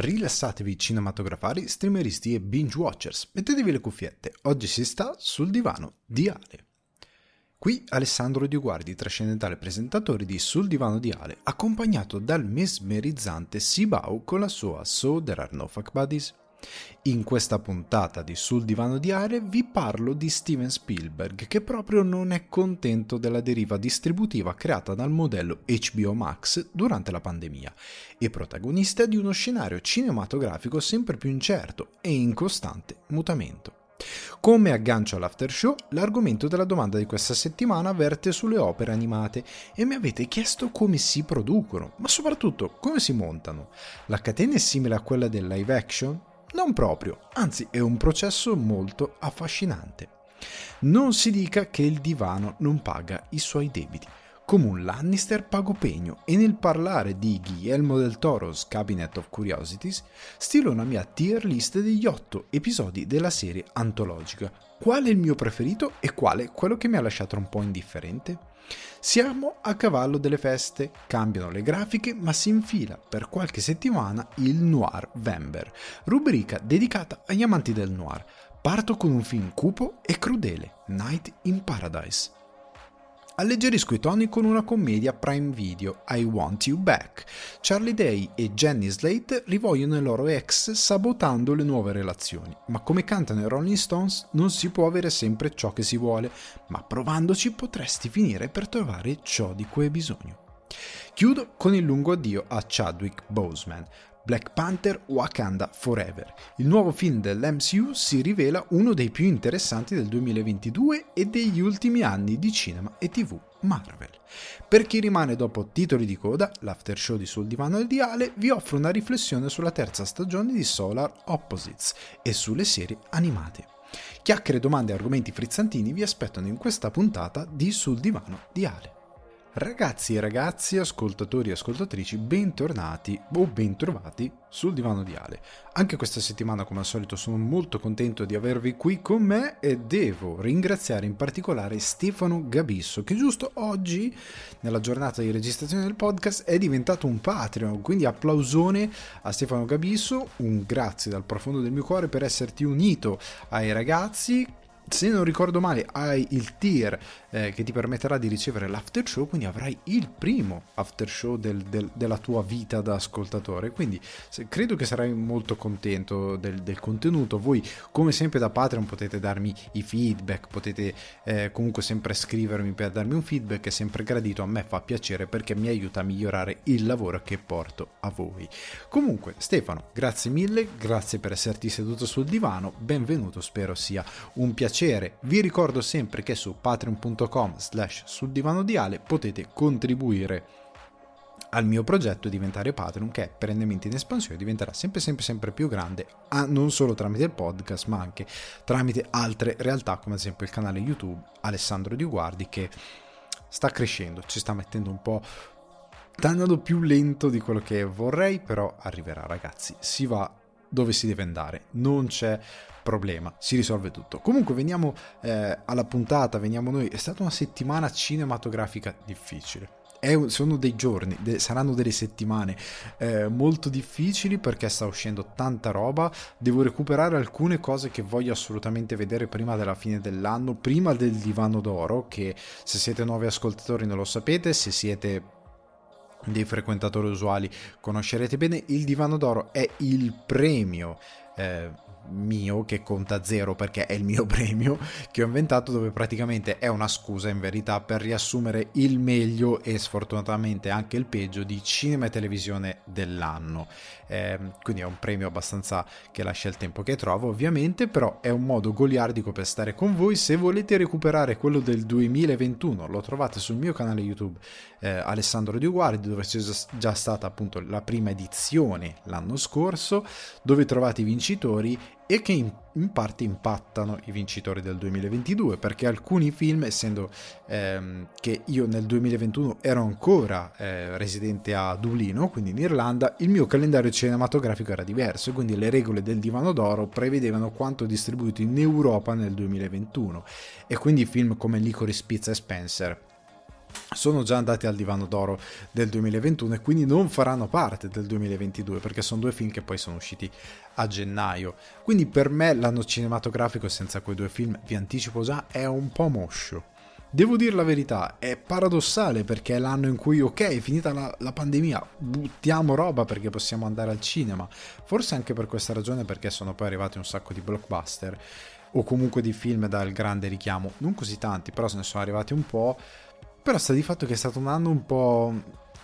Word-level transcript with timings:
Rilassatevi 0.00 0.78
cinematografari, 0.78 1.66
streameristi 1.66 2.32
e 2.32 2.40
binge 2.40 2.78
watchers. 2.78 3.30
Mettetevi 3.32 3.72
le 3.72 3.80
cuffiette. 3.80 4.32
Oggi 4.42 4.68
si 4.68 4.84
sta 4.84 5.16
sul 5.18 5.50
divano 5.50 5.94
di 6.06 6.28
Ale. 6.28 6.66
Qui 7.58 7.82
Alessandro 7.88 8.46
Dioguardi, 8.46 8.94
trascendentale 8.94 9.56
presentatore 9.56 10.24
di 10.24 10.38
Sul 10.38 10.68
divano 10.68 11.00
di 11.00 11.10
Ale, 11.10 11.38
accompagnato 11.42 12.20
dal 12.20 12.44
mesmerizzante 12.44 13.58
Sibau 13.58 14.22
con 14.22 14.38
la 14.38 14.46
sua 14.46 14.84
So 14.84 15.20
There 15.20 15.42
Are 15.42 15.56
No 15.56 15.66
Fuck 15.66 15.90
Buddies. 15.90 16.32
In 17.02 17.24
questa 17.24 17.58
puntata 17.58 18.22
di 18.22 18.34
Sul 18.34 18.64
divano 18.64 18.98
di 18.98 19.12
Ale 19.12 19.40
vi 19.40 19.64
parlo 19.64 20.12
di 20.12 20.28
Steven 20.28 20.68
Spielberg 20.68 21.46
che 21.46 21.60
proprio 21.60 22.02
non 22.02 22.32
è 22.32 22.48
contento 22.48 23.16
della 23.16 23.40
deriva 23.40 23.76
distributiva 23.76 24.54
creata 24.54 24.94
dal 24.94 25.10
modello 25.10 25.60
HBO 25.64 26.12
Max 26.12 26.66
durante 26.72 27.10
la 27.10 27.20
pandemia 27.20 27.72
e 28.18 28.30
protagonista 28.30 29.06
di 29.06 29.16
uno 29.16 29.30
scenario 29.30 29.80
cinematografico 29.80 30.80
sempre 30.80 31.16
più 31.16 31.30
incerto 31.30 31.92
e 32.00 32.12
in 32.12 32.34
costante 32.34 32.96
mutamento. 33.08 33.76
Come 34.40 34.70
aggancio 34.72 35.16
all'after 35.16 35.50
show, 35.50 35.74
l'argomento 35.90 36.46
della 36.46 36.64
domanda 36.64 36.98
di 36.98 37.06
questa 37.06 37.34
settimana 37.34 37.92
verte 37.92 38.32
sulle 38.32 38.58
opere 38.58 38.92
animate 38.92 39.42
e 39.74 39.84
mi 39.84 39.94
avete 39.94 40.26
chiesto 40.26 40.70
come 40.70 40.98
si 40.98 41.24
producono, 41.24 41.94
ma 41.96 42.08
soprattutto 42.08 42.76
come 42.80 43.00
si 43.00 43.12
montano. 43.12 43.70
La 44.06 44.18
catena 44.18 44.54
è 44.54 44.58
simile 44.58 44.94
a 44.94 45.00
quella 45.00 45.28
del 45.28 45.46
live 45.46 45.74
action? 45.74 46.20
Non 46.54 46.72
proprio, 46.72 47.28
anzi 47.34 47.68
è 47.70 47.78
un 47.78 47.96
processo 47.98 48.56
molto 48.56 49.16
affascinante. 49.18 50.08
Non 50.80 51.12
si 51.12 51.30
dica 51.30 51.68
che 51.68 51.82
il 51.82 52.00
divano 52.00 52.54
non 52.60 52.80
paga 52.80 53.26
i 53.30 53.38
suoi 53.38 53.70
debiti. 53.70 54.06
Come 54.46 54.64
un 54.64 54.82
Lannister 54.82 55.46
pago 55.46 55.74
pegno 55.74 56.22
e 56.24 56.36
nel 56.36 56.54
parlare 56.54 57.18
di 57.18 57.38
Guillermo 57.38 57.98
del 57.98 58.18
Toro's 58.18 58.66
Cabinet 58.66 59.18
of 59.18 59.28
Curiosities 59.28 60.02
stilo 60.38 60.70
una 60.70 60.84
mia 60.84 61.04
tier 61.04 61.44
list 61.44 61.80
degli 61.80 62.06
otto 62.06 62.46
episodi 62.48 63.06
della 63.06 63.28
serie 63.28 63.66
antologica. 63.74 64.50
Qual 64.78 65.04
è 65.04 65.10
il 65.10 65.18
mio 65.18 65.34
preferito 65.34 65.94
e 66.00 66.14
quale 66.14 66.50
quello 66.50 66.78
che 66.78 66.88
mi 66.88 66.96
ha 66.96 67.02
lasciato 67.02 67.36
un 67.36 67.50
po' 67.50 67.60
indifferente? 67.60 68.47
Siamo 69.00 69.58
a 69.62 69.76
cavallo 69.76 70.18
delle 70.18 70.38
feste, 70.38 70.90
cambiano 71.06 71.50
le 71.50 71.62
grafiche, 71.62 72.14
ma 72.14 72.32
si 72.32 72.48
infila 72.48 72.98
per 72.98 73.28
qualche 73.28 73.60
settimana 73.60 74.26
il 74.36 74.56
Noir 74.56 75.08
Vember, 75.14 75.72
rubrica 76.04 76.58
dedicata 76.62 77.22
agli 77.26 77.42
amanti 77.42 77.72
del 77.72 77.90
noir. 77.90 78.24
Parto 78.60 78.96
con 78.96 79.12
un 79.12 79.22
film 79.22 79.52
cupo 79.54 80.00
e 80.02 80.18
crudele, 80.18 80.82
Night 80.88 81.32
in 81.42 81.62
Paradise. 81.62 82.37
Alleggerisco 83.40 83.94
i 83.94 84.00
toni 84.00 84.28
con 84.28 84.44
una 84.44 84.64
commedia 84.64 85.12
Prime 85.12 85.54
Video, 85.54 86.02
I 86.08 86.24
Want 86.24 86.66
You 86.66 86.76
Back. 86.76 87.24
Charlie 87.60 87.94
Day 87.94 88.28
e 88.34 88.52
Jenny 88.52 88.88
Slate 88.88 89.44
rivogliono 89.46 89.96
i 89.96 90.02
loro 90.02 90.26
ex 90.26 90.72
sabotando 90.72 91.54
le 91.54 91.62
nuove 91.62 91.92
relazioni, 91.92 92.52
ma 92.66 92.80
come 92.80 93.04
cantano 93.04 93.42
i 93.42 93.48
Rolling 93.48 93.76
Stones 93.76 94.26
non 94.32 94.50
si 94.50 94.70
può 94.70 94.88
avere 94.88 95.08
sempre 95.08 95.54
ciò 95.54 95.72
che 95.72 95.84
si 95.84 95.96
vuole, 95.96 96.32
ma 96.70 96.82
provandoci 96.82 97.52
potresti 97.52 98.08
finire 98.08 98.48
per 98.48 98.68
trovare 98.68 99.20
ciò 99.22 99.54
di 99.54 99.66
cui 99.66 99.84
hai 99.84 99.90
bisogno. 99.90 100.46
Chiudo 101.14 101.54
con 101.56 101.74
il 101.74 101.84
lungo 101.84 102.12
addio 102.12 102.44
a 102.48 102.62
Chadwick 102.66 103.22
Boseman, 103.28 103.84
Black 104.28 104.52
Panther 104.52 105.00
Wakanda 105.06 105.70
Forever. 105.72 106.34
Il 106.58 106.66
nuovo 106.66 106.92
film 106.92 107.22
dell'MCU 107.22 107.94
si 107.94 108.20
rivela 108.20 108.62
uno 108.72 108.92
dei 108.92 109.08
più 109.08 109.24
interessanti 109.24 109.94
del 109.94 110.04
2022 110.04 111.14
e 111.14 111.24
degli 111.24 111.60
ultimi 111.60 112.02
anni 112.02 112.38
di 112.38 112.52
cinema 112.52 112.96
e 112.98 113.08
tv 113.08 113.40
Marvel. 113.60 114.10
Per 114.68 114.82
chi 114.86 115.00
rimane 115.00 115.34
dopo 115.34 115.70
titoli 115.72 116.04
di 116.04 116.18
coda, 116.18 116.52
l'after 116.60 116.98
show 116.98 117.16
di 117.16 117.24
Sul 117.24 117.46
Divano 117.46 117.78
del 117.78 117.86
Diale 117.86 118.32
vi 118.34 118.50
offre 118.50 118.76
una 118.76 118.90
riflessione 118.90 119.48
sulla 119.48 119.70
terza 119.70 120.04
stagione 120.04 120.52
di 120.52 120.62
Solar 120.62 121.10
Opposites 121.24 121.94
e 122.20 122.34
sulle 122.34 122.64
serie 122.64 122.98
animate. 123.08 123.64
Chiacchiere, 124.22 124.60
domande 124.60 124.92
e 124.92 124.96
argomenti 124.96 125.32
frizzantini 125.32 125.94
vi 125.94 126.02
aspettano 126.02 126.48
in 126.48 126.58
questa 126.58 126.90
puntata 126.90 127.46
di 127.50 127.70
Sul 127.70 127.98
Divano 127.98 128.40
di 128.52 128.66
Ale. 128.66 128.97
Ragazzi 129.60 130.14
e 130.14 130.20
ragazzi, 130.20 130.78
ascoltatori 130.78 131.48
e 131.48 131.52
ascoltatrici, 131.54 132.16
bentornati 132.16 133.20
o 133.34 133.44
bentrovati 133.44 134.30
sul 134.48 134.72
divano 134.72 135.02
di 135.02 135.16
Ale. 135.16 135.40
Anche 135.72 135.96
questa 135.96 136.20
settimana, 136.20 136.62
come 136.62 136.78
al 136.78 136.86
solito, 136.86 137.16
sono 137.16 137.38
molto 137.38 137.80
contento 137.80 138.24
di 138.24 138.36
avervi 138.36 138.76
qui 138.76 139.02
con 139.02 139.20
me 139.20 139.58
e 139.58 139.78
devo 139.78 140.40
ringraziare 140.40 141.06
in 141.06 141.16
particolare 141.16 141.80
Stefano 141.80 142.44
Gabisso, 142.48 143.02
che 143.02 143.16
giusto 143.16 143.50
oggi, 143.54 144.14
nella 144.60 144.78
giornata 144.78 145.22
di 145.22 145.32
registrazione 145.32 145.82
del 145.82 145.96
podcast, 145.96 146.44
è 146.44 146.56
diventato 146.56 147.08
un 147.08 147.20
Patreon. 147.20 147.82
Quindi 147.82 148.04
applausone 148.04 148.88
a 149.22 149.32
Stefano 149.32 149.64
Gabisso, 149.64 150.28
un 150.36 150.62
grazie 150.64 151.10
dal 151.10 151.24
profondo 151.24 151.60
del 151.62 151.72
mio 151.72 151.82
cuore 151.82 152.06
per 152.06 152.22
esserti 152.22 152.62
unito 152.62 153.18
ai 153.48 153.72
ragazzi 153.72 154.46
se 154.90 155.08
non 155.08 155.24
ricordo 155.24 155.60
male, 155.60 155.86
hai 155.92 156.26
il 156.30 156.56
tier 156.56 156.98
eh, 157.30 157.52
che 157.52 157.62
ti 157.62 157.72
permetterà 157.72 158.18
di 158.18 158.28
ricevere 158.28 158.68
l'after 158.68 159.06
show, 159.06 159.28
quindi 159.28 159.46
avrai 159.46 159.76
il 159.84 160.08
primo 160.08 160.62
after 160.74 161.08
show 161.08 161.36
del, 161.36 161.58
del, 161.62 161.90
della 161.92 162.18
tua 162.18 162.42
vita 162.42 162.80
da 162.80 162.94
ascoltatore. 162.94 163.70
Quindi 163.70 164.00
se, 164.28 164.46
credo 164.48 164.76
che 164.76 164.84
sarai 164.84 165.12
molto 165.12 165.56
contento 165.56 166.36
del, 166.36 166.62
del, 166.62 166.80
contenuto. 166.80 167.38
Voi, 167.38 167.62
come 167.90 168.12
sempre, 168.12 168.38
da 168.38 168.50
Patreon 168.50 168.86
potete 168.86 169.18
darmi 169.20 169.54
i 169.72 169.82
feedback, 169.82 170.48
potete 170.48 170.94
eh, 171.24 171.50
comunque 171.52 171.82
sempre 171.82 172.14
scrivermi 172.14 172.72
per 172.72 172.90
darmi 172.90 173.14
un 173.14 173.22
feedback, 173.22 173.66
è 173.66 173.70
sempre 173.70 174.04
gradito. 174.04 174.42
A 174.42 174.46
me 174.46 174.64
fa 174.66 174.80
piacere 174.80 175.26
perché 175.26 175.54
mi 175.54 175.68
aiuta 175.68 176.00
a 176.00 176.04
migliorare 176.04 176.60
il 176.64 176.86
lavoro 176.86 177.22
che 177.22 177.38
porto 177.38 177.88
a 178.00 178.10
voi. 178.10 178.48
Comunque, 178.88 179.34
Stefano, 179.38 179.88
grazie 179.92 180.30
mille, 180.30 180.68
grazie 180.78 181.18
per 181.18 181.32
esserti 181.32 181.68
seduto 181.68 182.06
sul 182.06 182.24
divano. 182.24 182.72
Benvenuto, 182.78 183.40
spero 183.40 183.74
sia 183.74 184.04
un 184.34 184.54
piacere. 184.54 185.16
Vi 185.22 185.40
ricordo 185.40 185.80
sempre 185.80 186.22
che 186.22 186.34
su 186.34 186.56
patreon.com 186.60 187.17
slash 187.56 188.04
sul 188.06 188.30
divano 188.30 188.62
di 188.62 188.76
Ale 188.76 189.00
potete 189.00 189.48
contribuire 189.52 190.66
al 191.50 191.64
mio 191.64 191.82
progetto 191.82 192.28
diventare 192.28 192.72
Patreon 192.72 193.10
che 193.10 193.24
è 193.24 193.30
perennemente 193.30 193.88
in 193.88 193.94
espansione 193.94 194.36
diventerà 194.36 194.72
sempre 194.72 195.00
sempre 195.00 195.22
sempre 195.22 195.52
più 195.52 195.68
grande 195.68 196.06
ah, 196.28 196.44
non 196.44 196.70
solo 196.70 196.94
tramite 196.94 197.24
il 197.24 197.30
podcast 197.30 197.86
ma 197.86 198.00
anche 198.00 198.26
tramite 198.64 199.06
altre 199.10 199.56
realtà 199.58 199.96
come 199.96 200.14
ad 200.14 200.20
esempio 200.20 200.44
il 200.44 200.52
canale 200.52 200.78
YouTube 200.78 201.22
Alessandro 201.40 201.96
Di 201.96 202.04
Guardi 202.04 202.48
che 202.48 202.68
sta 203.48 203.70
crescendo 203.70 204.22
ci 204.26 204.40
sta 204.40 204.52
mettendo 204.52 204.90
un 204.90 205.00
po' 205.00 205.22
sta 206.16 206.28
andando 206.28 206.58
più 206.58 206.80
lento 206.80 207.30
di 207.30 207.40
quello 207.40 207.60
che 207.60 207.84
vorrei 207.84 208.40
però 208.40 208.74
arriverà 208.78 209.24
ragazzi 209.26 209.74
si 209.78 210.04
va 210.04 210.30
dove 210.68 210.92
si 210.92 211.06
deve 211.06 211.22
andare 211.22 211.62
non 211.72 212.08
c'è 212.08 212.38
problema, 212.88 213.34
si 213.38 213.54
risolve 213.54 213.90
tutto. 213.90 214.18
Comunque 214.20 214.54
veniamo 214.54 214.94
eh, 215.20 215.58
alla 215.66 215.84
puntata, 215.84 216.38
veniamo 216.38 216.70
noi, 216.70 216.88
è 216.88 216.96
stata 216.96 217.20
una 217.20 217.30
settimana 217.30 217.90
cinematografica 217.90 218.96
difficile. 219.04 219.76
È, 220.00 220.16
sono 220.28 220.56
dei 220.56 220.74
giorni, 220.74 221.14
de, 221.20 221.38
saranno 221.38 221.74
delle 221.74 221.90
settimane 221.90 222.56
eh, 222.96 223.28
molto 223.28 223.68
difficili 223.68 224.38
perché 224.38 224.70
sta 224.70 224.86
uscendo 224.86 225.32
tanta 225.34 225.70
roba. 225.70 226.10
Devo 226.38 226.62
recuperare 226.62 227.18
alcune 227.18 227.60
cose 227.60 227.90
che 227.90 228.00
voglio 228.00 228.32
assolutamente 228.32 228.96
vedere 228.96 229.26
prima 229.26 229.54
della 229.56 229.74
fine 229.74 230.00
dell'anno, 230.00 230.54
prima 230.54 230.94
del 230.94 231.12
divano 231.12 231.60
d'oro. 231.60 232.06
Che 232.08 232.34
se 232.64 232.78
siete 232.78 233.04
nuovi 233.04 233.26
ascoltatori 233.26 233.84
non 233.84 233.98
lo 233.98 234.04
sapete, 234.04 234.54
se 234.54 234.70
siete 234.70 235.22
dei 236.24 236.44
frequentatori 236.46 237.08
usuali 237.08 237.50
conoscerete 237.80 238.38
bene. 238.38 238.62
Il 238.68 238.84
divano 238.84 239.18
d'oro 239.18 239.52
è 239.52 239.68
il 239.78 240.14
premio. 240.24 240.98
Eh, 241.36 241.86
mio 242.10 242.64
che 242.64 242.82
conta 242.82 243.22
zero 243.22 243.54
perché 243.54 243.86
è 243.86 243.92
il 243.92 244.04
mio 244.04 244.24
premio 244.26 244.78
che 245.10 245.22
ho 245.22 245.26
inventato 245.26 245.72
dove 245.72 245.90
praticamente 245.90 246.58
è 246.58 246.68
una 246.68 246.88
scusa 246.88 247.28
in 247.28 247.40
verità 247.40 247.80
per 247.80 248.00
riassumere 248.00 248.68
il 248.72 248.98
meglio 248.98 249.62
e 249.62 249.78
sfortunatamente 249.78 250.70
anche 250.70 250.96
il 250.96 251.06
peggio 251.06 251.42
di 251.42 251.62
cinema 251.62 252.06
e 252.06 252.10
televisione 252.10 252.78
dell'anno. 252.84 253.66
Eh, 254.06 254.38
quindi 254.62 254.82
è 254.82 254.86
un 254.86 254.98
premio 254.98 255.26
abbastanza 255.26 255.84
che 256.10 256.22
lascia 256.22 256.48
il 256.48 256.56
tempo 256.56 256.82
che 256.82 256.96
trovo 256.96 257.28
ovviamente 257.28 257.88
però 257.88 258.20
è 258.20 258.30
un 258.30 258.44
modo 258.44 258.72
goliardico 258.72 259.32
per 259.32 259.46
stare 259.46 259.74
con 259.74 259.94
voi. 259.96 260.16
Se 260.16 260.36
volete 260.36 260.76
recuperare 260.76 261.36
quello 261.36 261.60
del 261.60 261.84
2021 261.84 262.86
lo 262.86 263.00
trovate 263.00 263.38
sul 263.38 263.56
mio 263.56 263.72
canale 263.72 264.00
youtube 264.00 264.38
eh, 264.80 264.88
Alessandro 264.88 265.58
Di 265.58 265.66
Guardi 265.66 266.08
dove 266.08 266.22
c'è 266.22 266.40
già 266.78 266.94
stata 266.94 267.26
appunto 267.26 267.60
la 267.60 267.82
prima 267.82 268.10
edizione 268.10 268.96
l'anno 269.04 269.36
scorso 269.36 270.04
dove 270.42 270.64
trovate 270.64 271.00
i 271.00 271.04
vincitori 271.04 271.78
e 272.10 272.22
che 272.22 272.32
in, 272.32 272.50
in, 272.72 272.90
parte 272.90 273.24
impattano 273.24 273.98
i 274.06 274.12
vincitori 274.12 274.62
del 274.62 274.78
2022 274.78 275.58
perché 275.58 275.86
alcuni 275.86 276.30
film 276.30 276.64
essendo 276.64 277.10
ehm, 277.46 278.08
che 278.18 278.40
io 278.46 278.66
nel 278.66 278.84
2021 278.84 279.58
ero 279.60 279.82
ancora 279.82 280.50
eh, 280.56 280.96
residente 280.96 281.54
a 281.54 281.76
Dublino 281.76 282.30
quindi 282.30 282.50
in 282.50 282.58
Irlanda 282.58 283.14
il 283.18 283.28
mio 283.28 283.44
calendario 283.44 283.90
cinematografico 283.90 284.72
era 284.72 284.84
diverso 284.84 285.34
quindi 285.34 285.54
le 285.58 285.68
regole 285.68 286.00
del 286.02 286.18
divano 286.18 286.52
d'oro 286.52 286.86
prevedevano 286.86 287.50
quanto 287.50 287.84
distribuito 287.84 288.40
in 288.40 288.56
Europa 288.56 289.12
nel 289.12 289.34
2021 289.34 290.24
e 290.66 290.78
quindi 290.78 291.04
film 291.04 291.36
come 291.36 291.58
Licorice 291.58 292.04
Pizza 292.06 292.30
e 292.30 292.34
Spencer 292.34 293.07
sono 293.94 294.22
già 294.22 294.36
andati 294.36 294.66
al 294.66 294.74
divano 294.74 295.06
d'oro 295.06 295.38
del 295.70 295.88
2021 295.88 296.54
e 296.54 296.60
quindi 296.60 296.86
non 296.86 297.08
faranno 297.08 297.46
parte 297.48 297.88
del 297.88 298.06
2022 298.06 298.78
perché 298.78 299.02
sono 299.02 299.20
due 299.20 299.32
film 299.32 299.50
che 299.50 299.62
poi 299.62 299.78
sono 299.78 299.96
usciti 299.96 300.30
a 300.74 300.86
gennaio. 300.86 301.54
Quindi 301.82 302.06
per 302.06 302.30
me 302.30 302.54
l'anno 302.54 302.84
cinematografico 302.84 303.68
senza 303.68 304.00
quei 304.00 304.16
due 304.16 304.28
film, 304.28 304.58
vi 304.66 304.74
anticipo 304.74 305.22
già, 305.22 305.46
è 305.48 305.64
un 305.64 305.90
po' 305.90 306.08
moscio. 306.08 306.76
Devo 307.10 307.38
dire 307.38 307.54
la 307.54 307.62
verità, 307.62 308.16
è 308.18 308.36
paradossale 308.36 309.24
perché 309.24 309.56
è 309.56 309.58
l'anno 309.58 309.86
in 309.86 309.96
cui, 309.96 310.20
ok, 310.20 310.40
è 310.42 310.60
finita 310.60 310.92
la, 310.92 311.14
la, 311.20 311.32
pandemia, 311.32 311.86
buttiamo 311.96 312.74
roba 312.74 313.06
perché 313.06 313.30
possiamo 313.30 313.64
andare 313.64 313.90
al 313.90 314.00
cinema. 314.00 314.46
Forse 314.84 315.14
anche 315.14 315.32
per 315.32 315.46
questa 315.46 315.72
ragione 315.72 316.04
perché 316.04 316.28
sono 316.28 316.54
poi 316.54 316.66
arrivati 316.66 316.98
un 316.98 317.06
sacco 317.06 317.32
di 317.32 317.40
blockbuster 317.40 318.18
o 318.72 318.82
comunque 318.82 319.22
di 319.22 319.32
film 319.32 319.66
dal 319.68 319.90
grande 319.92 320.28
richiamo. 320.28 320.72
Non 320.78 320.94
così 320.94 321.16
tanti, 321.16 321.50
però 321.50 321.66
se 321.66 321.78
ne 321.78 321.82
sono 321.82 322.02
arrivati 322.02 322.34
un 322.34 322.44
po'. 322.44 322.76
Però 323.42 323.58
sta 323.58 323.72
di 323.72 323.82
fatto 323.82 324.06
che 324.06 324.12
è 324.12 324.16
stato 324.16 324.38
un 324.38 324.48
anno 324.48 324.70
un 324.70 324.84
po' 324.84 325.32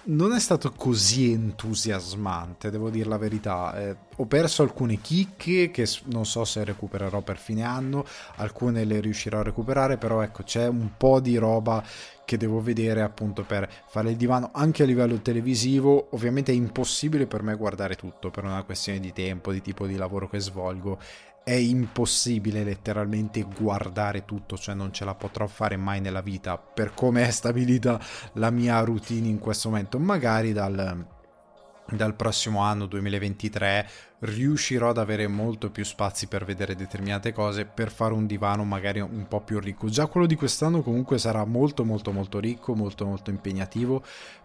non 0.07 0.33
è 0.35 0.41
stato 0.41 0.73
così 0.73 1.33
entusiasmante, 1.33 2.71
devo 2.71 2.91
dire 2.91 3.09
la 3.09 3.17
verità. 3.17 3.79
Eh, 3.79 3.97
ho 4.17 4.27
perso 4.27 4.63
alcune 4.63 5.01
chicche 5.01 5.71
che 5.71 5.89
non 6.07 6.27
so 6.27 6.45
se 6.45 6.65
recupererò 6.65 7.21
per 7.21 7.39
fine 7.39 7.63
anno, 7.63 8.05
alcune 8.37 8.85
le 8.85 9.01
riuscirò 9.01 9.39
a 9.41 9.45
recuperare, 9.45 9.97
però 9.97 10.21
ecco 10.21 10.43
c'è 10.43 10.67
un 10.67 10.91
po' 10.97 11.21
di 11.21 11.37
roba 11.37 11.83
che 12.25 12.37
devo 12.37 12.61
vedere 12.61 13.03
appunto 13.03 13.43
per 13.43 13.71
fare 13.87 14.11
il 14.11 14.17
divano 14.17 14.51
anche 14.53 14.83
a 14.83 14.87
livello 14.87 15.21
televisivo. 15.21 16.09
Ovviamente 16.11 16.53
è 16.53 16.55
impossibile 16.55 17.27
per 17.27 17.43
me 17.43 17.55
guardare 17.55 17.95
tutto 17.95 18.31
per 18.31 18.45
una 18.45 18.63
questione 18.63 19.01
di 19.01 19.13
tempo, 19.13 19.53
di 19.53 19.63
tipo 19.63 19.87
di 19.87 19.97
lavoro 19.97 20.29
che 20.29 20.39
svolgo 20.39 20.99
è 21.45 21.53
impossibile 21.53 22.65
letteralmente 22.65 23.43
guardare 23.43 24.25
tutto, 24.25 24.57
cioè 24.57 24.75
non 24.75 24.93
ce 24.93 25.05
la 25.05 25.15
potrò 25.15 25.47
fare 25.47 25.77
mai 25.77 26.01
nella 26.01 26.23
vita 26.23 26.57
per 26.57 26.95
come 26.95 27.27
è 27.27 27.31
stabilita 27.31 28.01
la 28.35 28.51
mia 28.51 28.81
routine 28.81 29.29
in 29.29 29.39
questo 29.39 29.69
momento. 29.69 29.99
Magari 29.99 30.55
dal, 30.55 31.07
dal 31.91 32.15
prossimo 32.15 32.61
anno 32.61 32.87
2023 32.87 33.89
riuscirò 34.21 34.89
ad 34.89 34.97
avere 34.97 35.27
molto 35.27 35.71
più 35.71 35.85
spazi 35.85 36.29
per 36.29 36.47
vedere 36.47 36.75
determinate 36.75 37.33
cose 37.33 37.67
per 37.67 37.91
fare 37.91 38.15
un 38.15 38.27
divano 38.27 38.65
magari 38.65 39.01
un 39.01 39.27
po' 39.29 39.43
più 39.43 39.61
ricco 39.61 39.89
già 39.89 40.07
quello 40.07 40.27
di 40.27 40.35
quest'anno 40.35 40.81
comunque 40.81 41.19
sarà 41.19 41.45
molto 41.45 41.85
molto 41.85 42.11
molto 42.11 42.39
ricco 42.39 42.75
molto 42.75 43.05
molto 43.05 43.29
impegnativo 43.29 44.03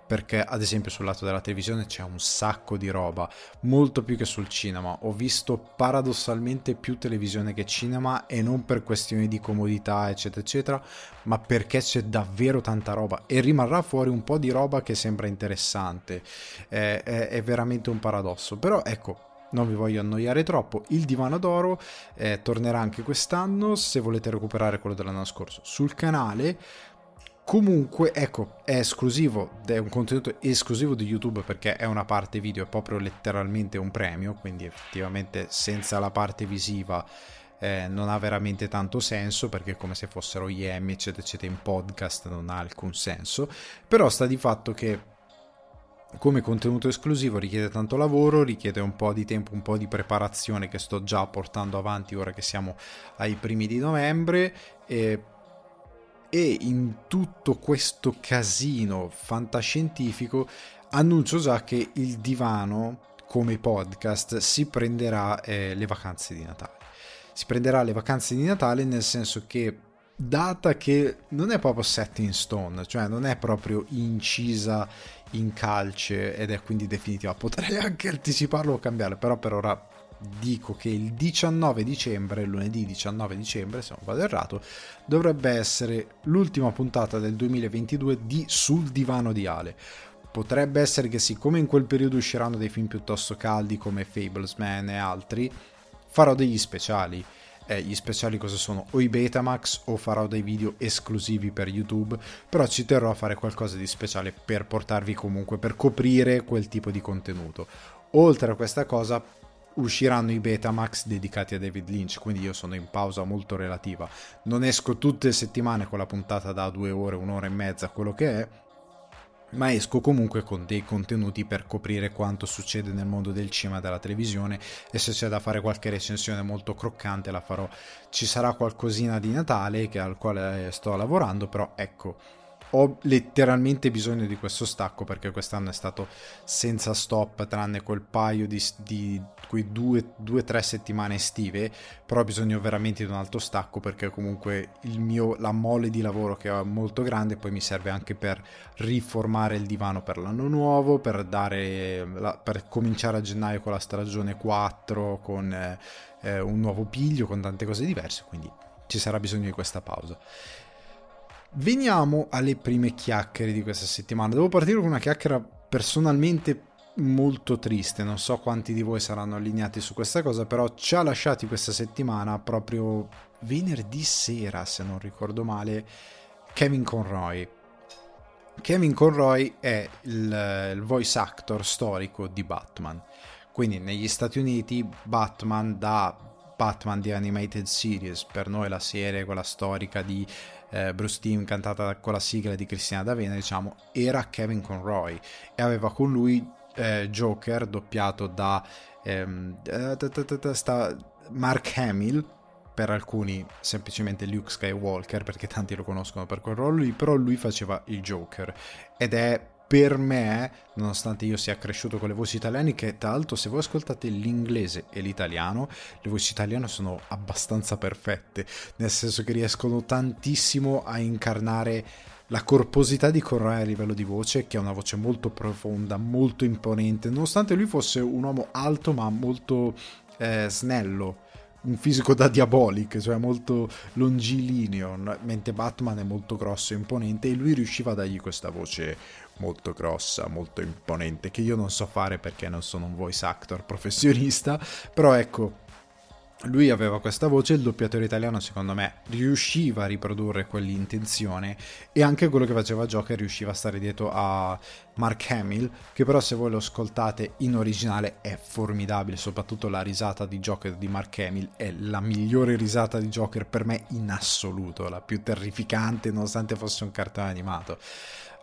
perché 0.10 0.42
ad 0.42 0.60
esempio 0.60 0.90
sul 0.90 1.06
lato 1.06 1.24
della 1.24 1.40
televisione 1.40 1.86
c'è 1.86 2.02
un 2.02 2.18
sacco 2.18 2.78
di 2.78 2.90
roba, 2.90 3.30
molto 3.60 4.02
più 4.02 4.18
che 4.18 4.26
sul 4.26 4.48
cinema. 4.48 4.98
Ho 5.02 5.14
visto 5.14 5.56
paradossalmente 5.76 6.74
più 6.74 6.98
televisione 6.98 7.54
che 7.54 7.64
cinema 7.64 8.26
e 8.26 8.42
non 8.42 8.66
per 8.66 8.82
questioni 8.82 9.28
di 9.28 9.40
comodità, 9.40 10.10
eccetera, 10.10 10.42
eccetera, 10.42 10.84
ma 11.26 11.38
perché 11.38 11.78
c'è 11.78 12.02
davvero 12.06 12.60
tanta 12.60 12.94
roba 12.94 13.26
e 13.28 13.40
rimarrà 13.40 13.84
fuori 13.84 14.10
un 14.10 14.24
po' 14.24 14.40
di 14.40 14.50
roba 14.50 14.82
che 14.82 14.96
sembra 14.96 15.28
interessante. 15.28 16.24
È, 16.68 17.04
è, 17.06 17.28
è 17.28 17.44
veramente 17.44 17.92
un 17.92 18.00
paradosso, 18.00 18.58
però 18.58 18.82
ecco, 18.84 19.28
non 19.52 19.68
vi 19.68 19.74
voglio 19.74 20.02
annoiare 20.02 20.44
troppo. 20.44 20.84
Il 20.90 21.06
divano 21.06 21.38
d'oro 21.38 21.80
eh, 22.16 22.42
tornerà 22.42 22.80
anche 22.80 23.04
quest'anno. 23.04 23.76
Se 23.76 24.00
volete 24.00 24.30
recuperare 24.30 24.80
quello 24.80 24.96
dell'anno 24.96 25.26
scorso 25.26 25.62
sul 25.64 25.96
canale, 25.96 26.58
Comunque, 27.50 28.14
ecco, 28.14 28.58
è 28.64 28.76
esclusivo, 28.76 29.62
è 29.66 29.80
un 29.80 29.90
contenuto 29.90 30.40
esclusivo 30.40 30.94
di 30.94 31.06
YouTube 31.06 31.42
perché 31.42 31.78
è 31.78 31.86
una 31.86 32.06
parte 32.06 32.40
video, 32.40 32.64
è 32.64 32.68
proprio 32.68 33.00
letteralmente 33.00 33.80
un 33.80 33.90
premio, 33.90 34.36
quindi 34.36 34.66
effettivamente 34.66 35.48
senza 35.50 35.98
la 35.98 36.12
parte 36.12 36.46
visiva 36.46 37.04
eh, 37.58 37.88
non 37.90 38.08
ha 38.08 38.20
veramente 38.20 38.68
tanto 38.68 39.00
senso 39.00 39.50
perché 39.50 39.76
come 39.76 39.96
se 39.96 40.06
fossero 40.06 40.48
IM 40.48 40.92
eccetera 40.92 41.24
eccetera 41.24 41.52
in 41.52 41.58
podcast 41.60 42.30
non 42.30 42.52
ha 42.52 42.60
alcun 42.60 42.94
senso, 42.94 43.50
però 43.88 44.10
sta 44.10 44.28
di 44.28 44.38
fatto 44.38 44.74
che 44.74 45.00
come 46.20 46.42
contenuto 46.42 46.88
esclusivo 46.88 47.40
richiede 47.40 47.70
tanto 47.70 47.98
lavoro, 47.98 48.44
richiede 48.44 48.80
un 48.80 48.96
po' 48.96 49.12
di 49.12 49.26
tempo, 49.26 49.56
un 49.56 49.64
po' 49.64 49.76
di 49.76 49.88
preparazione 49.88 50.68
che 50.68 50.78
sto 50.78 51.04
già 51.04 51.26
portando 51.26 51.80
avanti 51.80 52.14
ora 52.14 52.32
che 52.32 52.44
siamo 52.44 52.76
ai 53.16 53.34
primi 53.34 53.66
di 53.66 53.80
novembre 53.80 54.54
e 54.86 55.24
e 56.30 56.58
in 56.62 56.94
tutto 57.08 57.58
questo 57.58 58.16
casino 58.20 59.10
fantascientifico 59.10 60.48
annuncio 60.92 61.40
già 61.40 61.64
che 61.64 61.90
il 61.94 62.18
divano 62.18 63.08
come 63.28 63.58
podcast 63.60 64.38
si 64.38 64.66
prenderà 64.66 65.42
eh, 65.42 65.76
le 65.76 65.86
vacanze 65.86 66.34
di 66.34 66.44
Natale. 66.44 66.78
Si 67.34 67.46
prenderà 67.46 67.84
le 67.84 67.94
vacanze 67.94 68.36
di 68.36 68.44
Natale 68.44 68.84
nel 68.84 69.04
senso 69.04 69.44
che 69.46 69.78
data 70.16 70.76
che 70.76 71.18
non 71.30 71.52
è 71.52 71.60
proprio 71.60 71.84
set 71.84 72.20
in 72.20 72.34
stone, 72.34 72.86
cioè 72.86 73.08
non 73.08 73.26
è 73.26 73.38
proprio 73.38 73.86
incisa 73.90 74.88
in 75.32 75.54
calce 75.54 76.36
ed 76.36 76.52
è 76.52 76.62
quindi 76.62 76.88
definitiva. 76.88 77.34
Potrei 77.36 77.78
anche 77.80 78.10
anticiparlo 78.10 78.74
o 78.74 78.80
cambiarlo, 78.80 79.18
però 79.18 79.38
per 79.38 79.54
ora 79.54 79.88
dico 80.40 80.76
che 80.76 80.90
il 80.90 81.14
19 81.14 81.84
dicembre, 81.84 82.44
lunedì 82.44 82.86
19 82.86 83.38
dicembre, 83.38 83.82
se 83.82 83.96
non 83.96 84.02
vado 84.04 84.22
errato, 84.22 84.62
dovrebbe 85.06 85.50
essere 85.52 86.08
l'ultima 86.24 86.72
puntata 86.72 87.20
del 87.20 87.36
2022 87.36 88.20
di 88.26 88.44
Sul 88.48 88.90
divano 88.90 89.32
di 89.32 89.48
Ale. 89.48 89.76
Potrebbe 90.32 90.82
essere 90.82 91.08
che 91.08 91.20
siccome 91.20 91.60
in 91.60 91.66
quel 91.66 91.86
periodo 91.86 92.18
usciranno 92.18 92.58
dei 92.58 92.70
film 92.70 92.88
piuttosto 92.88 93.36
caldi 93.36 93.78
come 93.78 94.06
Fablesman 94.06 94.90
e 94.90 94.98
altri, 94.98 95.52
farò 96.08 96.36
degli 96.36 96.58
speciali. 96.58 97.24
Eh, 97.66 97.82
gli 97.84 97.96
speciali 97.96 98.38
cosa 98.38 98.56
sono? 98.56 98.88
O 98.92 99.00
i 99.00 99.10
Betamax 99.10 99.82
o 99.86 99.98
farò 99.98 100.28
dei 100.28 100.42
video 100.42 100.74
esclusivi 100.78 101.52
per 101.52 101.68
YouTube, 101.68 102.18
però 102.48 102.66
ci 102.68 102.84
terrò 102.84 103.12
a 103.12 103.16
fare 103.16 103.36
qualcosa 103.36 103.78
di 103.78 103.88
speciale 103.88 104.32
per 104.34 104.66
portarvi 104.66 105.14
comunque, 105.14 105.58
per 105.58 105.76
coprire 105.76 106.42
quel 106.42 106.68
tipo 106.68 106.90
di 106.92 107.00
contenuto. 107.00 107.68
Oltre 108.12 108.52
a 108.52 108.56
questa 108.56 108.86
cosa 108.86 109.24
usciranno 109.80 110.32
i 110.32 110.40
Betamax 110.40 111.06
dedicati 111.08 111.56
a 111.56 111.60
David 111.60 111.90
Lynch, 111.90 112.20
quindi 112.20 112.42
io 112.42 112.54
sono 112.54 112.76
in 112.76 112.88
pausa 112.90 113.24
molto 113.24 113.56
relativa. 113.56 114.08
Non 114.44 114.64
esco 114.64 114.98
tutte 114.98 115.28
le 115.28 115.34
settimane 115.34 115.88
con 115.88 115.98
la 115.98 116.06
puntata 116.06 116.52
da 116.52 116.70
due 116.70 116.92
ore, 116.92 117.16
un'ora 117.16 117.48
e 117.48 117.50
mezza, 117.50 117.90
quello 117.90 118.14
che 118.14 118.40
è, 118.40 118.48
ma 119.52 119.74
esco 119.74 120.00
comunque 120.00 120.44
con 120.44 120.66
dei 120.66 120.84
contenuti 120.84 121.46
per 121.46 121.66
coprire 121.66 122.12
quanto 122.12 122.46
succede 122.46 122.92
nel 122.92 123.08
mondo 123.08 123.32
del 123.32 123.50
cinema 123.50 123.80
e 123.80 123.82
della 123.82 124.00
televisione 124.00 124.60
e 124.92 125.00
se 125.00 125.12
c'è 125.12 125.28
da 125.28 125.40
fare 125.40 125.62
qualche 125.62 125.90
recensione 125.90 126.42
molto 126.42 126.76
croccante 126.76 127.32
la 127.32 127.42
farò. 127.42 127.68
Ci 128.10 128.26
sarà 128.26 128.54
qualcosina 128.54 129.20
di 129.20 129.32
Natale 129.32 129.90
che, 129.90 130.00
al 130.00 130.18
quale 130.18 130.70
sto 130.72 130.96
lavorando, 130.96 131.48
però 131.48 131.72
ecco 131.76 132.39
ho 132.72 132.98
letteralmente 133.04 133.90
bisogno 133.90 134.26
di 134.26 134.36
questo 134.38 134.66
stacco 134.66 135.04
perché 135.04 135.32
quest'anno 135.32 135.70
è 135.70 135.74
stato 135.74 136.08
senza 136.44 136.94
stop 136.94 137.48
tranne 137.48 137.82
quel 137.82 138.02
paio 138.02 138.48
di, 138.48 138.62
di 138.78 139.22
quei 139.48 139.72
due 139.72 140.04
o 140.32 140.44
tre 140.44 140.62
settimane 140.62 141.16
estive 141.16 141.72
però 142.06 142.22
ho 142.22 142.24
bisogno 142.24 142.60
veramente 142.60 143.04
di 143.04 143.10
un 143.10 143.18
altro 143.18 143.40
stacco 143.40 143.80
perché 143.80 144.10
comunque 144.10 144.74
mio, 144.98 145.36
la 145.38 145.52
mole 145.52 145.90
di 145.90 146.02
lavoro 146.02 146.38
che 146.38 146.50
ho 146.50 146.62
è 146.62 146.64
molto 146.64 147.02
grande 147.02 147.38
poi 147.38 147.52
mi 147.52 147.62
serve 147.62 147.90
anche 147.90 148.14
per 148.14 148.42
riformare 148.78 149.56
il 149.56 149.66
divano 149.66 150.04
per 150.04 150.18
l'anno 150.18 150.48
nuovo 150.48 151.00
per, 151.00 151.24
dare, 151.24 152.08
per 152.44 152.68
cominciare 152.68 153.18
a 153.18 153.22
gennaio 153.22 153.62
con 153.62 153.72
la 153.72 153.80
stagione 153.80 154.36
4 154.36 155.20
con 155.24 155.52
eh, 156.22 156.40
un 156.40 156.60
nuovo 156.60 156.86
piglio 156.86 157.26
con 157.26 157.42
tante 157.42 157.66
cose 157.66 157.86
diverse 157.86 158.24
quindi 158.28 158.52
ci 158.90 158.98
sarà 158.98 159.20
bisogno 159.20 159.46
di 159.46 159.52
questa 159.52 159.82
pausa 159.82 160.18
Veniamo 161.54 162.28
alle 162.30 162.56
prime 162.56 162.94
chiacchiere 162.94 163.52
di 163.52 163.64
questa 163.64 163.88
settimana. 163.88 164.34
Devo 164.36 164.50
partire 164.50 164.78
con 164.78 164.88
una 164.88 165.00
chiacchiera 165.00 165.40
personalmente 165.40 166.68
molto 166.96 167.58
triste. 167.58 168.04
Non 168.04 168.20
so 168.20 168.38
quanti 168.38 168.72
di 168.72 168.84
voi 168.84 169.00
saranno 169.00 169.36
allineati 169.36 169.82
su 169.82 169.96
questa 169.96 170.22
cosa, 170.22 170.46
però 170.46 170.76
ci 170.76 170.96
ha 170.96 171.02
lasciati 171.02 171.48
questa 171.48 171.72
settimana 171.72 172.38
proprio 172.38 173.08
venerdì 173.42 174.04
sera, 174.04 174.64
se 174.66 174.84
non 174.84 175.00
ricordo 175.00 175.44
male, 175.44 175.86
Kevin 176.54 176.84
Conroy. 176.84 177.48
Kevin 178.62 178.94
Conroy 178.94 179.56
è 179.60 179.90
il, 180.02 180.72
il 180.76 180.82
voice 180.84 181.18
actor 181.18 181.66
storico 181.66 182.28
di 182.28 182.44
Batman. 182.44 183.02
Quindi 183.52 183.80
negli 183.80 184.08
Stati 184.08 184.38
Uniti 184.38 184.88
Batman 185.04 185.80
da 185.80 186.16
Batman 186.56 187.02
The 187.02 187.14
Animated 187.14 187.66
Series, 187.66 188.26
per 188.26 188.50
noi 188.50 188.68
la 188.68 188.80
serie 188.80 189.24
quella 189.24 189.44
storica 189.44 190.02
di 190.02 190.28
eh, 190.70 190.94
Bruce 190.94 191.20
Team 191.20 191.44
cantata 191.46 191.96
con 191.98 192.14
la 192.14 192.20
sigla 192.20 192.56
di 192.56 192.66
Cristina 192.66 193.04
D'Avena, 193.04 193.34
diciamo, 193.34 193.76
era 193.92 194.28
Kevin 194.30 194.62
Conroy 194.62 195.20
e 195.56 195.62
aveva 195.62 195.92
con 195.92 196.12
lui 196.12 196.48
eh, 196.76 197.10
Joker 197.10 197.66
doppiato 197.66 198.28
da 198.28 198.66
ehm, 199.04 199.58
Mark 201.32 201.78
Hamill 201.78 202.26
per 202.74 202.90
alcuni 202.90 203.46
semplicemente 203.60 204.26
Luke 204.26 204.50
Skywalker 204.50 205.24
perché 205.24 205.48
tanti 205.48 205.76
lo 205.76 205.84
conoscono 205.84 206.26
per 206.26 206.40
quel 206.40 206.56
ruolo 206.56 206.78
lì 206.78 206.92
però 206.92 207.14
lui 207.16 207.36
faceva 207.36 207.82
il 207.88 208.02
Joker 208.02 208.54
ed 208.98 209.14
è 209.14 209.58
per 209.70 210.00
me, 210.00 210.52
nonostante 210.74 211.26
io 211.26 211.38
sia 211.38 211.56
cresciuto 211.60 212.00
con 212.00 212.08
le 212.08 212.16
voci 212.16 212.38
italiane, 212.38 212.74
che 212.74 212.98
tra 212.98 213.12
l'altro 213.12 213.36
se 213.36 213.50
voi 213.50 213.60
ascoltate 213.60 214.08
l'inglese 214.08 214.86
e 214.90 215.00
l'italiano, 215.00 215.70
le 216.02 216.10
voci 216.10 216.32
italiane 216.32 216.68
sono 216.68 217.00
abbastanza 217.10 217.78
perfette, 217.78 218.48
nel 218.78 218.90
senso 218.90 219.24
che 219.24 219.32
riescono 219.32 219.86
tantissimo 219.86 220.84
a 220.84 220.98
incarnare 220.98 221.86
la 222.30 222.42
corposità 222.42 223.12
di 223.12 223.22
Conroy 223.22 223.62
a 223.62 223.64
livello 223.64 223.94
di 223.94 224.04
voce, 224.04 224.48
che 224.48 224.58
è 224.58 224.60
una 224.60 224.72
voce 224.72 224.96
molto 224.96 225.30
profonda, 225.30 225.98
molto 225.98 226.46
imponente, 226.46 227.12
nonostante 227.12 227.54
lui 227.54 227.68
fosse 227.68 228.00
un 228.00 228.24
uomo 228.24 228.48
alto 228.50 228.92
ma 228.92 229.08
molto 229.12 229.76
eh, 230.18 230.48
snello, 230.50 231.28
un 231.62 231.78
fisico 231.78 232.14
da 232.14 232.28
diabolic, 232.28 233.00
cioè 233.00 233.18
molto 233.18 233.70
longilineo, 233.94 235.18
mentre 235.24 235.54
Batman 235.54 236.00
è 236.00 236.04
molto 236.04 236.36
grosso 236.38 236.74
e 236.74 236.78
imponente 236.78 237.30
e 237.30 237.34
lui 237.34 237.54
riusciva 237.54 237.92
a 237.92 237.96
dargli 237.96 238.20
questa 238.20 238.50
voce 238.50 238.98
molto 239.38 239.74
grossa, 239.74 240.28
molto 240.28 240.62
imponente, 240.62 241.32
che 241.32 241.42
io 241.42 241.56
non 241.56 241.70
so 241.70 241.86
fare 241.86 242.18
perché 242.18 242.50
non 242.50 242.62
sono 242.62 242.86
un 242.86 242.96
voice 242.96 243.26
actor 243.26 243.64
professionista, 243.64 244.60
però 244.94 245.14
ecco, 245.14 245.68
lui 246.44 246.70
aveva 246.70 247.02
questa 247.02 247.28
voce, 247.28 247.54
il 247.54 247.62
doppiatore 247.62 248.06
italiano 248.06 248.40
secondo 248.40 248.74
me 248.74 249.02
riusciva 249.08 249.84
a 249.84 249.88
riprodurre 249.88 250.46
quell'intenzione 250.46 251.58
e 251.92 252.02
anche 252.02 252.30
quello 252.30 252.46
che 252.46 252.54
faceva 252.54 252.86
Joker 252.86 253.18
riusciva 253.18 253.52
a 253.52 253.54
stare 253.54 253.78
dietro 253.78 254.10
a 254.12 254.58
Mark 254.96 255.30
Hamill, 255.32 255.70
che 255.92 256.06
però 256.06 256.22
se 256.22 256.36
voi 256.36 256.50
lo 256.50 256.58
ascoltate 256.58 257.34
in 257.40 257.56
originale 257.56 258.22
è 258.22 258.40
formidabile, 258.42 259.18
soprattutto 259.18 259.68
la 259.68 259.82
risata 259.82 260.26
di 260.26 260.40
Joker 260.40 260.76
di 260.76 260.88
Mark 260.88 261.20
Hamill 261.20 261.50
è 261.58 261.72
la 261.72 262.00
migliore 262.00 262.56
risata 262.56 263.00
di 263.00 263.08
Joker 263.08 263.46
per 263.46 263.66
me 263.66 263.84
in 263.90 264.10
assoluto, 264.10 264.88
la 264.88 265.02
più 265.02 265.22
terrificante 265.22 266.10
nonostante 266.10 266.56
fosse 266.56 266.86
un 266.86 266.92
cartone 266.92 267.30
animato. 267.30 267.78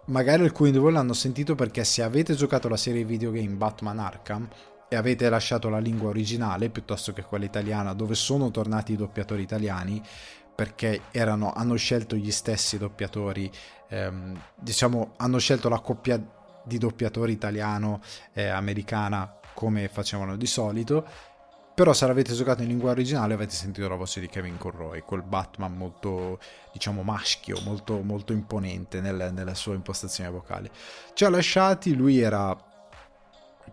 Magari 0.06 0.44
alcuni 0.44 0.70
di 0.70 0.78
voi 0.78 0.92
l'hanno 0.92 1.14
sentito 1.14 1.54
perché 1.54 1.82
se 1.82 2.02
avete 2.02 2.34
giocato 2.34 2.68
la 2.68 2.76
serie 2.76 3.04
videogame 3.04 3.54
Batman 3.54 3.98
Arkham 3.98 4.48
e 4.88 4.96
avete 4.96 5.28
lasciato 5.28 5.68
la 5.68 5.78
lingua 5.78 6.10
originale 6.10 6.70
piuttosto 6.70 7.12
che 7.12 7.22
quella 7.22 7.44
italiana 7.44 7.92
dove 7.92 8.14
sono 8.14 8.50
tornati 8.50 8.92
i 8.92 8.96
doppiatori 8.96 9.42
italiani 9.42 10.02
perché 10.54 11.02
erano, 11.10 11.52
hanno 11.52 11.76
scelto 11.76 12.16
gli 12.16 12.30
stessi 12.30 12.78
doppiatori 12.78 13.50
ehm, 13.88 14.40
diciamo 14.54 15.12
hanno 15.16 15.38
scelto 15.38 15.68
la 15.68 15.80
coppia 15.80 16.20
di 16.64 16.78
doppiatori 16.78 17.32
italiano 17.32 18.00
e 18.32 18.48
americana 18.48 19.38
come 19.54 19.88
facevano 19.88 20.36
di 20.36 20.46
solito. 20.46 21.06
Però 21.74 21.92
se 21.92 22.06
l'avete 22.06 22.32
giocato 22.32 22.62
in 22.62 22.68
lingua 22.68 22.90
originale 22.90 23.34
avete 23.34 23.54
sentito 23.54 23.86
la 23.86 23.96
voce 23.96 24.18
di 24.18 24.28
Kevin 24.28 24.56
Conroy 24.56 25.00
quel 25.00 25.20
Batman 25.20 25.76
molto 25.76 26.38
diciamo 26.72 27.02
maschio 27.02 27.60
molto, 27.64 28.00
molto 28.00 28.32
imponente 28.32 29.02
nel, 29.02 29.30
nella 29.34 29.54
sua 29.54 29.74
impostazione 29.74 30.30
vocale. 30.30 30.70
Ci 31.12 31.24
ha 31.26 31.28
lasciati 31.28 31.94
lui 31.94 32.18
era 32.18 32.56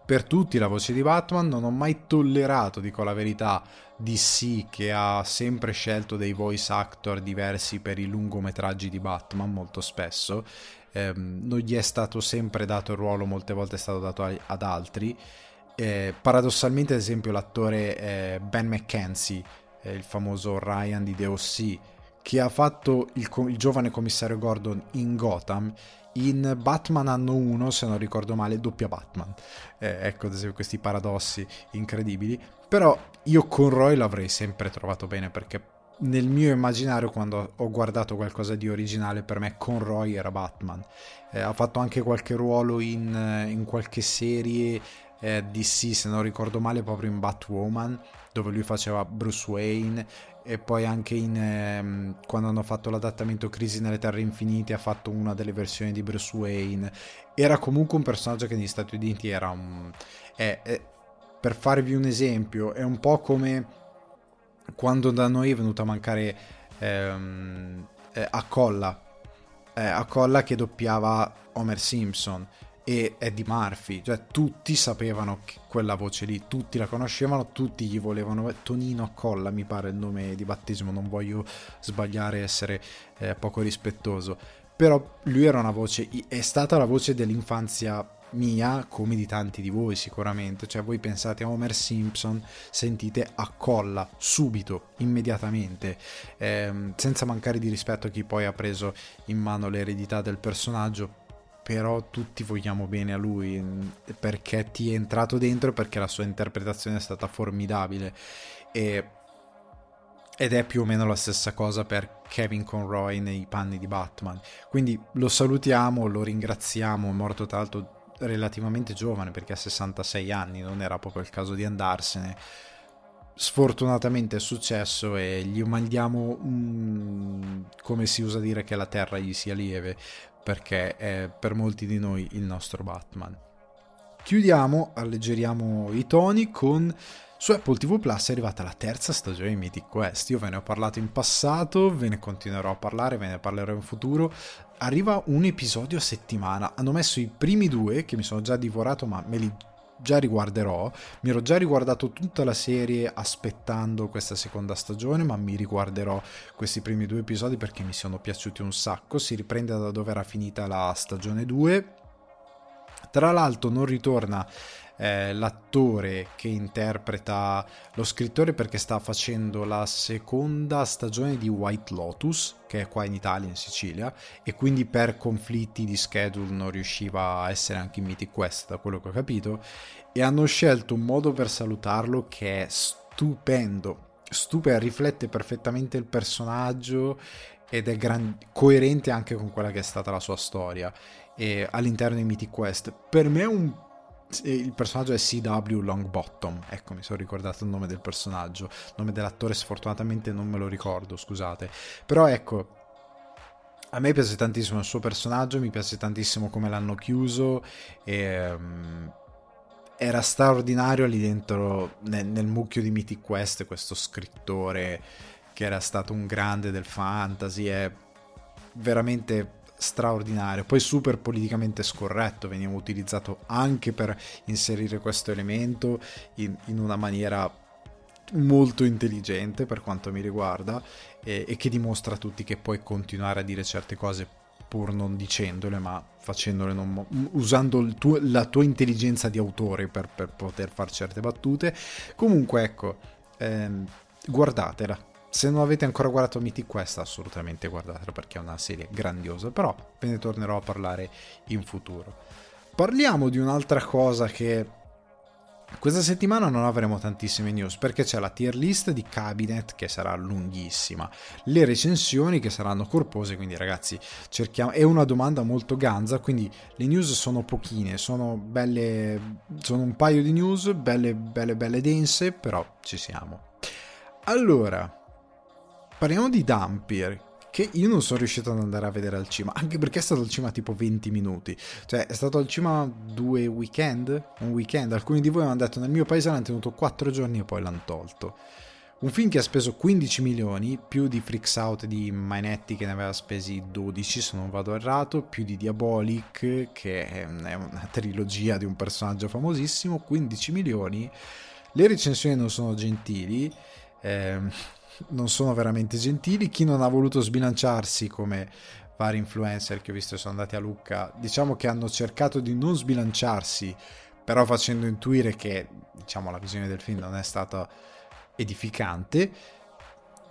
per 0.06 0.24
tutti 0.24 0.58
la 0.58 0.68
voce 0.68 0.94
di 0.94 1.02
Batman, 1.02 1.48
non 1.48 1.64
ho 1.64 1.72
mai 1.72 2.02
tollerato, 2.08 2.80
dico 2.80 3.04
la 3.04 3.14
verità, 3.14 3.64
DC 3.96 4.70
che 4.70 4.92
ha 4.92 5.24
sempre 5.24 5.72
scelto 5.72 6.18
dei 6.18 6.34
voice 6.34 6.74
actor 6.74 7.22
diversi 7.22 7.80
per 7.80 8.00
i 8.00 8.06
lungometraggi 8.06 8.90
di 8.90 9.00
Batman 9.00 9.52
molto 9.52 9.82
spesso, 9.82 10.44
eh, 10.92 11.14
non 11.16 11.60
gli 11.60 11.76
è 11.76 11.82
stato 11.82 12.20
sempre 12.20 12.66
dato 12.66 12.92
il 12.92 12.98
ruolo, 12.98 13.26
molte 13.26 13.54
volte 13.54 13.76
è 13.76 13.80
stato 13.80 14.00
dato 14.00 14.24
ad 14.24 14.62
altri. 14.62 15.18
Eh, 15.76 16.14
paradossalmente, 16.22 16.94
ad 16.94 17.00
esempio, 17.00 17.32
l'attore 17.32 17.98
eh, 17.98 18.40
Ben 18.42 18.68
McKenzie, 18.68 19.44
il 19.84 20.04
famoso 20.04 20.60
Ryan 20.60 21.04
di 21.04 21.16
The 21.16 21.26
O.C., 21.26 21.80
che 22.22 22.40
ha 22.40 22.50
fatto 22.50 23.10
il, 23.14 23.30
il 23.48 23.58
giovane 23.58 23.90
commissario 23.90 24.38
Gordon 24.38 24.82
in 24.92 25.16
Gotham, 25.16 25.74
in 26.14 26.58
Batman 26.62 27.08
anno 27.08 27.36
1, 27.36 27.70
se 27.72 27.86
non 27.88 27.98
ricordo 27.98 28.36
male, 28.36 28.60
doppia 28.60 28.88
Batman. 28.88 29.34
Eh, 29.80 29.98
ecco, 30.02 30.30
questi 30.54 30.78
paradossi 30.78 31.46
incredibili. 31.72 32.40
Però 32.68 32.98
io 33.24 33.48
con 33.48 33.70
Roy 33.70 33.96
l'avrei 33.96 34.30
sempre 34.30 34.70
trovato 34.70 35.08
bene 35.08 35.30
perché 35.30 35.74
nel 36.04 36.28
mio 36.28 36.52
immaginario, 36.52 37.10
quando 37.10 37.54
ho 37.56 37.70
guardato 37.70 38.16
qualcosa 38.16 38.56
di 38.56 38.68
originale, 38.68 39.24
per 39.24 39.40
me 39.40 39.56
Conroy 39.58 40.16
era 40.16 40.32
Batman. 40.32 40.84
Eh, 41.32 41.40
ha 41.40 41.54
fatto 41.54 41.80
anche 41.80 42.02
qualche 42.02 42.36
ruolo 42.36 42.80
in, 42.80 43.16
eh, 43.16 43.50
in 43.50 43.64
qualche 43.64 44.02
serie 44.02 44.82
eh, 45.24 45.42
DC, 45.50 45.96
se 45.96 46.10
non 46.10 46.22
ricordo 46.22 46.60
male, 46.60 46.84
proprio 46.84 47.10
in 47.10 47.20
Batwoman, 47.20 47.98
dove 48.34 48.52
lui 48.52 48.62
faceva 48.62 49.06
Bruce 49.06 49.50
Wayne 49.50 50.06
e 50.44 50.58
poi 50.58 50.86
anche 50.86 51.16
in, 51.16 51.38
ehm, 51.38 52.16
quando 52.28 52.50
hanno 52.50 52.62
fatto 52.62 52.90
l'adattamento 52.90 53.48
Crisi 53.48 53.80
nelle 53.80 54.00
Terre 54.00 54.20
Infinite 54.20 54.74
ha 54.74 54.78
fatto 54.78 55.12
una 55.12 55.34
delle 55.34 55.54
versioni 55.54 55.94
di 55.94 56.04
Bruce 56.04 56.36
Wayne. 56.36 56.92
Era 57.36 57.58
comunque 57.58 57.98
un 57.98 58.04
personaggio 58.04 58.48
che 58.48 58.56
negli 58.56 58.68
Stati 58.68 58.96
Uniti 58.96 59.30
era 59.30 59.50
un 59.50 59.90
è, 60.36 60.60
è, 60.62 60.82
per 61.40 61.56
farvi 61.56 61.94
un 61.94 62.04
esempio 62.04 62.74
è 62.74 62.84
un 62.84 63.00
po' 63.00 63.20
come 63.20 63.66
quando 64.76 65.12
da 65.12 65.30
noi 65.30 65.52
è 65.52 65.56
venuto 65.56 65.84
a 65.84 65.86
mancare 65.86 66.36
ehm, 66.80 67.88
eh, 68.12 68.30
Colla 68.50 69.02
eh, 69.74 70.06
Colla 70.08 70.44
che 70.44 70.56
doppiava 70.56 71.34
Homer 71.54 71.80
Simpson 71.80 72.46
e 72.84 73.16
Eddie 73.18 73.46
Murphy, 73.48 74.02
cioè 74.04 74.28
tutti 74.28 74.76
sapevano 74.76 75.40
quella 75.68 75.96
voce 75.96 76.26
lì, 76.26 76.44
tutti 76.48 76.78
la 76.78 76.88
conoscevano, 76.88 77.52
tutti 77.52 77.86
gli 77.86 78.00
volevano. 78.00 78.54
Tonino 78.62 79.12
Colla 79.14 79.52
mi 79.52 79.64
pare 79.64 79.90
il 79.90 79.96
nome 79.96 80.36
di 80.36 80.46
battesimo, 80.46 80.92
non 80.92 81.08
voglio 81.08 81.46
sbagliare 81.82 82.40
essere 82.40 82.82
eh, 83.20 83.36
poco 83.36 83.62
rispettoso, 83.62 84.38
però 84.76 85.20
lui 85.24 85.46
era 85.46 85.60
una 85.60 85.72
voce, 85.72 86.10
è 86.28 86.42
stata 86.42 86.78
la 86.78 86.86
voce 86.86 87.14
dell'infanzia 87.14 88.08
mia 88.34 88.86
come 88.90 89.16
di 89.16 89.26
tanti 89.26 89.62
di 89.62 89.70
voi 89.70 89.96
sicuramente, 89.96 90.68
cioè 90.68 90.84
voi 90.84 91.00
pensate 91.00 91.44
a 91.44 91.50
Homer 91.50 91.74
Simpson, 91.74 92.44
sentite 92.70 93.30
a 93.36 93.52
colla 93.56 94.10
subito, 94.18 94.90
immediatamente, 94.98 95.98
ehm, 96.38 96.94
senza 96.96 97.26
mancare 97.26 97.60
di 97.60 97.70
rispetto 97.70 98.08
a 98.08 98.10
chi 98.10 98.24
poi 98.24 98.46
ha 98.46 98.54
preso 98.54 98.94
in 99.26 99.38
mano 99.38 99.70
l'eredità 99.70 100.22
del 100.22 100.38
personaggio, 100.38 101.22
però 101.64 102.10
tutti 102.10 102.44
vogliamo 102.44 102.86
bene 102.88 103.14
a 103.14 103.18
lui 103.18 103.60
mm, 103.60 103.88
perché 104.20 104.70
ti 104.72 104.92
è 104.92 104.96
entrato 104.96 105.38
dentro 105.38 105.70
e 105.70 105.74
perché 105.74 105.98
la 105.98 106.08
sua 106.08 106.26
interpretazione 106.26 106.98
è 106.98 107.00
stata 107.00 107.28
formidabile. 107.28 108.14
E, 108.72 109.08
ed 110.36 110.52
è 110.52 110.64
più 110.66 110.82
o 110.82 110.86
meno 110.86 111.06
la 111.06 111.16
stessa 111.16 111.54
cosa 111.54 111.86
per 111.86 112.22
Kevin 112.28 112.64
Conroy 112.64 113.20
nei 113.20 113.46
panni 113.48 113.78
di 113.78 113.88
Batman. 113.88 114.40
Quindi 114.70 115.00
lo 115.14 115.30
salutiamo, 115.30 116.08
lo 116.08 116.24
ringraziamo 116.24 117.08
è 117.08 117.12
morto 117.12 117.46
tra 117.46 117.60
l'altro 117.60 118.02
relativamente 118.20 118.94
giovane 118.94 119.32
perché 119.32 119.54
ha 119.54 119.58
66 119.58 120.32
anni 120.32 120.62
non 120.62 120.82
era 120.82 120.98
proprio 121.00 121.22
il 121.22 121.30
caso 121.30 121.54
di 121.54 121.64
andarsene. 121.64 122.36
Sfortunatamente 123.36 124.36
è 124.36 124.40
successo 124.40 125.16
e 125.16 125.44
gli 125.44 125.64
mandiamo 125.64 126.38
un, 126.42 127.66
come 127.82 128.06
si 128.06 128.22
usa 128.22 128.40
dire 128.40 128.64
che 128.64 128.76
la 128.76 128.86
terra 128.86 129.18
gli 129.18 129.34
sia 129.34 129.56
lieve 129.56 129.98
perché 130.44 130.98
è 130.98 131.30
per 131.30 131.56
molti 131.56 131.86
di 131.86 131.98
noi 131.98 132.28
il 132.32 132.44
nostro 132.44 132.84
Batman. 132.84 133.38
Chiudiamo, 134.24 134.92
alleggeriamo 134.94 135.92
i 135.92 136.06
toni 136.06 136.52
con 136.52 136.94
su 137.44 137.52
Apple 137.52 137.76
TV 137.76 138.00
Plus 138.00 138.30
è 138.30 138.32
arrivata 138.32 138.64
la 138.64 138.72
terza 138.72 139.12
stagione 139.12 139.50
di 139.50 139.58
Mythic 139.58 139.90
Quest. 139.90 140.30
Io 140.30 140.40
ve 140.40 140.50
ne 140.50 140.56
ho 140.56 140.62
parlato 140.62 141.00
in 141.00 141.12
passato, 141.12 141.94
ve 141.94 142.08
ne 142.08 142.18
continuerò 142.18 142.72
a 142.72 142.76
parlare, 142.76 143.18
ve 143.18 143.28
ne 143.28 143.38
parlerò 143.38 143.74
in 143.74 143.82
futuro. 143.82 144.32
Arriva 144.78 145.22
un 145.26 145.44
episodio 145.44 145.98
a 145.98 146.02
settimana. 146.02 146.72
Hanno 146.74 146.94
messo 146.94 147.20
i 147.20 147.30
primi 147.38 147.68
due 147.68 148.06
che 148.06 148.16
mi 148.16 148.24
sono 148.24 148.40
già 148.40 148.56
divorato, 148.56 149.06
ma 149.06 149.22
me 149.28 149.38
li 149.38 149.54
già 150.04 150.20
riguarderò. 150.20 150.92
Mi 151.22 151.32
ero 151.32 151.42
già 151.42 151.58
riguardato 151.58 152.12
tutta 152.12 152.44
la 152.44 152.54
serie 152.54 153.12
aspettando 153.12 154.10
questa 154.10 154.36
seconda 154.36 154.76
stagione, 154.76 155.24
ma 155.24 155.36
mi 155.38 155.56
riguarderò 155.56 156.22
questi 156.56 156.82
primi 156.82 157.08
due 157.08 157.20
episodi 157.20 157.58
perché 157.58 157.82
mi 157.82 157.94
sono 157.94 158.20
piaciuti 158.20 158.62
un 158.62 158.72
sacco. 158.72 159.18
Si 159.18 159.34
riprende 159.34 159.72
da 159.72 159.90
dove 159.90 160.12
era 160.12 160.24
finita 160.24 160.68
la 160.68 160.94
stagione 160.96 161.46
2. 161.46 161.96
Tra 163.10 163.32
l'altro 163.32 163.70
non 163.70 163.86
ritorna 163.86 164.46
eh, 164.98 165.34
l'attore 165.34 166.30
che 166.36 166.48
interpreta 166.48 167.66
lo 167.96 168.04
scrittore 168.04 168.54
perché 168.54 168.78
sta 168.78 169.00
facendo 169.00 169.64
la 169.64 169.86
seconda 169.86 170.86
stagione 170.86 171.38
di 171.38 171.50
White 171.50 171.94
Lotus, 171.94 172.56
che 172.68 172.82
è 172.82 172.88
qua 172.88 173.06
in 173.06 173.14
Italia, 173.14 173.50
in 173.50 173.56
Sicilia, 173.56 174.14
e 174.44 174.54
quindi 174.54 174.86
per 174.86 175.18
conflitti 175.18 175.86
di 175.86 175.98
schedule 175.98 176.52
non 176.52 176.72
riusciva 176.72 177.42
a 177.42 177.50
essere 177.50 177.80
anche 177.80 178.00
in 178.00 178.06
Mythic 178.06 178.32
Quest, 178.32 178.70
da 178.70 178.78
quello 178.78 179.00
che 179.00 179.10
ho 179.10 179.12
capito, 179.12 179.62
e 180.12 180.22
hanno 180.22 180.46
scelto 180.46 180.94
un 180.94 181.02
modo 181.02 181.34
per 181.34 181.50
salutarlo 181.50 182.28
che 182.28 182.64
è 182.64 182.68
stupendo. 182.70 184.12
Stupendo, 184.30 184.80
riflette 184.80 185.28
perfettamente 185.28 185.98
il 185.98 186.06
personaggio 186.06 187.20
ed 187.70 187.88
è 187.88 187.98
gran- 187.98 188.38
coerente 188.52 189.10
anche 189.10 189.36
con 189.36 189.52
quella 189.52 189.72
che 189.72 189.80
è 189.80 189.84
stata 189.84 190.12
la 190.12 190.20
sua 190.20 190.38
storia 190.38 190.94
e 191.36 191.68
all'interno 191.70 192.18
di 192.18 192.24
Mythic 192.24 192.52
Quest. 192.52 192.94
Per 193.10 193.30
me 193.30 193.42
è 193.42 193.48
un 193.48 193.74
il 194.44 194.74
personaggio 194.74 195.14
è 195.14 195.18
CW 195.18 195.80
Longbottom, 195.80 196.62
ecco 196.70 196.94
mi 196.94 197.04
sono 197.04 197.20
ricordato 197.20 197.64
il 197.64 197.70
nome 197.70 197.88
del 197.88 198.00
personaggio, 198.00 198.66
il 198.66 198.94
nome 198.98 199.12
dell'attore 199.12 199.54
sfortunatamente 199.54 200.32
non 200.32 200.48
me 200.48 200.58
lo 200.58 200.68
ricordo, 200.68 201.16
scusate, 201.16 201.70
però 202.06 202.28
ecco, 202.28 202.82
a 203.92 204.00
me 204.00 204.12
piace 204.12 204.36
tantissimo 204.36 204.80
il 204.80 204.86
suo 204.86 205.00
personaggio, 205.00 205.60
mi 205.60 205.70
piace 205.70 205.98
tantissimo 205.98 206.50
come 206.50 206.68
l'hanno 206.68 206.96
chiuso 206.96 207.64
e 208.04 208.52
um, 208.52 209.14
era 209.98 210.22
straordinario 210.22 211.06
lì 211.06 211.20
dentro 211.20 211.96
nel, 212.02 212.26
nel 212.26 212.48
mucchio 212.48 212.82
di 212.82 212.90
Mythic 212.90 213.22
Quest 213.22 213.66
questo 213.66 213.94
scrittore 213.94 215.02
che 215.54 215.66
era 215.66 215.80
stato 215.80 216.12
un 216.12 216.26
grande 216.26 216.72
del 216.72 216.86
fantasy, 216.86 217.66
è 217.66 217.92
veramente 218.74 219.62
straordinario, 219.84 220.64
poi 220.64 220.80
super 220.80 221.18
politicamente 221.18 221.84
scorretto, 221.84 222.48
veniva 222.48 222.72
utilizzato 222.72 223.42
anche 223.48 223.92
per 223.92 224.18
inserire 224.46 225.00
questo 225.00 225.32
elemento 225.32 226.00
in, 226.36 226.56
in 226.66 226.80
una 226.80 226.96
maniera 226.96 227.52
molto 228.34 228.86
intelligente 228.86 229.66
per 229.66 229.82
quanto 229.82 230.12
mi 230.12 230.22
riguarda 230.22 230.82
e, 231.24 231.46
e, 231.48 231.58
che 231.58 231.70
dimostra 231.70 232.16
a 232.16 232.18
tutti 232.18 232.46
che 232.46 232.56
puoi 232.56 232.82
continuare 232.82 233.42
a 233.42 233.44
dire 233.44 233.64
certe 233.64 233.96
cose 233.96 234.26
pur 234.68 234.94
non 234.94 235.18
dicendole 235.18 235.78
ma 235.78 236.04
facendole 236.18 236.74
non, 236.74 237.06
usando 237.34 237.86
tuo, 237.96 238.18
la 238.22 238.46
tua 238.46 238.64
intelligenza 238.64 239.28
di 239.28 239.38
autore 239.38 239.88
per, 239.88 240.08
per, 240.08 240.30
poter 240.30 240.72
fare 240.74 240.90
certe 240.90 241.20
battute. 241.20 241.76
Comunque 242.16 242.64
ecco 242.64 242.98
ehm, 243.38 243.86
guardatela 244.26 245.12
se 245.34 245.50
non 245.50 245.62
avete 245.62 245.84
ancora 245.84 246.10
guardato 246.10 246.40
Mythic 246.40 246.68
Quest 246.68 247.00
assolutamente 247.00 247.68
guardatela 247.68 248.12
perché 248.12 248.38
è 248.38 248.42
una 248.42 248.60
serie 248.60 248.88
grandiosa 248.92 249.50
però 249.50 249.76
ve 250.00 250.08
ne 250.08 250.20
tornerò 250.20 250.58
a 250.58 250.62
parlare 250.62 251.10
in 251.48 251.64
futuro 251.64 252.14
parliamo 252.76 253.30
di 253.30 253.40
un'altra 253.40 253.84
cosa 253.84 254.28
che 254.28 254.82
questa 255.80 256.04
settimana 256.04 256.50
non 256.50 256.66
avremo 256.66 257.00
tantissime 257.00 257.52
news 257.52 257.78
perché 257.78 258.04
c'è 258.04 258.20
la 258.20 258.30
tier 258.30 258.54
list 258.54 258.92
di 258.92 259.04
Cabinet 259.04 259.74
che 259.74 259.88
sarà 259.88 260.16
lunghissima, 260.16 261.10
le 261.46 261.66
recensioni 261.66 262.40
che 262.40 262.52
saranno 262.52 262.86
corpose, 262.86 263.36
quindi 263.36 263.58
ragazzi 263.58 264.00
cerchiamo, 264.30 264.70
è 264.70 264.84
una 264.84 265.04
domanda 265.04 265.42
molto 265.42 265.76
ganza, 265.76 266.20
quindi 266.20 266.48
le 266.76 266.86
news 266.86 267.12
sono 267.14 267.44
pochine, 267.44 267.98
sono 267.98 268.38
belle, 268.38 269.40
sono 269.62 269.82
un 269.82 269.96
paio 269.96 270.22
di 270.22 270.32
news, 270.32 270.72
belle, 270.74 271.16
belle, 271.16 271.56
belle 271.56 271.82
dense, 271.82 272.34
però 272.34 272.78
ci 272.82 272.98
siamo. 272.98 273.52
Allora, 274.26 275.03
parliamo 276.04 276.28
di 276.28 276.44
Dampier, 276.44 277.18
che 277.50 277.70
io 277.72 277.88
non 277.88 278.02
sono 278.02 278.20
riuscito 278.20 278.52
ad 278.52 278.60
andare 278.60 278.86
a 278.86 278.92
vedere 278.92 279.16
al 279.16 279.30
cima, 279.30 279.54
anche 279.56 279.78
perché 279.78 280.00
è 280.00 280.02
stato 280.02 280.20
al 280.20 280.28
cima 280.28 280.52
tipo 280.52 280.74
20 280.74 281.10
minuti, 281.12 281.58
cioè 281.86 282.08
è 282.08 282.12
stato 282.12 282.38
al 282.38 282.46
cima 282.46 282.86
due 282.86 283.48
weekend, 283.48 284.22
un 284.40 284.50
weekend, 284.50 284.92
alcuni 284.92 285.22
di 285.22 285.30
voi 285.30 285.44
hanno 285.44 285.56
detto 285.56 285.80
nel 285.80 285.90
mio 285.90 286.04
paese 286.04 286.28
l'hanno 286.28 286.42
tenuto 286.42 286.72
4 286.72 287.10
giorni 287.10 287.40
e 287.40 287.46
poi 287.46 287.62
l'hanno 287.62 287.84
tolto. 287.86 288.36
Un 289.00 289.12
film 289.12 289.30
che 289.30 289.38
ha 289.38 289.42
speso 289.42 289.76
15 289.76 290.22
milioni, 290.22 290.78
più 290.86 291.08
di 291.08 291.22
Freaks 291.22 291.56
Out 291.56 291.86
di 291.86 292.12
Mainetti 292.12 292.76
che 292.76 292.86
ne 292.86 292.92
aveva 292.92 293.14
spesi 293.14 293.64
12 293.72 294.20
se 294.20 294.36
non 294.36 294.50
vado 294.50 294.76
errato, 294.76 295.22
più 295.22 295.46
di 295.46 295.56
Diabolic 295.56 296.74
che 296.74 297.08
è 297.08 297.24
una 297.24 297.88
trilogia 297.90 298.58
di 298.58 298.66
un 298.66 298.76
personaggio 298.76 299.30
famosissimo, 299.30 300.00
15 300.00 300.52
milioni. 300.52 301.10
Le 301.72 301.88
recensioni 301.88 302.36
non 302.36 302.50
sono 302.50 302.74
gentili. 302.74 303.50
Eh, 304.02 304.42
non 305.10 305.30
sono 305.30 305.54
veramente 305.54 305.98
gentili. 305.98 306.50
Chi 306.50 306.64
non 306.64 306.82
ha 306.82 306.88
voluto 306.88 307.22
sbilanciarsi 307.22 308.08
come 308.08 308.50
vari 308.98 309.18
influencer 309.18 309.82
che 309.82 309.92
ho 309.92 309.94
visto 309.94 310.18
sono 310.18 310.36
andati 310.36 310.56
a 310.56 310.60
Lucca, 310.60 311.14
diciamo 311.18 311.56
che 311.56 311.68
hanno 311.68 311.90
cercato 311.90 312.40
di 312.40 312.56
non 312.56 312.76
sbilanciarsi, 312.76 313.76
però 314.24 314.46
facendo 314.46 314.86
intuire 314.86 315.36
che 315.36 315.68
diciamo, 315.94 316.30
la 316.32 316.38
visione 316.38 316.68
del 316.68 316.82
film 316.82 317.00
non 317.00 317.16
è 317.16 317.24
stata 317.24 317.68
edificante. 318.36 319.32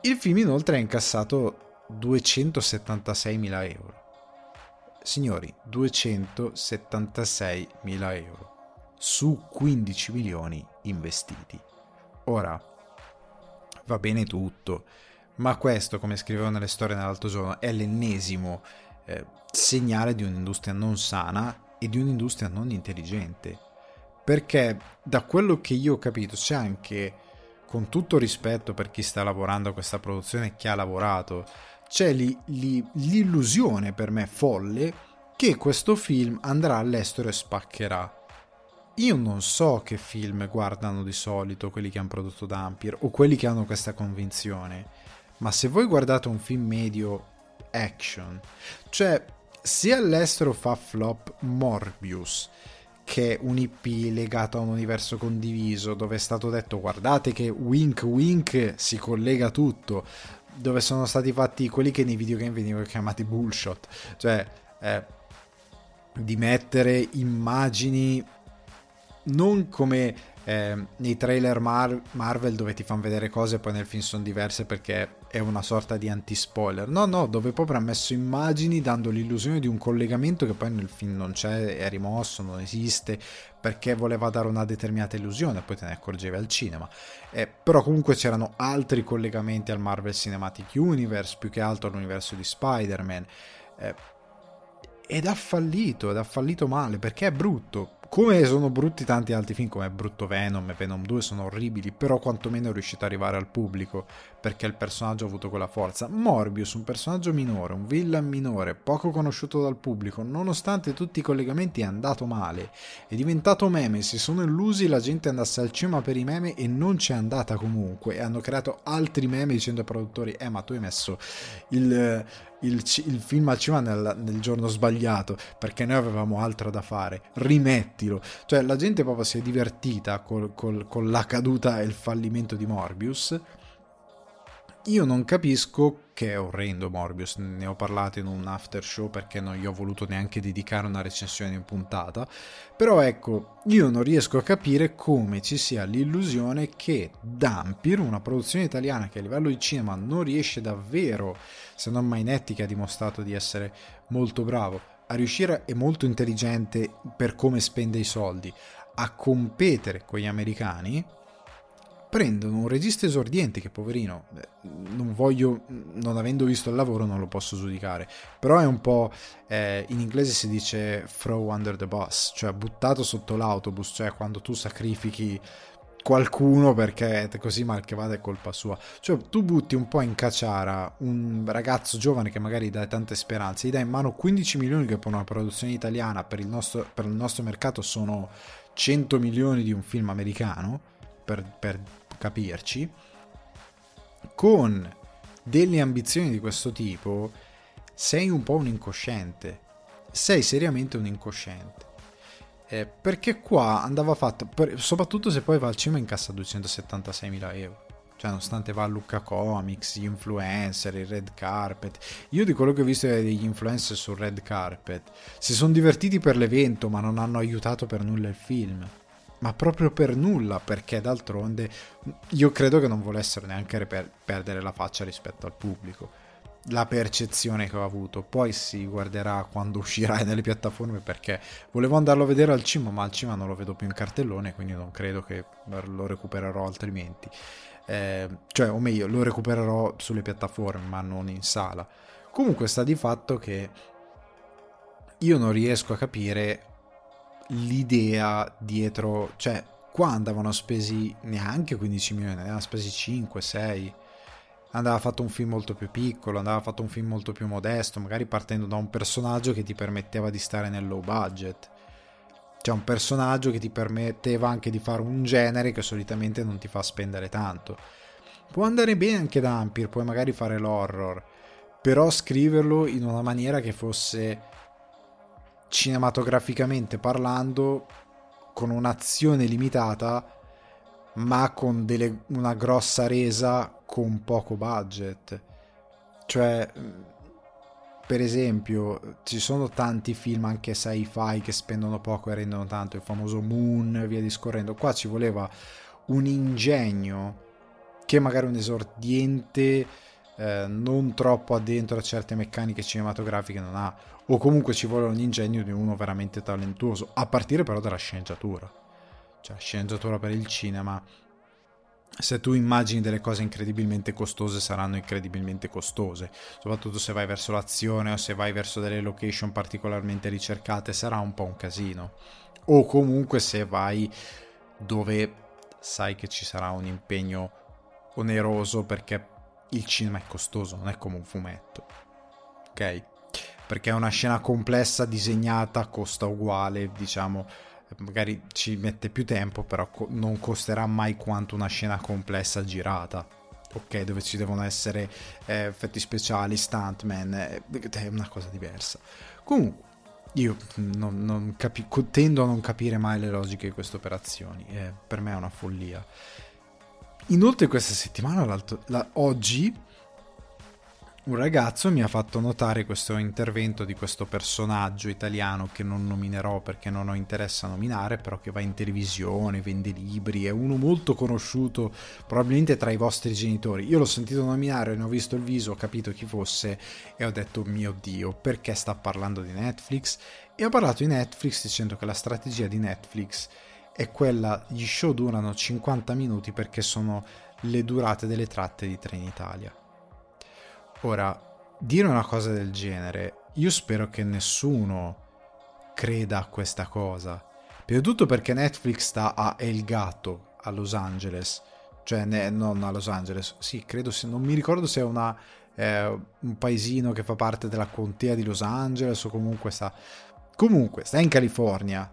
Il 0.02 0.16
film 0.16 0.38
inoltre 0.38 0.76
ha 0.76 0.81
incassato 0.81 1.85
276.000 1.92 3.71
euro. 3.71 4.00
Signori, 5.02 5.52
276.000 5.69 8.25
euro 8.25 8.50
su 8.99 9.47
15 9.50 10.12
milioni 10.12 10.64
investiti. 10.83 11.59
Ora, 12.25 12.72
va 13.92 13.99
bene 13.99 14.25
tutto, 14.25 14.84
ma 15.37 15.56
questo, 15.56 15.99
come 15.99 16.16
scrivevo 16.16 16.49
nelle 16.49 16.66
storie 16.66 16.96
nell'altro 16.96 17.28
giorno, 17.28 17.61
è 17.61 17.70
l'ennesimo 17.72 18.62
eh, 19.04 19.25
segnale 19.50 20.14
di 20.14 20.22
un'industria 20.22 20.72
non 20.72 20.96
sana 20.96 21.76
e 21.78 21.88
di 21.88 21.99
un'industria 21.99 22.49
non 22.49 22.70
intelligente. 22.70 23.58
Perché 24.25 24.78
da 25.02 25.22
quello 25.22 25.61
che 25.61 25.75
io 25.75 25.94
ho 25.94 25.99
capito 25.99 26.37
c'è 26.37 26.54
anche, 26.54 27.14
con 27.66 27.88
tutto 27.88 28.18
rispetto 28.18 28.72
per 28.72 28.90
chi 28.90 29.02
sta 29.02 29.22
lavorando 29.22 29.70
a 29.70 29.72
questa 29.72 29.99
produzione 29.99 30.46
e 30.46 30.56
chi 30.56 30.68
ha 30.68 30.75
lavorato, 30.75 31.45
c'è 31.88 32.12
li, 32.12 32.36
li, 32.47 32.84
l'illusione 32.95 33.93
per 33.93 34.10
me 34.10 34.26
folle 34.26 34.95
che 35.36 35.56
questo 35.56 35.97
film 35.97 36.38
andrà 36.43 36.78
all'estero 36.78 37.28
e 37.28 37.32
spaccherà 37.32 38.22
io 38.97 39.17
non 39.17 39.41
so 39.41 39.81
che 39.85 39.97
film 39.97 40.49
guardano 40.49 41.02
di 41.02 41.13
solito 41.13 41.71
quelli 41.71 41.89
che 41.89 41.99
hanno 41.99 42.09
prodotto 42.09 42.47
Dampier 42.47 42.97
o 43.00 43.11
quelli 43.11 43.37
che 43.37 43.47
hanno 43.47 43.65
questa 43.65 43.95
convinzione, 43.95 44.87
ma 45.39 45.50
se 45.50 45.69
voi 45.69 45.87
guardate 45.87 46.28
un 46.28 46.39
film 46.39 46.67
medio 46.67 47.26
action, 47.71 48.39
cioè 48.91 49.25
se 49.63 49.93
all'estero 49.95 50.52
fa 50.52 50.75
flop 50.75 51.35
Morbius, 51.41 52.50
che 53.05 53.35
è 53.35 53.39
un 53.43 53.59
IP 53.59 54.13
legato 54.13 54.59
a 54.59 54.61
un 54.61 54.69
universo 54.69 55.17
condiviso, 55.17 55.95
dove 55.95 56.17
è 56.17 56.19
stato 56.19 56.50
detto 56.50 56.81
guardate 56.81 57.33
che 57.33 57.49
wink 57.49 58.02
wink 58.05 58.75
si 58.76 58.99
collega 58.99 59.50
tutto, 59.50 60.05
dove 60.55 60.81
sono 60.81 61.07
stati 61.07 61.33
fatti 61.33 61.69
quelli 61.69 61.91
che 61.91 62.05
nei 62.05 62.17
videogame 62.17 62.50
venivano 62.50 62.85
chiamati 62.85 63.25
bullshot, 63.25 63.89
cioè 64.19 64.47
eh, 64.81 65.05
di 66.15 66.37
mettere 66.37 67.09
immagini 67.13 68.23
non 69.25 69.69
come 69.69 70.15
eh, 70.45 70.87
nei 70.97 71.17
trailer 71.17 71.61
Mar- 71.61 72.00
Marvel 72.13 72.54
dove 72.54 72.75
ti 72.75 72.82
fanno 72.82 73.02
vedere 73.02 73.28
cose 73.28 73.56
e 73.56 73.58
poi 73.58 73.73
nel 73.73 73.87
film 73.87 74.02
sono 74.02 74.23
diverse 74.23 74.65
perché 74.65 75.17
è 75.28 75.39
una 75.39 75.63
sorta 75.63 75.97
di 75.97 76.08
anti-spoiler. 76.08 76.89
No, 76.89 77.06
no, 77.06 77.26
dove 77.26 77.52
proprio 77.52 77.78
ha 77.78 77.80
messo 77.80 78.13
immagini 78.13 78.80
dando 78.80 79.11
l'illusione 79.11 79.61
di 79.61 79.69
un 79.69 79.78
collegamento 79.78 80.45
che 80.47 80.54
poi 80.54 80.71
nel 80.71 80.89
film 80.89 81.17
non 81.17 81.32
c'è, 81.32 81.76
è 81.76 81.89
rimosso, 81.89 82.43
non 82.43 82.61
esiste, 82.61 83.19
perché 83.61 83.95
voleva 83.95 84.28
dare 84.30 84.49
una 84.49 84.65
determinata 84.65 85.17
illusione, 85.17 85.63
poi 85.63 85.76
te 85.76 85.87
ne 85.87 85.93
accorgevi 85.93 86.37
al 86.37 86.49
cinema. 86.49 86.89
Eh, 87.30 87.47
però 87.47 87.82
comunque 87.82 88.15
c'erano 88.15 88.54
altri 88.56 89.04
collegamenti 89.04 89.71
al 89.71 89.78
Marvel 89.78 90.13
Cinematic 90.15 90.73
Universe, 90.75 91.37
più 91.39 91.49
che 91.49 91.61
altro 91.61 91.89
all'universo 91.89 92.35
di 92.35 92.45
Spider-Man. 92.45 93.26
Eh, 93.78 93.95
ed 95.06 95.26
ha 95.26 95.35
fallito, 95.35 96.11
ed 96.11 96.17
ha 96.17 96.25
fallito 96.25 96.67
male 96.67 96.99
perché 96.99 97.26
è 97.26 97.32
brutto 97.32 98.00
come 98.12 98.44
sono 98.44 98.68
brutti 98.68 99.06
tanti 99.06 99.32
altri 99.32 99.54
film 99.54 99.70
come 99.70 99.88
Brutto 99.88 100.26
Venom 100.26 100.68
e 100.68 100.75
Venom 100.75 101.02
2 101.02 101.22
sono 101.22 101.44
orribili, 101.44 101.92
però 101.92 102.18
quantomeno 102.18 102.68
è 102.68 102.72
riuscito 102.75 103.06
ad 103.06 103.10
arrivare 103.10 103.38
al 103.38 103.46
pubblico 103.46 104.04
perché 104.43 104.67
il 104.67 104.75
personaggio 104.75 105.25
ha 105.25 105.28
avuto 105.28 105.49
quella 105.49 105.69
forza. 105.69 106.09
Morbius, 106.09 106.75
un 106.75 106.83
personaggio 106.83 107.33
minore, 107.33 107.75
un 107.75 107.87
villain 107.87 108.26
minore, 108.26 108.75
poco 108.75 109.11
conosciuto 109.11 109.63
dal 109.63 109.76
pubblico, 109.76 110.25
nonostante 110.25 110.95
tutti 110.95 111.21
i 111.21 111.23
collegamenti 111.23 111.81
è 111.81 111.85
andato 111.85 112.26
male, 112.26 112.71
è 113.07 113.15
diventato 113.15 113.69
meme, 113.69 114.02
si 114.02 114.19
sono 114.19 114.43
illusi 114.43 114.89
la 114.89 114.99
gente 114.99 115.28
andasse 115.28 115.61
al 115.61 115.71
cinema 115.71 116.02
per 116.02 116.17
i 116.17 116.25
meme 116.25 116.55
e 116.55 116.67
non 116.67 116.97
c'è 116.97 117.15
andata 117.15 117.55
comunque. 117.55 118.17
E 118.17 118.21
hanno 118.21 118.41
creato 118.41 118.81
altri 118.83 119.28
meme 119.28 119.52
dicendo 119.52 119.81
ai 119.81 119.87
produttori 119.87 120.33
"Eh, 120.33 120.49
ma 120.49 120.63
tu 120.63 120.73
hai 120.73 120.81
messo 120.81 121.19
il 121.69 122.25
il, 122.63 122.83
il, 123.07 123.21
film 123.21 123.49
al 123.49 123.59
cinema 123.59 123.81
nel, 123.81 124.17
nel, 124.19 124.41
giorno 124.41 124.69
sbagliato 124.69 125.37
perché 125.59 125.85
noi 125.85 125.97
avevamo 125.97 126.39
altro 126.39 126.71
da 126.71 126.81
fare. 126.81 127.23
Rimettilo. 127.35 128.21
Cioè 128.47 128.63
la 128.63 128.76
gente 128.76 129.02
proprio 129.02 129.25
si 129.25 129.39
è 129.39 129.43
divertita 129.43 130.21
col, 130.21 130.55
col, 130.55 130.87
con 130.87 131.11
la 131.11 131.25
caduta 131.25 131.81
e 131.81 131.85
il 131.85 131.93
fallimento 131.93 132.55
di 132.55 132.67
Morbius 132.67 133.41
io 134.86 135.04
non 135.04 135.25
capisco 135.25 136.10
che 136.12 136.32
è 136.32 136.40
orrendo 136.40 136.90
Morbius, 136.90 137.36
ne 137.36 137.66
ho 137.66 137.75
parlato 137.75 138.18
in 138.18 138.26
un 138.26 138.47
after 138.47 138.82
show 138.82 139.08
perché 139.08 139.40
non 139.40 139.54
gli 139.54 139.64
ho 139.64 139.73
voluto 139.73 140.06
neanche 140.06 140.40
dedicare 140.40 140.86
una 140.86 141.02
recensione 141.02 141.54
in 141.54 141.64
puntata, 141.64 142.26
però 142.76 143.00
ecco, 143.00 143.60
io 143.66 143.90
non 143.90 144.02
riesco 144.02 144.38
a 144.38 144.42
capire 144.42 144.95
come 144.95 145.40
ci 145.40 145.56
sia 145.56 145.84
l'illusione 145.84 146.68
che 146.68 147.12
Dampir, 147.21 148.00
una 148.00 148.21
produzione 148.21 148.64
italiana 148.64 149.08
che 149.08 149.21
a 149.21 149.23
livello 149.23 149.49
di 149.49 149.60
cinema 149.60 149.95
non 149.95 150.25
riesce 150.25 150.60
davvero, 150.60 151.36
se 151.76 151.90
non 151.90 152.06
Mainetti 152.06 152.54
che 152.54 152.64
ha 152.64 152.66
dimostrato 152.66 153.23
di 153.23 153.32
essere 153.32 153.73
molto 154.08 154.42
bravo, 154.42 154.80
a 155.06 155.14
riuscire 155.14 155.62
e 155.64 155.75
molto 155.75 156.06
intelligente 156.06 156.90
per 157.16 157.34
come 157.36 157.60
spende 157.60 157.99
i 157.99 158.04
soldi, 158.04 158.52
a 158.95 159.10
competere 159.12 160.02
con 160.04 160.18
gli 160.18 160.26
americani, 160.26 161.04
prendono 162.12 162.58
un 162.58 162.68
regista 162.68 163.06
esordiente 163.06 163.58
che 163.58 163.70
poverino 163.70 164.25
non 164.90 165.14
voglio 165.14 165.62
non 165.94 166.18
avendo 166.18 166.44
visto 166.44 166.68
il 166.68 166.76
lavoro 166.76 167.06
non 167.06 167.18
lo 167.18 167.26
posso 167.26 167.56
giudicare. 167.56 168.06
Però 168.38 168.58
è 168.58 168.66
un 168.66 168.82
po' 168.82 169.10
eh, 169.46 169.86
in 169.88 169.98
inglese 169.98 170.32
si 170.32 170.46
dice 170.46 171.08
throw 171.16 171.48
under 171.50 171.75
the 171.75 171.86
bus 171.86 172.32
cioè 172.34 172.52
buttato 172.52 173.02
sotto 173.02 173.34
l'autobus 173.34 173.92
cioè 173.94 174.12
quando 174.12 174.42
tu 174.42 174.52
sacrifichi 174.52 175.40
qualcuno 176.02 176.75
perché 176.75 177.30
così 177.38 177.64
mal 177.64 177.82
che 177.82 177.94
vada 177.94 178.12
è 178.12 178.20
colpa 178.20 178.52
sua. 178.52 178.78
Cioè 179.00 179.16
tu 179.30 179.42
butti 179.42 179.75
un 179.75 179.88
po' 179.88 180.02
in 180.02 180.14
cacciara 180.14 180.96
un 180.98 181.44
ragazzo 181.46 181.96
giovane 181.96 182.28
che 182.28 182.38
magari 182.38 182.68
dà 182.68 182.86
tante 182.86 183.14
speranze 183.14 183.68
gli 183.68 183.70
dai 183.70 183.80
in 183.80 183.88
mano 183.88 184.12
15 184.12 184.58
milioni 184.58 184.84
che 184.84 184.98
per 184.98 185.10
una 185.10 185.25
produzione 185.25 185.72
italiana 185.72 186.25
per 186.25 186.40
il 186.40 186.46
nostro, 186.46 186.86
per 186.92 187.06
il 187.06 187.12
nostro 187.12 187.42
mercato 187.42 187.80
sono 187.80 188.28
100 188.75 189.18
milioni 189.18 189.62
di 189.62 189.72
un 189.72 189.80
film 189.80 190.10
americano 190.10 190.90
per, 191.25 191.42
per 191.58 191.80
capirci, 192.23 192.89
con 194.37 194.89
delle 195.43 195.80
ambizioni 195.80 196.30
di 196.30 196.39
questo 196.39 196.71
tipo, 196.71 197.32
sei 197.95 198.30
un 198.30 198.45
po' 198.45 198.54
un 198.54 198.69
incosciente. 198.69 199.58
Sei 200.13 200.43
seriamente 200.43 200.97
un 200.97 201.06
incosciente. 201.06 201.91
Eh, 202.69 202.87
perché 202.87 203.41
qua 203.41 203.82
andava 203.82 204.15
fatto, 204.15 204.47
per, 204.47 204.80
soprattutto 204.80 205.30
se 205.30 205.43
poi 205.43 205.58
va 205.58 205.67
al 205.67 205.75
cinema 205.75 205.99
incassa 205.99 206.32
276.000 206.32 207.56
euro. 207.56 207.87
Cioè, 208.17 208.30
nonostante 208.30 208.73
va 208.73 208.85
a 208.85 208.87
Lucca 208.87 209.19
Comics, 209.19 209.99
gli 209.99 210.04
influencer, 210.04 210.95
il 210.95 211.06
red 211.06 211.35
carpet. 211.35 211.99
Io 212.30 212.45
di 212.45 212.52
quello 212.52 212.73
che 212.73 212.82
ho 212.82 212.85
visto 212.85 213.08
degli 213.08 213.43
influencer 213.43 213.97
sul 213.97 214.17
red 214.17 214.43
carpet, 214.43 215.11
si 215.41 215.54
sono 215.54 215.73
divertiti 215.73 216.21
per 216.21 216.37
l'evento, 216.37 216.89
ma 216.89 217.00
non 217.00 217.19
hanno 217.19 217.39
aiutato 217.39 217.87
per 217.87 218.04
nulla 218.04 218.28
il 218.28 218.37
film 218.37 218.89
ma 219.43 219.52
proprio 219.52 219.91
per 219.91 220.17
nulla, 220.17 220.61
perché 220.61 221.00
d'altronde 221.00 221.69
io 222.31 222.50
credo 222.52 222.78
che 222.81 222.87
non 222.89 223.02
volessero 223.02 223.47
neanche 223.47 223.85
per- 223.87 224.11
perdere 224.25 224.61
la 224.61 224.73
faccia 224.73 225.05
rispetto 225.05 225.47
al 225.47 225.52
pubblico. 225.52 226.21
La 226.67 226.87
percezione 226.87 227.69
che 227.69 227.76
ho 227.76 227.85
avuto, 227.85 228.23
poi 228.23 228.52
si 228.52 228.87
guarderà 228.87 229.47
quando 229.50 229.78
uscirà 229.81 230.19
nelle 230.19 230.43
piattaforme 230.43 231.00
perché 231.00 231.41
volevo 231.73 231.97
andarlo 231.97 232.23
a 232.23 232.26
vedere 232.26 232.52
al 232.52 232.63
cinema, 232.63 232.91
ma 232.93 233.02
al 233.02 233.11
cinema 233.11 233.37
non 233.37 233.49
lo 233.49 233.57
vedo 233.57 233.75
più 233.75 233.87
in 233.87 233.93
cartellone, 233.93 234.55
quindi 234.55 234.75
non 234.75 234.93
credo 234.93 235.23
che 235.23 235.45
lo 235.67 236.07
recupererò 236.07 236.65
altrimenti. 236.65 237.28
Eh, 237.85 238.28
cioè, 238.47 238.71
o 238.71 238.78
meglio, 238.78 239.09
lo 239.09 239.25
recupererò 239.25 239.95
sulle 239.99 240.23
piattaforme, 240.23 240.87
ma 240.87 241.00
non 241.00 241.28
in 241.28 241.43
sala. 241.43 241.87
Comunque 242.31 242.69
sta 242.69 242.85
di 242.85 242.95
fatto 242.95 243.39
che 243.39 243.71
io 245.19 245.39
non 245.39 245.50
riesco 245.50 245.93
a 245.93 245.97
capire 245.97 246.72
l'idea 247.52 248.54
dietro, 248.58 249.32
cioè 249.36 249.62
qua 249.93 250.08
andavano 250.08 250.52
spesi 250.52 251.15
neanche 251.23 251.76
15 251.76 252.15
milioni, 252.15 252.36
andavano 252.36 252.60
spesi 252.60 252.91
5, 252.91 253.41
6. 253.41 253.95
Andava 254.75 254.99
fatto 254.99 255.23
un 255.23 255.28
film 255.28 255.50
molto 255.50 255.75
più 255.75 255.91
piccolo, 255.91 256.38
andava 256.38 256.60
fatto 256.60 256.80
un 256.80 256.88
film 256.88 257.06
molto 257.06 257.32
più 257.32 257.47
modesto, 257.47 258.00
magari 258.00 258.25
partendo 258.25 258.65
da 258.65 258.76
un 258.76 258.88
personaggio 258.88 259.52
che 259.52 259.62
ti 259.62 259.75
permetteva 259.75 260.30
di 260.30 260.38
stare 260.38 260.71
nel 260.71 260.86
low 260.86 261.02
budget. 261.02 261.71
Cioè 262.62 262.75
un 262.75 262.84
personaggio 262.84 263.50
che 263.50 263.58
ti 263.58 263.69
permetteva 263.69 264.49
anche 264.49 264.71
di 264.71 264.78
fare 264.78 265.02
un 265.02 265.25
genere 265.25 265.73
che 265.73 265.82
solitamente 265.82 266.43
non 266.43 266.56
ti 266.56 266.69
fa 266.69 266.82
spendere 266.82 267.28
tanto. 267.28 267.76
Può 268.50 268.65
andare 268.65 268.97
bene 268.97 269.19
anche 269.19 269.41
da 269.41 269.58
Ampir, 269.58 269.91
puoi 269.91 270.04
magari 270.04 270.32
fare 270.32 270.58
l'horror, 270.58 271.23
però 271.82 272.08
scriverlo 272.08 272.86
in 272.86 273.04
una 273.04 273.21
maniera 273.21 273.60
che 273.60 273.73
fosse 273.73 274.50
cinematograficamente 275.73 276.99
parlando 276.99 277.87
con 278.52 278.69
un'azione 278.69 279.47
limitata 279.47 280.23
ma 281.15 281.50
con 281.52 281.87
delle, 281.87 282.25
una 282.26 282.52
grossa 282.52 283.06
resa 283.06 283.73
con 283.87 284.23
poco 284.23 284.54
budget. 284.56 285.41
Cioè 286.26 286.71
per 288.06 288.21
esempio 288.21 289.17
ci 289.23 289.39
sono 289.39 289.71
tanti 289.71 290.13
film 290.13 290.45
anche 290.45 290.75
sci-fi 290.75 291.41
che 291.41 291.52
spendono 291.52 292.00
poco 292.00 292.30
e 292.30 292.35
rendono 292.35 292.67
tanto 292.67 292.97
il 292.97 293.02
famoso 293.02 293.41
Moon 293.41 293.97
e 293.97 294.06
via 294.06 294.21
discorrendo. 294.21 294.75
Qua 294.75 294.93
ci 294.93 295.08
voleva 295.08 295.49
un 296.06 296.26
ingegno 296.26 297.41
che 298.04 298.21
magari 298.21 298.45
un 298.45 298.56
esordiente 298.56 299.87
eh, 300.37 300.67
non 300.69 301.15
troppo 301.15 301.54
addentro 301.54 301.97
a 301.97 302.02
certe 302.02 302.35
meccaniche 302.35 302.82
cinematografiche 302.82 303.61
non 303.61 303.75
ha 303.75 303.95
o 304.26 304.39
comunque 304.39 304.75
ci 304.75 304.87
vuole 304.87 305.06
un 305.06 305.19
ingegno 305.19 305.63
di 305.63 305.73
uno 305.73 305.97
veramente 305.97 306.43
talentuoso, 306.43 307.11
a 307.15 307.26
partire 307.26 307.63
però 307.65 307.80
dalla 307.80 307.97
sceneggiatura. 307.97 308.71
Cioè, 309.41 309.58
sceneggiatura 309.58 310.19
per 310.19 310.30
il 310.30 310.47
cinema. 310.47 311.02
Se 312.19 312.41
tu 312.41 312.52
immagini 312.52 313.00
delle 313.00 313.21
cose 313.21 313.43
incredibilmente 313.43 314.13
costose, 314.13 314.61
saranno 314.61 314.97
incredibilmente 314.97 315.69
costose. 315.69 316.30
Soprattutto 316.61 316.99
se 316.99 317.13
vai 317.13 317.26
verso 317.26 317.52
l'azione 317.52 318.13
o 318.13 318.17
se 318.17 318.35
vai 318.35 318.52
verso 318.52 318.80
delle 318.80 319.00
location 319.00 319.50
particolarmente 319.50 320.28
ricercate, 320.28 320.93
sarà 320.93 321.19
un 321.19 321.35
po' 321.35 321.45
un 321.45 321.56
casino. 321.56 322.13
O 322.67 322.85
comunque 322.85 323.41
se 323.41 323.65
vai 323.65 324.11
dove 324.76 325.35
sai 325.80 326.15
che 326.15 326.28
ci 326.28 326.45
sarà 326.45 326.71
un 326.71 326.85
impegno 326.85 327.50
oneroso 328.15 328.85
perché 328.85 329.26
il 329.71 329.85
cinema 329.87 330.19
è 330.19 330.23
costoso, 330.28 330.76
non 330.76 330.89
è 330.89 330.99
come 330.99 331.17
un 331.17 331.25
fumetto. 331.25 331.87
Ok? 332.71 333.11
Perché 333.73 333.89
è 333.89 333.95
una 333.95 334.11
scena 334.11 334.39
complessa 334.41 335.06
disegnata, 335.06 335.87
costa 335.87 336.26
uguale, 336.26 336.91
diciamo, 336.95 337.47
magari 338.00 338.43
ci 338.52 338.76
mette 338.76 339.08
più 339.08 339.25
tempo, 339.25 339.63
però 339.63 339.89
non 340.08 340.39
costerà 340.39 340.85
mai 340.85 341.17
quanto 341.17 341.54
una 341.54 341.69
scena 341.69 341.97
complessa 341.97 342.63
girata. 342.65 343.26
Ok, 343.73 344.02
dove 344.02 344.21
ci 344.21 344.37
devono 344.37 344.63
essere 344.63 345.08
eh, 345.47 345.69
effetti 345.69 346.00
speciali, 346.00 346.58
stuntman, 346.58 347.32
eh, 347.32 347.63
è 347.89 348.06
una 348.08 348.28
cosa 348.28 348.49
diversa. 348.50 348.99
Comunque, 349.43 349.82
io 350.35 350.54
non, 350.75 351.25
non 351.25 351.54
capi- 351.56 351.87
tendo 352.11 352.43
a 352.43 352.47
non 352.47 352.61
capire 352.61 352.99
mai 352.99 353.19
le 353.19 353.30
logiche 353.30 353.69
di 353.69 353.73
queste 353.73 353.97
operazioni, 353.97 354.67
eh, 354.69 354.93
per 355.06 355.23
me 355.23 355.32
è 355.32 355.37
una 355.37 355.49
follia. 355.49 356.04
Inoltre 357.28 357.69
questa 357.69 357.95
settimana, 357.95 358.45
la, 358.89 359.08
oggi, 359.15 359.75
un 361.25 361.37
ragazzo 361.37 361.89
mi 361.93 362.02
ha 362.02 362.08
fatto 362.08 362.41
notare 362.41 362.85
questo 362.85 363.17
intervento 363.17 363.85
di 363.85 363.95
questo 363.95 364.26
personaggio 364.26 365.08
italiano 365.08 365.69
che 365.71 365.85
non 365.85 366.04
nominerò 366.04 366.58
perché 366.58 366.91
non 366.91 367.08
ho 367.08 367.15
interesse 367.15 367.65
a 367.65 367.69
nominare, 367.69 368.17
però 368.17 368.41
che 368.41 368.50
va 368.50 368.58
in 368.58 368.75
televisione, 368.75 369.61
vende 369.61 369.91
libri, 369.91 370.47
è 370.47 370.50
uno 370.50 370.75
molto 370.75 371.15
conosciuto 371.15 371.93
probabilmente 372.26 372.76
tra 372.76 372.91
i 372.91 372.97
vostri 372.97 373.35
genitori. 373.35 373.87
Io 373.87 373.99
l'ho 373.99 374.04
sentito 374.04 374.43
nominare, 374.45 374.97
ne 374.97 375.04
ho 375.04 375.08
visto 375.08 375.37
il 375.37 375.43
viso, 375.43 375.71
ho 375.71 375.76
capito 375.76 376.11
chi 376.11 376.26
fosse 376.26 376.76
e 377.17 377.25
ho 377.25 377.30
detto 377.30 377.63
mio 377.63 377.95
Dio, 378.02 378.32
perché 378.32 378.75
sta 378.75 378.97
parlando 378.97 379.43
di 379.43 379.52
Netflix? 379.52 380.19
E 380.56 380.65
ho 380.65 380.71
parlato 380.71 381.04
di 381.04 381.08
Netflix 381.08 381.63
dicendo 381.63 381.97
che 381.97 382.04
la 382.04 382.15
strategia 382.15 382.67
di 382.67 382.78
Netflix 382.78 383.49
è 383.95 384.11
quella, 384.11 384.65
gli 384.67 384.85
show 384.85 385.13
durano 385.13 385.54
50 385.54 386.15
minuti 386.15 386.50
perché 386.50 386.82
sono 386.82 387.25
le 387.61 387.85
durate 387.85 388.26
delle 388.26 388.49
tratte 388.49 388.89
di 388.89 388.99
Trenitalia 388.99 389.73
Ora, 391.04 391.36
dire 391.78 392.06
una 392.06 392.25
cosa 392.25 392.52
del 392.52 392.71
genere, 392.71 393.34
io 393.54 393.71
spero 393.71 394.08
che 394.08 394.23
nessuno 394.23 395.17
creda 395.95 396.38
a 396.38 396.47
questa 396.47 396.86
cosa. 396.86 397.45
Prima 397.84 398.00
di 398.00 398.06
tutto 398.06 398.25
perché 398.25 398.54
Netflix 398.54 399.00
sta 399.00 399.34
a 399.34 399.56
El 399.58 399.82
Gato, 399.84 400.54
a 400.62 400.71
Los 400.71 400.95
Angeles. 400.95 401.60
Cioè, 402.04 402.25
ne, 402.25 402.50
non 402.50 402.84
a 402.84 402.93
Los 402.93 403.08
Angeles. 403.08 403.56
Sì, 403.58 403.82
credo, 403.84 404.12
se, 404.12 404.28
non 404.28 404.43
mi 404.43 404.54
ricordo 404.54 404.86
se 404.86 405.00
è 405.00 405.02
una, 405.02 405.36
eh, 405.75 406.06
un 406.06 406.56
paesino 406.56 407.10
che 407.10 407.25
fa 407.25 407.34
parte 407.34 407.69
della 407.69 407.86
contea 407.86 408.36
di 408.36 408.45
Los 408.45 408.62
Angeles 408.62 409.25
o 409.25 409.28
comunque 409.28 409.73
sta... 409.73 409.93
Comunque, 410.54 411.04
sta 411.04 411.19
in 411.19 411.28
California. 411.28 412.08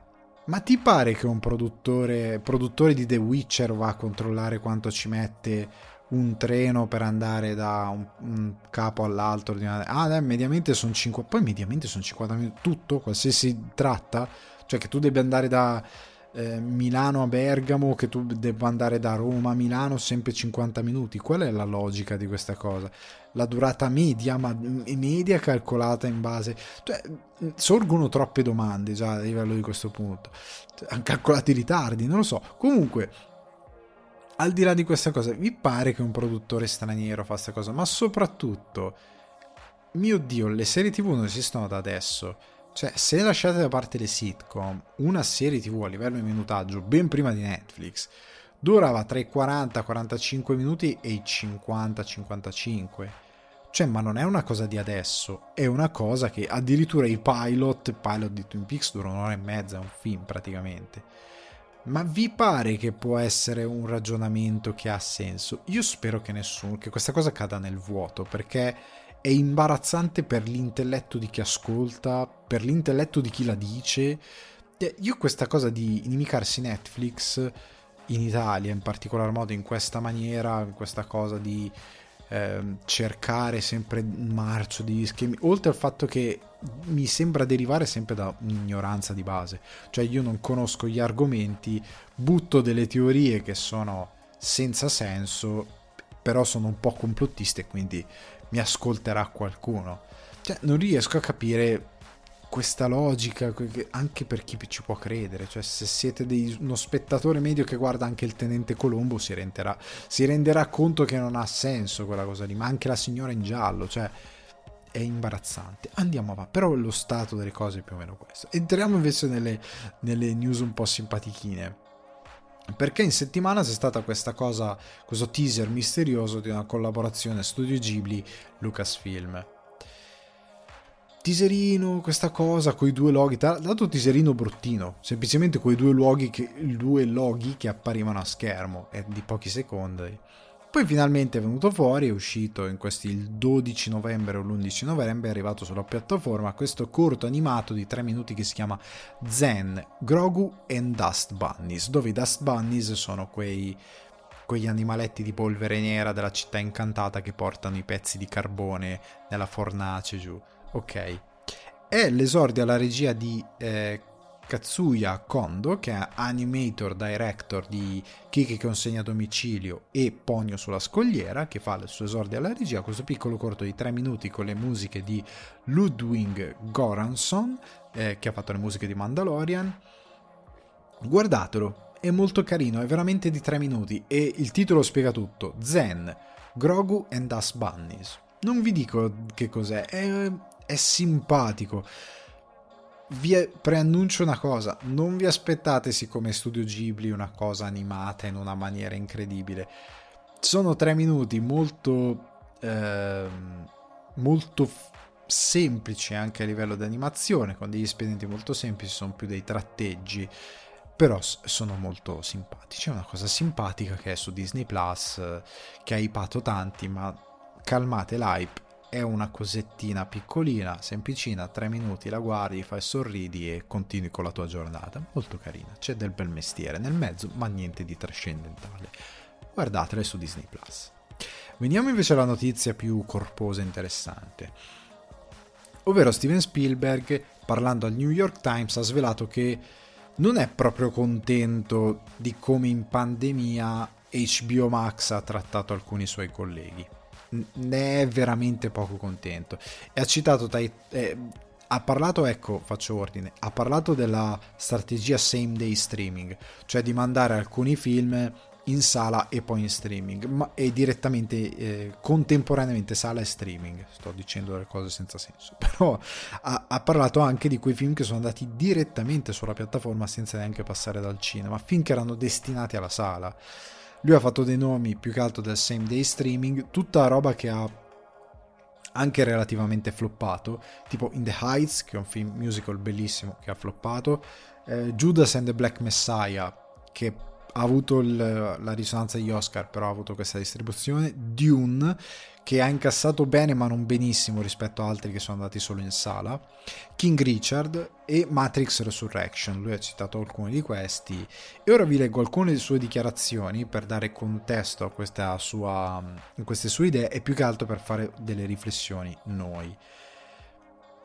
Ma 0.46 0.60
ti 0.62 0.80
pare 0.80 1.14
che 1.14 1.28
un 1.28 1.40
produttore, 1.40 2.40
produttore 2.40 2.96
di 2.96 3.06
The 3.06 3.18
Witcher 3.18 3.72
va 3.72 3.90
a 3.90 3.96
controllare 3.96 4.58
quanto 4.58 4.90
ci 4.90 5.08
mette 5.08 5.70
un 6.10 6.38
treno 6.38 6.88
per 6.88 7.02
andare 7.02 7.54
da 7.56 7.90
un, 7.94 8.06
un 8.20 8.54
capo 8.70 9.04
all'altro. 9.04 9.56
Ah, 9.86 10.08
dai, 10.08 10.22
mediamente 10.22 10.74
sono 10.74 10.94
5. 10.94 11.24
Poi 11.24 11.42
mediamente 11.42 11.88
sono 11.88 12.04
50 12.04 12.36
minuti. 12.36 12.60
Tutto, 12.62 13.00
qualsiasi 13.00 13.70
tratta. 13.76 14.28
Cioè 14.66 14.80
che 14.80 14.88
tu 14.88 15.00
devi 15.00 15.20
andare 15.20 15.48
da 15.48 15.84
eh, 16.32 16.60
Milano 16.60 17.24
a 17.24 17.28
Bergamo, 17.28 17.96
che 17.96 18.10
tu 18.10 18.26
debba 18.26 18.68
andare 18.68 19.00
da 19.00 19.16
Roma 19.16 19.52
a 19.52 19.56
Milano, 19.56 19.98
sempre 19.98 20.32
50 20.32 20.82
minuti. 20.82 21.20
Qual 21.20 21.42
è 21.42 21.52
la 21.52 21.64
logica 21.64 22.18
di 22.18 22.28
questa 22.28 22.56
cosa? 22.56 22.90
La 23.34 23.46
durata 23.46 23.88
media, 23.90 24.38
ma 24.38 24.56
media 24.60 25.40
calcolata 25.40 26.08
in 26.08 26.22
base. 26.22 26.56
Cioè, 26.84 27.02
sorgono 27.56 28.10
troppe 28.10 28.42
domande 28.42 28.94
già 28.94 29.14
a 29.14 29.20
livello 29.20 29.54
di 29.54 29.62
questo 29.62 29.90
punto. 29.90 30.32
Hanno 30.88 31.04
calcolato 31.04 31.52
i 31.52 31.56
ritardi, 31.56 32.08
non 32.08 32.18
lo 32.18 32.24
so. 32.24 32.42
Comunque 32.58 33.10
al 34.42 34.54
di 34.54 34.64
là 34.64 34.74
di 34.74 34.86
questa 34.86 35.12
cosa, 35.12 35.34
vi 35.34 35.52
pare 35.52 35.94
che 35.94 36.02
un 36.02 36.12
produttore 36.12 36.66
straniero 36.66 37.24
fa 37.24 37.34
questa 37.34 37.52
cosa? 37.52 37.74
Ma 37.74 37.84
soprattutto, 37.84 38.96
mio 39.94 40.18
Dio, 40.18 40.48
le 40.48 40.64
serie 40.64 40.92
TV 40.92 41.08
non 41.08 41.26
esistono 41.26 41.68
da 41.68 41.78
adesso. 41.78 42.38
Cioè, 42.72 42.94
se 42.96 43.22
lasciate 43.22 43.58
da 43.58 43.68
parte 43.68 43.98
le 43.98 44.08
sitcom, 44.08 44.82
una 44.98 45.24
serie 45.24 45.60
TV 45.60 45.84
a 45.84 45.88
livello 45.88 46.16
di 46.16 46.22
minutaggio, 46.22 46.80
ben 46.80 47.10
prima 47.10 47.32
di 47.34 47.42
Netflix, 47.42 48.08
durava 48.58 49.04
tra 49.04 49.20
i 49.20 49.28
40 49.28 49.84
45 49.84 50.56
minuti 50.56 50.98
e 51.02 51.10
i 51.10 51.22
50 51.22 52.04
55. 52.04 53.12
Cioè, 53.72 53.88
ma 53.88 54.00
non 54.00 54.18
è 54.18 54.24
una 54.24 54.44
cosa 54.44 54.66
di 54.68 54.78
adesso, 54.78 55.48
è 55.54 55.66
una 55.66 55.90
cosa 55.90 56.30
che 56.30 56.48
addirittura 56.48 57.08
i 57.08 57.18
pilot, 57.18 57.92
pilot 57.92 58.32
di 58.32 58.48
Twin 58.48 58.66
Peaks 58.66 58.94
durano 58.94 59.16
un'ora 59.16 59.34
e 59.34 59.38
mezza, 59.38 59.76
è 59.76 59.80
un 59.80 59.90
film 60.00 60.24
praticamente. 60.24 61.04
Ma 61.84 62.04
vi 62.04 62.30
pare 62.30 62.76
che 62.76 62.92
può 62.92 63.18
essere 63.18 63.64
un 63.64 63.88
ragionamento 63.88 64.74
che 64.76 64.90
ha 64.90 65.00
senso? 65.00 65.62
Io 65.66 65.82
spero 65.82 66.22
che 66.22 66.32
nessuno, 66.32 66.78
che 66.78 66.90
questa 66.90 67.12
cosa 67.12 67.32
cada 67.32 67.58
nel 67.58 67.78
vuoto, 67.78 68.24
perché 68.30 68.76
è 69.22 69.30
imbarazzante 69.30 70.24
per 70.24 70.48
l'intelletto 70.48 71.18
di 71.18 71.30
chi 71.30 71.42
ascolta, 71.42 72.28
per 72.28 72.64
l'intelletto 72.64 73.22
di 73.22 73.30
chi 73.30 73.44
la 73.44 73.56
dice. 73.56 74.20
Io 75.00 75.18
questa 75.18 75.48
cosa 75.48 75.70
di 75.70 76.06
inimicarsi 76.06 76.62
Netflix 76.62 77.52
in 78.08 78.22
Italia, 78.22 78.72
in 78.72 78.82
particolar 78.82 79.32
modo 79.32 79.54
in 79.54 79.62
questa 79.62 80.00
maniera, 80.00 80.62
in 80.62 80.74
questa 80.74 81.06
cosa 81.06 81.38
di 81.38 81.72
eh, 82.30 82.62
cercare 82.86 83.62
sempre 83.62 84.02
marcio 84.04 84.84
di 84.84 85.06
schemi, 85.06 85.38
oltre 85.42 85.70
al 85.70 85.76
fatto 85.76 86.06
che 86.06 86.40
mi 86.86 87.06
sembra 87.06 87.46
derivare 87.46 87.86
sempre 87.86 88.16
da 88.16 88.34
un'ignoranza 88.40 89.14
di 89.14 89.24
base, 89.24 89.60
cioè 89.90 90.04
io 90.06 90.22
non 90.22 90.40
conosco 90.40 90.88
gli 90.88 91.00
argomenti, 91.00 91.84
butto 92.16 92.62
delle 92.62 92.88
teorie 92.88 93.42
che 93.42 93.56
sono 93.56 94.12
senza 94.38 94.90
senso, 94.90 95.66
però 96.22 96.44
sono 96.44 96.68
un 96.68 96.80
po' 96.80 96.94
complottiste, 96.94 97.66
quindi 97.66 98.06
mi 98.50 98.60
ascolterà 98.60 99.28
qualcuno. 99.28 100.02
Cioè, 100.42 100.58
non 100.62 100.78
riesco 100.78 101.18
a 101.18 101.22
capire 101.22 101.98
questa 102.60 102.88
logica 102.88 103.54
anche 103.92 104.26
per 104.26 104.44
chi 104.44 104.58
ci 104.68 104.82
può 104.82 104.96
credere 104.96 105.48
cioè 105.48 105.62
se 105.62 105.86
siete 105.86 106.26
dei, 106.26 106.58
uno 106.60 106.76
spettatore 106.76 107.40
medio 107.40 107.64
che 107.64 107.78
guarda 107.78 108.06
anche 108.06 108.26
il 108.26 108.36
tenente 108.36 108.76
Colombo 108.76 109.18
si 109.18 109.34
renderà, 109.34 109.78
si 110.10 110.26
renderà 110.26 110.68
conto 110.68 111.06
che 111.06 111.18
non 111.18 111.38
ha 111.38 111.46
senso 111.46 112.06
quella 112.06 112.26
cosa 112.26 112.44
lì 112.44 112.56
ma 112.56 112.66
anche 112.66 112.90
la 112.90 112.98
signora 112.98 113.32
in 113.32 113.44
giallo 113.44 113.88
cioè 113.88 114.12
è 114.92 114.98
imbarazzante. 114.98 115.92
Andiamo 115.94 116.32
avanti. 116.32 116.50
Però 116.52 116.74
lo 116.74 116.90
stato 116.90 117.36
delle 117.36 117.52
cose 117.52 117.80
è 117.80 117.82
più 117.84 117.96
o 117.96 118.00
meno 118.00 118.18
questo. 118.18 118.48
Entriamo 118.50 118.96
invece 118.96 119.28
nelle, 119.28 119.60
nelle 120.00 120.34
news 120.34 120.62
un 120.62 120.74
po' 120.74 120.86
simpatichine. 120.86 121.78
Perché 122.76 123.04
in 123.04 123.12
settimana 123.12 123.62
c'è 123.62 123.70
stata 123.70 124.02
questa 124.02 124.34
cosa, 124.34 124.76
questo 125.06 125.30
teaser 125.30 125.70
misterioso 125.70 126.40
di 126.40 126.50
una 126.50 126.66
collaborazione 126.66 127.44
Studio 127.44 127.78
Ghibli 127.78 128.26
Teaserino, 131.30 132.02
questa 132.02 132.32
cosa, 132.32 132.74
con 132.74 132.88
i 132.88 132.92
due 132.92 133.12
loghi, 133.12 133.38
dato 133.38 133.88
teaserino 133.88 134.34
bruttino, 134.34 134.96
semplicemente 135.02 135.60
con 135.60 135.72
i 135.72 135.76
due 135.76 135.94
loghi 135.94 136.32
che, 136.32 136.50
due 136.76 137.06
loghi 137.06 137.56
che 137.56 137.68
apparivano 137.68 138.18
a 138.18 138.26
schermo, 138.26 138.88
è 138.90 139.06
di 139.08 139.22
pochi 139.22 139.48
secondi. 139.48 140.18
Poi 140.72 140.86
finalmente 140.88 141.38
è 141.38 141.42
venuto 141.42 141.70
fuori, 141.70 142.08
è 142.08 142.12
uscito 142.12 142.66
in 142.66 142.78
questi 142.78 143.10
il 143.10 143.30
12 143.30 143.92
novembre 143.92 144.38
o 144.38 144.42
l'11 144.42 144.86
novembre, 144.86 145.28
è 145.28 145.32
arrivato 145.32 145.66
sulla 145.66 145.84
piattaforma 145.84 146.54
questo 146.54 146.90
corto 146.90 147.28
animato 147.28 147.74
di 147.74 147.86
3 147.86 148.02
minuti 148.02 148.34
che 148.34 148.44
si 148.44 148.56
chiama 148.56 148.80
Zen, 149.28 149.86
Grogu 150.00 150.52
and 150.68 150.96
Dust 150.96 151.36
Bunnies, 151.36 151.92
dove 151.92 152.10
i 152.10 152.14
Dust 152.14 152.42
Bunnies 152.42 152.94
sono 152.94 153.28
quei 153.28 153.78
quegli 154.48 154.66
animaletti 154.66 155.22
di 155.22 155.32
polvere 155.32 155.80
nera 155.80 156.12
della 156.12 156.32
città 156.32 156.58
incantata 156.58 157.22
che 157.22 157.34
portano 157.34 157.78
i 157.78 157.84
pezzi 157.84 158.18
di 158.18 158.26
carbone 158.26 159.00
nella 159.30 159.46
fornace 159.46 160.18
giù. 160.18 160.42
Ok. 160.72 161.22
È 161.88 162.10
l'esordio 162.10 162.64
alla 162.64 162.78
regia 162.78 163.14
di 163.14 163.44
eh, 163.58 164.02
Katsuya 164.50 165.20
Kondo, 165.20 165.78
che 165.78 165.92
è 165.92 166.08
animator 166.16 166.96
director 166.96 167.68
di 167.68 168.02
Kiki 168.30 168.58
consegna 168.58 169.02
a 169.02 169.04
domicilio 169.04 169.84
e 169.92 170.12
Pogno 170.12 170.58
sulla 170.58 170.80
scogliera, 170.80 171.48
che 171.48 171.60
fa 171.60 171.76
il 171.76 171.88
suo 171.88 172.06
esordio 172.06 172.40
alla 172.40 172.54
regia, 172.54 172.82
questo 172.82 173.04
piccolo 173.04 173.38
corto 173.38 173.64
di 173.64 173.76
3 173.76 173.92
minuti 173.92 174.32
con 174.32 174.46
le 174.46 174.56
musiche 174.56 175.04
di 175.04 175.24
Ludwig 175.66 176.56
Goranson, 176.62 177.60
eh, 177.94 178.18
che 178.20 178.30
ha 178.30 178.32
fatto 178.32 178.52
le 178.52 178.58
musiche 178.58 178.88
di 178.88 178.96
Mandalorian. 178.96 179.80
Guardatelo, 181.02 181.94
è 182.00 182.10
molto 182.10 182.44
carino, 182.44 182.82
è 182.82 182.88
veramente 182.88 183.30
di 183.30 183.40
3 183.40 183.60
minuti 183.60 184.04
e 184.08 184.34
il 184.36 184.50
titolo 184.50 184.82
spiega 184.82 185.12
tutto. 185.12 185.56
Zen, 185.60 186.16
Grogu 186.54 187.06
and 187.12 187.32
Us 187.32 187.54
Bunnies. 187.54 188.20
Non 188.42 188.62
vi 188.62 188.72
dico 188.72 189.12
che 189.36 189.48
cos'è, 189.48 189.86
è 189.86 190.32
è 190.70 190.76
simpatico. 190.76 191.84
Vi 193.12 193.50
preannuncio 193.60 194.22
una 194.22 194.38
cosa, 194.38 194.78
non 194.82 195.18
vi 195.18 195.26
aspettate 195.26 195.92
siccome 195.92 196.32
Studio 196.32 196.64
Ghibli 196.64 197.10
una 197.10 197.32
cosa 197.32 197.66
animata 197.66 198.28
in 198.28 198.36
una 198.36 198.54
maniera 198.54 198.94
incredibile. 198.94 199.68
Sono 200.40 200.76
tre 200.76 200.94
minuti 200.94 201.40
molto, 201.40 202.52
eh, 202.60 203.28
molto 204.14 204.66
f- 204.68 204.92
semplici 205.26 206.14
anche 206.14 206.44
a 206.44 206.46
livello 206.46 206.76
di 206.76 206.84
animazione, 206.84 207.58
con 207.58 207.72
degli 207.72 207.82
espedienti 207.82 208.28
molto 208.28 208.54
semplici, 208.54 208.94
sono 208.94 209.14
più 209.14 209.26
dei 209.26 209.44
tratteggi, 209.44 210.30
però 210.96 211.18
sono 211.20 211.74
molto 211.78 212.22
simpatici. 212.22 212.90
È 212.90 212.92
una 212.92 213.06
cosa 213.10 213.26
simpatica 213.26 213.96
che 213.96 214.12
è 214.12 214.16
su 214.16 214.32
Disney 214.32 214.66
Plus, 214.66 215.20
che 215.84 215.94
ha 215.96 215.98
ipato 215.98 216.44
tanti, 216.44 216.88
ma 216.88 217.12
calmate 217.64 218.20
l'hype 218.20 218.68
è 218.90 219.02
una 219.02 219.30
cosettina 219.30 220.06
piccolina, 220.08 220.82
semplicina, 220.82 221.48
tre 221.48 221.70
minuti 221.70 222.10
la 222.10 222.18
guardi, 222.18 222.64
fai 222.64 222.82
sorridi 222.82 223.54
e 223.54 223.64
continui 223.68 224.10
con 224.10 224.24
la 224.24 224.32
tua 224.32 224.48
giornata. 224.48 225.04
Molto 225.14 225.38
carina, 225.38 225.70
c'è 225.78 225.96
del 225.96 226.10
bel 226.10 226.28
mestiere 226.28 226.80
nel 226.80 226.94
mezzo, 226.94 227.30
ma 227.36 227.48
niente 227.48 227.86
di 227.86 227.96
trascendentale. 227.96 228.90
Guardatele 229.54 230.04
su 230.04 230.18
Disney 230.18 230.48
Plus. 230.50 230.92
Veniamo 231.58 231.90
invece 231.90 232.14
alla 232.14 232.26
notizia 232.26 232.74
più 232.74 233.04
corposa 233.06 233.62
e 233.62 233.66
interessante. 233.66 234.52
Ovvero 235.84 236.12
Steven 236.12 236.42
Spielberg, 236.42 237.24
parlando 237.46 237.86
al 237.86 237.94
New 237.94 238.10
York 238.10 238.42
Times, 238.42 238.76
ha 238.78 238.82
svelato 238.82 239.28
che 239.28 239.60
non 240.16 240.38
è 240.38 240.48
proprio 240.48 240.90
contento 240.90 242.02
di 242.16 242.36
come 242.40 242.68
in 242.68 242.88
pandemia 242.88 243.92
HBO 244.10 244.70
Max 244.70 245.12
ha 245.12 245.22
trattato 245.22 245.74
alcuni 245.74 246.08
suoi 246.08 246.32
colleghi 246.32 246.98
ne 247.30 248.02
è 248.02 248.08
veramente 248.08 248.70
poco 248.70 248.96
contento. 248.96 249.58
E 249.94 250.02
ha 250.02 250.06
citato, 250.06 250.48
dai, 250.48 250.72
eh, 250.90 251.18
ha 251.68 251.82
parlato, 251.82 252.26
ecco, 252.26 252.62
faccio 252.64 252.96
ordine, 252.96 253.32
ha 253.40 253.52
parlato 253.52 253.94
della 253.94 254.40
strategia 254.56 255.18
same 255.18 255.54
day 255.54 255.76
streaming, 255.76 256.36
cioè 256.66 256.82
di 256.82 256.94
mandare 256.94 257.36
alcuni 257.36 257.76
film 257.76 258.32
in 258.70 258.82
sala 258.82 259.30
e 259.30 259.42
poi 259.42 259.62
in 259.62 259.70
streaming, 259.70 260.26
ma 260.26 260.52
e 260.54 260.72
direttamente 260.72 261.36
eh, 261.36 261.94
contemporaneamente 262.02 262.96
sala 262.96 263.22
e 263.22 263.26
streaming. 263.26 263.86
Sto 263.92 264.12
dicendo 264.12 264.54
delle 264.54 264.68
cose 264.68 264.90
senza 264.90 265.18
senso, 265.18 265.56
però 265.60 266.00
ha, 266.42 266.66
ha, 266.68 266.80
parlato 266.80 267.20
anche 267.20 267.50
di 267.50 267.58
quei 267.58 267.74
film 267.74 267.94
che 267.94 268.04
sono 268.04 268.18
andati 268.18 268.50
direttamente 268.56 269.34
sulla 269.34 269.54
piattaforma 269.54 270.08
senza 270.08 270.38
neanche 270.38 270.64
passare 270.64 271.02
dal 271.02 271.20
cinema, 271.20 271.58
film 271.58 271.84
che 271.84 271.92
erano 271.92 272.16
destinati 272.16 272.78
alla 272.78 272.90
sala. 272.90 273.36
Lui 274.02 274.16
ha 274.16 274.20
fatto 274.20 274.44
dei 274.44 274.58
nomi 274.58 274.96
più 274.96 275.12
che 275.12 275.20
altro 275.20 275.42
del 275.42 275.58
same 275.58 275.84
day 275.84 276.04
streaming, 276.04 276.70
tutta 276.72 277.08
roba 277.08 277.36
che 277.36 277.50
ha 277.50 277.70
anche 278.94 279.24
relativamente 279.24 279.92
floppato, 279.92 280.62
tipo 280.88 281.10
In 281.14 281.24
the 281.24 281.36
Heights, 281.42 281.84
che 281.84 281.96
è 281.96 282.00
un 282.00 282.06
film 282.06 282.32
musical 282.36 282.78
bellissimo 282.78 283.38
che 283.42 283.52
ha 283.52 283.56
floppato, 283.56 284.24
eh, 284.66 284.94
Judas 284.94 285.36
and 285.36 285.46
the 285.46 285.54
Black 285.54 285.80
Messiah, 285.82 286.54
che 286.92 287.14
ha 287.54 287.62
avuto 287.62 288.00
il, 288.00 288.16
la 288.16 288.74
risonanza 288.74 289.18
degli 289.18 289.32
Oscar, 289.32 289.70
però 289.70 289.88
ha 289.88 289.92
avuto 289.92 290.16
questa 290.16 290.38
distribuzione, 290.38 291.14
Dune, 291.16 291.96
che 292.44 292.62
ha 292.62 292.68
incassato 292.68 293.28
bene 293.28 293.54
ma 293.54 293.68
non 293.68 293.86
benissimo 293.86 294.42
rispetto 294.42 294.82
a 294.82 294.88
altri 294.88 295.12
che 295.12 295.20
sono 295.20 295.38
andati 295.38 295.60
solo 295.60 295.82
in 295.82 295.92
sala, 295.92 296.42
King 296.96 297.22
Richard 297.22 297.92
e 298.06 298.26
Matrix 298.28 298.82
Resurrection, 298.82 299.62
lui 299.62 299.74
ha 299.74 299.80
citato 299.80 300.18
alcuni 300.18 300.52
di 300.52 300.62
questi 300.62 301.28
e 301.64 301.72
ora 301.72 301.84
vi 301.84 301.98
leggo 301.98 302.22
alcune 302.22 302.56
sue 302.56 302.80
dichiarazioni 302.80 303.66
per 303.68 303.86
dare 303.86 304.12
contesto 304.12 304.92
a, 304.94 305.38
sua, 305.38 305.98
a 305.98 306.44
queste 306.44 306.70
sue 306.70 306.88
idee 306.88 307.10
e 307.10 307.22
più 307.22 307.36
che 307.36 307.44
altro 307.44 307.68
per 307.68 307.80
fare 307.80 308.14
delle 308.20 308.46
riflessioni 308.46 309.16
noi. 309.26 309.76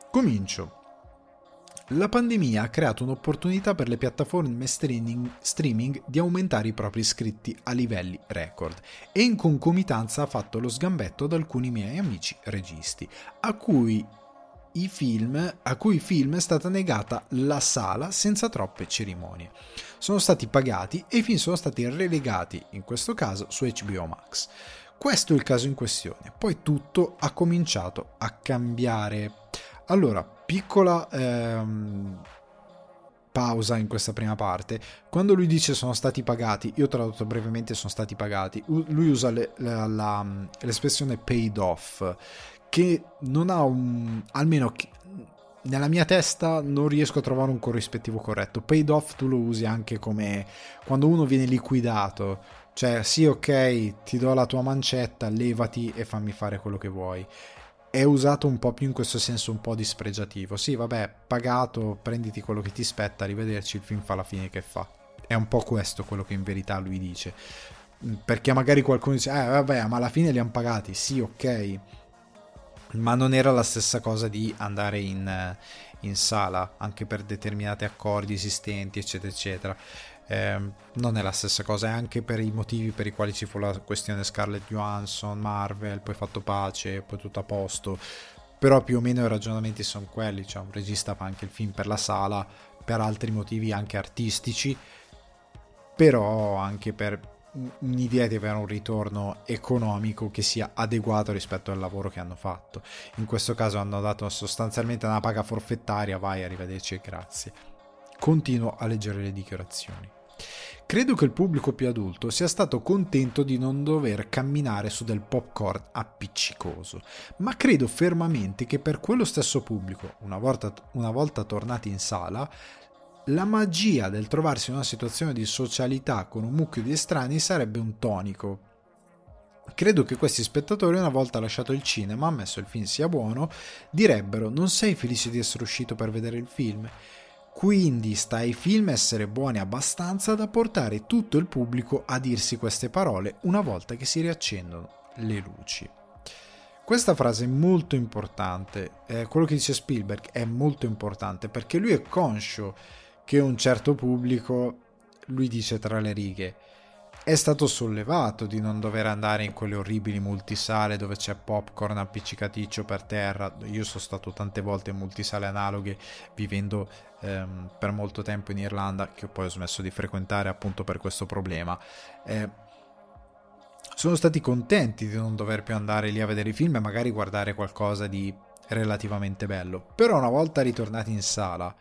Comincio. 0.09 0.84
La 1.89 2.09
pandemia 2.09 2.63
ha 2.63 2.69
creato 2.69 3.03
un'opportunità 3.03 3.75
per 3.75 3.87
le 3.87 3.97
piattaforme 3.97 4.65
streaming 4.65 6.01
di 6.07 6.17
aumentare 6.17 6.69
i 6.69 6.73
propri 6.73 7.01
iscritti 7.01 7.55
a 7.61 7.73
livelli 7.73 8.19
record 8.25 8.75
e 9.11 9.21
in 9.21 9.35
concomitanza 9.35 10.23
ha 10.23 10.25
fatto 10.25 10.57
lo 10.57 10.67
sgambetto 10.67 11.25
ad 11.25 11.33
alcuni 11.33 11.69
miei 11.69 11.99
amici 11.99 12.35
registi, 12.45 13.07
a 13.41 13.53
cui 13.53 14.03
i 14.71 14.87
film, 14.87 15.57
a 15.61 15.75
cui 15.75 15.99
film 15.99 16.37
è 16.37 16.39
stata 16.39 16.69
negata 16.69 17.23
la 17.29 17.59
sala 17.59 18.09
senza 18.09 18.49
troppe 18.49 18.87
cerimonie. 18.87 19.51
Sono 19.99 20.17
stati 20.17 20.47
pagati 20.47 21.05
e 21.07 21.17
i 21.17 21.21
film 21.21 21.37
sono 21.37 21.55
stati 21.55 21.87
relegati, 21.87 22.65
in 22.71 22.83
questo 22.83 23.13
caso 23.13 23.45
su 23.49 23.63
HBO 23.63 24.07
Max. 24.07 24.49
Questo 24.97 25.33
è 25.33 25.35
il 25.35 25.43
caso 25.43 25.67
in 25.67 25.75
questione. 25.75 26.33
Poi 26.35 26.63
tutto 26.63 27.15
ha 27.19 27.29
cominciato 27.29 28.13
a 28.17 28.31
cambiare. 28.31 29.31
Allora, 29.87 30.27
piccola 30.45 31.09
ehm, 31.09 32.19
pausa 33.35 33.75
in 33.75 33.87
questa 33.87 34.13
prima 34.13 34.35
parte. 34.35 34.79
Quando 35.09 35.33
lui 35.33 35.45
dice 35.45 35.73
sono 35.73 35.91
stati 35.91 36.23
pagati, 36.23 36.71
io 36.75 36.85
ho 36.85 36.87
tradotto 36.87 37.25
brevemente 37.25 37.73
sono 37.73 37.89
stati 37.89 38.15
pagati, 38.15 38.63
lui 38.67 39.09
usa 39.09 39.29
le, 39.29 39.51
la, 39.57 39.85
la, 39.87 40.25
l'espressione 40.61 41.17
paid 41.17 41.57
off, 41.57 42.15
che 42.69 43.03
non 43.21 43.49
ha 43.49 43.61
un... 43.63 44.23
almeno 44.31 44.71
nella 45.63 45.87
mia 45.87 46.05
testa 46.05 46.61
non 46.61 46.87
riesco 46.87 47.19
a 47.19 47.23
trovare 47.23 47.51
un 47.51 47.59
corrispettivo 47.59 48.19
corretto. 48.19 48.61
Paid 48.61 48.89
off 48.89 49.15
tu 49.15 49.27
lo 49.27 49.37
usi 49.37 49.65
anche 49.65 49.99
come 49.99 50.45
quando 50.85 51.07
uno 51.07 51.25
viene 51.25 51.45
liquidato. 51.45 52.39
Cioè, 52.73 53.03
sì, 53.03 53.25
ok, 53.25 54.03
ti 54.03 54.17
do 54.17 54.33
la 54.33 54.45
tua 54.45 54.61
mancetta, 54.61 55.29
levati 55.29 55.91
e 55.95 56.05
fammi 56.05 56.31
fare 56.31 56.59
quello 56.59 56.77
che 56.77 56.89
vuoi 56.89 57.25
è 57.95 58.03
usato 58.03 58.45
un 58.45 58.59
po' 58.59 58.73
più 58.73 58.87
in 58.87 58.91
questo 58.91 59.17
senso 59.19 59.51
un 59.51 59.61
po' 59.61 59.73
dispregiativo. 59.73 60.57
Sì, 60.57 60.75
vabbè, 60.75 61.09
pagato, 61.27 61.97
prenditi 62.01 62.41
quello 62.41 62.59
che 62.59 62.73
ti 62.73 62.83
spetta, 62.83 63.23
arrivederci, 63.23 63.77
il 63.77 63.83
film 63.83 64.01
fa 64.01 64.15
la 64.15 64.23
fine 64.23 64.49
che 64.49 64.61
fa. 64.61 64.85
È 65.25 65.33
un 65.33 65.47
po' 65.47 65.59
questo 65.63 66.03
quello 66.03 66.25
che 66.25 66.33
in 66.33 66.43
verità 66.43 66.77
lui 66.77 66.99
dice. 66.99 67.33
perché 68.25 68.51
magari 68.53 68.81
qualcuno 68.81 69.15
dice, 69.15 69.29
eh 69.31 69.47
vabbè, 69.47 69.85
ma 69.87 69.95
alla 69.95 70.09
fine 70.09 70.31
li 70.31 70.39
hanno 70.39 70.51
pagati, 70.51 70.93
sì, 70.93 71.21
ok, 71.21 71.79
ma 72.95 73.15
non 73.15 73.33
era 73.33 73.51
la 73.51 73.63
stessa 73.63 73.99
cosa 74.01 74.27
di 74.27 74.53
andare 74.57 74.99
in, 74.99 75.55
in 76.01 76.15
sala, 76.15 76.75
anche 76.77 77.05
per 77.05 77.23
determinati 77.23 77.85
accordi 77.85 78.33
esistenti, 78.33 78.99
eccetera, 78.99 79.31
eccetera. 79.31 79.77
Eh, 80.27 80.59
non 80.93 81.17
è 81.17 81.21
la 81.21 81.31
stessa 81.31 81.63
cosa, 81.63 81.87
è 81.87 81.91
anche 81.91 82.21
per 82.21 82.39
i 82.39 82.51
motivi 82.51 82.91
per 82.91 83.05
i 83.07 83.11
quali 83.11 83.33
ci 83.33 83.45
fu 83.45 83.59
la 83.59 83.77
questione 83.79 84.23
Scarlett 84.23 84.67
Johansson, 84.67 85.39
Marvel, 85.39 86.01
poi 86.01 86.15
fatto 86.15 86.41
pace, 86.41 87.01
poi 87.01 87.19
tutto 87.19 87.39
a 87.39 87.43
posto. 87.43 87.97
Però 88.57 88.81
più 88.81 88.97
o 88.97 89.01
meno 89.01 89.23
i 89.23 89.27
ragionamenti 89.27 89.83
sono 89.83 90.07
quelli, 90.09 90.47
cioè 90.47 90.63
un 90.63 90.71
regista 90.71 91.13
fa 91.13 91.25
anche 91.25 91.45
il 91.45 91.51
film 91.51 91.71
per 91.71 91.87
la 91.87 91.97
sala, 91.97 92.45
per 92.83 93.01
altri 93.01 93.31
motivi 93.31 93.71
anche 93.71 93.97
artistici, 93.97 94.75
però 95.95 96.55
anche 96.55 96.93
per 96.93 97.33
un'idea 97.79 98.27
di 98.27 98.35
avere 98.35 98.57
un 98.57 98.65
ritorno 98.65 99.37
economico 99.45 100.29
che 100.29 100.41
sia 100.41 100.71
adeguato 100.73 101.31
rispetto 101.31 101.71
al 101.71 101.79
lavoro 101.79 102.09
che 102.09 102.19
hanno 102.19 102.35
fatto. 102.35 102.81
In 103.15 103.25
questo 103.25 103.55
caso 103.55 103.77
hanno 103.77 104.01
dato 104.01 104.27
sostanzialmente 104.29 105.05
una 105.05 105.19
paga 105.19 105.43
forfettaria, 105.43 106.17
vai, 106.17 106.43
arrivederci 106.43 106.95
e 106.95 107.01
grazie. 107.03 107.53
Continuo 108.19 108.75
a 108.77 108.87
leggere 108.87 109.21
le 109.21 109.31
dichiarazioni. 109.31 110.14
Credo 110.87 111.15
che 111.15 111.25
il 111.25 111.31
pubblico 111.31 111.73
più 111.73 111.87
adulto 111.87 112.29
sia 112.29 112.47
stato 112.47 112.81
contento 112.81 113.41
di 113.41 113.57
non 113.57 113.83
dover 113.83 114.29
camminare 114.29 114.91
su 114.91 115.03
del 115.03 115.19
popcorn 115.19 115.83
appiccicoso, 115.91 117.01
ma 117.37 117.57
credo 117.57 117.87
fermamente 117.87 118.67
che 118.67 118.77
per 118.77 118.99
quello 118.99 119.25
stesso 119.25 119.61
pubblico, 119.61 120.13
una 120.19 120.37
volta, 120.37 120.71
una 120.91 121.09
volta 121.09 121.43
tornati 121.43 121.89
in 121.89 121.97
sala, 121.97 122.47
la 123.29 123.45
magia 123.45 124.09
del 124.09 124.27
trovarsi 124.27 124.69
in 124.69 124.75
una 124.75 124.85
situazione 124.85 125.33
di 125.33 125.45
socialità 125.45 126.25
con 126.25 126.43
un 126.43 126.53
mucchio 126.53 126.83
di 126.83 126.91
estranei 126.91 127.39
sarebbe 127.39 127.79
un 127.79 127.97
tonico. 127.97 128.59
Credo 129.73 130.03
che 130.03 130.15
questi 130.15 130.43
spettatori, 130.43 130.97
una 130.97 131.09
volta 131.09 131.39
lasciato 131.39 131.73
il 131.73 131.81
cinema, 131.81 132.27
ammesso 132.27 132.59
il 132.59 132.67
film 132.67 132.83
sia 132.83 133.09
buono, 133.09 133.49
direbbero: 133.89 134.49
Non 134.49 134.69
sei 134.69 134.93
felice 134.93 135.31
di 135.31 135.39
essere 135.39 135.63
uscito 135.63 135.95
per 135.95 136.11
vedere 136.11 136.37
il 136.37 136.45
film? 136.45 136.87
Quindi 137.55 138.15
sta 138.15 138.35
ai 138.35 138.51
film 138.51 138.89
essere 138.89 139.29
buoni 139.29 139.59
abbastanza 139.59 140.35
da 140.35 140.49
portare 140.49 141.05
tutto 141.05 141.37
il 141.37 141.45
pubblico 141.45 142.03
a 142.05 142.19
dirsi 142.19 142.57
queste 142.57 142.89
parole 142.89 143.37
una 143.43 143.61
volta 143.61 143.95
che 143.95 144.03
si 144.03 144.19
riaccendono 144.19 144.89
le 145.15 145.39
luci. 145.39 145.89
Questa 146.83 147.15
frase 147.15 147.45
è 147.45 147.47
molto 147.47 147.95
importante, 147.95 148.91
eh, 149.07 149.25
quello 149.27 149.45
che 149.45 149.53
dice 149.53 149.73
Spielberg 149.73 150.31
è 150.33 150.43
molto 150.43 150.85
importante 150.85 151.47
perché 151.47 151.77
lui 151.77 151.91
è 151.91 152.01
conscio 152.01 152.75
che 153.23 153.39
un 153.39 153.55
certo 153.55 153.95
pubblico, 153.95 154.79
lui 155.27 155.47
dice 155.47 155.79
tra 155.79 156.01
le 156.01 156.11
righe, 156.11 156.55
è 157.25 157.33
stato 157.33 157.65
sollevato 157.65 158.45
di 158.45 158.59
non 158.59 158.79
dover 158.79 159.07
andare 159.07 159.43
in 159.45 159.53
quelle 159.53 159.73
orribili 159.73 160.19
multisale 160.19 160.95
dove 160.95 161.15
c'è 161.15 161.33
popcorn 161.33 161.97
appiccicaticcio 161.97 162.83
per 162.83 163.01
terra. 163.01 163.51
Io 163.63 163.83
sono 163.83 163.99
stato 163.99 164.31
tante 164.31 164.61
volte 164.61 164.91
in 164.91 164.97
multisale 164.97 165.47
analoghe 165.47 165.97
vivendo 166.35 166.87
ehm, 167.25 167.69
per 167.79 167.91
molto 167.91 168.21
tempo 168.21 168.51
in 168.51 168.59
Irlanda, 168.59 169.09
che 169.13 169.27
poi 169.27 169.45
ho 169.45 169.49
smesso 169.49 169.81
di 169.81 169.91
frequentare 169.91 170.49
appunto 170.49 170.83
per 170.83 170.97
questo 170.97 171.25
problema. 171.25 171.77
Eh, 172.25 172.49
sono 173.95 174.15
stati 174.15 174.41
contenti 174.41 175.07
di 175.07 175.15
non 175.15 175.35
dover 175.35 175.63
più 175.63 175.73
andare 175.75 176.09
lì 176.09 176.21
a 176.21 176.25
vedere 176.25 176.49
i 176.49 176.53
film 176.53 176.75
e 176.75 176.79
magari 176.79 177.11
guardare 177.11 177.53
qualcosa 177.53 178.07
di 178.07 178.33
relativamente 178.67 179.45
bello. 179.45 179.85
Però 179.95 180.17
una 180.17 180.29
volta 180.29 180.61
ritornati 180.61 181.11
in 181.11 181.21
sala, 181.21 181.73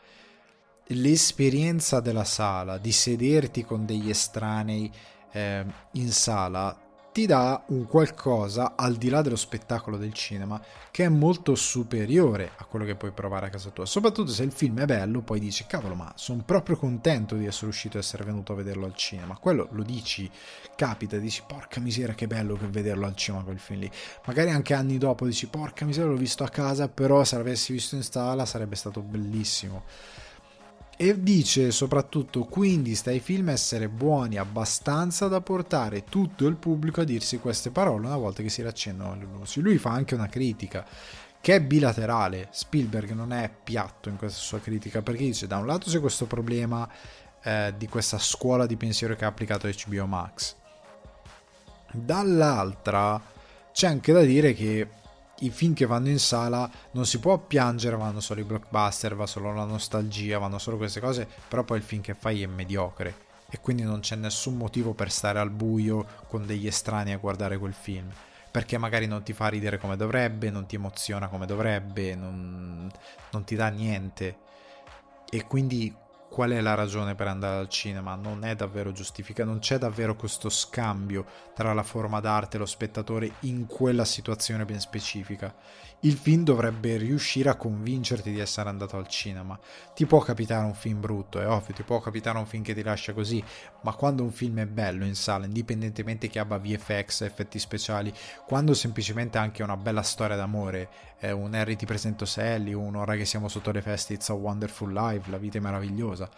l'esperienza 0.88 2.00
della 2.00 2.24
sala, 2.24 2.78
di 2.78 2.92
sederti 2.92 3.64
con 3.64 3.84
degli 3.84 4.10
estranei 4.10 4.92
eh, 5.32 5.64
in 5.92 6.10
sala 6.10 6.83
ti 7.14 7.26
dà 7.26 7.62
un 7.68 7.86
qualcosa 7.86 8.72
al 8.74 8.96
di 8.96 9.08
là 9.08 9.22
dello 9.22 9.36
spettacolo 9.36 9.96
del 9.96 10.12
cinema 10.12 10.60
che 10.90 11.04
è 11.04 11.08
molto 11.08 11.54
superiore 11.54 12.50
a 12.56 12.64
quello 12.64 12.84
che 12.84 12.96
puoi 12.96 13.12
provare 13.12 13.46
a 13.46 13.50
casa 13.50 13.70
tua. 13.70 13.86
Soprattutto 13.86 14.32
se 14.32 14.42
il 14.42 14.50
film 14.50 14.80
è 14.80 14.84
bello, 14.84 15.20
poi 15.20 15.38
dici 15.38 15.64
cavolo, 15.64 15.94
ma 15.94 16.12
sono 16.16 16.42
proprio 16.44 16.76
contento 16.76 17.36
di 17.36 17.46
essere 17.46 17.68
uscito 17.68 17.98
e 17.98 18.00
essere 18.00 18.24
venuto 18.24 18.52
a 18.52 18.56
vederlo 18.56 18.84
al 18.84 18.96
cinema. 18.96 19.36
Quello 19.36 19.68
lo 19.70 19.84
dici, 19.84 20.28
capita, 20.74 21.16
dici 21.18 21.44
porca 21.46 21.78
miseria 21.78 22.14
che 22.14 22.26
bello 22.26 22.56
che 22.56 22.66
vederlo 22.66 23.06
al 23.06 23.14
cinema 23.14 23.44
quel 23.44 23.60
film 23.60 23.78
lì. 23.78 23.90
Magari 24.26 24.50
anche 24.50 24.74
anni 24.74 24.98
dopo 24.98 25.24
dici 25.24 25.46
porca 25.46 25.84
miseria 25.84 26.10
l'ho 26.10 26.16
visto 26.16 26.42
a 26.42 26.48
casa, 26.48 26.88
però 26.88 27.22
se 27.22 27.36
l'avessi 27.36 27.72
visto 27.72 27.94
in 27.94 28.02
sala 28.02 28.44
sarebbe 28.44 28.74
stato 28.74 29.02
bellissimo. 29.02 29.84
E 30.96 31.20
dice 31.20 31.72
soprattutto 31.72 32.44
quindi 32.44 32.94
stai 32.94 33.18
film 33.18 33.48
essere 33.48 33.88
buoni 33.88 34.36
abbastanza 34.36 35.26
da 35.26 35.40
portare 35.40 36.04
tutto 36.04 36.46
il 36.46 36.54
pubblico 36.54 37.00
a 37.00 37.04
dirsi 37.04 37.38
queste 37.38 37.70
parole 37.70 38.06
una 38.06 38.16
volta 38.16 38.42
che 38.42 38.48
si 38.48 38.62
riaccendono 38.62 39.16
le 39.16 39.26
luci. 39.30 39.60
Lui 39.60 39.78
fa 39.78 39.90
anche 39.90 40.14
una 40.14 40.28
critica 40.28 40.86
che 41.40 41.56
è 41.56 41.60
bilaterale. 41.60 42.48
Spielberg 42.52 43.10
non 43.10 43.32
è 43.32 43.50
piatto 43.62 44.08
in 44.08 44.16
questa 44.16 44.40
sua 44.40 44.60
critica 44.60 45.02
perché 45.02 45.24
dice 45.24 45.46
da 45.46 45.58
un 45.58 45.66
lato 45.66 45.90
c'è 45.90 46.00
questo 46.00 46.26
problema 46.26 46.88
eh, 47.42 47.74
di 47.76 47.86
questa 47.88 48.18
scuola 48.18 48.64
di 48.64 48.76
pensiero 48.76 49.14
che 49.16 49.24
ha 49.24 49.28
applicato 49.28 49.68
HBO 49.68 50.06
Max, 50.06 50.54
dall'altra 51.92 53.20
c'è 53.70 53.86
anche 53.86 54.12
da 54.12 54.22
dire 54.22 54.54
che 54.54 54.88
i 55.40 55.50
film 55.50 55.74
che 55.74 55.86
vanno 55.86 56.08
in 56.08 56.18
sala 56.18 56.70
non 56.92 57.06
si 57.06 57.18
può 57.18 57.38
piangere, 57.38 57.96
vanno 57.96 58.20
solo 58.20 58.40
i 58.40 58.44
blockbuster, 58.44 59.14
va 59.14 59.26
solo 59.26 59.52
la 59.52 59.64
nostalgia, 59.64 60.38
vanno 60.38 60.58
solo 60.58 60.76
queste 60.76 61.00
cose, 61.00 61.28
però 61.48 61.64
poi 61.64 61.78
il 61.78 61.82
film 61.82 62.02
che 62.02 62.14
fai 62.14 62.42
è 62.42 62.46
mediocre 62.46 63.32
e 63.50 63.60
quindi 63.60 63.82
non 63.82 64.00
c'è 64.00 64.16
nessun 64.16 64.56
motivo 64.56 64.94
per 64.94 65.10
stare 65.10 65.38
al 65.38 65.50
buio 65.50 66.04
con 66.28 66.44
degli 66.44 66.66
estranei 66.66 67.12
a 67.12 67.18
guardare 67.18 67.58
quel 67.58 67.72
film. 67.72 68.10
Perché 68.50 68.78
magari 68.78 69.06
non 69.06 69.22
ti 69.22 69.32
fa 69.32 69.48
ridere 69.48 69.78
come 69.78 69.96
dovrebbe, 69.96 70.50
non 70.50 70.66
ti 70.66 70.76
emoziona 70.76 71.28
come 71.28 71.46
dovrebbe, 71.46 72.14
non, 72.14 72.90
non 73.30 73.44
ti 73.44 73.56
dà 73.56 73.68
niente. 73.68 74.38
E 75.28 75.44
quindi 75.46 75.94
qual 76.34 76.50
è 76.50 76.60
la 76.60 76.74
ragione 76.74 77.14
per 77.14 77.28
andare 77.28 77.60
al 77.60 77.68
cinema? 77.68 78.16
Non 78.16 78.44
è 78.44 78.56
davvero 78.56 78.90
giustificato, 78.90 79.48
non 79.48 79.60
c'è 79.60 79.78
davvero 79.78 80.16
questo 80.16 80.48
scambio 80.48 81.24
tra 81.54 81.72
la 81.72 81.84
forma 81.84 82.18
d'arte 82.18 82.56
e 82.56 82.58
lo 82.58 82.66
spettatore 82.66 83.34
in 83.42 83.66
quella 83.68 84.04
situazione 84.04 84.64
ben 84.64 84.80
specifica 84.80 85.54
il 86.04 86.16
film 86.16 86.44
dovrebbe 86.44 86.96
riuscire 86.98 87.48
a 87.48 87.54
convincerti 87.54 88.30
di 88.30 88.38
essere 88.38 88.68
andato 88.68 88.96
al 88.96 89.08
cinema. 89.08 89.58
Ti 89.94 90.04
può 90.04 90.20
capitare 90.20 90.64
un 90.64 90.74
film 90.74 91.00
brutto, 91.00 91.40
è 91.40 91.48
ovvio, 91.48 91.74
ti 91.74 91.82
può 91.82 91.98
capitare 92.00 92.36
un 92.36 92.46
film 92.46 92.62
che 92.62 92.74
ti 92.74 92.82
lascia 92.82 93.14
così, 93.14 93.42
ma 93.82 93.94
quando 93.94 94.22
un 94.22 94.30
film 94.30 94.60
è 94.60 94.66
bello 94.66 95.04
in 95.04 95.14
sala, 95.14 95.46
indipendentemente 95.46 96.28
che 96.28 96.38
abbia 96.38 96.58
VFX, 96.58 97.22
effetti 97.22 97.58
speciali, 97.58 98.12
quando 98.46 98.74
semplicemente 98.74 99.38
anche 99.38 99.62
una 99.62 99.78
bella 99.78 100.02
storia 100.02 100.36
d'amore, 100.36 100.88
eh, 101.20 101.32
un 101.32 101.54
Harry 101.54 101.74
ti 101.76 101.86
presento 101.86 102.26
Sally, 102.26 102.74
un 102.74 102.96
ora 102.96 103.16
che 103.16 103.24
siamo 103.24 103.48
sotto 103.48 103.70
le 103.70 103.80
feste, 103.80 104.12
It's 104.12 104.28
a 104.28 104.34
Wonderful 104.34 104.92
Life, 104.92 105.30
la 105.30 105.38
vita 105.38 105.56
è 105.56 105.60
meravigliosa 105.62 106.28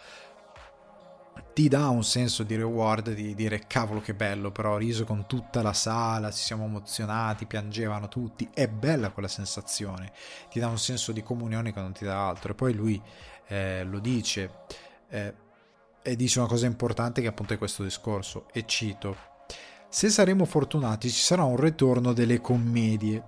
ti 1.53 1.67
dà 1.67 1.89
un 1.89 2.03
senso 2.03 2.43
di 2.43 2.55
reward 2.55 3.13
di 3.13 3.35
dire 3.35 3.65
cavolo 3.67 4.01
che 4.01 4.13
bello, 4.13 4.51
però 4.51 4.73
ho 4.73 4.77
riso 4.77 5.05
con 5.05 5.25
tutta 5.27 5.61
la 5.61 5.73
sala, 5.73 6.31
ci 6.31 6.43
siamo 6.43 6.65
emozionati, 6.65 7.45
piangevano 7.45 8.07
tutti, 8.07 8.49
è 8.53 8.67
bella 8.67 9.11
quella 9.11 9.27
sensazione, 9.27 10.11
ti 10.49 10.59
dà 10.59 10.67
un 10.67 10.77
senso 10.77 11.11
di 11.11 11.23
comunione 11.23 11.73
che 11.73 11.79
non 11.79 11.93
ti 11.93 12.05
dà 12.05 12.27
altro. 12.27 12.51
E 12.51 12.55
poi 12.55 12.73
lui 12.73 13.01
eh, 13.47 13.83
lo 13.83 13.99
dice 13.99 14.51
eh, 15.09 15.33
e 16.01 16.15
dice 16.15 16.39
una 16.39 16.47
cosa 16.47 16.65
importante 16.65 17.21
che 17.21 17.27
appunto 17.27 17.53
è 17.53 17.57
questo 17.57 17.83
discorso, 17.83 18.47
e 18.51 18.65
cito. 18.65 19.35
Se 19.89 20.09
saremo 20.09 20.45
fortunati 20.45 21.09
ci 21.09 21.21
sarà 21.21 21.43
un 21.43 21.57
ritorno 21.57 22.13
delle 22.13 22.41
commedie, 22.41 23.23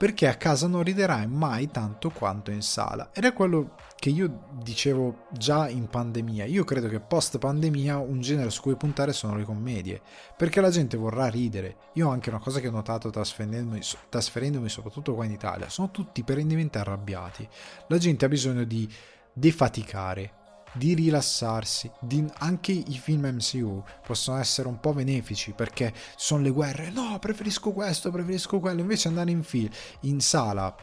perché 0.00 0.26
a 0.28 0.36
casa 0.36 0.66
non 0.66 0.82
riderai 0.82 1.26
mai 1.26 1.70
tanto 1.70 2.08
quanto 2.08 2.50
in 2.50 2.62
sala. 2.62 3.10
Ed 3.12 3.26
è 3.26 3.34
quello 3.34 3.74
che 3.96 4.08
io 4.08 4.46
dicevo 4.62 5.26
già 5.30 5.68
in 5.68 5.88
pandemia. 5.88 6.46
Io 6.46 6.64
credo 6.64 6.88
che 6.88 7.00
post 7.00 7.36
pandemia 7.36 7.98
un 7.98 8.22
genere 8.22 8.48
su 8.48 8.62
cui 8.62 8.76
puntare 8.76 9.12
sono 9.12 9.36
le 9.36 9.44
commedie, 9.44 10.00
perché 10.38 10.62
la 10.62 10.70
gente 10.70 10.96
vorrà 10.96 11.28
ridere. 11.28 11.76
Io 11.96 12.08
ho 12.08 12.12
anche 12.12 12.30
una 12.30 12.38
cosa 12.38 12.60
che 12.60 12.68
ho 12.68 12.70
notato 12.70 13.10
trasferendomi, 13.10 13.82
trasferendomi 14.08 14.70
soprattutto 14.70 15.14
qua 15.14 15.26
in 15.26 15.32
Italia, 15.32 15.68
sono 15.68 15.90
tutti 15.90 16.22
perennemente 16.22 16.78
arrabbiati. 16.78 17.46
La 17.88 17.98
gente 17.98 18.24
ha 18.24 18.28
bisogno 18.28 18.64
di 18.64 18.90
defaticare, 19.34 20.32
di 20.72 20.94
rilassarsi. 20.94 21.90
Di... 21.98 22.24
Anche 22.38 22.72
i 22.72 22.98
film 22.98 23.26
MCU 23.26 23.82
possono 24.06 24.38
essere 24.38 24.68
un 24.68 24.80
po' 24.80 24.92
benefici 24.92 25.52
perché 25.52 25.92
sono 26.16 26.42
le 26.42 26.50
guerre. 26.50 26.90
No, 26.90 27.18
preferisco 27.18 27.72
questo, 27.72 28.10
preferisco 28.10 28.60
quello. 28.60 28.80
Invece 28.80 29.08
andare 29.08 29.30
in 29.30 29.42
film, 29.42 29.70
in 30.00 30.20
sala 30.20 30.74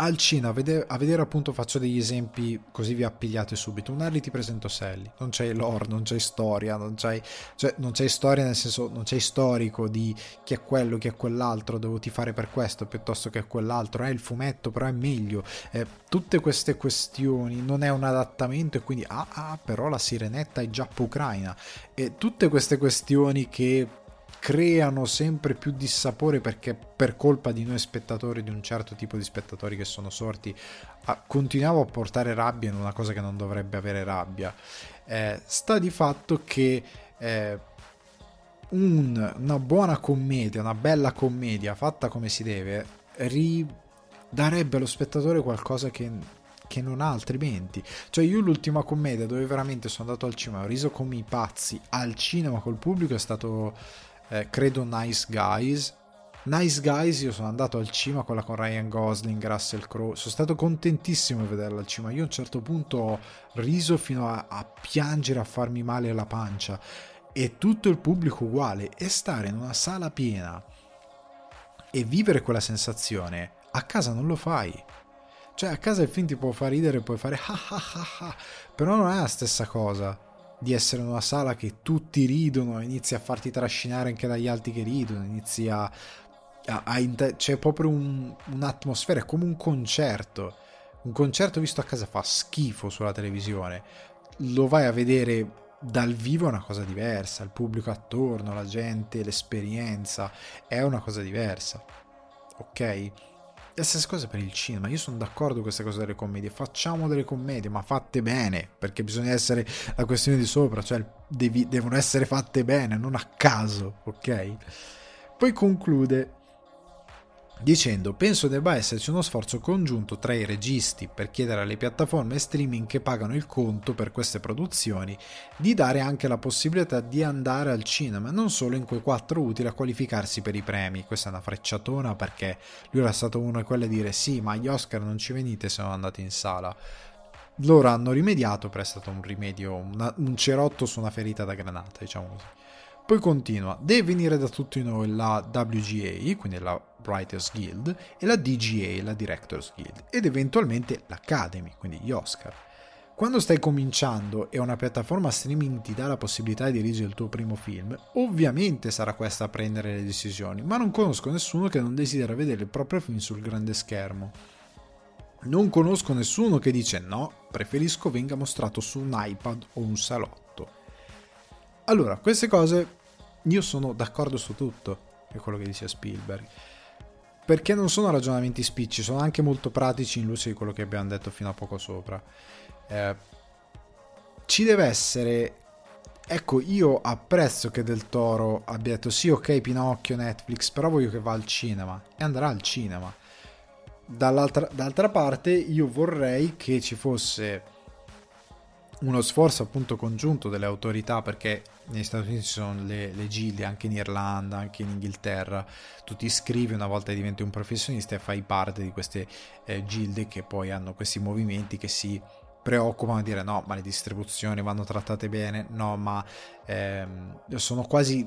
al 0.00 0.16
cinema 0.16 0.48
a 0.48 0.52
vedere, 0.52 0.84
a 0.86 0.96
vedere, 0.96 1.22
appunto 1.22 1.52
faccio 1.52 1.78
degli 1.78 1.98
esempi 1.98 2.60
così 2.70 2.94
vi 2.94 3.04
appigliate 3.04 3.56
subito. 3.56 3.92
Un 3.92 4.00
Harry 4.00 4.20
ti 4.20 4.30
presento 4.30 4.68
Sally. 4.68 5.10
Non 5.18 5.30
c'è 5.30 5.52
lore 5.52 5.86
non 5.88 6.02
c'è 6.02 6.18
storia 6.18 6.76
non 6.76 6.94
c'è, 6.94 7.20
cioè, 7.56 7.74
non 7.78 7.92
c'è 7.92 8.06
storia 8.06 8.44
nel 8.44 8.54
senso 8.54 8.88
non 8.92 9.02
c'è 9.02 9.18
storico 9.18 9.88
di 9.88 10.14
chi 10.44 10.54
è 10.54 10.62
quello 10.62 10.98
chi 10.98 11.08
è 11.08 11.14
quell'altro 11.14 11.78
devo 11.78 11.98
ti 11.98 12.10
fare 12.10 12.32
per 12.32 12.50
questo 12.50 12.86
piuttosto 12.86 13.30
che 13.30 13.44
quell'altro. 13.44 14.04
È 14.04 14.08
il 14.08 14.20
fumetto 14.20 14.70
però 14.70 14.86
è 14.86 14.92
meglio. 14.92 15.42
Eh, 15.70 15.86
tutte 16.08 16.40
queste 16.40 16.76
questioni 16.76 17.60
non 17.62 17.82
è 17.82 17.88
un 17.88 18.04
adattamento 18.04 18.78
e 18.78 18.82
quindi 18.82 19.04
ah, 19.06 19.26
ah 19.30 19.58
però 19.62 19.88
la 19.88 19.98
sirenetta 19.98 20.60
è 20.60 20.70
giappo 20.70 21.04
ucraina. 21.04 21.56
E 21.94 22.16
tutte 22.16 22.48
queste 22.48 22.76
questioni 22.76 23.48
che 23.48 23.86
creano 24.38 25.04
sempre 25.04 25.54
più 25.54 25.72
dissapore 25.72 26.40
perché 26.40 26.74
per 26.74 27.16
colpa 27.16 27.52
di 27.52 27.64
noi 27.64 27.78
spettatori, 27.78 28.42
di 28.42 28.50
un 28.50 28.62
certo 28.62 28.94
tipo 28.94 29.16
di 29.16 29.24
spettatori 29.24 29.76
che 29.76 29.84
sono 29.84 30.10
sorti, 30.10 30.54
a, 31.04 31.22
continuiamo 31.26 31.80
a 31.80 31.84
portare 31.84 32.34
rabbia 32.34 32.70
in 32.70 32.76
una 32.76 32.92
cosa 32.92 33.12
che 33.12 33.20
non 33.20 33.36
dovrebbe 33.36 33.76
avere 33.76 34.04
rabbia. 34.04 34.54
Eh, 35.04 35.40
sta 35.44 35.78
di 35.78 35.90
fatto 35.90 36.42
che 36.44 36.82
eh, 37.18 37.58
un, 38.70 39.34
una 39.38 39.58
buona 39.58 39.98
commedia, 39.98 40.60
una 40.60 40.74
bella 40.74 41.12
commedia 41.12 41.74
fatta 41.74 42.08
come 42.08 42.28
si 42.28 42.42
deve, 42.42 42.84
ri, 43.16 43.66
darebbe 44.28 44.76
allo 44.76 44.86
spettatore 44.86 45.40
qualcosa 45.40 45.90
che, 45.90 46.10
che 46.66 46.82
non 46.82 47.00
ha 47.00 47.10
altrimenti. 47.10 47.82
Cioè, 48.10 48.24
io 48.24 48.40
l'ultima 48.40 48.82
commedia 48.82 49.26
dove 49.26 49.46
veramente 49.46 49.88
sono 49.88 50.08
andato 50.08 50.26
al 50.26 50.34
cinema, 50.34 50.64
ho 50.64 50.66
riso 50.66 50.90
come 50.90 51.16
i 51.16 51.24
pazzi 51.26 51.80
al 51.90 52.14
cinema 52.14 52.60
col 52.60 52.76
pubblico 52.76 53.14
è 53.14 53.18
stato, 53.18 53.74
eh, 54.28 54.48
credo, 54.50 54.84
Nice 54.84 55.26
Guys. 55.28 55.94
Nice 56.44 56.80
Guys, 56.80 57.20
io 57.20 57.32
sono 57.32 57.48
andato 57.48 57.78
al 57.78 57.90
cinema, 57.90 58.22
quella 58.22 58.42
con 58.42 58.56
Ryan 58.56 58.88
Gosling, 58.88 59.44
Russell 59.46 59.86
Crowe, 59.86 60.16
sono 60.16 60.30
stato 60.30 60.54
contentissimo 60.54 61.42
di 61.42 61.46
vederla 61.48 61.80
al 61.80 61.86
cinema. 61.86 62.12
Io 62.12 62.22
a 62.22 62.24
un 62.24 62.30
certo 62.30 62.60
punto 62.60 62.98
ho 62.98 63.18
riso 63.54 63.96
fino 63.98 64.28
a, 64.28 64.46
a 64.48 64.64
piangere, 64.64 65.40
a 65.40 65.44
farmi 65.44 65.82
male 65.82 66.10
alla 66.10 66.26
pancia 66.26 66.80
e 67.32 67.58
tutto 67.58 67.88
il 67.88 67.98
pubblico 67.98 68.44
uguale 68.44 68.90
e 68.96 69.08
stare 69.08 69.48
in 69.48 69.58
una 69.58 69.72
sala 69.74 70.10
piena 70.10 70.62
e 71.90 72.04
vivere 72.04 72.42
quella 72.42 72.60
sensazione 72.60 73.52
a 73.72 73.82
casa 73.82 74.12
non 74.12 74.26
lo 74.26 74.36
fai. 74.36 74.72
Cioè 75.54 75.70
a 75.70 75.76
casa 75.76 76.02
il 76.02 76.08
film 76.08 76.26
ti 76.26 76.36
può 76.36 76.52
far 76.52 76.70
ridere, 76.70 77.00
puoi 77.00 77.18
fare 77.18 77.38
ah 77.46 77.60
ah 77.70 77.82
ah 77.94 78.26
ah, 78.26 78.36
però 78.74 78.94
non 78.94 79.10
è 79.10 79.16
la 79.16 79.26
stessa 79.26 79.66
cosa 79.66 80.27
di 80.58 80.72
essere 80.72 81.02
in 81.02 81.08
una 81.08 81.20
sala 81.20 81.54
che 81.54 81.76
tutti 81.82 82.26
ridono, 82.26 82.80
inizi 82.80 83.14
a 83.14 83.20
farti 83.20 83.50
trascinare 83.50 84.08
anche 84.08 84.26
dagli 84.26 84.48
altri 84.48 84.72
che 84.72 84.82
ridono, 84.82 85.24
inizi 85.24 85.68
a... 85.68 85.82
a, 85.84 86.82
a 86.84 86.98
inter- 86.98 87.36
c'è 87.36 87.56
proprio 87.56 87.90
un, 87.90 88.34
un'atmosfera, 88.52 89.20
è 89.20 89.24
come 89.24 89.44
un 89.44 89.56
concerto. 89.56 90.56
Un 91.02 91.12
concerto 91.12 91.60
visto 91.60 91.80
a 91.80 91.84
casa 91.84 92.06
fa 92.06 92.22
schifo 92.22 92.90
sulla 92.90 93.12
televisione, 93.12 93.82
lo 94.38 94.66
vai 94.66 94.86
a 94.86 94.92
vedere 94.92 95.66
dal 95.80 96.12
vivo 96.12 96.46
è 96.46 96.48
una 96.48 96.62
cosa 96.62 96.82
diversa, 96.82 97.44
il 97.44 97.50
pubblico 97.50 97.90
attorno, 97.90 98.52
la 98.52 98.64
gente, 98.64 99.22
l'esperienza 99.22 100.30
è 100.66 100.82
una 100.82 101.00
cosa 101.00 101.22
diversa. 101.22 101.82
Ok? 102.58 103.12
La 103.78 103.84
stessa 103.84 104.08
cosa 104.08 104.26
per 104.26 104.40
il 104.40 104.52
cinema, 104.52 104.88
io 104.88 104.96
sono 104.96 105.18
d'accordo 105.18 105.54
con 105.54 105.62
queste 105.62 105.84
cose 105.84 106.00
delle 106.00 106.16
commedie, 106.16 106.50
facciamo 106.50 107.06
delle 107.06 107.22
commedie, 107.22 107.70
ma 107.70 107.80
fatte 107.80 108.22
bene, 108.22 108.68
perché 108.76 109.04
bisogna 109.04 109.30
essere 109.30 109.64
la 109.94 110.04
questione 110.04 110.36
di 110.36 110.46
sopra, 110.46 110.82
cioè 110.82 111.00
devi, 111.28 111.68
devono 111.68 111.94
essere 111.94 112.26
fatte 112.26 112.64
bene, 112.64 112.96
non 112.96 113.14
a 113.14 113.24
caso, 113.36 113.98
ok? 114.02 114.56
Poi 115.38 115.52
conclude 115.52 116.37
dicendo 117.60 118.12
penso 118.12 118.46
debba 118.46 118.76
esserci 118.76 119.10
uno 119.10 119.22
sforzo 119.22 119.58
congiunto 119.58 120.18
tra 120.18 120.32
i 120.32 120.44
registi 120.44 121.08
per 121.12 121.30
chiedere 121.30 121.60
alle 121.60 121.76
piattaforme 121.76 122.38
streaming 122.38 122.86
che 122.86 123.00
pagano 123.00 123.34
il 123.34 123.46
conto 123.46 123.94
per 123.94 124.12
queste 124.12 124.38
produzioni 124.38 125.16
di 125.56 125.74
dare 125.74 126.00
anche 126.00 126.28
la 126.28 126.38
possibilità 126.38 127.00
di 127.00 127.22
andare 127.22 127.72
al 127.72 127.82
cinema, 127.82 128.30
non 128.30 128.50
solo 128.50 128.76
in 128.76 128.84
quei 128.84 129.02
quattro 129.02 129.40
utili 129.40 129.66
a 129.66 129.72
qualificarsi 129.72 130.40
per 130.40 130.54
i 130.54 130.62
premi. 130.62 131.04
Questa 131.04 131.28
è 131.28 131.32
una 131.32 131.40
frecciatona 131.40 132.14
perché 132.14 132.58
lui 132.90 133.02
era 133.02 133.12
stato 133.12 133.40
uno 133.40 133.58
di 133.58 133.64
quelli 133.64 133.84
a 133.84 133.88
dire 133.88 134.12
sì, 134.12 134.40
ma 134.40 134.54
gli 134.54 134.68
Oscar 134.68 135.00
non 135.00 135.18
ci 135.18 135.32
venite 135.32 135.68
se 135.68 135.82
non 135.82 135.92
andate 135.92 136.20
in 136.20 136.30
sala. 136.30 136.74
Loro 137.62 137.88
hanno 137.88 138.12
rimediato, 138.12 138.68
però 138.68 138.82
è 138.82 138.86
stato 138.86 139.10
un 139.10 139.20
rimedio, 139.20 139.74
una, 139.74 140.14
un 140.18 140.36
cerotto 140.36 140.86
su 140.86 141.00
una 141.00 141.10
ferita 141.10 141.44
da 141.44 141.54
granata, 141.54 141.98
diciamo 142.00 142.28
così. 142.28 142.44
Poi 143.04 143.18
continua, 143.20 143.76
deve 143.80 144.02
venire 144.02 144.38
da 144.38 144.48
tutti 144.48 144.82
noi 144.82 145.08
la 145.08 145.42
WGA, 145.50 146.36
quindi 146.36 146.58
la 146.58 146.80
Writers 147.04 147.52
Guild, 147.52 147.96
e 148.18 148.26
la 148.26 148.36
DGA, 148.36 149.02
la 149.02 149.14
Directors 149.14 149.72
Guild, 149.74 150.04
ed 150.10 150.24
eventualmente 150.24 151.02
l'Academy, 151.06 151.72
quindi 151.78 151.98
gli 152.02 152.10
Oscar. 152.10 152.66
Quando 153.18 153.40
stai 153.40 153.58
cominciando 153.58 154.48
e 154.48 154.60
una 154.60 154.76
piattaforma 154.76 155.32
streaming 155.32 155.80
ti 155.80 155.92
dà 155.92 156.06
la 156.06 156.16
possibilità 156.16 156.66
di 156.66 156.80
dirigere 156.80 157.08
il 157.08 157.14
tuo 157.14 157.26
primo 157.26 157.56
film, 157.56 157.98
ovviamente 158.12 158.92
sarà 158.92 159.14
questa 159.14 159.42
a 159.42 159.48
prendere 159.48 159.96
le 159.96 160.04
decisioni, 160.04 160.62
ma 160.62 160.76
non 160.76 160.92
conosco 160.92 161.28
nessuno 161.28 161.66
che 161.66 161.80
non 161.80 161.96
desidera 161.96 162.36
vedere 162.36 162.62
il 162.62 162.68
proprio 162.68 163.00
film 163.00 163.18
sul 163.18 163.40
grande 163.40 163.74
schermo. 163.74 164.30
Non 165.40 165.68
conosco 165.68 166.12
nessuno 166.12 166.58
che 166.58 166.70
dice 166.70 167.00
no, 167.00 167.32
preferisco 167.50 168.08
venga 168.08 168.36
mostrato 168.36 168.80
su 168.80 169.00
un 169.00 169.10
iPad 169.12 169.66
o 169.72 169.80
un 169.80 169.96
salotto. 169.96 170.68
Allora, 171.86 172.18
queste 172.18 172.46
cose 172.46 172.86
io 173.42 173.60
sono 173.62 173.94
d'accordo 173.94 174.36
su 174.36 174.54
tutto, 174.54 175.26
è 175.32 175.38
quello 175.38 175.58
che 175.58 175.64
dice 175.64 175.88
Spielberg. 175.88 176.46
Perché 177.48 177.74
non 177.74 177.88
sono 177.88 178.10
ragionamenti 178.10 178.62
spicci, 178.62 179.02
sono 179.02 179.20
anche 179.20 179.40
molto 179.40 179.70
pratici 179.70 180.18
in 180.18 180.26
luce 180.26 180.50
di 180.50 180.54
quello 180.54 180.74
che 180.74 180.82
abbiamo 180.82 181.08
detto 181.08 181.30
fino 181.30 181.48
a 181.48 181.54
poco 181.54 181.78
sopra. 181.78 182.22
Eh, 182.86 183.16
ci 184.44 184.64
deve 184.64 184.84
essere. 184.84 185.54
Ecco, 186.26 186.60
io 186.60 187.00
apprezzo 187.00 187.70
che 187.70 187.82
Del 187.82 188.10
Toro 188.10 188.64
abbia 188.66 188.96
detto 188.96 189.08
sì, 189.08 189.30
ok, 189.30 189.62
Pinocchio, 189.62 190.16
Netflix, 190.16 190.70
però 190.70 190.90
voglio 190.90 191.08
che 191.08 191.20
va 191.20 191.32
al 191.32 191.46
cinema. 191.46 191.98
E 192.18 192.22
andrà 192.22 192.48
al 192.48 192.60
cinema. 192.60 193.10
Dall'altra, 194.04 194.68
d'altra 194.70 195.08
parte, 195.08 195.50
io 195.50 195.88
vorrei 195.88 196.54
che 196.54 196.82
ci 196.82 196.96
fosse 196.96 197.62
uno 199.00 199.20
sforzo 199.20 199.62
appunto 199.62 199.96
congiunto 199.96 200.48
delle 200.48 200.66
autorità 200.66 201.22
perché 201.22 201.62
negli 201.86 202.02
Stati 202.02 202.28
Uniti 202.28 202.42
ci 202.42 202.52
sono 202.52 202.82
le, 202.84 203.12
le 203.12 203.28
gilde 203.28 203.64
anche 203.64 203.86
in 203.86 203.92
Irlanda, 203.92 204.58
anche 204.58 204.82
in 204.82 204.90
Inghilterra, 204.90 205.64
tu 206.04 206.16
ti 206.16 206.26
iscrivi 206.26 206.74
una 206.74 206.86
volta 206.86 207.12
diventi 207.12 207.42
un 207.42 207.50
professionista 207.50 208.14
e 208.14 208.18
fai 208.18 208.42
parte 208.42 208.82
di 208.82 208.90
queste 208.90 209.26
eh, 209.64 209.84
gilde 209.84 210.26
che 210.26 210.42
poi 210.42 210.70
hanno 210.70 210.94
questi 210.94 211.20
movimenti 211.20 211.76
che 211.76 211.88
si 211.88 212.20
preoccupano 212.60 213.18
di 213.18 213.24
dire 213.24 213.42
no 213.42 213.62
ma 213.66 213.76
le 213.76 213.82
distribuzioni 213.82 214.60
vanno 214.62 214.84
trattate 214.84 215.28
bene, 215.28 215.66
no 215.70 215.96
ma 215.96 216.22
ehm, 216.66 217.40
sono 217.54 217.82
quasi 217.82 218.26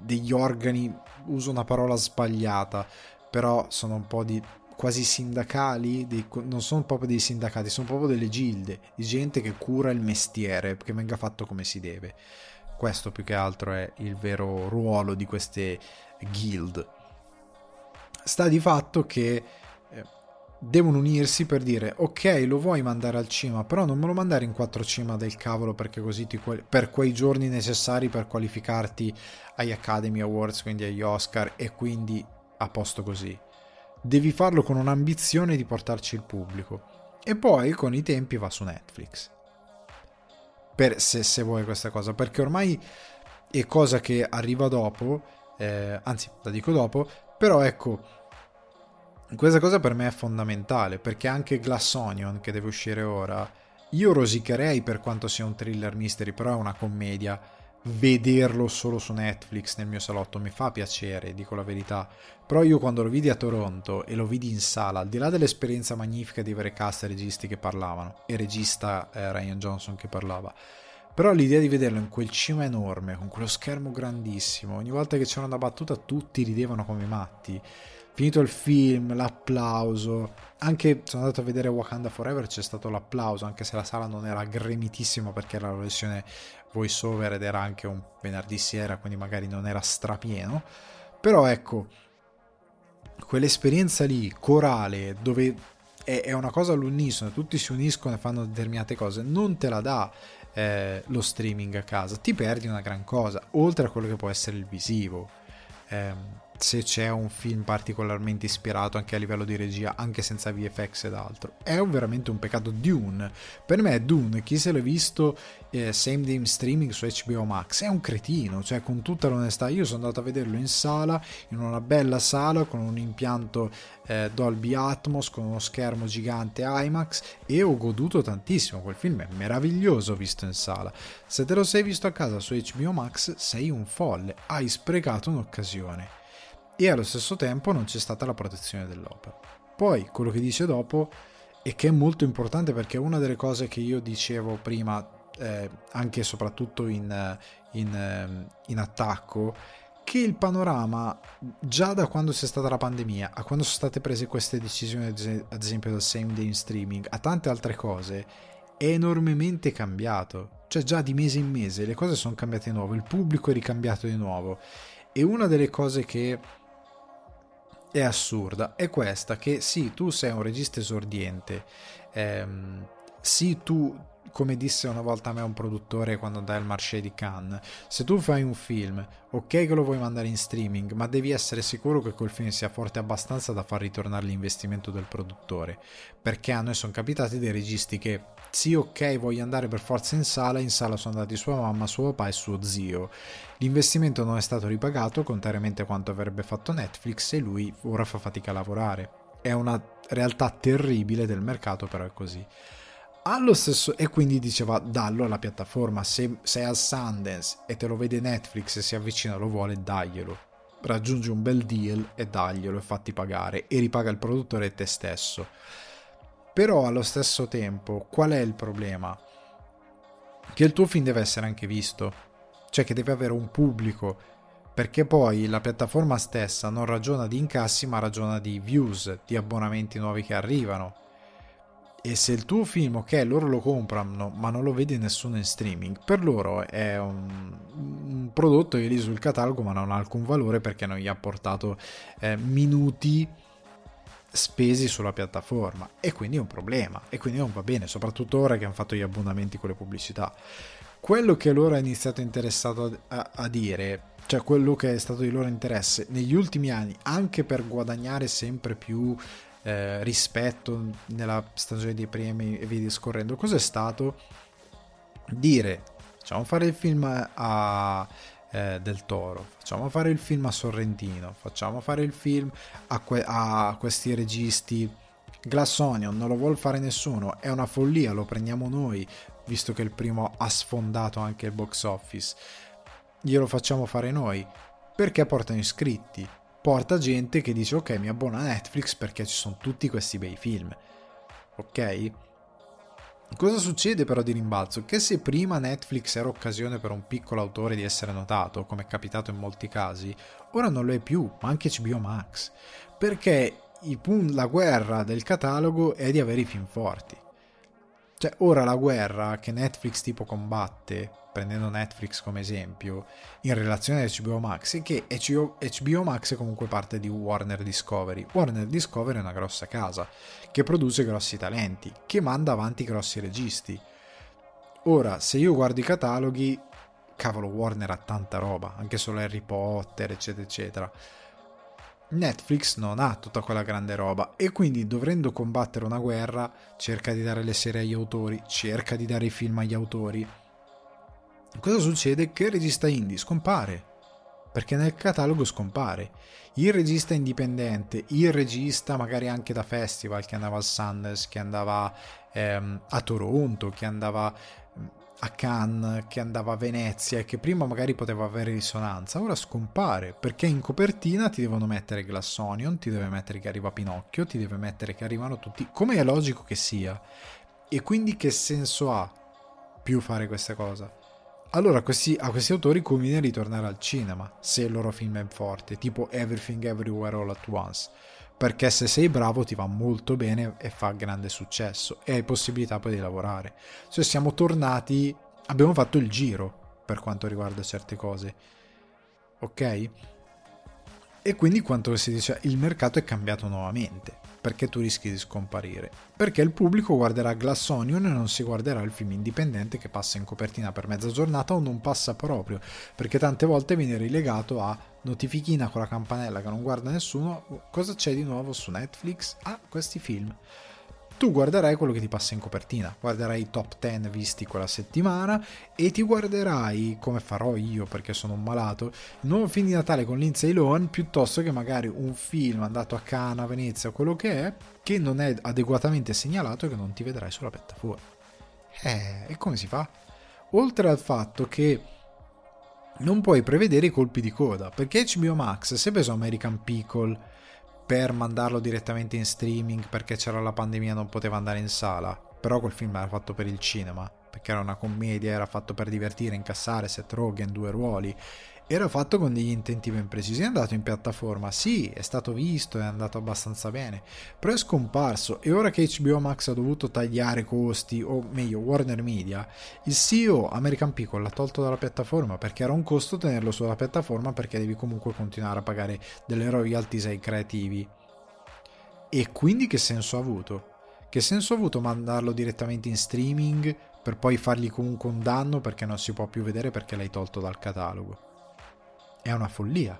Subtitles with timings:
[0.00, 0.94] degli organi,
[1.26, 2.86] uso una parola sbagliata,
[3.30, 4.40] però sono un po' di
[4.84, 9.52] quasi sindacali, dei, non sono proprio dei sindacati, sono proprio delle gilde di gente che
[9.52, 12.14] cura il mestiere, che venga fatto come si deve.
[12.76, 15.78] Questo più che altro è il vero ruolo di queste
[16.30, 16.86] guild.
[18.24, 19.42] Sta di fatto che
[19.88, 20.04] eh,
[20.58, 24.44] devono unirsi per dire ok lo vuoi mandare al cinema però non me lo mandare
[24.44, 29.14] in quattro cinema del cavolo perché così ti, per quei giorni necessari per qualificarti
[29.56, 32.22] agli Academy Awards quindi agli Oscar e quindi
[32.58, 33.43] a posto così
[34.04, 37.18] devi farlo con un'ambizione di portarci il pubblico.
[37.24, 39.30] E poi con i tempi va su Netflix.
[40.74, 42.78] Per, se, se vuoi questa cosa, perché ormai
[43.50, 45.22] è cosa che arriva dopo,
[45.56, 48.00] eh, anzi la dico dopo, però ecco,
[49.36, 53.50] questa cosa per me è fondamentale, perché anche Glass Onion che deve uscire ora,
[53.90, 57.40] io rosicherei per quanto sia un thriller mystery, però è una commedia
[57.86, 62.08] vederlo solo su Netflix nel mio salotto mi fa piacere, dico la verità.
[62.46, 65.30] Però io quando lo vidi a Toronto e lo vidi in sala, al di là
[65.30, 70.08] dell'esperienza magnifica di avere cast e registi che parlavano, e regista eh, Ryan Johnson che
[70.08, 70.52] parlava,
[71.14, 75.24] però l'idea di vederlo in quel cima enorme, con quello schermo grandissimo, ogni volta che
[75.24, 77.60] c'era una battuta tutti ridevano come matti.
[78.16, 83.64] Finito il film, l'applauso, anche sono andato a vedere Wakanda Forever, c'è stato l'applauso, anche
[83.64, 86.24] se la sala non era gremitissima perché era la versione
[86.74, 90.62] voice over ed era anche un venerdì sera, quindi magari non era strapieno.
[91.20, 91.86] Però ecco,
[93.26, 95.54] quell'esperienza lì, corale, dove
[96.04, 99.80] è, è una cosa all'unisono, tutti si uniscono e fanno determinate cose, non te la
[99.80, 100.12] dà
[100.52, 104.28] eh, lo streaming a casa, ti perdi una gran cosa, oltre a quello che può
[104.28, 105.28] essere il visivo.
[105.88, 111.04] Eh, se c'è un film particolarmente ispirato anche a livello di regia, anche senza VFX
[111.04, 111.54] ed altro.
[111.62, 112.70] È veramente un peccato.
[112.70, 113.30] Dune,
[113.66, 115.36] per me Dune, chi se l'ha visto
[115.70, 119.84] eh, same day streaming su HBO Max, è un cretino, cioè con tutta l'onestà, io
[119.84, 123.70] sono andato a vederlo in sala, in una bella sala con un impianto
[124.06, 129.28] eh, Dolby Atmos, con uno schermo gigante IMAX e ho goduto tantissimo, quel film è
[129.34, 130.92] meraviglioso visto in sala.
[131.26, 135.30] Se te lo sei visto a casa su HBO Max, sei un folle, hai sprecato
[135.30, 136.22] un'occasione
[136.76, 139.38] e allo stesso tempo non c'è stata la protezione dell'opera.
[139.76, 141.10] Poi quello che dice dopo
[141.62, 145.06] e che è molto importante perché una delle cose che io dicevo prima,
[145.38, 147.38] eh, anche e soprattutto in,
[147.72, 149.54] in, eh, in attacco,
[150.04, 151.18] che il panorama
[151.58, 155.62] già da quando c'è stata la pandemia a quando sono state prese queste decisioni ad
[155.62, 158.26] esempio del same day in streaming a tante altre cose
[158.76, 162.92] è enormemente cambiato cioè già di mese in mese le cose sono cambiate di nuovo
[162.94, 164.58] il pubblico è ricambiato di nuovo
[165.10, 166.38] e una delle cose che
[167.94, 171.64] è assurda è questa che sì tu sei un regista esordiente
[172.12, 172.84] ehm,
[173.20, 173.96] sì tu
[174.32, 178.02] come disse una volta a me un produttore quando andai al Marché di Cannes, se
[178.02, 182.02] tu fai un film, ok che lo vuoi mandare in streaming, ma devi essere sicuro
[182.02, 185.78] che quel film sia forte abbastanza da far ritornare l'investimento del produttore,
[186.20, 190.24] perché a noi sono capitati dei registi che sì ok voglio andare per forza in
[190.24, 193.10] sala, in sala sono andati sua mamma, suo papà e suo zio.
[193.58, 198.18] L'investimento non è stato ripagato, contrariamente a quanto avrebbe fatto Netflix, e lui ora fa
[198.18, 199.10] fatica a lavorare.
[199.40, 202.44] È una realtà terribile del mercato, però è così.
[203.52, 206.04] Stesso e quindi diceva dallo alla piattaforma.
[206.04, 210.36] Se sei al Sundance e te lo vede Netflix e si avvicina lo vuole daglielo.
[210.82, 214.84] Raggiungi un bel deal e daglielo e fatti pagare e ripaga il produttore e te
[214.84, 215.46] stesso.
[216.52, 219.18] Però allo stesso tempo qual è il problema?
[220.52, 222.33] Che il tuo film deve essere anche visto
[222.74, 224.16] cioè che deve avere un pubblico
[224.74, 230.00] perché poi la piattaforma stessa non ragiona di incassi ma ragiona di views di abbonamenti
[230.00, 230.92] nuovi che arrivano
[232.02, 235.44] e se il tuo film, ok, loro lo comprano, ma non lo vede nessuno in
[235.44, 239.96] streaming, per loro è un, un prodotto che è lì sul catalogo, ma non ha
[239.96, 241.78] alcun valore perché non gli ha portato
[242.20, 243.26] eh, minuti
[244.30, 245.88] spesi sulla piattaforma.
[246.00, 247.00] E quindi è un problema.
[247.08, 250.30] E quindi non va bene, soprattutto ora che hanno fatto gli abbonamenti con le pubblicità.
[251.04, 255.30] Quello che loro hanno iniziato interessato a, a dire cioè quello che è stato di
[255.30, 259.14] loro interesse negli ultimi anni, anche per guadagnare sempre più
[259.64, 264.14] eh, rispetto nella stagione dei premi e via discorrendo, cos'è stato
[265.28, 265.82] dire
[266.16, 268.08] facciamo fare il film a
[268.50, 272.50] eh, del Toro, facciamo fare il film a Sorrentino, facciamo fare il film
[272.86, 274.90] a, que- a questi registi.
[275.46, 279.06] Glass Onion non lo vuole fare nessuno, è una follia, lo prendiamo noi,
[279.46, 282.36] visto che il primo ha sfondato anche il box office.
[283.20, 284.46] Glielo facciamo fare noi,
[284.94, 286.28] perché portano iscritti,
[286.60, 290.36] porta gente che dice ok mi abbono a Netflix perché ci sono tutti questi bei
[290.36, 290.74] film.
[291.56, 292.10] Ok?
[293.36, 294.84] Cosa succede però di rimbalzo?
[294.84, 298.86] Che se prima Netflix era occasione per un piccolo autore di essere notato, come è
[298.86, 300.14] capitato in molti casi,
[300.52, 302.52] ora non lo è più, ma anche HBO Max.
[302.96, 303.58] Perché
[304.30, 307.16] la guerra del catalogo è di avere i film forti.
[308.24, 313.04] Cioè, ora la guerra che Netflix tipo combatte prendendo Netflix come esempio,
[313.42, 318.24] in relazione a HBO Max, è che HBO Max è comunque parte di Warner Discovery.
[318.32, 320.08] Warner Discovery è una grossa casa
[320.50, 323.78] che produce grossi talenti, che manda avanti grossi registi.
[324.84, 326.58] Ora, se io guardo i cataloghi,
[327.16, 330.92] cavolo, Warner ha tanta roba, anche solo Harry Potter, eccetera, eccetera.
[332.10, 337.22] Netflix non ha tutta quella grande roba e quindi dovendo combattere una guerra cerca di
[337.22, 340.26] dare le serie agli autori, cerca di dare i film agli autori
[341.60, 342.32] Cosa succede?
[342.32, 343.82] Che il regista indie scompare,
[344.52, 346.10] perché nel catalogo scompare.
[346.54, 351.92] Il regista indipendente, il regista magari anche da festival che andava al Sundance, che andava
[352.32, 354.32] ehm, a Toronto, che andava
[355.24, 360.14] a Cannes, che andava a Venezia e che prima magari poteva avere risonanza, ora scompare
[360.18, 364.36] perché in copertina ti devono mettere Glass Onion, ti deve mettere che arriva Pinocchio, ti
[364.38, 367.00] deve mettere che arrivano tutti, come è logico che sia.
[367.68, 369.10] E quindi che senso ha
[369.82, 371.02] più fare questa cosa?
[371.54, 375.78] allora questi, a questi autori conviene ritornare al cinema se il loro film è forte,
[375.78, 377.90] tipo Everything Everywhere All At Once,
[378.36, 382.78] perché se sei bravo ti va molto bene e fa grande successo e hai possibilità
[382.78, 383.54] poi di lavorare.
[383.88, 385.14] Cioè siamo tornati,
[385.46, 388.34] abbiamo fatto il giro per quanto riguarda certe cose,
[389.38, 389.90] ok?
[391.22, 394.23] E quindi quanto si dice, il mercato è cambiato nuovamente.
[394.44, 395.90] Perché tu rischi di scomparire.
[396.14, 400.18] Perché il pubblico guarderà Glass Onion e non si guarderà il film indipendente che passa
[400.18, 402.60] in copertina per mezza giornata o non passa proprio,
[402.94, 407.94] perché tante volte viene rilegato a notifichina con la campanella che non guarda nessuno, cosa
[407.94, 409.36] c'è di nuovo su Netflix?
[409.44, 410.30] Ah, questi film
[411.24, 415.42] tu guarderai quello che ti passa in copertina, guarderai i top 10 visti quella settimana
[415.74, 420.04] e ti guarderai, come farò io perché sono un malato, il nuovo film di Natale
[420.04, 424.44] con Lindsay Lohan piuttosto che magari un film andato a Cannes, a Venezia, quello che
[424.44, 428.04] è, che non è adeguatamente segnalato e che non ti vedrai sulla piattaforma.
[428.82, 429.88] Eh, e come si fa?
[430.50, 431.80] Oltre al fatto che
[432.98, 437.18] non puoi prevedere i colpi di coda, perché HBO Max, se preso American Pickle,
[437.86, 442.18] per mandarlo direttamente in streaming perché c'era la pandemia e non poteva andare in sala.
[442.40, 445.88] Però quel film era fatto per il cinema, perché era una commedia, era fatto per
[445.88, 448.14] divertire, incassare Seth Rogen, due ruoli
[448.66, 450.42] era fatto con degli intenti ben precisi.
[450.42, 454.02] È andato in piattaforma, sì, è stato visto, è andato abbastanza bene,
[454.38, 459.02] però è scomparso e ora che HBO Max ha dovuto tagliare costi, o meglio Warner
[459.02, 459.46] Media,
[459.84, 464.32] il CEO American Pickle l'ha tolto dalla piattaforma perché era un costo tenerlo sulla piattaforma
[464.32, 467.86] perché devi comunque continuare a pagare delle royalties ai creativi.
[469.10, 470.72] E quindi che senso ha avuto?
[471.08, 475.86] Che senso ha avuto mandarlo direttamente in streaming per poi fargli comunque un danno perché
[475.86, 478.32] non si può più vedere perché l'hai tolto dal catalogo?
[479.24, 479.98] È una follia.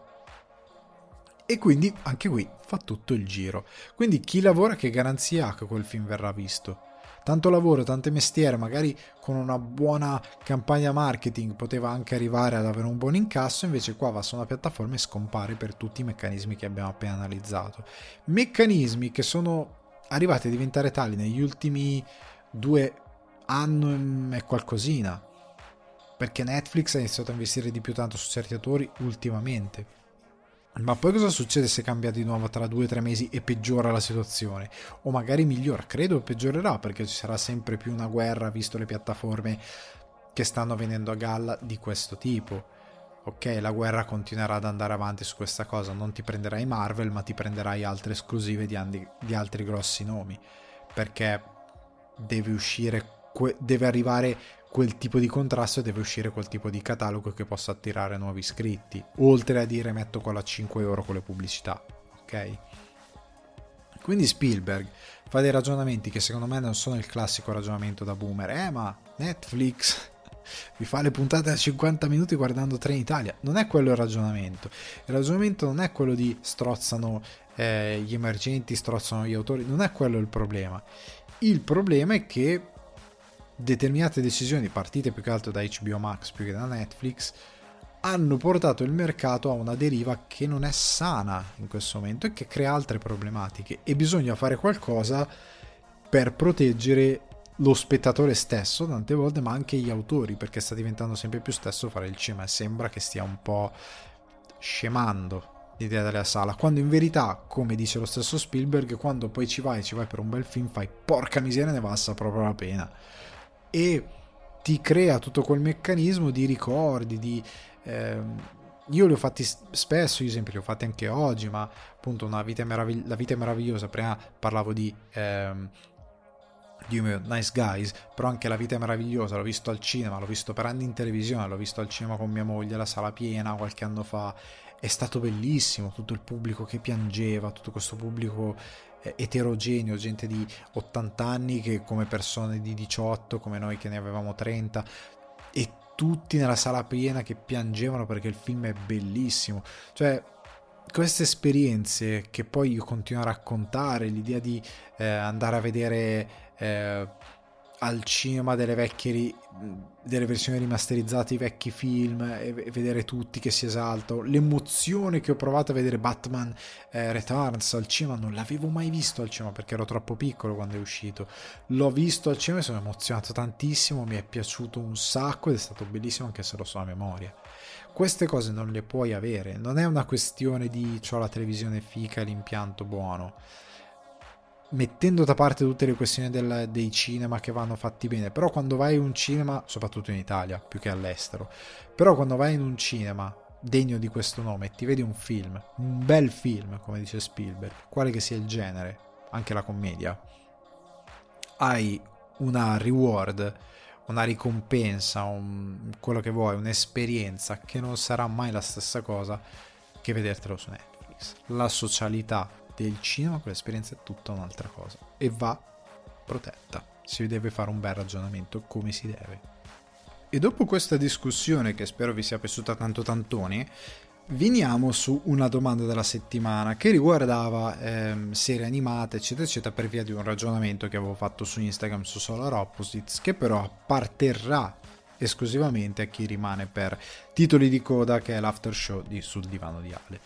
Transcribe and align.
E 1.47 1.59
quindi 1.59 1.93
anche 2.03 2.29
qui 2.29 2.49
fa 2.67 2.77
tutto 2.77 3.15
il 3.15 3.27
giro. 3.27 3.65
Quindi 3.95 4.21
chi 4.21 4.41
lavora 4.41 4.77
che 4.77 4.91
garanzia 4.91 5.49
ha 5.49 5.55
che 5.55 5.65
quel 5.65 5.85
film 5.85 6.05
verrà 6.05 6.31
visto? 6.33 6.93
Tanto 7.23 7.49
lavoro, 7.49 7.85
tante 7.85 8.11
mestiere, 8.11 8.59
magari 8.59 8.95
con 9.19 9.37
una 9.37 9.59
buona 9.59 10.21
campagna 10.45 10.93
marketing 10.93 11.55
poteva 11.55 11.89
anche 11.89 12.15
arrivare 12.15 12.57
ad 12.57 12.67
avere 12.67 12.87
un 12.87 12.99
buon 12.99 13.15
incasso, 13.15 13.65
invece 13.65 13.97
qua 13.97 14.11
va 14.11 14.21
su 14.21 14.35
una 14.35 14.45
piattaforma 14.45 14.95
e 14.95 14.99
scompare 14.99 15.55
per 15.55 15.75
tutti 15.75 16.03
i 16.03 16.05
meccanismi 16.05 16.55
che 16.55 16.67
abbiamo 16.67 16.91
appena 16.91 17.15
analizzato. 17.15 17.83
Meccanismi 18.25 19.11
che 19.11 19.23
sono 19.23 19.77
arrivati 20.09 20.49
a 20.49 20.51
diventare 20.51 20.91
tali 20.91 21.17
negli 21.17 21.41
ultimi 21.41 22.05
due 22.51 22.93
anni 23.47 24.37
e 24.37 24.43
qualcosina 24.45 25.33
perché 26.25 26.43
Netflix 26.43 26.95
ha 26.95 27.01
iniziato 27.01 27.33
a 27.33 27.35
investire 27.35 27.71
di 27.71 27.83
più 27.83 27.93
tanto 27.93 28.17
su 28.17 28.31
certi 28.31 28.55
attori 28.55 28.91
ultimamente. 29.01 29.85
Ma 30.77 30.97
poi 30.97 31.13
cosa 31.13 31.29
succede 31.29 31.69
se 31.69 31.83
cambia 31.83 32.11
di 32.11 32.25
nuovo 32.25 32.49
tra 32.49 32.67
due 32.67 32.87
o 32.87 32.89
tre 32.89 33.03
mesi 33.03 33.29
e 33.31 33.43
peggiora 33.43 33.93
la 33.93 34.01
situazione? 34.01 34.71
O 35.03 35.11
magari 35.11 35.45
migliora? 35.45 35.85
Credo 35.87 36.23
peggiorerà 36.23 36.79
perché 36.79 37.07
ci 37.07 37.15
sarà 37.15 37.37
sempre 37.37 37.77
più 37.77 37.93
una 37.93 38.07
guerra 38.07 38.49
visto 38.49 38.79
le 38.79 38.87
piattaforme 38.87 39.59
che 40.33 40.45
stanno 40.45 40.77
venendo 40.77 41.11
a 41.11 41.15
galla 41.15 41.59
di 41.61 41.77
questo 41.77 42.17
tipo. 42.17 42.65
Ok, 43.25 43.59
la 43.61 43.71
guerra 43.71 44.07
continuerà 44.07 44.55
ad 44.55 44.65
andare 44.65 44.95
avanti 44.95 45.25
su 45.25 45.37
questa 45.37 45.67
cosa, 45.67 45.93
non 45.93 46.13
ti 46.13 46.23
prenderai 46.23 46.65
Marvel 46.65 47.11
ma 47.11 47.21
ti 47.21 47.35
prenderai 47.35 47.85
altre 47.85 48.13
esclusive 48.13 48.65
di, 48.65 48.77
andi- 48.77 49.07
di 49.21 49.35
altri 49.35 49.63
grossi 49.63 50.05
nomi. 50.05 50.41
Perché 50.95 51.43
deve 52.17 52.51
uscire, 52.51 53.05
que- 53.35 53.57
deve 53.59 53.87
arrivare 53.87 54.63
quel 54.75 54.99
tipo 54.99 55.21
di 55.21 55.29
contrasto 55.29 55.83
deve 55.83 56.01
uscire 56.01 56.31
quel 56.31 56.49
tipo 56.49 56.69
di 56.69 56.83
catalogo 56.83 57.33
che 57.33 57.45
possa 57.45 57.71
attirare 57.71 58.17
nuovi 58.17 58.41
iscritti, 58.41 59.01
oltre 59.19 59.61
a 59.61 59.67
dire 59.67 59.93
metto 59.93 60.21
quello 60.21 60.41
a 60.41 60.43
5 60.43 60.83
euro 60.83 61.05
con 61.05 61.15
le 61.15 61.21
pubblicità, 61.21 61.81
ok? 62.23 62.59
Quindi 64.03 64.27
Spielberg 64.27 64.85
fa 65.29 65.41
dei 65.41 65.53
ragionamenti 65.53 66.11
che 66.11 66.19
secondo 66.19 66.49
me 66.49 66.59
non 66.59 66.75
sono 66.75 66.97
il 66.97 67.07
classico 67.07 67.53
ragionamento 67.53 68.03
da 68.03 68.17
boomer, 68.17 68.51
eh 68.51 68.71
ma 68.71 68.99
Netflix 69.19 70.11
vi 70.79 70.85
fa 70.85 71.03
le 71.03 71.13
puntate 71.13 71.51
a 71.51 71.57
50 71.57 72.09
minuti 72.09 72.35
guardando 72.35 72.77
tre 72.77 72.95
in 72.95 72.99
Italia, 72.99 73.33
non 73.43 73.57
è 73.59 73.69
quello 73.69 73.91
il 73.91 73.97
ragionamento, 73.97 74.69
il 75.05 75.15
ragionamento 75.15 75.67
non 75.67 75.79
è 75.79 75.93
quello 75.93 76.17
di 76.17 76.37
strozzano 76.41 77.23
eh, 77.55 78.03
gli 78.05 78.15
emergenti, 78.15 78.75
strozzano 78.75 79.25
gli 79.25 79.35
autori, 79.35 79.65
non 79.65 79.83
è 79.83 79.93
quello 79.93 80.19
il 80.19 80.27
problema, 80.27 80.83
il 81.39 81.61
problema 81.61 82.15
è 82.15 82.27
che 82.27 82.73
determinate 83.57 84.21
decisioni 84.21 84.69
partite 84.69 85.13
più 85.13 85.23
che 85.23 85.31
altro 85.31 85.53
da 85.53 85.63
HBO 85.63 85.99
Max 85.99 86.31
più 86.33 86.45
che 86.45 86.53
da 86.53 86.65
Netflix 86.67 87.33
hanno 88.01 88.37
portato 88.37 88.85
il 88.85 88.93
mercato 88.93 89.51
a 89.51 89.55
una 89.55 89.75
deriva 89.75 90.25
che 90.27 90.47
non 90.47 90.65
è 90.65 90.71
sana 90.73 91.43
in 91.57 91.69
questo 91.69 91.99
momento 91.99 92.27
e 92.27 92.33
che 92.35 92.47
crea 92.47 92.73
altre 92.73 92.99
problematiche. 92.99 93.79
E 93.83 93.97
bisogna 93.97 94.35
fare 94.35 94.57
qualcosa 94.57 95.27
per 96.09 96.35
proteggere 96.35 97.21
lo 97.59 97.73
spettatore 97.73 98.35
stesso 98.35 98.87
tante 98.87 99.15
volte 99.15 99.41
ma 99.41 99.53
anche 99.53 99.79
gli 99.79 99.89
autori 99.89 100.35
perché 100.35 100.61
sta 100.61 100.75
diventando 100.75 101.15
sempre 101.15 101.41
più 101.41 101.53
stesso 101.53 101.89
fare 101.89 102.07
il 102.07 102.17
cinema. 102.17 102.45
E 102.45 102.49
sembra 102.49 102.91
che 102.91 103.01
stia 103.01 103.23
un 103.23 103.39
po' 103.41 103.73
scemando 104.59 105.53
l'idea 105.79 106.03
della 106.03 106.25
sala 106.25 106.55
quando 106.55 106.81
in 106.81 106.89
verità 106.89 107.43
come 107.49 107.75
dice 107.75 107.99
lo 107.99 108.07
stesso 108.07 108.39
Spielberg 108.39 108.97
quando 108.97 109.29
poi 109.29 109.49
ci 109.49 109.61
vai 109.61 109.83
ci 109.83 109.97
vai 109.97 110.07
per 110.07 110.21
un 110.21 110.31
bel 110.31 110.45
film 110.45 110.69
fai 110.69 110.89
porca 111.05 111.41
miseria 111.41 111.73
ne 111.73 111.81
valsa 111.81 112.15
proprio 112.15 112.43
la 112.43 112.55
pena 112.55 112.89
e 113.75 114.07
ti 114.63 114.81
crea 114.81 115.19
tutto 115.19 115.43
quel 115.43 115.59
meccanismo 115.59 116.31
di 116.31 116.47
ricordi, 116.47 117.19
di... 117.19 117.43
Ehm, 117.83 118.41
io 118.91 119.07
li 119.07 119.15
ho 119.15 119.17
fatti 119.17 119.43
spesso, 119.43 120.23
gli 120.23 120.29
esempi 120.29 120.53
li 120.53 120.59
ho 120.59 120.63
fatti 120.63 120.85
anche 120.85 121.09
oggi, 121.09 121.49
ma 121.49 121.63
appunto 121.63 122.25
una 122.25 122.43
vita 122.43 122.65
meravigli- 122.65 123.05
la 123.09 123.17
vita 123.17 123.35
è 123.35 123.37
meravigliosa, 123.37 123.89
prima 123.89 124.17
parlavo 124.39 124.73
di... 124.73 124.95
Ehm, 125.15 125.69
di 126.87 127.01
Nice 127.01 127.51
Guys, 127.55 127.95
però 128.15 128.29
anche 128.29 128.47
La 128.47 128.57
vita 128.57 128.77
è 128.77 128.79
meravigliosa, 128.79 129.37
l'ho 129.37 129.43
visto 129.43 129.71
al 129.71 129.81
cinema, 129.81 130.19
l'ho 130.19 130.27
visto 130.27 130.53
per 130.53 130.67
anni 130.67 130.85
in 130.85 130.93
televisione, 130.93 131.49
l'ho 131.49 131.57
visto 131.57 131.81
al 131.81 131.89
cinema 131.89 132.17
con 132.17 132.31
mia 132.31 132.45
moglie, 132.45 132.77
la 132.77 132.85
sala 132.85 133.11
piena 133.11 133.55
qualche 133.55 133.85
anno 133.85 134.03
fa, 134.03 134.35
è 134.79 134.87
stato 134.87 135.19
bellissimo, 135.19 135.93
tutto 135.95 136.13
il 136.13 136.21
pubblico 136.21 136.65
che 136.65 136.79
piangeva, 136.79 137.53
tutto 137.53 137.71
questo 137.71 137.97
pubblico 137.97 138.55
eterogeneo, 139.17 139.97
gente 139.97 140.27
di 140.27 140.47
80 140.73 141.25
anni 141.25 141.61
che 141.61 141.83
come 141.85 142.05
persone 142.05 142.61
di 142.61 142.75
18, 142.75 143.39
come 143.39 143.59
noi 143.59 143.77
che 143.77 143.89
ne 143.89 143.97
avevamo 143.97 144.35
30 144.35 144.85
e 145.53 145.71
tutti 145.95 146.37
nella 146.37 146.57
sala 146.57 146.85
piena 146.85 147.23
che 147.23 147.35
piangevano 147.35 148.07
perché 148.07 148.29
il 148.29 148.35
film 148.35 148.67
è 148.67 148.73
bellissimo. 148.73 149.63
Cioè, 149.93 150.23
queste 150.93 151.23
esperienze 151.23 152.27
che 152.31 152.45
poi 152.45 152.73
io 152.73 152.85
continuo 152.85 153.23
a 153.23 153.27
raccontare, 153.27 154.07
l'idea 154.07 154.39
di 154.39 154.61
eh, 154.97 155.07
andare 155.07 155.57
a 155.57 155.61
vedere 155.61 156.29
eh, 156.57 157.09
al 157.79 158.03
cinema 158.05 158.55
delle 158.55 158.75
vecchie 158.75 159.35
delle 160.03 160.27
versioni 160.27 160.59
rimasterizzate 160.59 161.35
i 161.35 161.39
vecchi 161.39 161.71
film 161.71 162.21
e 162.21 162.53
vedere 162.71 163.05
tutti 163.05 163.41
che 163.41 163.51
si 163.51 163.67
esaltano. 163.67 164.23
L'emozione 164.23 165.21
che 165.21 165.33
ho 165.33 165.37
provato 165.37 165.73
a 165.73 165.75
vedere 165.75 165.99
Batman 165.99 166.55
eh, 166.91 167.13
Returns 167.13 167.75
al 167.75 167.87
cinema 167.87 168.17
non 168.17 168.35
l'avevo 168.35 168.69
mai 168.69 168.91
visto 168.91 169.23
al 169.23 169.31
cinema 169.31 169.53
perché 169.53 169.75
ero 169.75 169.85
troppo 169.85 170.15
piccolo 170.15 170.55
quando 170.55 170.77
è 170.77 170.79
uscito. 170.79 171.27
L'ho 171.69 171.91
visto 171.91 172.31
al 172.31 172.39
cinema 172.39 172.61
e 172.61 172.65
sono 172.65 172.79
emozionato 172.79 173.33
tantissimo 173.33 174.05
mi 174.05 174.17
è 174.17 174.23
piaciuto 174.23 174.79
un 174.79 174.97
sacco 174.97 175.49
ed 175.49 175.57
è 175.57 175.59
stato 175.59 175.85
bellissimo 175.85 176.27
anche 176.27 176.43
se 176.43 176.57
lo 176.57 176.65
so 176.65 176.79
a 176.79 176.85
memoria. 176.85 177.35
Queste 177.93 178.27
cose 178.27 178.53
non 178.53 178.71
le 178.73 178.83
puoi 178.83 179.13
avere 179.13 179.57
non 179.57 179.79
è 179.79 179.85
una 179.85 180.05
questione 180.05 180.69
di 180.69 181.01
ho 181.11 181.19
la 181.19 181.29
televisione 181.29 181.81
fica 181.81 182.23
l'impianto 182.23 182.85
buono 182.85 183.35
mettendo 184.75 185.25
da 185.25 185.35
parte 185.35 185.65
tutte 185.65 185.87
le 185.87 185.95
questioni 185.95 186.31
del, 186.31 186.69
dei 186.71 186.91
cinema 186.91 187.41
che 187.41 187.53
vanno 187.53 187.77
fatti 187.77 188.09
bene, 188.09 188.31
però 188.31 188.51
quando 188.51 188.77
vai 188.77 188.95
in 188.95 189.01
un 189.01 189.15
cinema, 189.15 189.63
soprattutto 189.67 190.11
in 190.11 190.19
Italia, 190.19 190.59
più 190.59 190.79
che 190.79 190.89
all'estero, 190.89 191.49
però 191.95 192.15
quando 192.15 192.37
vai 192.37 192.55
in 192.55 192.61
un 192.61 192.77
cinema 192.77 193.35
degno 193.61 193.97
di 193.99 194.09
questo 194.09 194.43
nome 194.43 194.67
e 194.67 194.71
ti 194.77 194.85
vedi 194.85 195.01
un 195.01 195.15
film, 195.15 195.61
un 195.77 196.05
bel 196.05 196.31
film, 196.31 196.79
come 196.81 196.99
dice 196.99 197.21
Spielberg, 197.21 197.73
quale 197.89 198.11
che 198.11 198.21
sia 198.21 198.37
il 198.37 198.47
genere, 198.47 198.99
anche 199.31 199.55
la 199.55 199.63
commedia, 199.63 200.21
hai 201.59 202.01
una 202.39 202.77
reward, 202.77 203.55
una 204.07 204.25
ricompensa, 204.25 205.23
un, 205.23 205.93
quello 206.01 206.21
che 206.21 206.31
vuoi, 206.31 206.57
un'esperienza 206.57 207.59
che 207.59 207.81
non 207.81 207.97
sarà 207.97 208.27
mai 208.27 208.51
la 208.51 208.61
stessa 208.61 209.01
cosa 209.01 209.41
che 210.01 210.13
vedertelo 210.13 210.57
su 210.57 210.71
Netflix. 210.71 211.35
La 211.47 211.69
socialità 211.69 212.63
del 212.77 212.99
cinema 213.01 213.39
quell'esperienza 213.39 213.95
è 213.95 213.99
tutta 214.03 214.33
un'altra 214.33 214.69
cosa 214.69 214.99
e 215.17 215.31
va 215.31 215.59
protetta. 216.25 216.85
Si 217.05 217.27
deve 217.27 217.51
fare 217.51 217.71
un 217.71 217.81
bel 217.81 217.95
ragionamento 217.95 218.63
come 218.63 218.93
si 218.93 219.07
deve. 219.07 219.53
E 220.31 220.39
dopo 220.39 220.65
questa 220.65 220.97
discussione, 220.97 221.75
che 221.75 221.87
spero 221.87 222.13
vi 222.13 222.23
sia 222.23 222.39
piaciuta 222.39 222.75
tanto 222.75 223.03
tantoni, 223.03 223.65
veniamo 224.29 224.91
su 224.91 225.21
una 225.25 225.49
domanda 225.49 225.85
della 225.85 226.03
settimana 226.03 226.77
che 226.77 226.91
riguardava 226.91 227.79
ehm, 227.79 228.33
serie 228.33 228.67
animate, 228.67 229.19
eccetera, 229.19 229.47
eccetera, 229.47 229.75
per 229.75 229.89
via 229.89 230.03
di 230.03 230.13
un 230.13 230.23
ragionamento 230.23 230.89
che 230.89 230.97
avevo 230.97 231.15
fatto 231.15 231.45
su 231.45 231.61
Instagram 231.61 232.03
su 232.03 232.19
Solar 232.19 232.53
Opposites, 232.55 233.21
che 233.21 233.35
però 233.35 233.63
apparterrà 233.63 234.77
esclusivamente 235.19 236.03
a 236.03 236.07
chi 236.07 236.27
rimane 236.27 236.67
per 236.67 236.99
titoli 237.33 237.69
di 237.69 237.81
coda, 237.81 238.21
che 238.21 238.35
è 238.35 238.41
l'after 238.41 238.75
show 238.75 239.03
di 239.07 239.21
Sul 239.21 239.45
Divano 239.45 239.81
di 239.81 239.93
Ale. 239.93 240.21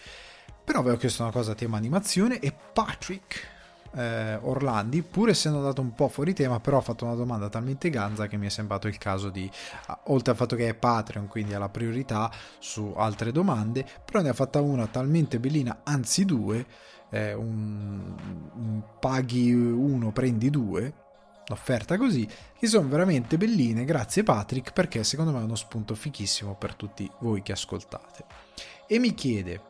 Però 0.69 0.81
avevo 0.81 0.99
chiesto 0.99 1.23
una 1.23 1.33
cosa 1.33 1.53
a 1.53 1.55
tema 1.55 1.79
animazione 1.79 2.41
e 2.41 2.53
Patrick 2.53 3.49
eh, 3.95 4.35
Orlandi, 4.35 5.01
pur 5.01 5.31
essendo 5.31 5.57
andato 5.57 5.81
un 5.81 5.95
po' 5.95 6.09
fuori 6.09 6.35
tema, 6.35 6.61
però 6.61 6.77
ha 6.77 6.83
fatto 6.83 7.07
una 7.07 7.15
domanda 7.15 7.49
talmente 7.49 7.89
ganza 7.89 8.27
che 8.27 8.37
mi 8.37 8.45
è 8.45 8.51
sembrato 8.51 8.87
il 8.87 8.99
caso 8.99 9.31
di, 9.31 9.51
oltre 10.09 10.33
al 10.33 10.37
fatto 10.37 10.57
che 10.57 10.69
è 10.69 10.75
Patreon, 10.75 11.27
quindi 11.27 11.55
ha 11.55 11.59
la 11.59 11.71
priorità 11.71 12.31
su 12.59 12.93
altre 12.95 13.33
domande, 13.33 13.83
però 14.05 14.21
ne 14.21 14.29
ha 14.29 14.35
fatta 14.35 14.61
una 14.61 14.87
talmente 14.89 15.41
bellina, 15.41 15.81
anzi 15.85 16.27
due, 16.27 16.67
eh, 17.09 17.33
un, 17.33 18.15
un 18.53 18.83
paghi 19.01 19.51
uno, 19.51 20.13
prendi 20.13 20.51
due, 20.51 20.93
un'offerta 21.49 21.97
così, 21.97 22.29
che 22.59 22.67
sono 22.67 22.87
veramente 22.89 23.39
belline, 23.39 23.87
grazie 23.87 24.23
Patrick, 24.23 24.75
perché 24.75 25.03
secondo 25.03 25.33
me 25.33 25.41
è 25.41 25.45
uno 25.45 25.55
spunto 25.55 25.95
fichissimo 25.95 26.57
per 26.57 26.75
tutti 26.75 27.11
voi 27.21 27.41
che 27.41 27.53
ascoltate. 27.53 28.25
E 28.87 28.99
mi 28.99 29.15
chiede, 29.15 29.68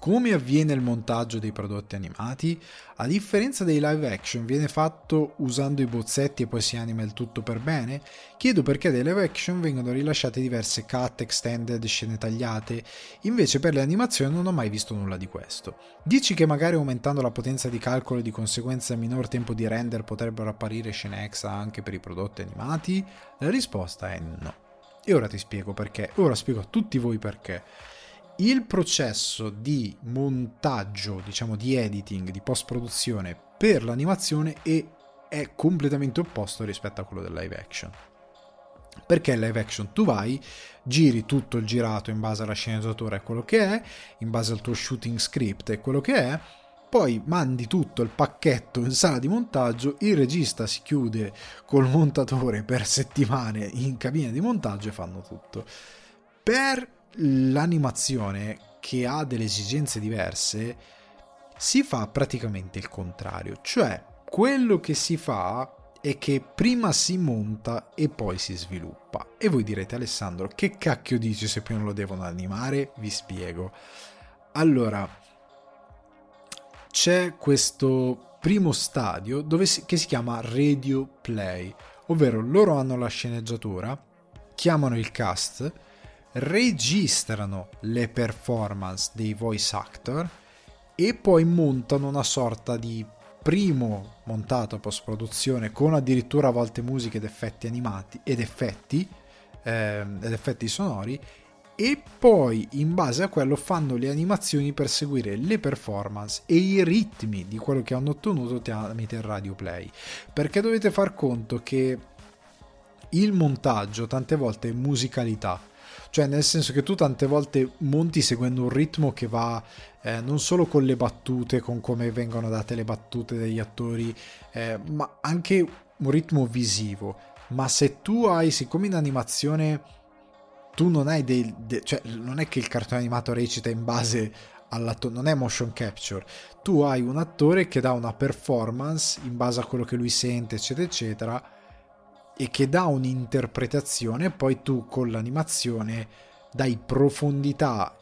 come 0.00 0.32
avviene 0.32 0.72
il 0.72 0.80
montaggio 0.80 1.38
dei 1.38 1.52
prodotti 1.52 1.94
animati? 1.94 2.58
A 2.96 3.06
differenza 3.06 3.64
dei 3.64 3.78
live 3.80 4.10
action, 4.10 4.46
viene 4.46 4.66
fatto 4.66 5.34
usando 5.36 5.82
i 5.82 5.86
bozzetti 5.86 6.42
e 6.42 6.46
poi 6.46 6.62
si 6.62 6.78
anima 6.78 7.02
il 7.02 7.12
tutto 7.12 7.42
per 7.42 7.60
bene? 7.60 8.00
Chiedo 8.38 8.62
perché 8.62 8.90
dei 8.90 9.04
live 9.04 9.22
action 9.22 9.60
vengono 9.60 9.92
rilasciate 9.92 10.40
diverse 10.40 10.86
cut, 10.86 11.20
extended, 11.20 11.84
scene 11.84 12.16
tagliate, 12.16 12.82
invece 13.22 13.60
per 13.60 13.74
le 13.74 13.82
animazioni 13.82 14.34
non 14.34 14.46
ho 14.46 14.52
mai 14.52 14.70
visto 14.70 14.94
nulla 14.94 15.18
di 15.18 15.26
questo. 15.26 15.76
Dici 16.02 16.32
che 16.32 16.46
magari 16.46 16.76
aumentando 16.76 17.20
la 17.20 17.30
potenza 17.30 17.68
di 17.68 17.78
calcolo 17.78 18.20
e 18.20 18.22
di 18.22 18.30
conseguenza 18.30 18.96
minor 18.96 19.28
tempo 19.28 19.52
di 19.52 19.68
render 19.68 20.02
potrebbero 20.02 20.48
apparire 20.48 20.92
scene 20.92 21.24
extra 21.24 21.52
anche 21.52 21.82
per 21.82 21.92
i 21.92 22.00
prodotti 22.00 22.40
animati? 22.40 23.04
La 23.40 23.50
risposta 23.50 24.14
è 24.14 24.18
no. 24.18 24.54
E 25.04 25.12
ora 25.12 25.28
ti 25.28 25.36
spiego 25.38 25.74
perché, 25.74 26.10
ora 26.16 26.34
spiego 26.34 26.60
a 26.60 26.66
tutti 26.68 26.96
voi 26.96 27.18
perché 27.18 27.62
il 28.40 28.64
processo 28.64 29.50
di 29.50 29.94
montaggio, 30.04 31.20
diciamo 31.24 31.56
di 31.56 31.74
editing, 31.76 32.30
di 32.30 32.40
post 32.40 32.64
produzione 32.64 33.38
per 33.58 33.84
l'animazione 33.84 34.56
è, 34.62 34.84
è 35.28 35.54
completamente 35.54 36.20
opposto 36.20 36.64
rispetto 36.64 37.00
a 37.00 37.04
quello 37.04 37.22
del 37.22 37.34
live 37.34 37.56
action. 37.56 37.90
Perché 39.06 39.36
live 39.36 39.60
action 39.60 39.92
tu 39.92 40.04
vai, 40.04 40.40
giri 40.82 41.26
tutto 41.26 41.58
il 41.58 41.66
girato 41.66 42.10
in 42.10 42.20
base 42.20 42.42
alla 42.42 42.54
sceneggiatura 42.54 43.16
e 43.16 43.22
quello 43.22 43.44
che 43.44 43.58
è, 43.58 43.82
in 44.18 44.30
base 44.30 44.52
al 44.52 44.62
tuo 44.62 44.74
shooting 44.74 45.18
script 45.18 45.70
e 45.70 45.80
quello 45.80 46.00
che 46.00 46.14
è, 46.14 46.40
poi 46.88 47.22
mandi 47.24 47.66
tutto 47.66 48.02
il 48.02 48.08
pacchetto 48.08 48.80
in 48.80 48.90
sala 48.90 49.18
di 49.18 49.28
montaggio, 49.28 49.96
il 50.00 50.16
regista 50.16 50.66
si 50.66 50.80
chiude 50.82 51.32
col 51.66 51.88
montatore 51.88 52.62
per 52.64 52.86
settimane 52.86 53.64
in 53.64 53.96
cabina 53.96 54.30
di 54.30 54.40
montaggio 54.40 54.88
e 54.88 54.92
fanno 54.92 55.20
tutto. 55.20 55.64
Per 56.42 56.98
l'animazione 57.14 58.58
che 58.80 59.06
ha 59.06 59.24
delle 59.24 59.44
esigenze 59.44 60.00
diverse 60.00 60.76
si 61.56 61.82
fa 61.82 62.06
praticamente 62.06 62.78
il 62.78 62.88
contrario, 62.88 63.58
cioè 63.60 64.02
quello 64.24 64.80
che 64.80 64.94
si 64.94 65.16
fa 65.16 65.74
è 66.00 66.16
che 66.16 66.40
prima 66.40 66.92
si 66.92 67.18
monta 67.18 67.90
e 67.94 68.08
poi 68.08 68.38
si 68.38 68.56
sviluppa. 68.56 69.34
E 69.36 69.48
voi 69.48 69.62
direte 69.62 69.96
Alessandro, 69.96 70.48
che 70.48 70.78
cacchio 70.78 71.18
dici 71.18 71.46
se 71.46 71.60
prima 71.60 71.82
lo 71.82 71.92
devono 71.92 72.22
animare? 72.22 72.92
Vi 72.96 73.10
spiego. 73.10 73.72
Allora, 74.52 75.06
c'è 76.90 77.36
questo 77.36 78.36
primo 78.40 78.72
stadio 78.72 79.44
si, 79.64 79.84
che 79.84 79.96
si 79.98 80.06
chiama 80.06 80.40
radio 80.40 81.06
play, 81.20 81.74
ovvero 82.06 82.40
loro 82.40 82.78
hanno 82.78 82.96
la 82.96 83.08
sceneggiatura, 83.08 84.02
chiamano 84.54 84.96
il 84.96 85.10
cast, 85.10 85.70
registrano 86.32 87.68
le 87.80 88.08
performance 88.08 89.10
dei 89.14 89.34
voice 89.34 89.76
actor 89.76 90.28
e 90.94 91.14
poi 91.14 91.44
montano 91.44 92.08
una 92.08 92.22
sorta 92.22 92.76
di 92.76 93.04
primo 93.42 94.16
montato 94.24 94.78
post 94.78 95.02
produzione 95.04 95.72
con 95.72 95.94
addirittura 95.94 96.48
a 96.48 96.52
volte 96.52 96.82
musiche 96.82 97.16
ed 97.16 97.24
effetti 97.24 97.66
animati 97.66 98.20
ed 98.22 98.38
effetti 98.38 99.08
eh, 99.62 100.00
ed 100.00 100.32
effetti 100.32 100.68
sonori 100.68 101.18
e 101.74 102.02
poi 102.18 102.68
in 102.72 102.92
base 102.94 103.22
a 103.22 103.28
quello 103.28 103.56
fanno 103.56 103.96
le 103.96 104.10
animazioni 104.10 104.74
per 104.74 104.90
seguire 104.90 105.34
le 105.36 105.58
performance 105.58 106.42
e 106.44 106.56
i 106.56 106.84
ritmi 106.84 107.48
di 107.48 107.56
quello 107.56 107.80
che 107.80 107.94
hanno 107.94 108.10
ottenuto 108.10 108.60
tramite 108.60 109.16
il 109.16 109.22
radio 109.22 109.54
play. 109.54 109.90
Perché 110.30 110.60
dovete 110.60 110.90
far 110.90 111.14
conto 111.14 111.62
che 111.62 111.98
il 113.08 113.32
montaggio 113.32 114.06
tante 114.06 114.36
volte 114.36 114.68
è 114.68 114.72
musicalità 114.72 115.58
cioè 116.10 116.26
nel 116.26 116.42
senso 116.42 116.72
che 116.72 116.82
tu 116.82 116.94
tante 116.94 117.26
volte 117.26 117.72
monti 117.78 118.20
seguendo 118.20 118.62
un 118.62 118.68
ritmo 118.68 119.12
che 119.12 119.28
va 119.28 119.62
eh, 120.02 120.20
non 120.20 120.40
solo 120.40 120.66
con 120.66 120.84
le 120.84 120.96
battute, 120.96 121.60
con 121.60 121.80
come 121.80 122.10
vengono 122.10 122.48
date 122.48 122.74
le 122.74 122.84
battute 122.84 123.36
degli 123.36 123.58
attori, 123.58 124.14
eh, 124.52 124.78
ma 124.90 125.18
anche 125.20 125.66
un 125.96 126.10
ritmo 126.10 126.46
visivo. 126.46 127.16
Ma 127.48 127.68
se 127.68 128.00
tu 128.02 128.26
hai, 128.26 128.50
siccome 128.50 128.86
in 128.86 128.94
animazione 128.94 129.82
tu 130.74 130.88
non 130.88 131.08
hai 131.08 131.24
dei... 131.24 131.54
De, 131.58 131.82
cioè 131.82 132.00
non 132.04 132.38
è 132.38 132.48
che 132.48 132.58
il 132.58 132.68
cartone 132.68 133.00
animato 133.00 133.32
recita 133.32 133.68
in 133.68 133.84
base 133.84 134.32
all'attore, 134.70 135.14
non 135.14 135.26
è 135.26 135.34
motion 135.34 135.72
capture, 135.72 136.24
tu 136.62 136.80
hai 136.80 137.00
un 137.00 137.18
attore 137.18 137.68
che 137.68 137.80
dà 137.80 137.92
una 137.92 138.12
performance 138.12 139.20
in 139.24 139.36
base 139.36 139.60
a 139.60 139.64
quello 139.64 139.84
che 139.84 139.96
lui 139.96 140.08
sente, 140.08 140.54
eccetera, 140.56 140.86
eccetera 140.86 141.58
e 142.40 142.48
che 142.48 142.70
dà 142.70 142.84
un'interpretazione, 142.84 144.30
poi 144.30 144.62
tu 144.62 144.86
con 144.86 145.10
l'animazione 145.10 146.08
dai 146.50 146.78
profondità 146.78 147.94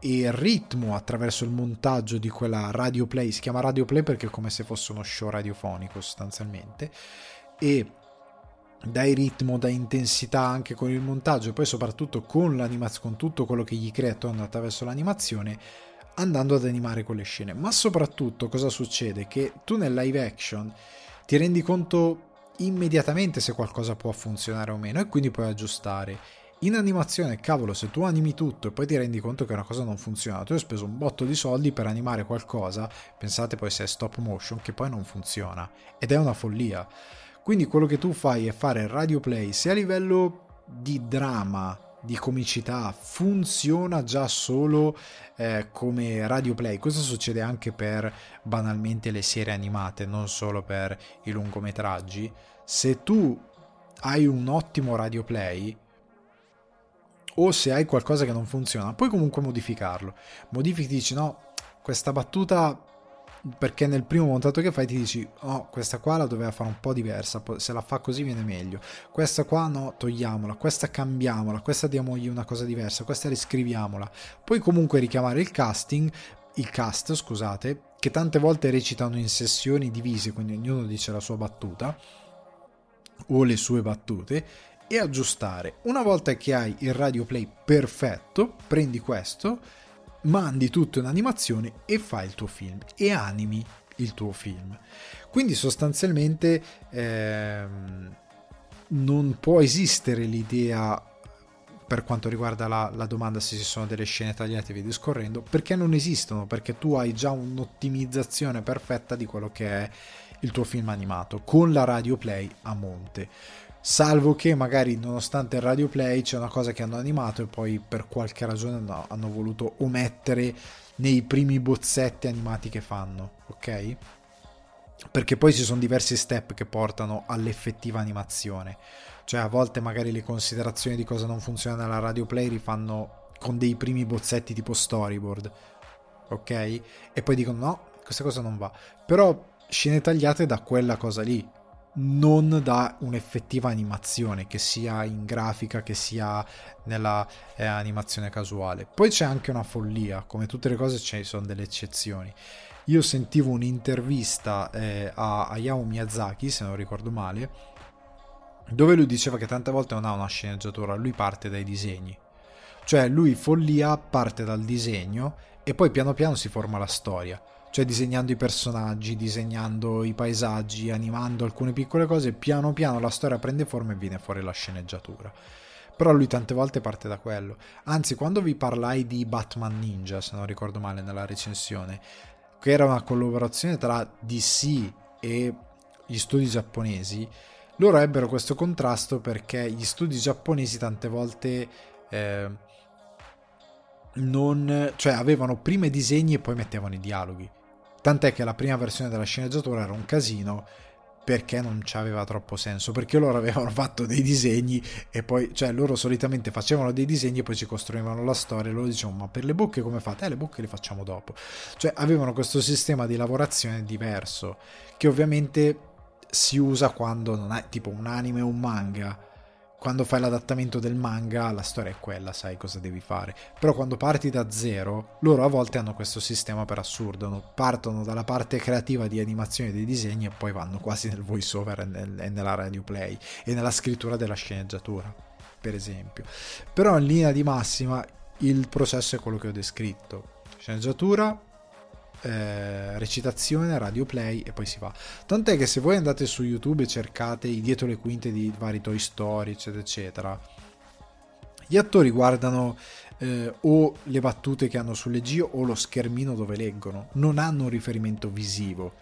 e 0.00 0.32
ritmo 0.32 0.96
attraverso 0.96 1.44
il 1.44 1.50
montaggio 1.50 2.18
di 2.18 2.28
quella 2.28 2.72
radio 2.72 3.06
play, 3.06 3.30
si 3.30 3.40
chiama 3.40 3.60
radio 3.60 3.84
play 3.84 4.02
perché 4.02 4.26
è 4.26 4.30
come 4.30 4.50
se 4.50 4.64
fosse 4.64 4.90
uno 4.90 5.04
show 5.04 5.30
radiofonico 5.30 6.00
sostanzialmente, 6.00 6.90
e 7.56 7.86
dai 8.82 9.14
ritmo, 9.14 9.58
dai 9.58 9.74
intensità 9.74 10.40
anche 10.40 10.74
con 10.74 10.90
il 10.90 11.00
montaggio 11.00 11.50
e 11.50 11.52
poi 11.52 11.64
soprattutto 11.64 12.22
con 12.22 12.56
l'animazione, 12.56 13.00
con 13.00 13.16
tutto 13.16 13.46
quello 13.46 13.62
che 13.62 13.76
gli 13.76 13.92
crea 13.92 14.10
attorno 14.10 14.42
attraverso 14.42 14.84
l'animazione, 14.84 15.56
andando 16.16 16.56
ad 16.56 16.64
animare 16.64 17.04
quelle 17.04 17.22
scene. 17.22 17.54
Ma 17.54 17.70
soprattutto 17.70 18.48
cosa 18.48 18.70
succede? 18.70 19.28
Che 19.28 19.52
tu 19.62 19.76
nel 19.76 19.94
live 19.94 20.26
action 20.26 20.74
ti 21.26 21.36
rendi 21.36 21.62
conto 21.62 22.32
immediatamente 22.58 23.40
se 23.40 23.52
qualcosa 23.52 23.96
può 23.96 24.12
funzionare 24.12 24.70
o 24.70 24.76
meno 24.76 25.00
e 25.00 25.06
quindi 25.06 25.30
puoi 25.30 25.48
aggiustare. 25.48 26.18
In 26.60 26.76
animazione, 26.76 27.40
cavolo, 27.40 27.74
se 27.74 27.90
tu 27.90 28.02
animi 28.04 28.32
tutto 28.32 28.68
e 28.68 28.70
poi 28.70 28.86
ti 28.86 28.96
rendi 28.96 29.20
conto 29.20 29.44
che 29.44 29.52
una 29.52 29.64
cosa 29.64 29.84
non 29.84 29.98
funziona, 29.98 30.44
tu 30.44 30.52
hai 30.52 30.58
speso 30.58 30.84
un 30.84 30.96
botto 30.96 31.24
di 31.24 31.34
soldi 31.34 31.72
per 31.72 31.86
animare 31.86 32.24
qualcosa, 32.24 32.88
pensate 33.18 33.56
poi 33.56 33.70
se 33.70 33.84
è 33.84 33.86
stop 33.86 34.16
motion, 34.18 34.60
che 34.62 34.72
poi 34.72 34.88
non 34.88 35.04
funziona. 35.04 35.68
Ed 35.98 36.12
è 36.12 36.16
una 36.16 36.32
follia. 36.32 36.86
Quindi 37.42 37.66
quello 37.66 37.84
che 37.84 37.98
tu 37.98 38.12
fai 38.12 38.46
è 38.46 38.52
fare 38.52 38.86
radio 38.86 39.20
play 39.20 39.52
sia 39.52 39.72
a 39.72 39.74
livello 39.74 40.62
di 40.64 41.06
drama, 41.06 41.78
di 42.04 42.16
comicità, 42.16 42.92
funziona 42.92 44.04
già 44.04 44.28
solo 44.28 44.96
eh, 45.36 45.68
come 45.72 46.26
radio 46.26 46.54
play. 46.54 46.78
Questo 46.78 47.00
succede 47.00 47.40
anche 47.40 47.72
per 47.72 48.12
banalmente 48.42 49.10
le 49.10 49.22
serie 49.22 49.52
animate, 49.52 50.04
non 50.06 50.28
solo 50.28 50.62
per 50.62 50.96
i 51.24 51.30
lungometraggi. 51.30 52.30
Se 52.64 53.02
tu 53.02 53.38
hai 54.00 54.26
un 54.26 54.46
ottimo 54.48 54.96
radio 54.96 55.24
play 55.24 55.76
o 57.36 57.50
se 57.52 57.72
hai 57.72 57.84
qualcosa 57.84 58.24
che 58.24 58.32
non 58.32 58.46
funziona, 58.46 58.92
puoi 58.92 59.08
comunque 59.08 59.42
modificarlo. 59.42 60.14
Modifichi 60.50 60.88
dici 60.88 61.14
no, 61.14 61.52
questa 61.82 62.12
battuta 62.12 62.78
perché 63.58 63.86
nel 63.86 64.04
primo 64.04 64.26
montato 64.26 64.60
che 64.60 64.72
fai 64.72 64.86
ti 64.86 64.96
dici 64.96 65.26
oh 65.40 65.68
questa 65.68 65.98
qua 65.98 66.16
la 66.16 66.26
doveva 66.26 66.50
fare 66.50 66.70
un 66.70 66.80
po' 66.80 66.94
diversa 66.94 67.42
se 67.56 67.72
la 67.72 67.82
fa 67.82 67.98
così 67.98 68.22
viene 68.22 68.42
meglio. 68.42 68.80
Questa 69.10 69.44
qua 69.44 69.66
no 69.68 69.94
togliamola 69.98 70.54
questa 70.54 70.90
cambiamola 70.90 71.60
questa 71.60 71.86
diamogli 71.86 72.28
una 72.28 72.44
cosa 72.44 72.64
diversa 72.64 73.04
questa 73.04 73.28
riscriviamola. 73.28 74.10
Puoi 74.42 74.60
comunque 74.60 74.98
richiamare 74.98 75.40
il 75.40 75.50
casting 75.50 76.10
il 76.54 76.70
cast 76.70 77.14
scusate 77.14 77.82
che 77.98 78.10
tante 78.10 78.38
volte 78.38 78.70
recitano 78.70 79.18
in 79.18 79.28
sessioni 79.28 79.90
divise 79.90 80.32
quindi 80.32 80.54
ognuno 80.54 80.84
dice 80.84 81.12
la 81.12 81.20
sua 81.20 81.36
battuta 81.36 81.96
o 83.28 83.44
le 83.44 83.56
sue 83.56 83.82
battute 83.82 84.46
e 84.86 84.98
aggiustare. 84.98 85.76
Una 85.82 86.02
volta 86.02 86.34
che 86.36 86.54
hai 86.54 86.74
il 86.80 86.94
radio 86.94 87.24
play 87.24 87.48
perfetto 87.64 88.54
prendi 88.66 89.00
questo 89.00 89.82
mandi 90.24 90.70
tutto 90.70 90.98
in 90.98 91.06
animazione 91.06 91.72
e 91.86 91.98
fai 91.98 92.26
il 92.26 92.34
tuo 92.34 92.46
film 92.46 92.78
e 92.96 93.12
animi 93.12 93.64
il 93.96 94.14
tuo 94.14 94.32
film. 94.32 94.76
Quindi 95.30 95.54
sostanzialmente 95.54 96.62
ehm, 96.90 98.16
non 98.88 99.36
può 99.40 99.60
esistere 99.60 100.24
l'idea 100.24 101.02
per 101.86 102.02
quanto 102.04 102.28
riguarda 102.28 102.66
la, 102.66 102.90
la, 102.94 103.06
domanda 103.06 103.40
se 103.40 103.56
ci 103.56 103.62
sono 103.62 103.86
delle 103.86 104.04
scene 104.04 104.32
tagliate 104.32 104.70
e 104.70 104.74
via 104.74 104.82
discorrendo, 104.82 105.42
perché 105.42 105.76
non 105.76 105.92
esistono, 105.92 106.46
perché 106.46 106.78
tu 106.78 106.94
hai 106.94 107.12
già 107.12 107.30
un'ottimizzazione 107.30 108.62
perfetta 108.62 109.16
di 109.16 109.26
quello 109.26 109.50
che 109.50 109.68
è 109.68 109.90
il 110.40 110.50
tuo 110.50 110.64
film 110.64 110.88
animato, 110.88 111.42
con 111.44 111.72
la 111.72 111.84
radio 111.84 112.16
play 112.16 112.50
a 112.62 112.74
monte. 112.74 113.28
Salvo 113.86 114.34
che 114.34 114.54
magari 114.54 114.96
nonostante 114.96 115.56
il 115.56 115.62
radio 115.62 115.88
play 115.88 116.22
c'è 116.22 116.38
una 116.38 116.48
cosa 116.48 116.72
che 116.72 116.82
hanno 116.82 116.96
animato 116.96 117.42
e 117.42 117.46
poi 117.46 117.78
per 117.86 118.08
qualche 118.08 118.46
ragione 118.46 118.78
no, 118.78 119.04
hanno 119.10 119.28
voluto 119.28 119.74
omettere 119.80 120.54
nei 120.96 121.20
primi 121.20 121.60
bozzetti 121.60 122.26
animati 122.26 122.70
che 122.70 122.80
fanno, 122.80 123.32
ok? 123.48 123.96
Perché 125.10 125.36
poi 125.36 125.52
ci 125.52 125.64
sono 125.64 125.80
diversi 125.80 126.16
step 126.16 126.54
che 126.54 126.64
portano 126.64 127.24
all'effettiva 127.26 128.00
animazione. 128.00 128.78
Cioè 129.26 129.40
a 129.40 129.48
volte 129.48 129.80
magari 129.80 130.12
le 130.12 130.22
considerazioni 130.22 130.96
di 130.96 131.04
cosa 131.04 131.26
non 131.26 131.40
funziona 131.40 131.82
nella 131.82 131.98
radio 131.98 132.24
play 132.24 132.48
rifanno 132.48 133.26
con 133.38 133.58
dei 133.58 133.74
primi 133.74 134.06
bozzetti 134.06 134.54
tipo 134.54 134.72
storyboard, 134.72 135.52
ok? 136.30 136.50
E 137.12 137.22
poi 137.22 137.34
dicono 137.36 137.58
no, 137.58 137.80
questa 138.02 138.24
cosa 138.24 138.40
non 138.40 138.56
va. 138.56 138.72
Però 139.04 139.56
scene 139.68 140.00
tagliate 140.00 140.46
da 140.46 140.60
quella 140.60 140.96
cosa 140.96 141.20
lì, 141.20 141.46
non 141.94 142.60
da 142.62 142.96
un'effettiva 143.00 143.68
animazione, 143.68 144.46
che 144.46 144.58
sia 144.58 145.04
in 145.04 145.24
grafica, 145.24 145.82
che 145.82 145.94
sia 145.94 146.44
nella 146.84 147.26
eh, 147.56 147.64
animazione 147.64 148.30
casuale. 148.30 148.86
Poi 148.92 149.10
c'è 149.10 149.24
anche 149.24 149.50
una 149.50 149.62
follia, 149.62 150.24
come 150.26 150.46
tutte 150.46 150.68
le 150.68 150.76
cose 150.76 150.98
ci 150.98 151.22
sono 151.24 151.46
delle 151.46 151.62
eccezioni. 151.62 152.32
Io 152.86 153.02
sentivo 153.02 153.50
un'intervista 153.50 154.70
eh, 154.70 155.10
a 155.14 155.48
Hayao 155.48 155.82
Miyazaki, 155.84 156.50
se 156.50 156.64
non 156.64 156.76
ricordo 156.76 157.10
male, 157.10 157.50
dove 158.68 158.94
lui 158.94 159.06
diceva 159.06 159.36
che 159.36 159.46
tante 159.46 159.70
volte 159.70 159.94
non 159.94 160.04
ha 160.04 160.12
una 160.12 160.26
sceneggiatura, 160.26 160.94
lui 160.94 161.12
parte 161.12 161.48
dai 161.48 161.64
disegni. 161.64 162.16
Cioè 162.84 163.08
lui 163.08 163.34
follia 163.34 163.96
parte 163.96 164.44
dal 164.44 164.62
disegno 164.62 165.36
e 165.62 165.74
poi 165.74 165.90
piano 165.90 166.12
piano 166.12 166.34
si 166.34 166.50
forma 166.50 166.76
la 166.76 166.86
storia 166.86 167.40
cioè 167.74 167.84
disegnando 167.84 168.30
i 168.30 168.36
personaggi, 168.36 169.16
disegnando 169.16 170.04
i 170.04 170.14
paesaggi, 170.14 170.92
animando 170.92 171.44
alcune 171.44 171.72
piccole 171.72 172.06
cose, 172.06 172.32
piano 172.32 172.72
piano 172.72 173.00
la 173.00 173.10
storia 173.10 173.40
prende 173.40 173.64
forma 173.64 173.90
e 173.90 173.96
viene 173.96 174.20
fuori 174.20 174.40
la 174.42 174.52
sceneggiatura. 174.52 175.32
Però 175.96 176.12
lui 176.12 176.28
tante 176.28 176.54
volte 176.54 176.80
parte 176.80 177.08
da 177.08 177.18
quello. 177.18 177.56
Anzi, 177.86 178.14
quando 178.14 178.40
vi 178.42 178.54
parlai 178.54 179.08
di 179.08 179.24
Batman 179.24 179.76
Ninja, 179.80 180.20
se 180.20 180.36
non 180.36 180.46
ricordo 180.46 180.78
male 180.78 181.02
nella 181.02 181.26
recensione, 181.26 182.00
che 182.60 182.70
era 182.70 182.84
una 182.84 183.02
collaborazione 183.02 183.76
tra 183.76 184.08
DC 184.20 184.92
e 185.18 185.54
gli 186.06 186.18
studi 186.18 186.46
giapponesi, 186.46 187.28
loro 187.78 187.96
ebbero 187.96 188.28
questo 188.28 188.54
contrasto 188.54 189.18
perché 189.18 189.68
gli 189.68 189.84
studi 189.84 190.16
giapponesi 190.16 190.78
tante 190.78 191.08
volte 191.08 191.68
eh, 192.08 192.50
non, 194.12 194.92
cioè 194.94 195.12
avevano 195.14 195.56
prima 195.56 195.86
i 195.86 195.90
disegni 195.90 196.34
e 196.34 196.38
poi 196.38 196.54
mettevano 196.54 196.94
i 196.94 197.00
dialoghi. 197.00 197.50
Tant'è 198.04 198.34
che 198.34 198.44
la 198.44 198.52
prima 198.52 198.76
versione 198.76 199.08
della 199.08 199.24
sceneggiatura 199.24 199.80
era 199.80 199.94
un 199.94 200.04
casino 200.04 200.66
perché 201.24 201.62
non 201.62 201.80
c'aveva 201.82 202.22
troppo 202.24 202.54
senso, 202.54 202.92
perché 202.92 203.18
loro 203.18 203.38
avevano 203.38 203.70
fatto 203.70 204.04
dei 204.04 204.20
disegni 204.20 204.82
e 205.08 205.22
poi, 205.22 205.54
cioè 205.54 205.72
loro 205.72 205.96
solitamente 205.96 206.50
facevano 206.50 206.92
dei 206.92 207.06
disegni 207.06 207.38
e 207.38 207.42
poi 207.42 207.56
ci 207.56 207.64
costruivano 207.64 208.22
la 208.22 208.34
storia 208.34 208.70
e 208.70 208.74
loro 208.74 208.88
dicevano 208.88 209.20
ma 209.20 209.28
per 209.28 209.46
le 209.46 209.54
bocche 209.54 209.80
come 209.80 210.00
fate? 210.00 210.26
Eh 210.26 210.28
le 210.28 210.36
bocche 210.36 210.60
le 210.60 210.66
facciamo 210.66 211.02
dopo. 211.02 211.32
Cioè 211.78 211.94
avevano 211.96 212.34
questo 212.34 212.60
sistema 212.60 213.06
di 213.06 213.16
lavorazione 213.16 213.82
diverso 213.84 214.58
che 214.98 215.08
ovviamente 215.08 215.78
si 216.28 216.58
usa 216.58 216.90
quando 216.90 217.34
non 217.36 217.52
hai 217.52 217.64
tipo 217.70 217.88
un 217.88 218.04
anime 218.04 218.42
o 218.42 218.48
un 218.48 218.60
manga 218.60 219.18
quando 219.84 220.04
fai 220.04 220.18
l'adattamento 220.18 220.78
del 220.78 220.94
manga 220.94 221.52
la 221.52 221.60
storia 221.60 221.90
è 221.90 221.96
quella, 222.00 222.32
sai 222.32 222.56
cosa 222.56 222.78
devi 222.78 223.00
fare. 223.00 223.34
Però 223.60 223.74
quando 223.74 223.98
parti 223.98 224.30
da 224.30 224.50
zero, 224.50 225.18
loro 225.20 225.44
a 225.44 225.46
volte 225.46 225.76
hanno 225.76 225.92
questo 225.92 226.20
sistema 226.20 226.64
per 226.64 226.78
assurdo, 226.78 227.52
partono 227.54 228.02
dalla 228.02 228.24
parte 228.24 228.56
creativa 228.56 229.08
di 229.08 229.20
animazione 229.20 229.72
dei 229.72 229.84
disegni 229.84 230.24
e 230.24 230.30
poi 230.30 230.52
vanno 230.52 230.78
quasi 230.78 231.08
nel 231.08 231.20
voice 231.20 231.54
over 231.58 231.80
e, 231.80 231.84
nel, 231.84 232.18
e 232.18 232.30
nella 232.30 232.54
radio 232.54 232.82
play 232.82 233.18
e 233.44 233.52
nella 233.52 233.70
scrittura 233.70 234.16
della 234.16 234.32
sceneggiatura, 234.32 235.14
per 235.60 235.74
esempio. 235.74 236.24
Però 236.72 236.96
in 236.96 237.04
linea 237.04 237.30
di 237.30 237.42
massima 237.42 238.02
il 238.38 238.66
processo 238.70 239.16
è 239.16 239.18
quello 239.18 239.36
che 239.36 239.48
ho 239.48 239.52
descritto. 239.52 240.40
Sceneggiatura, 240.56 241.38
eh, 242.24 242.98
recitazione, 242.98 243.76
radio 243.76 244.06
play 244.06 244.40
e 244.40 244.52
poi 244.52 244.64
si 244.64 244.78
va. 244.78 244.92
Tant'è 245.26 245.58
che 245.58 245.66
se 245.66 245.80
voi 245.80 245.96
andate 245.96 246.24
su 246.24 246.42
YouTube 246.42 246.84
e 246.84 246.86
cercate 246.86 247.48
i 247.48 247.60
dietro 247.60 247.86
le 247.86 247.96
quinte 247.96 248.32
di 248.32 248.52
vari 248.56 248.80
Toy 248.80 248.98
Story, 248.98 249.52
eccetera, 249.52 249.80
eccetera, 249.80 250.40
gli 251.66 251.76
attori 251.76 252.10
guardano 252.10 252.76
eh, 253.18 253.52
o 253.60 253.96
le 254.04 254.20
battute 254.20 254.68
che 254.68 254.78
hanno 254.78 254.94
sulle 254.94 255.20
G 255.20 255.46
o 255.48 255.64
lo 255.64 255.74
schermino 255.74 256.34
dove 256.34 256.56
leggono, 256.56 257.08
non 257.12 257.38
hanno 257.38 257.64
un 257.64 257.68
riferimento 257.68 258.30
visivo. 258.30 258.94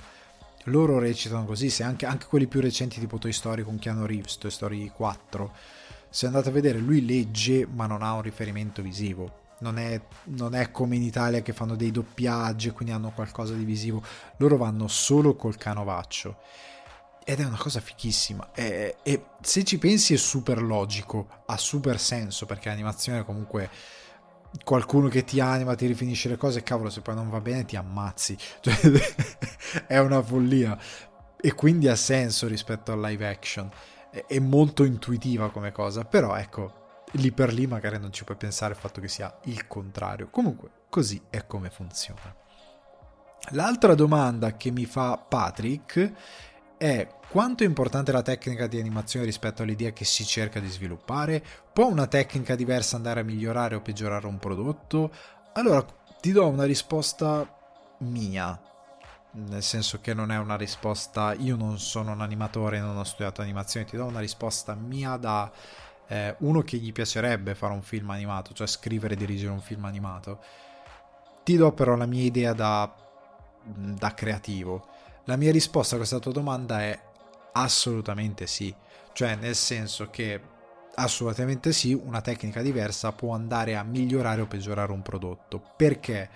Loro 0.65 0.99
recitano 0.99 1.45
così, 1.45 1.71
se 1.71 1.85
anche, 1.85 2.07
anche 2.07 2.27
quelli 2.27 2.47
più 2.47 2.61
recenti 2.61 2.99
tipo 2.99 3.19
Toy 3.19 3.33
Story 3.33 3.63
con 3.63 3.79
Keanu 3.79 4.05
Reeves, 4.05 4.39
Toy 4.39 4.51
Story 4.51 4.89
4, 4.89 5.53
se 6.09 6.27
andate 6.27 6.49
a 6.49 6.53
vedere 6.53 6.79
lui 6.79 7.07
legge 7.07 7.67
ma 7.67 7.87
non 7.87 8.03
ha 8.03 8.13
un 8.15 8.23
riferimento 8.23 8.83
visivo 8.83 9.41
non 9.63 9.79
è, 9.79 9.99
non 10.25 10.55
è, 10.55 10.71
come 10.71 10.97
in 10.97 11.03
Italia 11.03 11.41
che 11.41 11.53
fanno 11.53 11.77
dei 11.77 11.91
doppiaggi 11.91 12.69
e 12.69 12.73
quindi 12.73 12.93
hanno 12.93 13.13
qualcosa 13.13 13.55
di 13.55 13.65
visivo. 13.65 14.03
Loro 14.37 14.57
vanno 14.57 14.89
solo 14.89 15.35
col 15.37 15.57
canovaccio. 15.57 16.37
Ed 17.25 17.41
è 17.41 17.45
una 17.45 17.57
cosa 17.57 17.81
fichissima. 17.81 18.51
E, 18.53 18.97
e 19.03 19.25
se 19.41 19.65
ci 19.65 19.79
pensi 19.79 20.13
è 20.13 20.17
super 20.17 20.61
logico, 20.61 21.29
ha 21.47 21.57
super 21.57 21.99
senso, 21.99 22.45
perché 22.45 22.69
l'animazione 22.69 23.25
comunque 23.25 23.71
qualcuno 24.65 25.09
che 25.09 25.25
ti 25.25 25.41
anima, 25.41 25.75
ti 25.75 25.87
rifinisce 25.87 26.29
le 26.29 26.37
cose, 26.37 26.63
cavolo, 26.63 26.91
se 26.91 27.01
poi 27.01 27.15
non 27.15 27.31
va 27.31 27.41
bene 27.41 27.65
ti 27.65 27.77
ammazzi. 27.77 28.37
Cioè, 28.61 29.87
è 29.87 29.99
una 29.99 30.21
follia. 30.21 30.77
E 31.41 31.55
quindi 31.55 31.89
ha 31.89 31.97
senso 31.97 32.47
rispetto 32.49 32.93
al 32.93 33.01
live 33.01 33.27
action. 33.27 33.71
È 34.11 34.39
molto 34.41 34.85
intuitiva 34.85 35.51
come 35.51 35.73
cosa, 35.73 36.05
però 36.05 36.37
ecco, 36.37 36.82
lì 37.13 37.33
per 37.33 37.53
lì 37.53 37.67
magari 37.67 37.99
non 37.99 38.13
ci 38.13 38.25
puoi 38.25 38.37
pensare 38.37 38.75
al 38.75 38.79
fatto 38.79 39.01
che 39.01 39.09
sia 39.09 39.35
il 39.45 39.67
contrario. 39.67 40.29
Comunque, 40.31 40.71
così 40.89 41.21
è 41.31 41.47
come 41.47 41.71
funziona. 41.71 42.35
L'altra 43.51 43.95
domanda 43.95 44.57
che 44.57 44.71
mi 44.71 44.85
fa 44.85 45.17
Patrick 45.19 46.13
è 46.77 47.09
quanto 47.29 47.65
è 47.65 47.67
importante 47.67 48.13
la 48.13 48.23
tecnica 48.23 48.67
di 48.67 48.79
animazione 48.79 49.25
rispetto 49.25 49.63
all'idea 49.63 49.91
che 49.91 50.05
si 50.05 50.25
cerca 50.25 50.61
di 50.61 50.69
sviluppare? 50.69 51.45
Può 51.73 51.87
una 51.87 52.07
tecnica 52.07 52.55
diversa 52.55 52.97
andare 52.97 53.21
a 53.21 53.25
migliorare 53.25 53.75
o 53.75 53.81
peggiorare 53.81 54.27
un 54.27 54.39
prodotto? 54.39 55.13
Allora, 55.55 55.85
ti 56.21 56.33
do 56.33 56.49
una 56.49 56.65
risposta 56.65 57.47
mia, 57.99 58.61
nel 59.33 59.63
senso 59.63 60.01
che 60.01 60.15
non 60.15 60.31
è 60.31 60.39
una 60.39 60.57
risposta, 60.57 61.35
io 61.35 61.57
non 61.57 61.79
sono 61.79 62.13
un 62.13 62.21
animatore, 62.21 62.81
non 62.81 62.97
ho 62.97 63.05
studiato 63.05 63.43
animazione, 63.43 63.87
ti 63.87 63.97
do 63.97 64.05
una 64.05 64.21
risposta 64.21 64.75
mia 64.75 65.17
da 65.17 65.51
eh, 66.13 66.37
uno 66.41 66.61
che 66.61 66.77
gli 66.77 66.93
piacerebbe 66.93 67.55
fare 67.55 67.73
un 67.73 67.81
film 67.81 68.11
animato, 68.11 68.53
cioè 68.53 68.67
scrivere 68.67 69.15
e 69.15 69.17
dirigere 69.17 69.51
un 69.51 69.63
film 69.63 69.87
animato. 69.87 70.41
Ti 71.43 71.57
do 71.57 71.73
però 71.73 71.97
la 71.97 72.05
mia 72.05 72.23
idea 72.23 72.53
da, 72.53 72.95
da 73.65 74.13
creativo. 74.13 74.87
La 75.25 75.37
mia 75.37 75.51
risposta 75.51 75.95
a 75.95 75.99
questa 75.99 76.19
tua 76.19 76.33
domanda 76.33 76.83
è 76.83 77.01
assolutamente 77.53 78.47
sì, 78.47 78.75
cioè 79.15 79.37
nel 79.37 79.55
senso 79.55 80.11
che 80.11 80.41
assolutamente 80.97 81.73
sì, 81.73 81.95
una 81.95 82.21
tecnica 82.21 82.61
diversa 82.61 83.13
può 83.13 83.33
andare 83.33 83.77
a 83.77 83.83
migliorare 83.83 84.43
o 84.43 84.47
peggiorare 84.47 84.93
un 84.93 85.01
prodotto. 85.01 85.63
Perché 85.77 86.29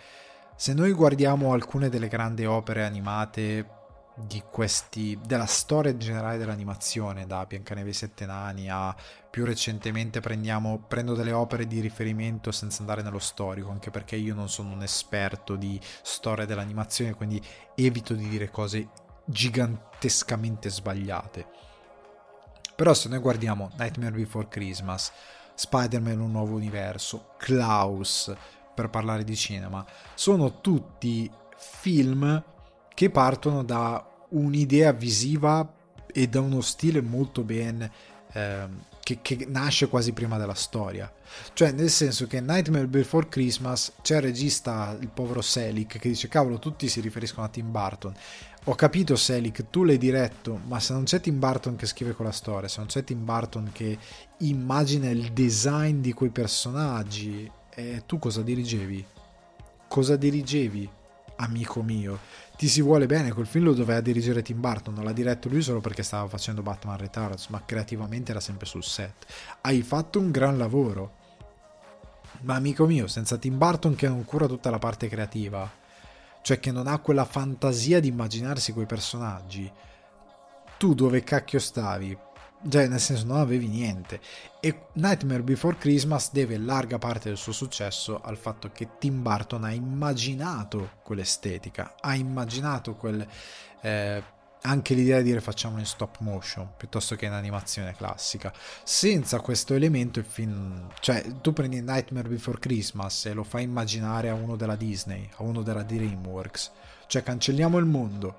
se 0.57 0.73
noi 0.73 0.93
guardiamo 0.93 1.53
alcune 1.53 1.91
delle 1.91 2.09
grandi 2.09 2.47
opere 2.47 2.83
animate 2.83 3.76
di 4.19 4.43
questi, 4.51 5.19
della 5.25 5.47
storia 5.47 5.97
generale 5.97 6.39
dell'animazione, 6.39 7.27
da 7.27 7.45
Biancaneve 7.45 7.91
e 7.91 7.93
Sette 7.93 8.25
Nani 8.25 8.71
a 8.71 8.97
più 9.29 9.45
recentemente 9.45 10.21
prendiamo, 10.21 10.79
prendo 10.89 11.15
delle 11.15 11.33
opere 11.33 11.67
di 11.67 11.81
riferimento 11.81 12.51
senza 12.51 12.81
andare 12.81 13.03
nello 13.03 13.19
storico, 13.19 13.71
anche 13.71 13.91
perché 13.91 14.17
io 14.17 14.35
non 14.35 14.49
sono 14.49 14.73
un 14.73 14.83
esperto 14.83 15.57
di 15.57 15.79
storia 16.03 16.47
dell'animazione, 16.47 17.15
quindi 17.15 17.43
evito 17.75 18.15
di 18.15 18.27
dire 18.29 18.51
cose 18.51 18.89
gigantescamente 19.27 20.71
sbagliate. 20.71 21.47
Però 22.75 22.95
se 22.95 23.11
noi 23.11 23.19
guardiamo 23.19 23.71
Nightmare 23.77 24.17
Before 24.17 24.49
Christmas, 24.49 25.13
Spider-Man 25.55 26.21
Un 26.21 26.31
Nuovo 26.31 26.55
Universo, 26.55 27.35
Klaus, 27.37 28.35
per 28.75 28.89
parlare 28.89 29.25
di 29.25 29.37
cinema, 29.37 29.85
sono 30.15 30.61
tutti 30.61 31.31
film 31.57 32.43
che 32.97 33.11
partono 33.11 33.63
da 33.63 34.03
un'idea 34.31 34.91
visiva 34.93 35.71
e 36.07 36.29
da 36.29 36.41
uno 36.41 36.63
stile 36.63 37.03
molto 37.03 37.45
ben 37.45 37.89
eh, 38.33 38.69
che, 39.03 39.19
che, 39.21 39.45
nasce 39.47 39.89
quasi 39.89 40.15
prima 40.15 40.39
della 40.39 40.55
storia. 40.55 41.13
Cioè, 41.53 41.73
nel 41.73 41.91
senso 41.91 42.27
che 42.27 42.41
Nightmare 42.41 42.87
Before 42.87 43.29
Christmas 43.29 43.93
c'è 44.01 44.17
il 44.17 44.23
regista, 44.23 44.97
il 44.99 45.11
povero 45.11 45.43
Selick, 45.43 45.99
che 45.99 46.09
dice: 46.09 46.29
Cavolo, 46.29 46.59
tutti 46.59 46.89
si 46.89 47.03
riferiscono 47.03 47.45
a 47.45 47.51
Tim 47.51 47.71
Burton. 47.71 48.15
Ho 48.65 48.75
capito, 48.75 49.15
Selick, 49.15 49.69
tu 49.69 49.85
l'hai 49.85 49.99
diretto, 49.99 50.59
ma 50.67 50.81
se 50.81 50.95
non 50.95 51.05
c'è 51.05 51.21
Tim 51.21 51.39
Burton 51.39 51.77
che 51.77 51.85
scrive 51.85 52.15
quella 52.15 52.33
storia, 52.33 52.67
se 52.67 52.79
non 52.79 52.89
c'è 52.89 53.05
Tim 53.05 53.23
Burton 53.23 53.69
che 53.73 53.99
immagina 54.39 55.11
il 55.11 55.33
design 55.33 56.01
di 56.01 56.15
quei 56.15 56.31
personaggi, 56.31 57.49
eh, 57.75 58.05
tu 58.07 58.19
cosa 58.19 58.41
dirigevi? 58.41 59.05
Cosa 59.87 60.17
dirigevi, 60.17 60.91
amico 61.37 61.83
mio? 61.83 62.19
ti 62.57 62.69
si 62.69 62.81
vuole 62.81 63.05
bene, 63.05 63.33
quel 63.33 63.47
film 63.47 63.67
lo 63.67 63.75
doveva 63.75 64.01
dirigere 64.01 64.41
Tim 64.41 64.59
Burton, 64.59 64.95
non 64.95 65.05
l'ha 65.05 65.13
diretto 65.13 65.51
lui 65.51 65.61
solo 65.61 65.81
perché 65.81 66.03
stava 66.03 66.27
facendo 66.27 66.63
Batman 66.63 66.97
Returns, 66.97 67.49
ma 67.49 67.63
creativamente 67.65 68.31
era 68.31 68.41
sempre 68.41 68.65
sul 68.65 68.83
set. 68.83 69.27
Hai 69.61 69.83
fatto 69.83 70.19
un 70.19 70.31
gran 70.31 70.57
lavoro. 70.57 71.25
Ma 72.43 72.55
amico 72.55 72.87
mio, 72.87 73.07
senza 73.09 73.37
Tim 73.37 73.59
Burton 73.59 73.95
che 73.95 74.09
non 74.09 74.25
cura 74.25 74.47
tutta 74.47 74.71
la 74.71 74.79
parte 74.79 75.09
creativa, 75.09 75.71
cioè 76.41 76.59
che 76.59 76.73
non 76.73 76.87
ha 76.87 76.99
quella 76.99 77.27
fantasia 77.27 78.01
di 78.01 78.09
immaginarsi 78.09 78.73
quei 78.73 78.87
personaggi, 78.87 79.71
tu 80.79 80.95
dove 80.95 81.23
cacchio 81.23 81.59
stavi? 81.59 82.17
Cioè, 82.69 82.89
nel 82.89 83.01
senso, 83.01 83.27
non 83.27 83.39
avevi 83.39 83.69
niente. 83.69 84.21
E 84.61 84.87
Nightmare 84.95 85.43
Before 85.43 85.77
Christmas 85.77 86.33
deve 86.33 86.59
larga 86.59 86.99
parte 86.99 87.29
del 87.29 87.39
suo 87.39 87.53
successo 87.53 88.21
al 88.21 88.37
fatto 88.37 88.71
che 88.73 88.97
Tim 88.99 89.23
Burton 89.23 89.65
ha 89.65 89.73
immaginato 89.73 90.93
quell'estetica, 91.03 91.95
ha 92.01 92.15
immaginato 92.15 92.95
quel. 92.95 93.27
Eh, 93.81 94.35
anche 94.63 94.95
l'idea 94.95 95.19
di 95.19 95.25
dire 95.25 95.41
facciamolo 95.41 95.81
in 95.81 95.87
stop 95.87 96.19
motion 96.21 96.73
piuttosto 96.77 97.15
che 97.15 97.27
in 97.27 97.33
animazione 97.33 97.95
classica. 97.95 98.53
Senza 98.83 99.39
questo 99.41 99.75
elemento 99.75 100.19
il 100.19 100.25
film, 100.25 100.89
cioè 100.99 101.25
tu 101.41 101.53
prendi 101.53 101.81
Nightmare 101.81 102.29
Before 102.29 102.59
Christmas 102.59 103.27
e 103.27 103.33
lo 103.33 103.45
fai 103.45 103.63
immaginare 103.63 104.29
a 104.29 104.35
uno 104.35 104.57
della 104.57 104.75
Disney, 104.75 105.29
a 105.37 105.45
uno 105.45 105.63
della 105.63 105.85
DreamWorks, 105.85 106.73
cioè 107.07 107.23
cancelliamo 107.23 107.79
il 107.79 107.85
mondo 107.85 108.39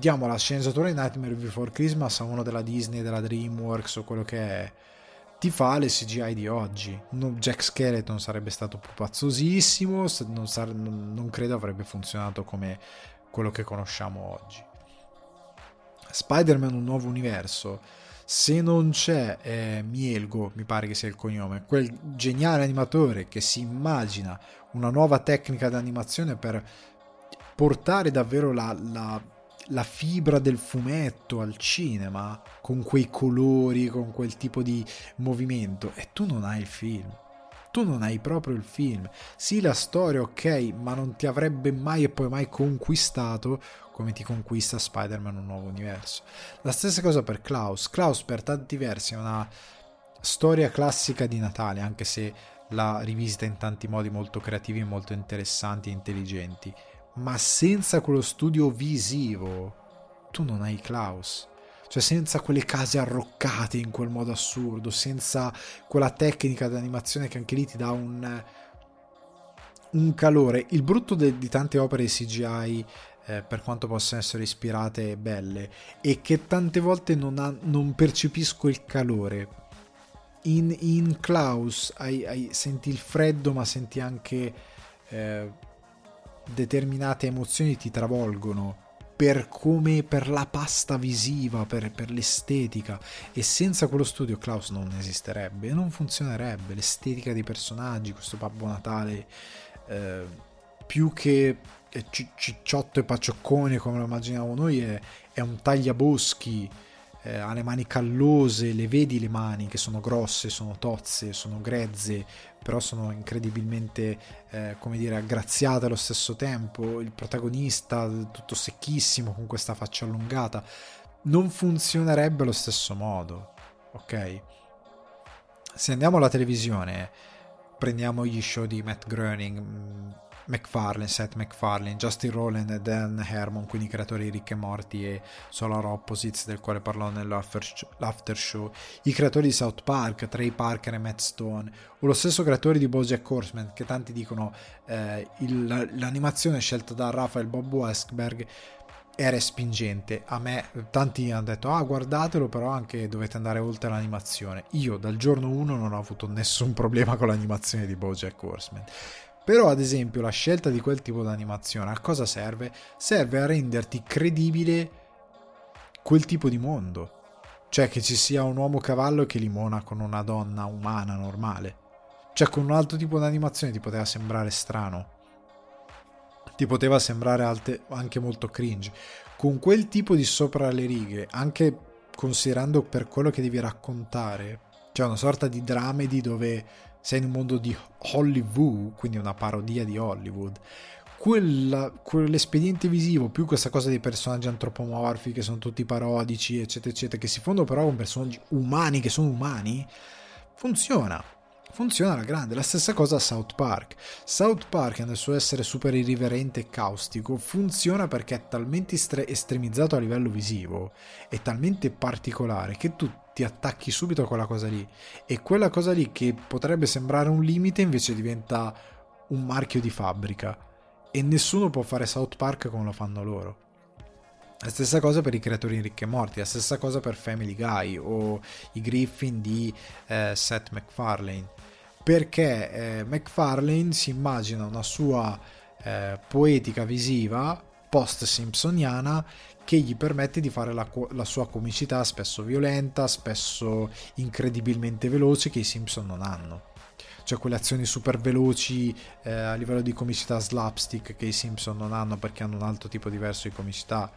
diamo 0.00 0.26
la 0.26 0.38
sceneggiatura 0.38 0.88
di 0.88 0.94
Nightmare 0.94 1.34
Before 1.34 1.70
Christmas 1.70 2.20
a 2.20 2.24
uno 2.24 2.42
della 2.42 2.62
Disney, 2.62 3.02
della 3.02 3.20
DreamWorks 3.20 3.96
o 3.96 4.04
quello 4.04 4.24
che 4.24 4.38
è, 4.38 4.72
ti 5.38 5.50
fa 5.50 5.76
le 5.76 5.88
CGI 5.88 6.32
di 6.32 6.48
oggi. 6.48 6.98
No, 7.10 7.32
Jack 7.32 7.62
Skeleton 7.62 8.18
sarebbe 8.18 8.48
stato 8.48 8.78
pupazzosissimo, 8.78 10.06
non, 10.28 10.48
sare- 10.48 10.72
non 10.72 11.28
credo 11.30 11.54
avrebbe 11.54 11.84
funzionato 11.84 12.44
come 12.44 12.78
quello 13.30 13.50
che 13.50 13.62
conosciamo 13.62 14.38
oggi. 14.42 14.64
Spider-Man 16.10 16.72
un 16.72 16.84
nuovo 16.84 17.06
universo. 17.06 17.82
Se 18.24 18.62
non 18.62 18.90
c'è 18.90 19.36
eh, 19.42 19.84
Mielgo, 19.86 20.52
mi 20.54 20.64
pare 20.64 20.86
che 20.86 20.94
sia 20.94 21.08
il 21.08 21.14
cognome, 21.14 21.64
quel 21.66 21.92
geniale 22.14 22.62
animatore 22.62 23.28
che 23.28 23.42
si 23.42 23.60
immagina 23.60 24.40
una 24.72 24.88
nuova 24.88 25.18
tecnica 25.18 25.68
d'animazione 25.68 26.36
per 26.36 26.64
portare 27.54 28.10
davvero 28.10 28.52
la, 28.54 28.74
la 28.80 29.38
la 29.70 29.82
fibra 29.82 30.38
del 30.38 30.58
fumetto 30.58 31.40
al 31.40 31.56
cinema, 31.56 32.40
con 32.60 32.82
quei 32.82 33.08
colori, 33.10 33.86
con 33.88 34.12
quel 34.12 34.36
tipo 34.36 34.62
di 34.62 34.84
movimento, 35.16 35.92
e 35.94 36.08
tu 36.12 36.26
non 36.26 36.44
hai 36.44 36.60
il 36.60 36.66
film. 36.66 37.08
Tu 37.70 37.84
non 37.84 38.02
hai 38.02 38.18
proprio 38.18 38.54
il 38.54 38.64
film. 38.64 39.08
Sì, 39.36 39.60
la 39.60 39.74
storia, 39.74 40.22
ok, 40.22 40.72
ma 40.76 40.94
non 40.94 41.14
ti 41.14 41.26
avrebbe 41.26 41.70
mai 41.70 42.02
e 42.02 42.08
poi 42.08 42.28
mai 42.28 42.48
conquistato 42.48 43.60
come 43.92 44.12
ti 44.12 44.24
conquista 44.24 44.78
Spider-Man 44.78 45.36
un 45.36 45.46
nuovo 45.46 45.68
universo. 45.68 46.24
La 46.62 46.72
stessa 46.72 47.00
cosa 47.00 47.22
per 47.22 47.40
Klaus. 47.40 47.88
Klaus 47.88 48.22
per 48.22 48.42
tanti 48.42 48.76
versi 48.76 49.14
è 49.14 49.18
una 49.18 49.48
storia 50.20 50.68
classica 50.70 51.26
di 51.26 51.38
Natale, 51.38 51.80
anche 51.80 52.04
se 52.04 52.34
la 52.70 53.00
rivisita 53.00 53.44
in 53.44 53.56
tanti 53.56 53.86
modi 53.86 54.10
molto 54.10 54.40
creativi, 54.40 54.82
molto 54.82 55.12
interessanti 55.12 55.90
e 55.90 55.92
intelligenti 55.92 56.74
ma 57.20 57.36
senza 57.36 58.00
quello 58.00 58.22
studio 58.22 58.70
visivo 58.70 59.74
tu 60.30 60.42
non 60.42 60.62
hai 60.62 60.76
Klaus. 60.76 61.48
Cioè 61.88 62.00
senza 62.00 62.40
quelle 62.40 62.64
case 62.64 62.98
arroccate 62.98 63.76
in 63.76 63.90
quel 63.90 64.08
modo 64.08 64.30
assurdo, 64.30 64.90
senza 64.90 65.52
quella 65.88 66.10
tecnica 66.10 66.68
di 66.68 66.76
animazione 66.76 67.26
che 67.26 67.36
anche 67.36 67.56
lì 67.56 67.66
ti 67.66 67.76
dà 67.76 67.90
un, 67.90 68.42
un 69.90 70.14
calore. 70.14 70.66
Il 70.70 70.82
brutto 70.82 71.16
de, 71.16 71.36
di 71.36 71.48
tante 71.48 71.78
opere 71.78 72.04
CGI, 72.04 72.84
eh, 73.26 73.42
per 73.42 73.62
quanto 73.62 73.88
possano 73.88 74.20
essere 74.20 74.44
ispirate 74.44 75.10
e 75.10 75.16
belle, 75.16 75.68
è 76.00 76.20
che 76.20 76.46
tante 76.46 76.78
volte 76.78 77.16
non, 77.16 77.38
ha, 77.38 77.52
non 77.62 77.94
percepisco 77.96 78.68
il 78.68 78.84
calore. 78.84 79.48
In, 80.44 80.74
in 80.78 81.18
Klaus 81.18 81.92
hai, 81.96 82.24
hai, 82.24 82.48
senti 82.52 82.88
il 82.88 82.98
freddo, 82.98 83.52
ma 83.52 83.64
senti 83.64 83.98
anche... 83.98 84.54
Eh, 85.08 85.59
determinate 86.54 87.26
emozioni 87.26 87.76
ti 87.76 87.90
travolgono 87.90 88.88
per 89.20 89.48
come 89.48 90.02
per 90.02 90.30
la 90.30 90.46
pasta 90.46 90.96
visiva, 90.96 91.66
per, 91.66 91.90
per, 91.90 92.10
l'estetica. 92.10 92.98
E 93.32 93.42
senza 93.42 93.86
quello 93.86 94.04
studio 94.04 94.38
Klaus 94.38 94.70
non 94.70 94.90
esisterebbe, 94.98 95.72
non 95.72 95.90
funzionerebbe 95.90 96.74
l'estetica 96.74 97.34
dei 97.34 97.42
personaggi, 97.42 98.12
questo 98.12 98.38
Babbo 98.38 98.66
Natale 98.66 99.26
eh, 99.88 100.24
più 100.86 101.12
che 101.12 101.58
cicciotto 102.36 103.00
e 103.00 103.04
paccioccone 103.04 103.76
come 103.76 103.98
lo 103.98 104.04
immaginiamo 104.04 104.54
noi 104.54 104.80
è, 104.80 105.00
è 105.32 105.40
un 105.40 105.60
tagliaboschi 105.60 106.70
eh, 107.22 107.36
ha 107.36 107.52
le 107.52 107.62
mani 107.62 107.86
callose, 107.86 108.72
le 108.72 108.88
vedi 108.88 109.20
le 109.20 109.28
mani 109.28 109.66
che 109.66 109.76
sono 109.76 110.00
grosse, 110.00 110.48
sono 110.48 110.76
tozze, 110.78 111.32
sono 111.32 111.60
grezze, 111.60 112.24
però 112.62 112.80
sono 112.80 113.10
incredibilmente, 113.10 114.18
eh, 114.50 114.76
come 114.78 114.96
dire, 114.96 115.16
aggraziate 115.16 115.86
allo 115.86 115.96
stesso 115.96 116.36
tempo. 116.36 117.00
Il 117.00 117.12
protagonista, 117.12 118.08
tutto 118.08 118.54
secchissimo, 118.54 119.32
con 119.32 119.46
questa 119.46 119.74
faccia 119.74 120.04
allungata, 120.04 120.64
non 121.22 121.50
funzionerebbe 121.50 122.42
allo 122.42 122.52
stesso 122.52 122.94
modo, 122.94 123.52
ok? 123.92 124.40
Se 125.74 125.92
andiamo 125.92 126.16
alla 126.16 126.28
televisione, 126.28 127.10
prendiamo 127.78 128.24
gli 128.24 128.40
show 128.40 128.64
di 128.64 128.82
Matt 128.82 129.06
Groening, 129.06 129.58
mm, 129.58 130.10
McFarlane, 130.50 131.08
Seth 131.08 131.36
MacFarlane, 131.36 131.96
Justin 131.96 132.30
Rowland 132.30 132.70
e 132.70 132.80
Dan 132.80 133.24
Hermon, 133.26 133.66
quindi 133.66 133.86
i 133.86 133.90
creatori 133.90 134.24
di 134.24 134.30
Rick 134.30 134.50
e 134.50 134.54
Morty 134.54 135.04
e 135.04 135.22
Solar 135.48 135.84
Opposites, 135.86 136.46
del 136.46 136.60
quale 136.60 136.80
parlò 136.80 137.08
nell'after 137.08 138.36
show, 138.36 138.70
i 139.04 139.12
creatori 139.12 139.46
di 139.46 139.52
South 139.52 139.82
Park, 139.82 140.28
Trey 140.28 140.50
Parker 140.50 140.94
e 140.94 140.98
Matt 140.98 141.20
Stone, 141.20 141.72
o 142.00 142.06
lo 142.06 142.12
stesso 142.12 142.42
creatore 142.42 142.78
di 142.78 142.88
Bojack 142.88 143.30
Horseman, 143.30 143.70
che 143.72 143.84
tanti 143.84 144.12
dicono 144.12 144.52
eh, 144.86 145.26
il, 145.38 145.66
l'animazione 145.94 146.58
scelta 146.58 146.92
da 146.92 147.10
Rafael 147.10 147.46
Bob 147.46 147.72
Westberg 147.72 148.46
era 149.16 149.38
spingente. 149.38 150.22
A 150.26 150.38
me 150.38 150.64
tanti 150.90 151.30
hanno 151.30 151.42
detto 151.42 151.70
"Ah, 151.70 151.82
guardatelo, 151.82 152.48
però 152.48 152.68
anche 152.68 153.06
dovete 153.06 153.36
andare 153.36 153.58
oltre 153.58 153.90
l'animazione". 153.90 154.64
Io 154.70 154.96
dal 154.96 155.16
giorno 155.16 155.50
1 155.50 155.76
non 155.76 155.92
ho 155.92 155.98
avuto 155.98 156.26
nessun 156.26 156.72
problema 156.72 157.16
con 157.16 157.28
l'animazione 157.28 157.86
di 157.86 157.96
Bojack 157.96 158.42
Horseman. 158.42 158.84
Però, 159.50 159.68
ad 159.68 159.80
esempio, 159.80 160.20
la 160.20 160.30
scelta 160.30 160.70
di 160.70 160.78
quel 160.78 161.02
tipo 161.02 161.22
di 161.22 161.28
animazione 161.28 161.90
a 161.90 161.98
cosa 161.98 162.24
serve? 162.24 162.70
Serve 162.96 163.40
a 163.40 163.46
renderti 163.46 164.00
credibile 164.06 164.90
quel 166.04 166.24
tipo 166.24 166.48
di 166.48 166.56
mondo. 166.56 167.10
Cioè 167.68 167.88
che 167.88 168.00
ci 168.00 168.14
sia 168.14 168.44
un 168.44 168.56
uomo 168.56 168.78
cavallo 168.78 169.26
che 169.26 169.40
limona 169.40 169.82
con 169.82 169.98
una 169.98 170.22
donna 170.22 170.66
umana 170.66 171.16
normale. 171.16 171.74
Cioè 172.32 172.48
con 172.48 172.62
un 172.62 172.70
altro 172.70 172.96
tipo 172.96 173.18
di 173.18 173.24
animazione 173.24 173.72
ti 173.72 173.80
poteva 173.80 174.04
sembrare 174.04 174.50
strano. 174.50 175.08
Ti 176.54 176.66
poteva 176.68 177.00
sembrare 177.00 177.42
alte, 177.42 177.80
anche 177.88 178.20
molto 178.20 178.46
cringe. 178.50 178.92
Con 179.36 179.58
quel 179.58 179.88
tipo 179.88 180.14
di 180.14 180.22
sopra 180.22 180.70
le 180.70 180.86
righe, 180.86 181.26
anche 181.28 181.76
considerando 182.14 182.82
per 182.82 183.08
quello 183.08 183.30
che 183.30 183.42
devi 183.42 183.58
raccontare, 183.58 184.60
cioè 184.92 185.06
una 185.06 185.16
sorta 185.16 185.48
di 185.48 185.64
dramedy 185.64 186.20
dove 186.20 186.64
sei 187.00 187.18
in 187.18 187.26
un 187.26 187.30
mondo 187.30 187.58
di 187.58 187.74
Hollywood, 188.12 188.94
quindi 188.94 189.18
una 189.18 189.34
parodia 189.34 189.84
di 189.84 189.98
Hollywood, 189.98 190.58
quella, 191.20 191.90
quell'espediente 191.90 192.88
visivo 192.88 193.28
più 193.28 193.44
questa 193.44 193.68
cosa 193.68 193.90
dei 193.90 194.00
personaggi 194.00 194.48
antropomorfi 194.48 195.32
che 195.32 195.42
sono 195.42 195.58
tutti 195.58 195.84
parodici, 195.84 196.58
eccetera, 196.58 196.94
eccetera, 196.94 197.20
che 197.20 197.28
si 197.28 197.40
fondono 197.40 197.66
però 197.66 197.84
con 197.84 197.96
personaggi 197.96 198.40
umani 198.48 199.00
che 199.00 199.10
sono 199.10 199.28
umani, 199.28 199.86
funziona. 200.54 201.22
Funziona 201.72 202.14
alla 202.14 202.24
grande. 202.24 202.54
La 202.54 202.62
stessa 202.62 202.94
cosa 202.94 203.16
a 203.16 203.20
South 203.20 203.54
Park. 203.54 203.94
South 204.24 204.66
Park, 204.68 205.00
nel 205.00 205.16
suo 205.16 205.34
essere 205.34 205.62
super 205.62 205.94
irriverente 205.94 206.60
e 206.60 206.68
caustico, 206.70 207.36
funziona 207.36 208.08
perché 208.08 208.34
è 208.34 208.48
talmente 208.48 208.96
estremizzato 208.96 209.96
a 209.96 210.00
livello 210.00 210.30
visivo, 210.30 210.92
è 211.28 211.40
talmente 211.42 211.90
particolare 211.90 212.76
che 212.76 212.96
tu 212.96 213.08
ti 213.32 213.44
attacchi 213.44 213.90
subito 213.90 214.22
a 214.22 214.26
quella 214.26 214.46
cosa 214.46 214.68
lì. 214.68 214.86
E 215.26 215.40
quella 215.40 215.70
cosa 215.70 215.92
lì 215.92 216.12
che 216.12 216.34
potrebbe 216.34 216.86
sembrare 216.86 217.28
un 217.28 217.42
limite 217.42 217.82
invece 217.82 218.14
diventa 218.14 218.74
un 219.28 219.44
marchio 219.44 219.80
di 219.80 219.90
fabbrica. 219.90 220.56
E 221.10 221.22
nessuno 221.22 221.70
può 221.70 221.82
fare 221.82 222.06
South 222.06 222.36
Park 222.36 222.68
come 222.68 222.84
lo 222.84 222.92
fanno 222.92 223.22
loro. 223.22 223.68
La 224.62 224.68
stessa 224.68 225.00
cosa 225.00 225.22
per 225.22 225.34
i 225.34 225.38
creatori 225.38 225.76
di 225.76 225.82
Ricche 225.82 226.04
e 226.04 226.06
Morti, 226.06 226.38
la 226.38 226.44
stessa 226.44 226.76
cosa 226.76 227.00
per 227.00 227.14
Family 227.14 227.54
Guy 227.54 227.96
o 227.96 228.40
i 228.72 228.82
Griffin 228.82 229.40
di 229.40 229.72
eh, 230.06 230.32
Seth 230.34 230.70
MacFarlane. 230.70 231.48
Perché 232.02 232.70
eh, 232.70 233.04
MacFarlane 233.04 233.92
si 233.92 234.10
immagina 234.10 234.66
una 234.66 234.82
sua 234.82 235.38
eh, 235.82 236.18
poetica 236.28 236.84
visiva 236.84 237.69
post-simpsoniana 237.90 239.26
che 239.64 239.76
gli 239.78 239.94
permette 239.96 240.40
di 240.40 240.48
fare 240.48 240.72
la, 240.72 240.88
la, 241.10 241.24
sua 241.26 241.46
comicità 241.48 242.02
spesso 242.04 242.42
violenta, 242.42 243.06
spesso 243.06 243.90
incredibilmente 244.14 245.10
veloce 245.10 245.50
che 245.50 245.58
i 245.58 245.64
Simpson 245.64 246.06
non 246.06 246.22
hanno. 246.22 246.68
Cioè 247.24 247.38
quelle 247.38 247.56
azioni 247.56 247.84
super 247.84 248.18
veloci 248.18 248.94
eh, 249.22 249.30
a 249.30 249.54
livello 249.54 249.82
di 249.82 249.92
comicità 249.92 250.40
slapstick 250.40 251.14
che 251.16 251.26
i 251.26 251.32
Simpson 251.32 251.76
non 251.76 251.92
hanno 251.92 252.16
perché 252.16 252.42
hanno 252.42 252.56
un 252.56 252.62
altro 252.62 252.88
tipo 252.88 253.10
diverso 253.10 253.48
di 253.48 253.54
comicità 253.54 254.10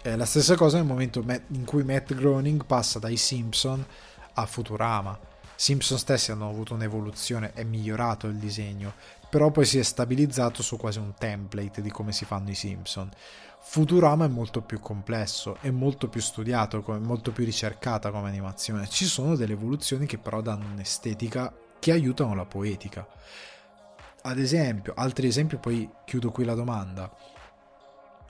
è 0.00 0.14
la 0.14 0.24
stessa 0.24 0.54
cosa 0.54 0.76
nel 0.76 0.86
momento 0.86 1.24
in 1.48 1.64
cui 1.64 1.82
Matt 1.82 2.14
Groening 2.14 2.64
passa 2.64 2.98
dai 2.98 3.16
Simpson 3.16 3.84
a 4.34 4.46
Futurama. 4.46 5.18
Simpson 5.56 5.98
stessi 5.98 6.30
hanno 6.30 6.48
avuto 6.48 6.74
un'evoluzione, 6.74 7.52
è 7.52 7.64
migliorato 7.64 8.28
il 8.28 8.36
disegno, 8.36 8.94
però 9.28 9.50
poi 9.50 9.64
si 9.64 9.78
è 9.78 9.82
stabilizzato 9.82 10.62
su 10.62 10.76
quasi 10.76 10.98
un 10.98 11.14
template 11.18 11.82
di 11.82 11.90
come 11.90 12.12
si 12.12 12.24
fanno 12.24 12.50
i 12.50 12.54
Simpson. 12.54 13.10
Futurama 13.60 14.24
è 14.24 14.28
molto 14.28 14.62
più 14.62 14.80
complesso, 14.80 15.56
è 15.60 15.70
molto 15.70 16.08
più 16.08 16.20
studiato, 16.20 16.82
è 16.94 16.98
molto 16.98 17.32
più 17.32 17.44
ricercata 17.44 18.10
come 18.10 18.28
animazione. 18.28 18.88
Ci 18.88 19.04
sono 19.04 19.36
delle 19.36 19.52
evoluzioni 19.52 20.06
che 20.06 20.18
però 20.18 20.40
danno 20.40 20.66
un'estetica 20.72 21.52
che 21.78 21.92
aiutano 21.92 22.34
la 22.34 22.46
poetica. 22.46 23.06
Ad 24.22 24.38
esempio, 24.38 24.94
altri 24.96 25.26
esempi, 25.26 25.56
poi 25.56 25.88
chiudo 26.04 26.30
qui 26.30 26.44
la 26.44 26.54
domanda 26.54 27.10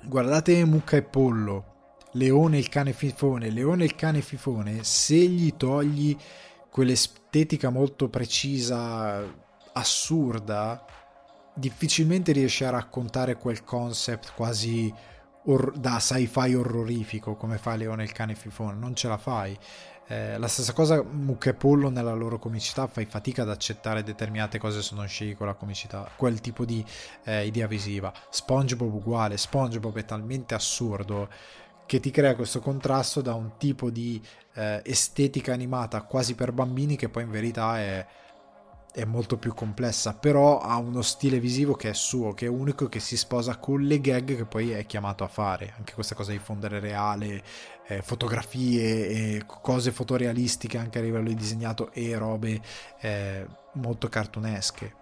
guardate 0.04 0.64
Mucca 0.64 0.96
e 0.96 1.02
Pollo, 1.02 1.96
Leone 2.12 2.58
il 2.58 2.68
cane 2.68 2.92
fifone, 2.92 3.50
Leone 3.50 3.84
il 3.84 3.94
cane 3.94 4.20
fifone, 4.20 4.84
se 4.84 5.16
gli 5.16 5.54
togli 5.56 6.16
quell'estetica 6.70 7.70
molto 7.70 8.08
precisa, 8.08 9.22
assurda, 9.78 10.84
difficilmente 11.54 12.32
riesci 12.32 12.64
a 12.64 12.70
raccontare 12.70 13.36
quel 13.36 13.64
concept 13.64 14.32
quasi 14.34 14.92
or- 15.44 15.76
da 15.76 15.98
sci-fi 15.98 16.54
orrorifico 16.54 17.34
come 17.34 17.58
fa 17.58 17.74
Leone 17.74 18.04
il 18.04 18.12
cane 18.12 18.34
fifone, 18.34 18.78
non 18.78 18.94
ce 18.94 19.08
la 19.08 19.18
fai. 19.18 19.58
Eh, 20.10 20.38
la 20.38 20.48
stessa 20.48 20.72
cosa 20.72 21.02
Mucca 21.02 21.50
e 21.50 21.54
Pollo 21.54 21.90
nella 21.90 22.14
loro 22.14 22.38
comicità 22.38 22.86
fai 22.86 23.04
fatica 23.04 23.42
ad 23.42 23.50
accettare 23.50 24.02
determinate 24.02 24.58
cose 24.58 24.80
se 24.80 24.94
non 24.94 25.06
scegli 25.06 25.36
quella 25.36 25.52
comicità, 25.52 26.08
quel 26.16 26.40
tipo 26.40 26.64
di 26.64 26.84
eh, 27.24 27.44
idea 27.44 27.66
visiva. 27.66 28.12
SpongeBob 28.30 28.94
uguale, 28.94 29.36
SpongeBob 29.36 29.98
è 29.98 30.04
talmente 30.04 30.54
assurdo 30.54 31.28
che 31.84 32.00
ti 32.00 32.10
crea 32.10 32.34
questo 32.34 32.60
contrasto 32.60 33.20
da 33.20 33.34
un 33.34 33.52
tipo 33.58 33.90
di 33.90 34.20
eh, 34.54 34.82
estetica 34.84 35.52
animata 35.52 36.02
quasi 36.02 36.34
per 36.34 36.52
bambini 36.52 36.96
che 36.96 37.08
poi 37.08 37.22
in 37.22 37.30
verità 37.30 37.78
è 37.78 38.06
è 38.92 39.04
molto 39.04 39.36
più 39.36 39.54
complessa, 39.54 40.14
però 40.14 40.60
ha 40.60 40.76
uno 40.76 41.02
stile 41.02 41.38
visivo 41.38 41.74
che 41.74 41.90
è 41.90 41.94
suo, 41.94 42.32
che 42.32 42.46
è 42.46 42.48
unico, 42.48 42.88
che 42.88 43.00
si 43.00 43.16
sposa 43.16 43.56
con 43.58 43.82
le 43.82 44.00
gag 44.00 44.36
che 44.36 44.44
poi 44.44 44.70
è 44.70 44.86
chiamato 44.86 45.24
a 45.24 45.28
fare. 45.28 45.74
Anche 45.76 45.94
questa 45.94 46.14
cosa 46.14 46.32
di 46.32 46.38
fondere 46.38 46.80
reale, 46.80 47.42
eh, 47.86 48.02
fotografie 48.02 49.08
e 49.08 49.44
cose 49.46 49.92
fotorealistiche 49.92 50.78
anche 50.78 50.98
a 50.98 51.02
livello 51.02 51.28
di 51.28 51.34
disegnato 51.34 51.92
e 51.92 52.16
robe 52.16 52.60
eh, 53.00 53.46
molto 53.74 54.08
cartunesche. 54.08 54.94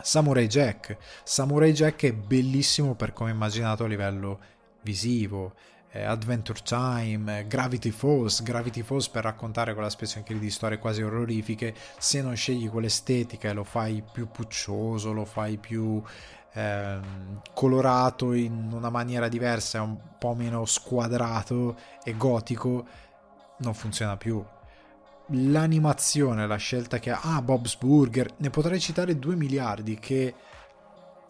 Samurai 0.00 0.46
Jack. 0.46 0.96
Samurai 1.22 1.72
Jack 1.72 2.04
è 2.04 2.12
bellissimo 2.12 2.94
per 2.94 3.12
come 3.12 3.30
è 3.30 3.34
immaginato 3.34 3.84
a 3.84 3.88
livello 3.88 4.38
visivo 4.82 5.54
Adventure 5.92 6.60
Time, 6.62 7.46
Gravity 7.48 7.90
Falls, 7.90 8.42
Gravity 8.42 8.82
Falls 8.82 9.08
per 9.08 9.24
raccontare 9.24 9.74
quella 9.74 9.90
specie 9.90 10.18
anche 10.18 10.38
di 10.38 10.50
storie 10.50 10.78
quasi 10.78 11.02
orrorifiche, 11.02 11.74
se 11.98 12.22
non 12.22 12.36
scegli 12.36 12.68
quell'estetica 12.68 13.48
e 13.48 13.52
lo 13.52 13.64
fai 13.64 14.02
più 14.12 14.28
puccioso, 14.30 15.12
lo 15.12 15.24
fai 15.24 15.56
più 15.56 16.00
eh, 16.52 17.00
colorato 17.54 18.32
in 18.32 18.70
una 18.72 18.90
maniera 18.90 19.28
diversa, 19.28 19.82
un 19.82 19.96
po' 20.18 20.34
meno 20.34 20.64
squadrato 20.64 21.76
e 22.04 22.16
gotico, 22.16 22.86
non 23.58 23.74
funziona 23.74 24.16
più. 24.16 24.44
L'animazione, 25.32 26.46
la 26.46 26.56
scelta 26.56 26.98
che 26.98 27.10
ha, 27.10 27.20
ah, 27.22 27.42
Bob's 27.42 27.76
Burger, 27.76 28.32
ne 28.38 28.50
potrei 28.50 28.80
citare 28.80 29.18
2 29.18 29.36
miliardi 29.36 29.96
che 29.98 30.34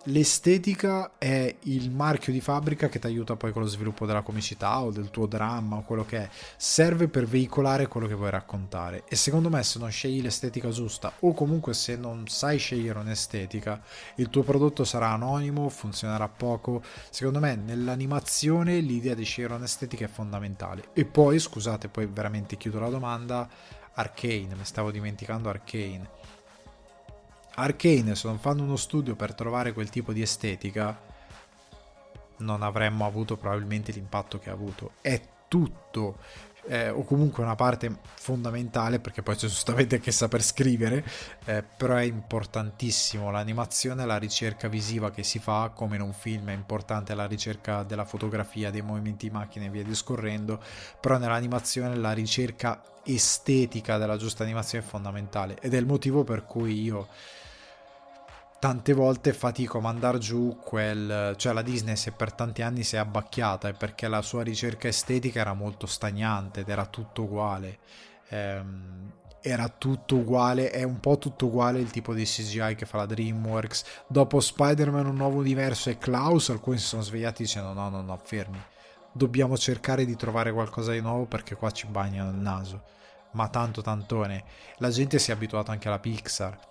l'estetica 0.05 1.13
è 1.19 1.55
il 1.65 1.91
marchio 1.91 2.33
di 2.33 2.41
fabbrica 2.41 2.89
che 2.89 2.99
ti 2.99 3.07
aiuta 3.07 3.37
poi 3.37 3.53
con 3.53 3.63
lo 3.63 3.69
sviluppo 3.69 4.07
della 4.07 4.23
comicità 4.23 4.81
o 4.81 4.91
del 4.91 5.11
tuo 5.11 5.27
dramma 5.27 5.77
o 5.77 5.83
quello 5.83 6.05
che 6.05 6.19
è. 6.19 6.29
Serve 6.57 7.09
per 7.09 7.27
veicolare 7.27 7.87
quello 7.87 8.07
che 8.07 8.15
vuoi 8.15 8.31
raccontare. 8.31 9.05
E 9.09 9.17
secondo 9.17 9.51
me 9.51 9.63
se 9.63 9.79
non 9.79 9.91
scegli 9.91 10.23
l'estetica 10.23 10.71
giusta 10.71 11.13
o 11.21 11.35
comunque 11.35 11.75
se 11.75 11.97
non 11.97 12.27
sai 12.29 12.59
scegliere 12.59 12.99
un'estetica 12.99 13.83
il 14.17 14.31
tuo 14.31 14.43
prodotto 14.43 14.85
sarà 14.85 15.11
anonimo 15.11 15.69
funzionerà 15.69 16.29
poco. 16.29 16.83
Secondo 17.11 17.41
me 17.41 17.57
nell'animazione 17.57 18.81
l'idea 18.81 19.15
di 19.15 19.25
scegliere 19.25 19.55
un'estetica 19.55 20.07
è 20.07 20.09
fondamentale. 20.09 20.89
E 20.95 21.05
poi 21.05 21.39
scusate 21.39 21.89
poi 21.89 22.07
veramente 22.07 22.57
chiudo 22.57 22.81
la 22.81 22.89
domanda. 22.89 23.49
Arcane 23.93 24.55
mi 24.55 24.65
stavo 24.65 24.91
dimenticando 24.91 25.49
Arcane 25.49 26.19
Arcane, 27.55 28.15
se 28.15 28.29
non 28.29 28.39
fanno 28.39 28.63
uno 28.63 28.77
studio 28.77 29.15
per 29.15 29.35
trovare 29.35 29.73
quel 29.73 29.91
tipo 29.91 30.13
di 30.13 30.23
estetica, 30.23 30.99
non 32.39 32.63
avremmo 32.63 33.05
avuto 33.07 33.37
probabilmente 33.37 33.93
l'impatto 33.93 34.39
che 34.39 34.51
ha 34.51 34.55
avuto. 34.55 34.93
È 35.01 35.21
tutto, 35.49 36.19
eh, 36.67 36.91
o 36.91 37.05
comunque 37.05 37.43
una 37.43 37.55
parte 37.55 37.95
fondamentale, 38.15 39.01
perché 39.01 39.23
poi 39.23 39.37
c'è 39.37 39.47
giustamente 39.47 39.97
anche 39.97 40.13
saper 40.13 40.43
scrivere, 40.43 41.05
eh, 41.45 41.63
però 41.63 41.97
è 41.97 42.03
importantissimo 42.03 43.31
l'animazione, 43.31 44.05
la 44.05 44.19
ricerca 44.19 44.69
visiva 44.69 45.11
che 45.11 45.23
si 45.23 45.39
fa, 45.39 45.73
come 45.75 45.97
in 45.97 46.03
un 46.03 46.13
film 46.13 46.51
è 46.51 46.55
importante 46.55 47.15
la 47.15 47.27
ricerca 47.27 47.83
della 47.83 48.05
fotografia, 48.05 48.71
dei 48.71 48.83
movimenti 48.83 49.29
di 49.29 49.35
macchina 49.35 49.67
e 49.67 49.71
via 49.71 49.85
discorrendo, 49.85 50.61
però 51.01 51.19
nell'animazione 51.19 51.97
la 51.97 52.13
ricerca 52.13 52.83
estetica 53.05 53.97
della 53.97 54.17
giusta 54.17 54.43
animazione 54.43 54.85
è 54.85 54.87
fondamentale 54.87 55.57
ed 55.61 55.75
è 55.75 55.79
il 55.79 55.87
motivo 55.87 56.23
per 56.23 56.45
cui 56.45 56.83
io 56.83 57.09
tante 58.61 58.93
volte 58.93 59.33
fatico 59.33 59.79
a 59.79 59.81
mandare 59.81 60.19
giù 60.19 60.59
quel... 60.63 61.35
cioè 61.39 61.55
la 61.55 61.63
Disney 61.63 61.97
se 61.97 62.13
per 62.13 62.35
tanti 62.35 62.61
anni 62.61 62.85
si 62.85 62.95
è 62.95 62.99
abbacchiata 62.99 63.69
è 63.69 63.73
perché 63.73 64.07
la 64.07 64.21
sua 64.21 64.43
ricerca 64.43 64.87
estetica 64.87 65.41
era 65.41 65.55
molto 65.55 65.87
stagnante 65.87 66.61
ed 66.61 66.69
era 66.69 66.85
tutto 66.85 67.23
uguale. 67.23 67.79
Ehm, 68.29 69.13
era 69.41 69.69
tutto 69.71 70.17
uguale, 70.17 70.71
è 70.71 70.83
un 70.83 71.01
po' 71.01 71.17
tutto 71.17 71.47
uguale 71.47 71.81
il 71.81 71.91
tipo 71.91 72.13
di 72.13 72.25
CGI 72.25 72.75
che 72.75 72.85
fa 72.85 72.99
la 72.99 73.07
DreamWorks. 73.07 73.85
Dopo 74.07 74.39
Spider-Man 74.39 75.07
Un 75.07 75.17
nuovo 75.17 75.39
universo 75.39 75.89
e 75.89 75.97
Klaus, 75.97 76.51
alcuni 76.51 76.77
si 76.77 76.85
sono 76.85 77.01
svegliati 77.01 77.45
dicendo 77.45 77.73
no, 77.73 77.89
no, 77.89 78.03
no, 78.03 78.21
fermi. 78.23 78.63
Dobbiamo 79.11 79.57
cercare 79.57 80.05
di 80.05 80.17
trovare 80.17 80.53
qualcosa 80.53 80.93
di 80.93 81.01
nuovo 81.01 81.25
perché 81.25 81.55
qua 81.55 81.71
ci 81.71 81.87
bagnano 81.87 82.31
il 82.31 82.37
naso. 82.37 82.83
Ma 83.33 83.49
tanto 83.49 83.81
tantone. 83.81 84.45
La 84.77 84.91
gente 84.91 85.19
si 85.19 85.31
è 85.31 85.35
abituata 85.35 85.73
anche 85.73 85.89
alla 85.89 85.99
Pixar 85.99 86.69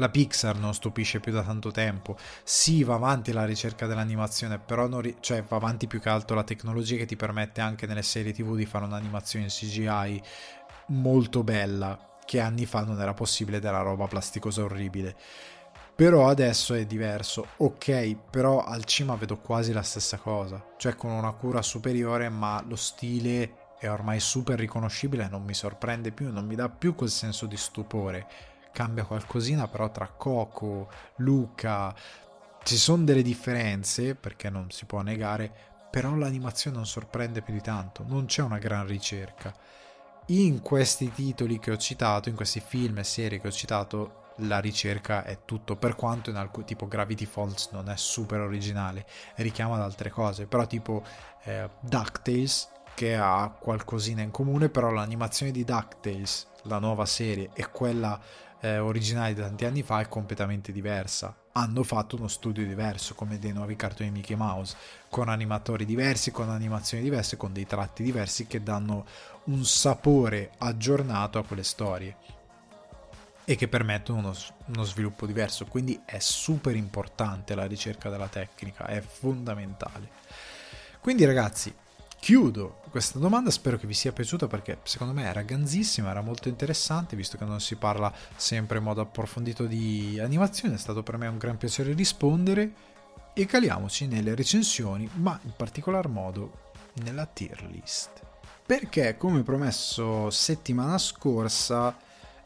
la 0.00 0.08
Pixar 0.08 0.56
non 0.56 0.74
stupisce 0.74 1.20
più 1.20 1.30
da 1.30 1.42
tanto 1.42 1.70
tempo. 1.70 2.16
Sì, 2.42 2.82
va 2.82 2.94
avanti 2.94 3.32
la 3.32 3.44
ricerca 3.44 3.86
dell'animazione, 3.86 4.58
però 4.58 4.88
ri- 4.98 5.18
cioè, 5.20 5.42
va 5.44 5.56
avanti 5.56 5.86
più 5.86 6.00
che 6.00 6.08
altro 6.08 6.34
la 6.34 6.42
tecnologia 6.42 6.96
che 6.96 7.06
ti 7.06 7.16
permette 7.16 7.60
anche 7.60 7.86
nelle 7.86 8.02
serie 8.02 8.32
TV 8.32 8.56
di 8.56 8.66
fare 8.66 8.86
un'animazione 8.86 9.44
in 9.44 9.50
CGI 9.50 10.22
molto 10.86 11.44
bella, 11.44 12.16
che 12.24 12.40
anni 12.40 12.66
fa 12.66 12.82
non 12.82 13.00
era 13.00 13.14
possibile 13.14 13.60
della 13.60 13.82
roba 13.82 14.06
plasticosa 14.06 14.64
orribile. 14.64 15.14
Però 15.94 16.28
adesso 16.28 16.72
è 16.72 16.86
diverso. 16.86 17.46
Ok, 17.58 18.16
però 18.30 18.64
al 18.64 18.84
cima 18.84 19.14
vedo 19.16 19.38
quasi 19.38 19.72
la 19.72 19.82
stessa 19.82 20.16
cosa, 20.16 20.64
cioè 20.78 20.96
con 20.96 21.10
una 21.10 21.32
cura 21.32 21.60
superiore, 21.60 22.30
ma 22.30 22.64
lo 22.66 22.76
stile 22.76 23.54
è 23.78 23.90
ormai 23.90 24.18
super 24.18 24.58
riconoscibile, 24.58 25.28
non 25.28 25.42
mi 25.42 25.54
sorprende 25.54 26.10
più, 26.10 26.32
non 26.32 26.46
mi 26.46 26.54
dà 26.54 26.68
più 26.70 26.94
quel 26.94 27.10
senso 27.10 27.46
di 27.46 27.56
stupore 27.56 28.49
cambia 28.72 29.04
qualcosina, 29.04 29.68
però 29.68 29.90
tra 29.90 30.08
Coco, 30.08 30.88
Luca 31.16 31.94
ci 32.62 32.76
sono 32.76 33.04
delle 33.04 33.22
differenze 33.22 34.14
perché 34.14 34.50
non 34.50 34.70
si 34.70 34.84
può 34.84 35.00
negare, 35.00 35.52
però 35.90 36.14
l'animazione 36.14 36.76
non 36.76 36.86
sorprende 36.86 37.42
più 37.42 37.52
di 37.52 37.60
tanto, 37.60 38.04
non 38.06 38.26
c'è 38.26 38.42
una 38.42 38.58
gran 38.58 38.86
ricerca. 38.86 39.52
In 40.26 40.60
questi 40.60 41.10
titoli 41.12 41.58
che 41.58 41.72
ho 41.72 41.76
citato, 41.76 42.28
in 42.28 42.36
questi 42.36 42.60
film 42.60 42.98
e 42.98 43.04
serie 43.04 43.40
che 43.40 43.48
ho 43.48 43.52
citato, 43.52 44.18
la 44.44 44.58
ricerca 44.60 45.24
è 45.24 45.40
tutto, 45.44 45.76
per 45.76 45.96
quanto 45.96 46.30
in 46.30 46.36
alcuni 46.36 46.64
tipo 46.64 46.86
Gravity 46.86 47.26
Falls 47.26 47.70
non 47.72 47.90
è 47.90 47.96
super 47.96 48.40
originale, 48.40 49.04
richiama 49.36 49.74
ad 49.74 49.82
altre 49.82 50.10
cose, 50.10 50.46
però 50.46 50.66
tipo 50.66 51.02
eh, 51.42 51.68
DuckTales 51.80 52.70
che 52.94 53.16
ha 53.16 53.54
qualcosina 53.58 54.22
in 54.22 54.30
comune, 54.30 54.68
però 54.68 54.90
l'animazione 54.90 55.52
di 55.52 55.64
DuckTales, 55.64 56.48
la 56.64 56.78
nuova 56.78 57.06
serie, 57.06 57.50
e 57.54 57.68
quella 57.70 58.18
eh, 58.60 58.78
originali 58.78 59.34
di 59.34 59.40
tanti 59.40 59.64
anni 59.64 59.82
fa 59.82 60.00
è 60.00 60.08
completamente 60.08 60.72
diversa. 60.72 61.34
Hanno 61.52 61.82
fatto 61.82 62.16
uno 62.16 62.28
studio 62.28 62.64
diverso, 62.66 63.14
come 63.14 63.38
dei 63.38 63.52
nuovi 63.52 63.76
cartoni 63.76 64.10
Mickey 64.10 64.36
Mouse, 64.36 64.76
con 65.08 65.28
animatori 65.28 65.84
diversi, 65.84 66.30
con 66.30 66.48
animazioni 66.48 67.02
diverse, 67.02 67.36
con 67.36 67.52
dei 67.52 67.66
tratti 67.66 68.02
diversi 68.02 68.46
che 68.46 68.62
danno 68.62 69.06
un 69.44 69.64
sapore 69.64 70.52
aggiornato 70.58 71.38
a 71.38 71.44
quelle 71.44 71.64
storie 71.64 72.16
e 73.44 73.56
che 73.56 73.66
permettono 73.66 74.18
uno, 74.18 74.34
uno, 74.66 74.84
sviluppo 74.84 75.26
diverso. 75.26 75.64
Quindi 75.64 76.00
è 76.04 76.18
super 76.18 76.76
importante 76.76 77.54
la 77.54 77.64
ricerca 77.64 78.10
della 78.10 78.28
tecnica, 78.28 78.86
è 78.86 79.00
fondamentale. 79.00 80.08
Quindi 81.00 81.24
ragazzi, 81.24 81.74
chiudo 82.20 82.80
questa 82.90 83.18
domanda, 83.18 83.50
spero 83.50 83.78
che 83.78 83.86
vi 83.86 83.94
sia 83.94 84.12
piaciuta 84.12 84.46
perché 84.46 84.78
secondo 84.82 85.14
me 85.14 85.24
era 85.24 85.42
ganzissima, 85.42 86.10
era 86.10 86.20
molto 86.20 86.48
interessante, 86.48 87.16
visto 87.16 87.38
che 87.38 87.44
non 87.44 87.60
si 87.60 87.76
parla 87.76 88.12
sempre 88.36 88.78
in 88.78 88.84
modo 88.84 89.00
approfondito 89.00 89.64
di 89.64 90.20
animazione, 90.20 90.74
è 90.74 90.78
stato 90.78 91.02
per 91.02 91.16
me 91.16 91.26
un 91.26 91.38
gran 91.38 91.56
piacere 91.56 91.94
rispondere 91.94 92.72
e 93.32 93.46
caliamoci 93.46 94.06
nelle 94.06 94.34
recensioni, 94.34 95.08
ma 95.14 95.38
in 95.44 95.52
particolar 95.56 96.08
modo 96.08 96.72
nella 97.02 97.26
tier 97.26 97.64
list. 97.70 98.10
Perché 98.66 99.16
come 99.16 99.42
promesso 99.42 100.30
settimana 100.30 100.98
scorsa 100.98 101.96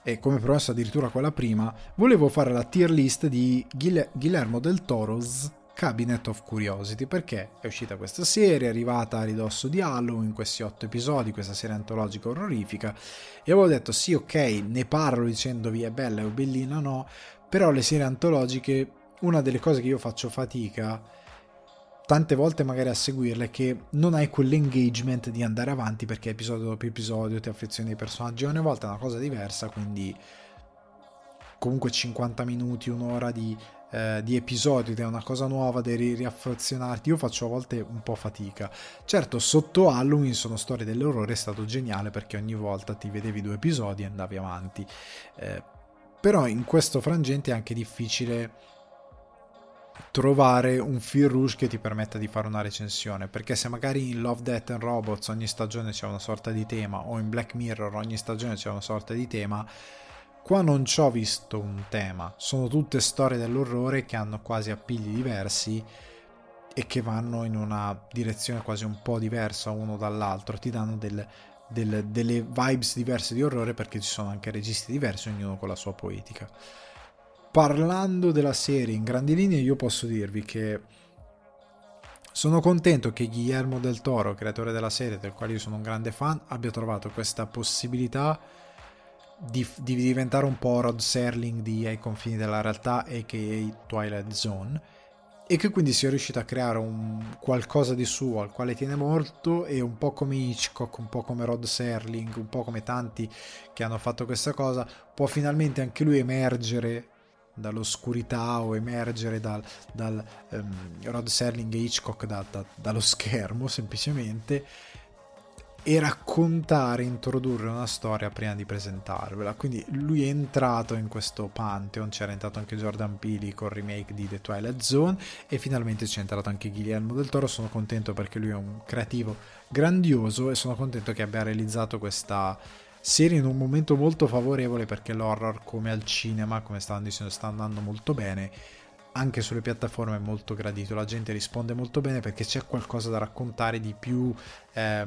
e 0.03 0.19
come 0.21 0.39
promesso 0.39 0.71
addirittura 0.71 1.09
quella 1.09 1.33
prima, 1.33 1.75
volevo 1.97 2.29
fare 2.29 2.53
la 2.53 2.65
tier 2.65 2.91
list 2.91 3.27
di 3.27 3.67
Guillermo 3.73 4.59
del 4.59 4.85
Toro's 4.85 5.51
Cabinet 5.75 6.29
of 6.29 6.45
Curiosity 6.45 7.07
perché 7.07 7.51
è 7.61 7.67
uscita 7.67 7.97
questa 7.97 8.25
serie, 8.25 8.69
è 8.69 8.71
arrivata 8.71 9.19
a 9.19 9.25
ridosso 9.25 9.69
di 9.69 9.81
Halloween, 9.81 10.33
questi 10.33 10.63
otto 10.63 10.87
episodi, 10.87 11.33
questa 11.33 11.53
serie 11.53 11.77
antologica 11.77 12.29
orrorifica. 12.29 12.95
E 13.43 13.53
avevo 13.53 13.67
detto 13.67 13.93
sì 13.93 14.15
ok, 14.15 14.63
ne 14.67 14.85
parlo 14.87 15.27
dicendovi 15.27 15.83
è 15.83 15.91
bella 15.91 16.25
o 16.25 16.29
bellina 16.29 16.79
no, 16.79 17.07
però 17.49 17.71
le 17.71 17.83
serie 17.83 18.05
antologiche, 18.05 18.91
una 19.21 19.41
delle 19.41 19.59
cose 19.61 19.81
che 19.81 19.89
io 19.89 19.99
faccio 19.99 20.31
fatica 20.31 21.23
tante 22.07 22.35
volte 22.35 22.65
magari 22.65 22.91
a 22.91 22.95
seguirle 22.95 23.47
è 23.47 23.51
che 23.51 23.85
non 23.91 24.13
hai 24.13 24.29
quell'engagement 24.29 25.31
di 25.31 25.43
andare 25.43 25.71
avanti 25.71 26.05
perché 26.05 26.31
episodio 26.31 26.67
dopo 26.67 26.85
episodio 26.85 27.41
ti 27.41 27.49
affezioni 27.49 27.91
ai 27.91 27.97
personaggi, 27.97 28.45
ogni 28.45 28.61
volta 28.61 28.87
è 28.87 28.91
una 28.91 28.99
cosa 28.99 29.19
diversa, 29.19 29.69
quindi 29.69 30.15
comunque 31.59 31.91
50 31.91 32.45
minuti, 32.45 32.91
un'ora 32.91 33.31
di 33.31 33.57
eh, 33.95 34.23
di 34.25 34.35
episodi 34.35 34.91
ed 34.91 34.99
è 34.99 35.05
una 35.05 35.23
cosa 35.23 35.47
nuova, 35.47 35.81
devi 35.81 36.15
riaffezionarti. 36.15 37.11
Io 37.11 37.16
faccio 37.16 37.47
a 37.47 37.49
volte 37.49 37.81
un 37.81 38.03
po' 38.03 38.16
fatica. 38.16 38.69
Certo, 39.05 39.39
sotto 39.39 39.89
Halloween 39.89 40.35
sono 40.35 40.57
storie 40.57 40.85
dell'orrore, 40.85 41.33
è 41.33 41.37
stato 41.37 41.65
geniale 41.65 42.11
perché 42.11 42.37
ogni 42.37 42.55
volta 42.55 42.95
ti 42.95 43.09
vedevi 43.09 43.41
due 43.41 43.55
episodi 43.55 44.03
e 44.03 44.07
andavi 44.07 44.37
avanti. 44.37 44.85
Eh, 45.37 45.62
però 46.21 46.49
in 46.49 46.65
questo 46.65 47.01
frangente 47.01 47.53
è 47.53 47.55
anche 47.55 47.73
difficile 47.73 48.73
trovare 50.11 50.81
un 50.81 50.99
fil 50.99 51.29
rouge 51.29 51.55
che 51.55 51.69
ti 51.69 51.79
permetta 51.79 52.19
di 52.19 52.27
fare 52.27 52.49
una 52.49 52.62
recensione 52.62 53.29
perché 53.29 53.55
se 53.55 53.69
magari 53.69 54.11
in 54.11 54.23
Love, 54.23 54.43
Death 54.43 54.71
and 54.71 54.83
Robots 54.83 55.29
ogni 55.29 55.47
stagione 55.47 55.93
c'è 55.93 56.07
una 56.07 56.19
sorta 56.19 56.51
di 56.51 56.66
tema 56.66 57.07
o 57.07 57.21
in 57.21 57.29
Black 57.29 57.55
Mirror 57.55 57.95
ogni 57.95 58.16
stagione 58.16 58.57
c'è 58.57 58.71
una 58.71 58.81
sorta 58.81 59.15
di 59.15 59.29
tema 59.29 59.65
Qua 60.45 60.61
non 60.61 60.85
ci 60.85 61.01
ho 61.01 61.11
visto 61.11 61.59
un 61.59 61.85
tema, 61.89 62.35
sono 62.37 62.69
tutte 62.69 63.01
storie 63.01 63.39
dell'orrore 63.39 64.05
che 64.05 64.15
hanno 64.15 64.43
quasi 64.43 64.71
appigli 64.71 65.15
diversi 65.15 65.83
e 66.75 66.87
che 66.87 67.01
vanno 67.01 67.45
in 67.45 67.57
una 67.57 67.99
direzione 68.12 68.61
quasi 68.61 68.85
un 68.85 69.01
po' 69.01 69.19
diversa 69.19 69.71
uno 69.71 69.97
dall'altro, 69.97 70.59
ti 70.59 70.69
danno 70.69 70.99
del, 70.99 71.27
del, 71.66 72.05
delle 72.09 72.43
vibes 72.43 72.95
diverse 72.95 73.33
di 73.33 73.43
orrore 73.43 73.73
perché 73.73 73.99
ci 74.01 74.09
sono 74.11 74.29
anche 74.29 74.51
registi 74.51 74.93
diversi, 74.93 75.31
ognuno 75.31 75.57
con 75.57 75.69
la 75.69 75.77
sua 75.77 75.95
poetica. 75.95 76.47
Parlando 77.51 78.31
della 78.31 78.53
serie 78.53 78.95
in 78.95 79.03
grandi 79.03 79.35
linee, 79.35 79.61
io 79.61 79.77
posso 79.77 80.05
dirvi 80.05 80.43
che 80.43 80.79
sono 82.33 82.61
contento 82.61 83.15
che 83.15 83.29
Guillermo 83.29 83.79
del 83.79 84.03
Toro, 84.03 84.35
creatore 84.35 84.73
della 84.73 84.91
serie, 84.91 85.19
del 85.19 85.33
quale 85.33 85.55
io 85.55 85.59
sono 85.59 85.77
un 85.77 85.83
grande 85.83 86.12
fan, 86.12 86.39
abbia 86.49 86.71
trovato 86.71 87.09
questa 87.09 87.47
possibilità 87.47 88.39
di, 89.51 89.66
di, 89.77 89.95
diventare 89.95 90.45
un 90.47 90.59
po' 90.59 90.81
Rod 90.81 91.01
Serling 91.01 91.62
di 91.62 91.87
Ai 91.87 91.99
confini 91.99 92.37
della 92.37 92.61
realtà 92.61 93.05
a.k.a. 93.05 93.87
Twilight 93.87 94.31
Zone 94.31 94.81
e 95.47 95.57
che 95.57 95.69
quindi 95.69 95.93
sia 95.93 96.09
riuscito 96.09 96.39
a 96.39 96.45
creare 96.45 96.79
un 96.79 97.37
qualcosa 97.39 97.95
di 97.95 98.07
suo 98.07 98.41
al 98.41 98.51
quale 98.51 98.75
tiene 98.75 98.97
molto 98.97 99.66
e 99.66 99.81
un 99.81 99.99
po' 99.99 100.12
come 100.12 100.37
Hitchcock, 100.37 100.99
un 100.99 101.09
po' 101.09 101.23
come 101.23 101.45
Rod 101.45 101.65
Serling, 101.65 102.35
un 102.37 102.49
po' 102.49 102.65
come 102.65 102.83
tanti 102.83 103.31
che 103.73 103.85
hanno 103.85 103.99
fatto 103.99 104.25
questa 104.25 104.55
cosa, 104.55 104.87
può 105.15 105.27
finalmente 105.27 105.83
anche 105.83 106.03
lui 106.03 106.19
emergere 106.19 107.09
dall'oscurità 107.55 108.62
o 108.62 108.75
emergere 108.75 109.39
dal, 109.39 109.62
dal 109.93 110.25
um, 110.51 110.75
Rod 111.05 111.29
Serling 111.29 111.73
e 111.75 111.79
Hitchcock 111.79 112.25
da, 112.27 112.45
da, 112.51 112.65
dallo 112.75 113.01
schermo 113.01 113.69
semplicemente 113.69 114.65
e 115.86 116.01
raccontare, 116.01 117.02
introdurre 117.02 117.69
una 117.69 117.86
storia 117.86 118.31
prima 118.31 118.55
di 118.55 118.65
presentarvela. 118.65 119.52
Quindi 119.52 119.85
lui 119.90 120.24
è 120.24 120.28
entrato 120.28 120.94
in 120.94 121.09
questo 121.09 121.51
pantheon, 121.52 122.09
c'era 122.09 122.32
entrato 122.32 122.59
anche 122.59 122.74
Jordan 122.74 123.19
Peele 123.19 123.52
con 123.52 123.69
il 123.69 123.74
remake 123.74 124.15
di 124.15 124.27
The 124.27 124.40
Twilight 124.40 124.81
Zone 124.81 125.19
e 125.47 125.59
finalmente 125.59 126.06
c'è 126.06 126.20
entrato 126.20 126.48
anche 126.48 126.70
Guillermo 126.70 127.12
del 127.12 127.28
Toro. 127.28 127.47
Sono 127.47 127.69
contento 127.69 128.15
perché 128.15 128.39
lui 128.39 128.48
è 128.48 128.55
un 128.55 128.81
creativo 128.86 129.36
grandioso 129.69 130.51
e 130.51 130.55
sono 130.55 130.74
contento 130.74 131.12
che 131.12 131.20
abbia 131.20 131.43
realizzato 131.43 131.98
questa 131.98 132.59
serie 132.98 133.36
in 133.36 133.44
un 133.44 133.59
momento 133.59 133.94
molto 133.94 134.27
favorevole 134.27 134.86
perché 134.86 135.12
l'horror 135.12 135.61
come 135.65 135.90
al 135.90 136.02
cinema, 136.02 136.62
come 136.62 136.81
stavano 136.81 137.05
dicendo, 137.05 137.31
sta 137.31 137.48
andando 137.48 137.82
molto 137.82 138.15
bene 138.15 138.51
anche 139.16 139.43
sulle 139.43 139.61
piattaforme 139.61 140.16
è 140.16 140.19
molto 140.19 140.55
gradito, 140.55 140.94
la 140.94 141.05
gente 141.05 141.32
risponde 141.32 141.73
molto 141.73 142.01
bene 142.01 142.20
perché 142.20 142.44
c'è 142.44 142.66
qualcosa 142.66 143.11
da 143.11 143.19
raccontare 143.19 143.78
di 143.78 143.94
più 143.98 144.35
eh, 144.73 145.06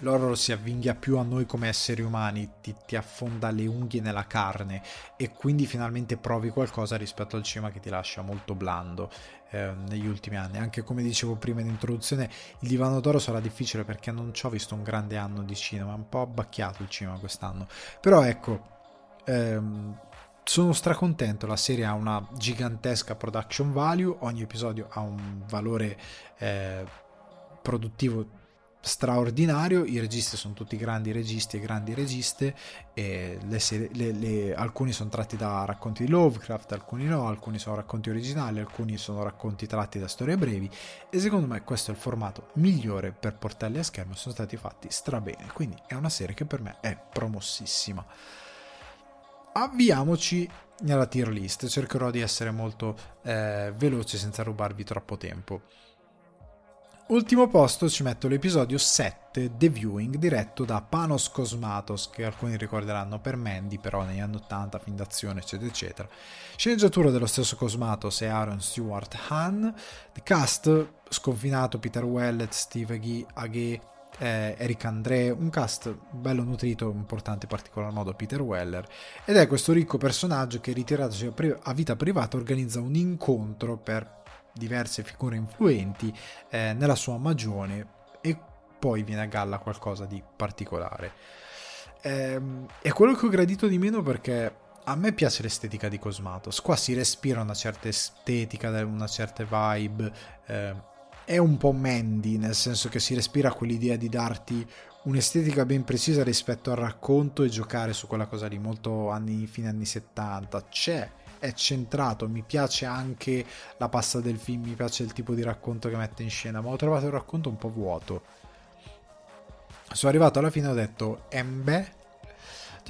l'horror 0.00 0.36
si 0.36 0.52
avvinghia 0.52 0.94
più 0.94 1.18
a 1.18 1.22
noi 1.22 1.46
come 1.46 1.68
esseri 1.68 2.02
umani, 2.02 2.48
ti, 2.60 2.74
ti, 2.86 2.96
affonda 2.96 3.50
le 3.50 3.66
unghie 3.66 4.00
nella 4.00 4.26
carne 4.26 4.82
e 5.16 5.30
quindi 5.30 5.66
finalmente 5.66 6.16
provi 6.16 6.50
qualcosa 6.50 6.96
rispetto 6.96 7.36
al 7.36 7.42
cinema 7.42 7.70
che 7.70 7.80
ti 7.80 7.88
lascia 7.88 8.22
molto 8.22 8.54
blando 8.54 9.10
eh, 9.50 9.72
negli 9.88 10.06
ultimi 10.06 10.36
anni. 10.36 10.58
Anche 10.58 10.82
come 10.82 11.02
dicevo 11.02 11.36
prima 11.36 11.60
in 11.60 11.68
introduzione, 11.68 12.30
il 12.60 12.68
divano 12.68 13.00
d'oro 13.00 13.18
sarà 13.18 13.40
difficile 13.40 13.84
perché 13.84 14.10
non 14.10 14.32
ci 14.32 14.46
ho 14.46 14.50
visto 14.50 14.74
un 14.74 14.82
grande 14.82 15.16
anno 15.16 15.42
di 15.42 15.54
cinema, 15.54 15.94
un 15.94 16.08
po' 16.08 16.22
abbacchiato 16.22 16.82
il 16.82 16.88
cinema 16.88 17.18
quest'anno. 17.18 17.66
Però 18.00 18.22
ecco, 18.22 18.66
ehm, 19.24 19.98
sono 20.44 20.72
stracontento, 20.72 21.46
la 21.46 21.56
serie 21.56 21.84
ha 21.84 21.92
una 21.92 22.26
gigantesca 22.32 23.14
production 23.14 23.72
value, 23.72 24.16
ogni 24.20 24.42
episodio 24.42 24.86
ha 24.90 25.00
un 25.00 25.42
valore 25.46 25.98
eh, 26.38 26.84
produttivo 27.60 28.26
straordinario, 28.88 29.84
i 29.84 30.00
registi 30.00 30.36
sono 30.36 30.54
tutti 30.54 30.76
grandi 30.76 31.12
registi 31.12 31.58
e 31.58 31.60
grandi 31.60 31.94
registe, 31.94 32.54
e 32.94 33.38
le 33.46 33.58
serie, 33.60 33.90
le, 33.92 34.12
le, 34.12 34.54
alcuni 34.54 34.90
sono 34.90 35.10
tratti 35.10 35.36
da 35.36 35.64
racconti 35.64 36.04
di 36.04 36.10
Lovecraft, 36.10 36.72
alcuni 36.72 37.04
no, 37.04 37.28
alcuni 37.28 37.58
sono 37.58 37.76
racconti 37.76 38.08
originali, 38.10 38.58
alcuni 38.58 38.96
sono 38.96 39.22
racconti 39.22 39.66
tratti 39.66 39.98
da 40.00 40.08
storie 40.08 40.36
brevi 40.36 40.68
e 41.10 41.20
secondo 41.20 41.46
me 41.46 41.62
questo 41.62 41.90
è 41.90 41.94
il 41.94 42.00
formato 42.00 42.48
migliore 42.54 43.12
per 43.12 43.36
portarli 43.36 43.78
a 43.78 43.84
schermo, 43.84 44.14
sono 44.14 44.34
stati 44.34 44.56
fatti 44.56 44.88
strabene, 44.90 45.50
quindi 45.52 45.76
è 45.86 45.94
una 45.94 46.08
serie 46.08 46.34
che 46.34 46.46
per 46.46 46.60
me 46.60 46.78
è 46.80 46.98
promossissima. 47.12 48.04
Avviamoci 49.52 50.48
nella 50.80 51.06
tier 51.06 51.28
list, 51.28 51.66
cercherò 51.66 52.10
di 52.10 52.20
essere 52.20 52.50
molto 52.50 52.96
eh, 53.22 53.72
veloce 53.76 54.16
senza 54.16 54.42
rubarvi 54.42 54.84
troppo 54.84 55.16
tempo. 55.16 55.62
Ultimo 57.08 57.48
posto 57.48 57.88
ci 57.88 58.02
metto 58.02 58.28
l'episodio 58.28 58.76
7, 58.76 59.56
The 59.56 59.70
Viewing, 59.70 60.16
diretto 60.16 60.66
da 60.66 60.82
Panos 60.82 61.30
Cosmatos, 61.30 62.10
che 62.10 62.22
alcuni 62.22 62.58
ricorderanno 62.58 63.18
per 63.18 63.36
Mandy, 63.36 63.78
però 63.78 64.02
negli 64.02 64.18
anni 64.18 64.36
80, 64.36 64.78
film 64.78 64.94
d'azione, 64.94 65.40
eccetera, 65.40 65.70
eccetera. 65.70 66.08
Sceneggiatura 66.54 67.08
dello 67.08 67.24
stesso 67.24 67.56
Cosmatos 67.56 68.20
e 68.20 68.26
Aaron 68.26 68.60
Stewart 68.60 69.16
Hahn. 69.28 69.74
The 70.12 70.22
cast, 70.22 70.86
sconfinato 71.08 71.78
Peter 71.78 72.04
Wellet, 72.04 72.52
Steve 72.52 73.26
Agee, 73.32 73.80
eh, 74.18 74.54
Eric 74.58 74.84
André, 74.84 75.30
un 75.30 75.48
cast 75.48 75.94
bello 76.10 76.42
nutrito, 76.42 76.90
importante 76.90 77.46
in 77.46 77.50
particolar 77.50 77.90
modo 77.90 78.12
Peter 78.12 78.42
Weller, 78.42 78.86
ed 79.24 79.36
è 79.36 79.46
questo 79.46 79.72
ricco 79.72 79.96
personaggio 79.96 80.60
che 80.60 80.72
ritiratosi 80.72 81.32
a 81.62 81.72
vita 81.72 81.96
privata 81.96 82.36
organizza 82.36 82.80
un 82.80 82.94
incontro 82.94 83.78
per 83.78 84.17
diverse 84.58 85.02
figure 85.02 85.36
influenti 85.36 86.14
eh, 86.50 86.74
nella 86.74 86.94
sua 86.94 87.16
magione 87.16 87.86
e 88.20 88.38
poi 88.78 89.02
viene 89.02 89.22
a 89.22 89.26
galla 89.26 89.58
qualcosa 89.58 90.04
di 90.04 90.22
particolare. 90.36 91.12
Eh, 92.02 92.40
è 92.82 92.92
quello 92.92 93.14
che 93.14 93.24
ho 93.24 93.30
gradito 93.30 93.66
di 93.66 93.78
meno 93.78 94.02
perché 94.02 94.66
a 94.84 94.94
me 94.96 95.12
piace 95.12 95.42
l'estetica 95.42 95.88
di 95.88 95.98
Cosmatos, 95.98 96.60
qua 96.60 96.76
si 96.76 96.94
respira 96.94 97.42
una 97.42 97.54
certa 97.54 97.88
estetica, 97.88 98.70
una 98.84 99.06
certa 99.06 99.44
vibe, 99.44 100.12
eh, 100.46 100.74
è 101.24 101.36
un 101.36 101.58
po' 101.58 101.72
Mandy, 101.72 102.38
nel 102.38 102.54
senso 102.54 102.88
che 102.88 102.98
si 103.00 103.14
respira 103.14 103.52
quell'idea 103.52 103.96
di 103.96 104.08
darti 104.08 104.66
un'estetica 105.02 105.66
ben 105.66 105.84
precisa 105.84 106.24
rispetto 106.24 106.70
al 106.70 106.78
racconto 106.78 107.42
e 107.42 107.48
giocare 107.50 107.92
su 107.92 108.06
quella 108.06 108.26
cosa 108.26 108.46
lì, 108.46 108.58
molto 108.58 109.10
anni, 109.10 109.46
fine 109.46 109.68
anni 109.68 109.84
70. 109.84 110.64
C'è, 110.70 111.10
è 111.38 111.52
centrato, 111.52 112.28
mi 112.28 112.42
piace 112.42 112.84
anche 112.84 113.44
la 113.76 113.88
pasta 113.88 114.20
del 114.20 114.38
film, 114.38 114.62
mi 114.64 114.74
piace 114.74 115.02
il 115.02 115.12
tipo 115.12 115.34
di 115.34 115.42
racconto 115.42 115.88
che 115.88 115.96
mette 115.96 116.22
in 116.22 116.30
scena, 116.30 116.60
ma 116.60 116.70
ho 116.70 116.76
trovato 116.76 117.06
il 117.06 117.12
racconto 117.12 117.48
un 117.48 117.56
po' 117.56 117.70
vuoto. 117.70 118.22
Sono 119.92 120.10
arrivato 120.10 120.38
alla 120.38 120.50
fine 120.50 120.66
e 120.66 120.70
ho 120.70 120.74
detto, 120.74 121.24
Embe, 121.28 121.92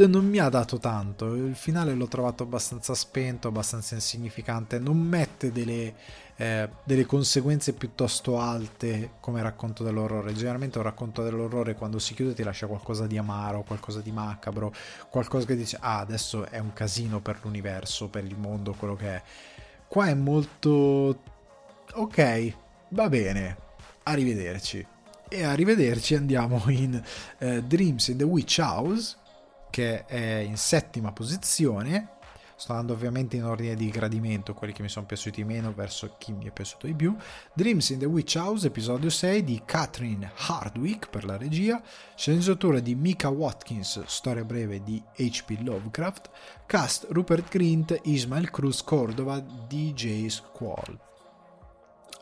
non 0.06 0.26
mi 0.26 0.38
ha 0.38 0.48
dato 0.48 0.78
tanto. 0.78 1.34
Il 1.34 1.56
finale 1.56 1.94
l'ho 1.94 2.06
trovato 2.06 2.44
abbastanza 2.44 2.94
spento, 2.94 3.48
abbastanza 3.48 3.94
insignificante. 3.94 4.78
Non 4.78 4.96
mette 4.96 5.50
delle, 5.50 5.94
eh, 6.36 6.68
delle 6.84 7.04
conseguenze 7.04 7.72
piuttosto 7.72 8.38
alte 8.38 9.14
come 9.20 9.42
racconto 9.42 9.82
dell'orrore. 9.82 10.32
Generalmente 10.34 10.78
un 10.78 10.84
racconto 10.84 11.22
dell'orrore 11.22 11.74
quando 11.74 11.98
si 11.98 12.14
chiude 12.14 12.34
ti 12.34 12.42
lascia 12.42 12.66
qualcosa 12.66 13.06
di 13.06 13.18
amaro, 13.18 13.62
qualcosa 13.62 14.00
di 14.00 14.12
macabro, 14.12 14.72
qualcosa 15.10 15.46
che 15.46 15.56
dice 15.56 15.78
ah 15.80 15.98
adesso 15.98 16.46
è 16.46 16.58
un 16.58 16.72
casino 16.72 17.20
per 17.20 17.40
l'universo, 17.42 18.08
per 18.08 18.24
il 18.24 18.36
mondo, 18.36 18.74
quello 18.74 18.94
che 18.94 19.08
è. 19.16 19.22
Qua 19.88 20.06
è 20.06 20.14
molto 20.14 21.22
ok, 21.92 22.54
va 22.90 23.08
bene, 23.08 23.56
arrivederci. 24.04 24.86
E 25.30 25.42
arrivederci 25.42 26.14
andiamo 26.14 26.62
in 26.68 27.02
uh, 27.40 27.60
Dreams 27.60 28.08
in 28.08 28.16
the 28.16 28.24
Witch 28.24 28.58
House 28.60 29.17
che 29.70 30.04
è 30.06 30.38
in 30.38 30.56
settima 30.56 31.12
posizione. 31.12 32.16
Sto 32.58 32.72
andando 32.72 32.92
ovviamente 32.92 33.36
in 33.36 33.44
ordine 33.44 33.76
di 33.76 33.88
gradimento, 33.88 34.52
quelli 34.52 34.72
che 34.72 34.82
mi 34.82 34.88
sono 34.88 35.06
piaciuti 35.06 35.44
meno 35.44 35.72
verso 35.72 36.16
chi 36.18 36.32
mi 36.32 36.46
è 36.46 36.50
piaciuto 36.50 36.88
di 36.88 36.94
più. 36.94 37.16
Dreams 37.52 37.90
in 37.90 38.00
the 38.00 38.04
Witch 38.04 38.34
House, 38.36 38.66
episodio 38.66 39.10
6 39.10 39.44
di 39.44 39.62
Catherine 39.64 40.32
Hardwick 40.48 41.08
per 41.08 41.24
la 41.24 41.36
regia, 41.36 41.80
sceneggiatura 42.16 42.80
di 42.80 42.96
Mika 42.96 43.28
Watkins, 43.28 44.02
storia 44.06 44.42
breve 44.42 44.82
di 44.82 45.00
H.P. 45.16 45.58
Lovecraft, 45.60 46.30
cast 46.66 47.06
Rupert 47.10 47.48
Grint, 47.48 47.96
Ismael 48.02 48.50
Cruz 48.50 48.82
Cordova, 48.82 49.38
DJ 49.38 50.26
Squall. 50.26 50.98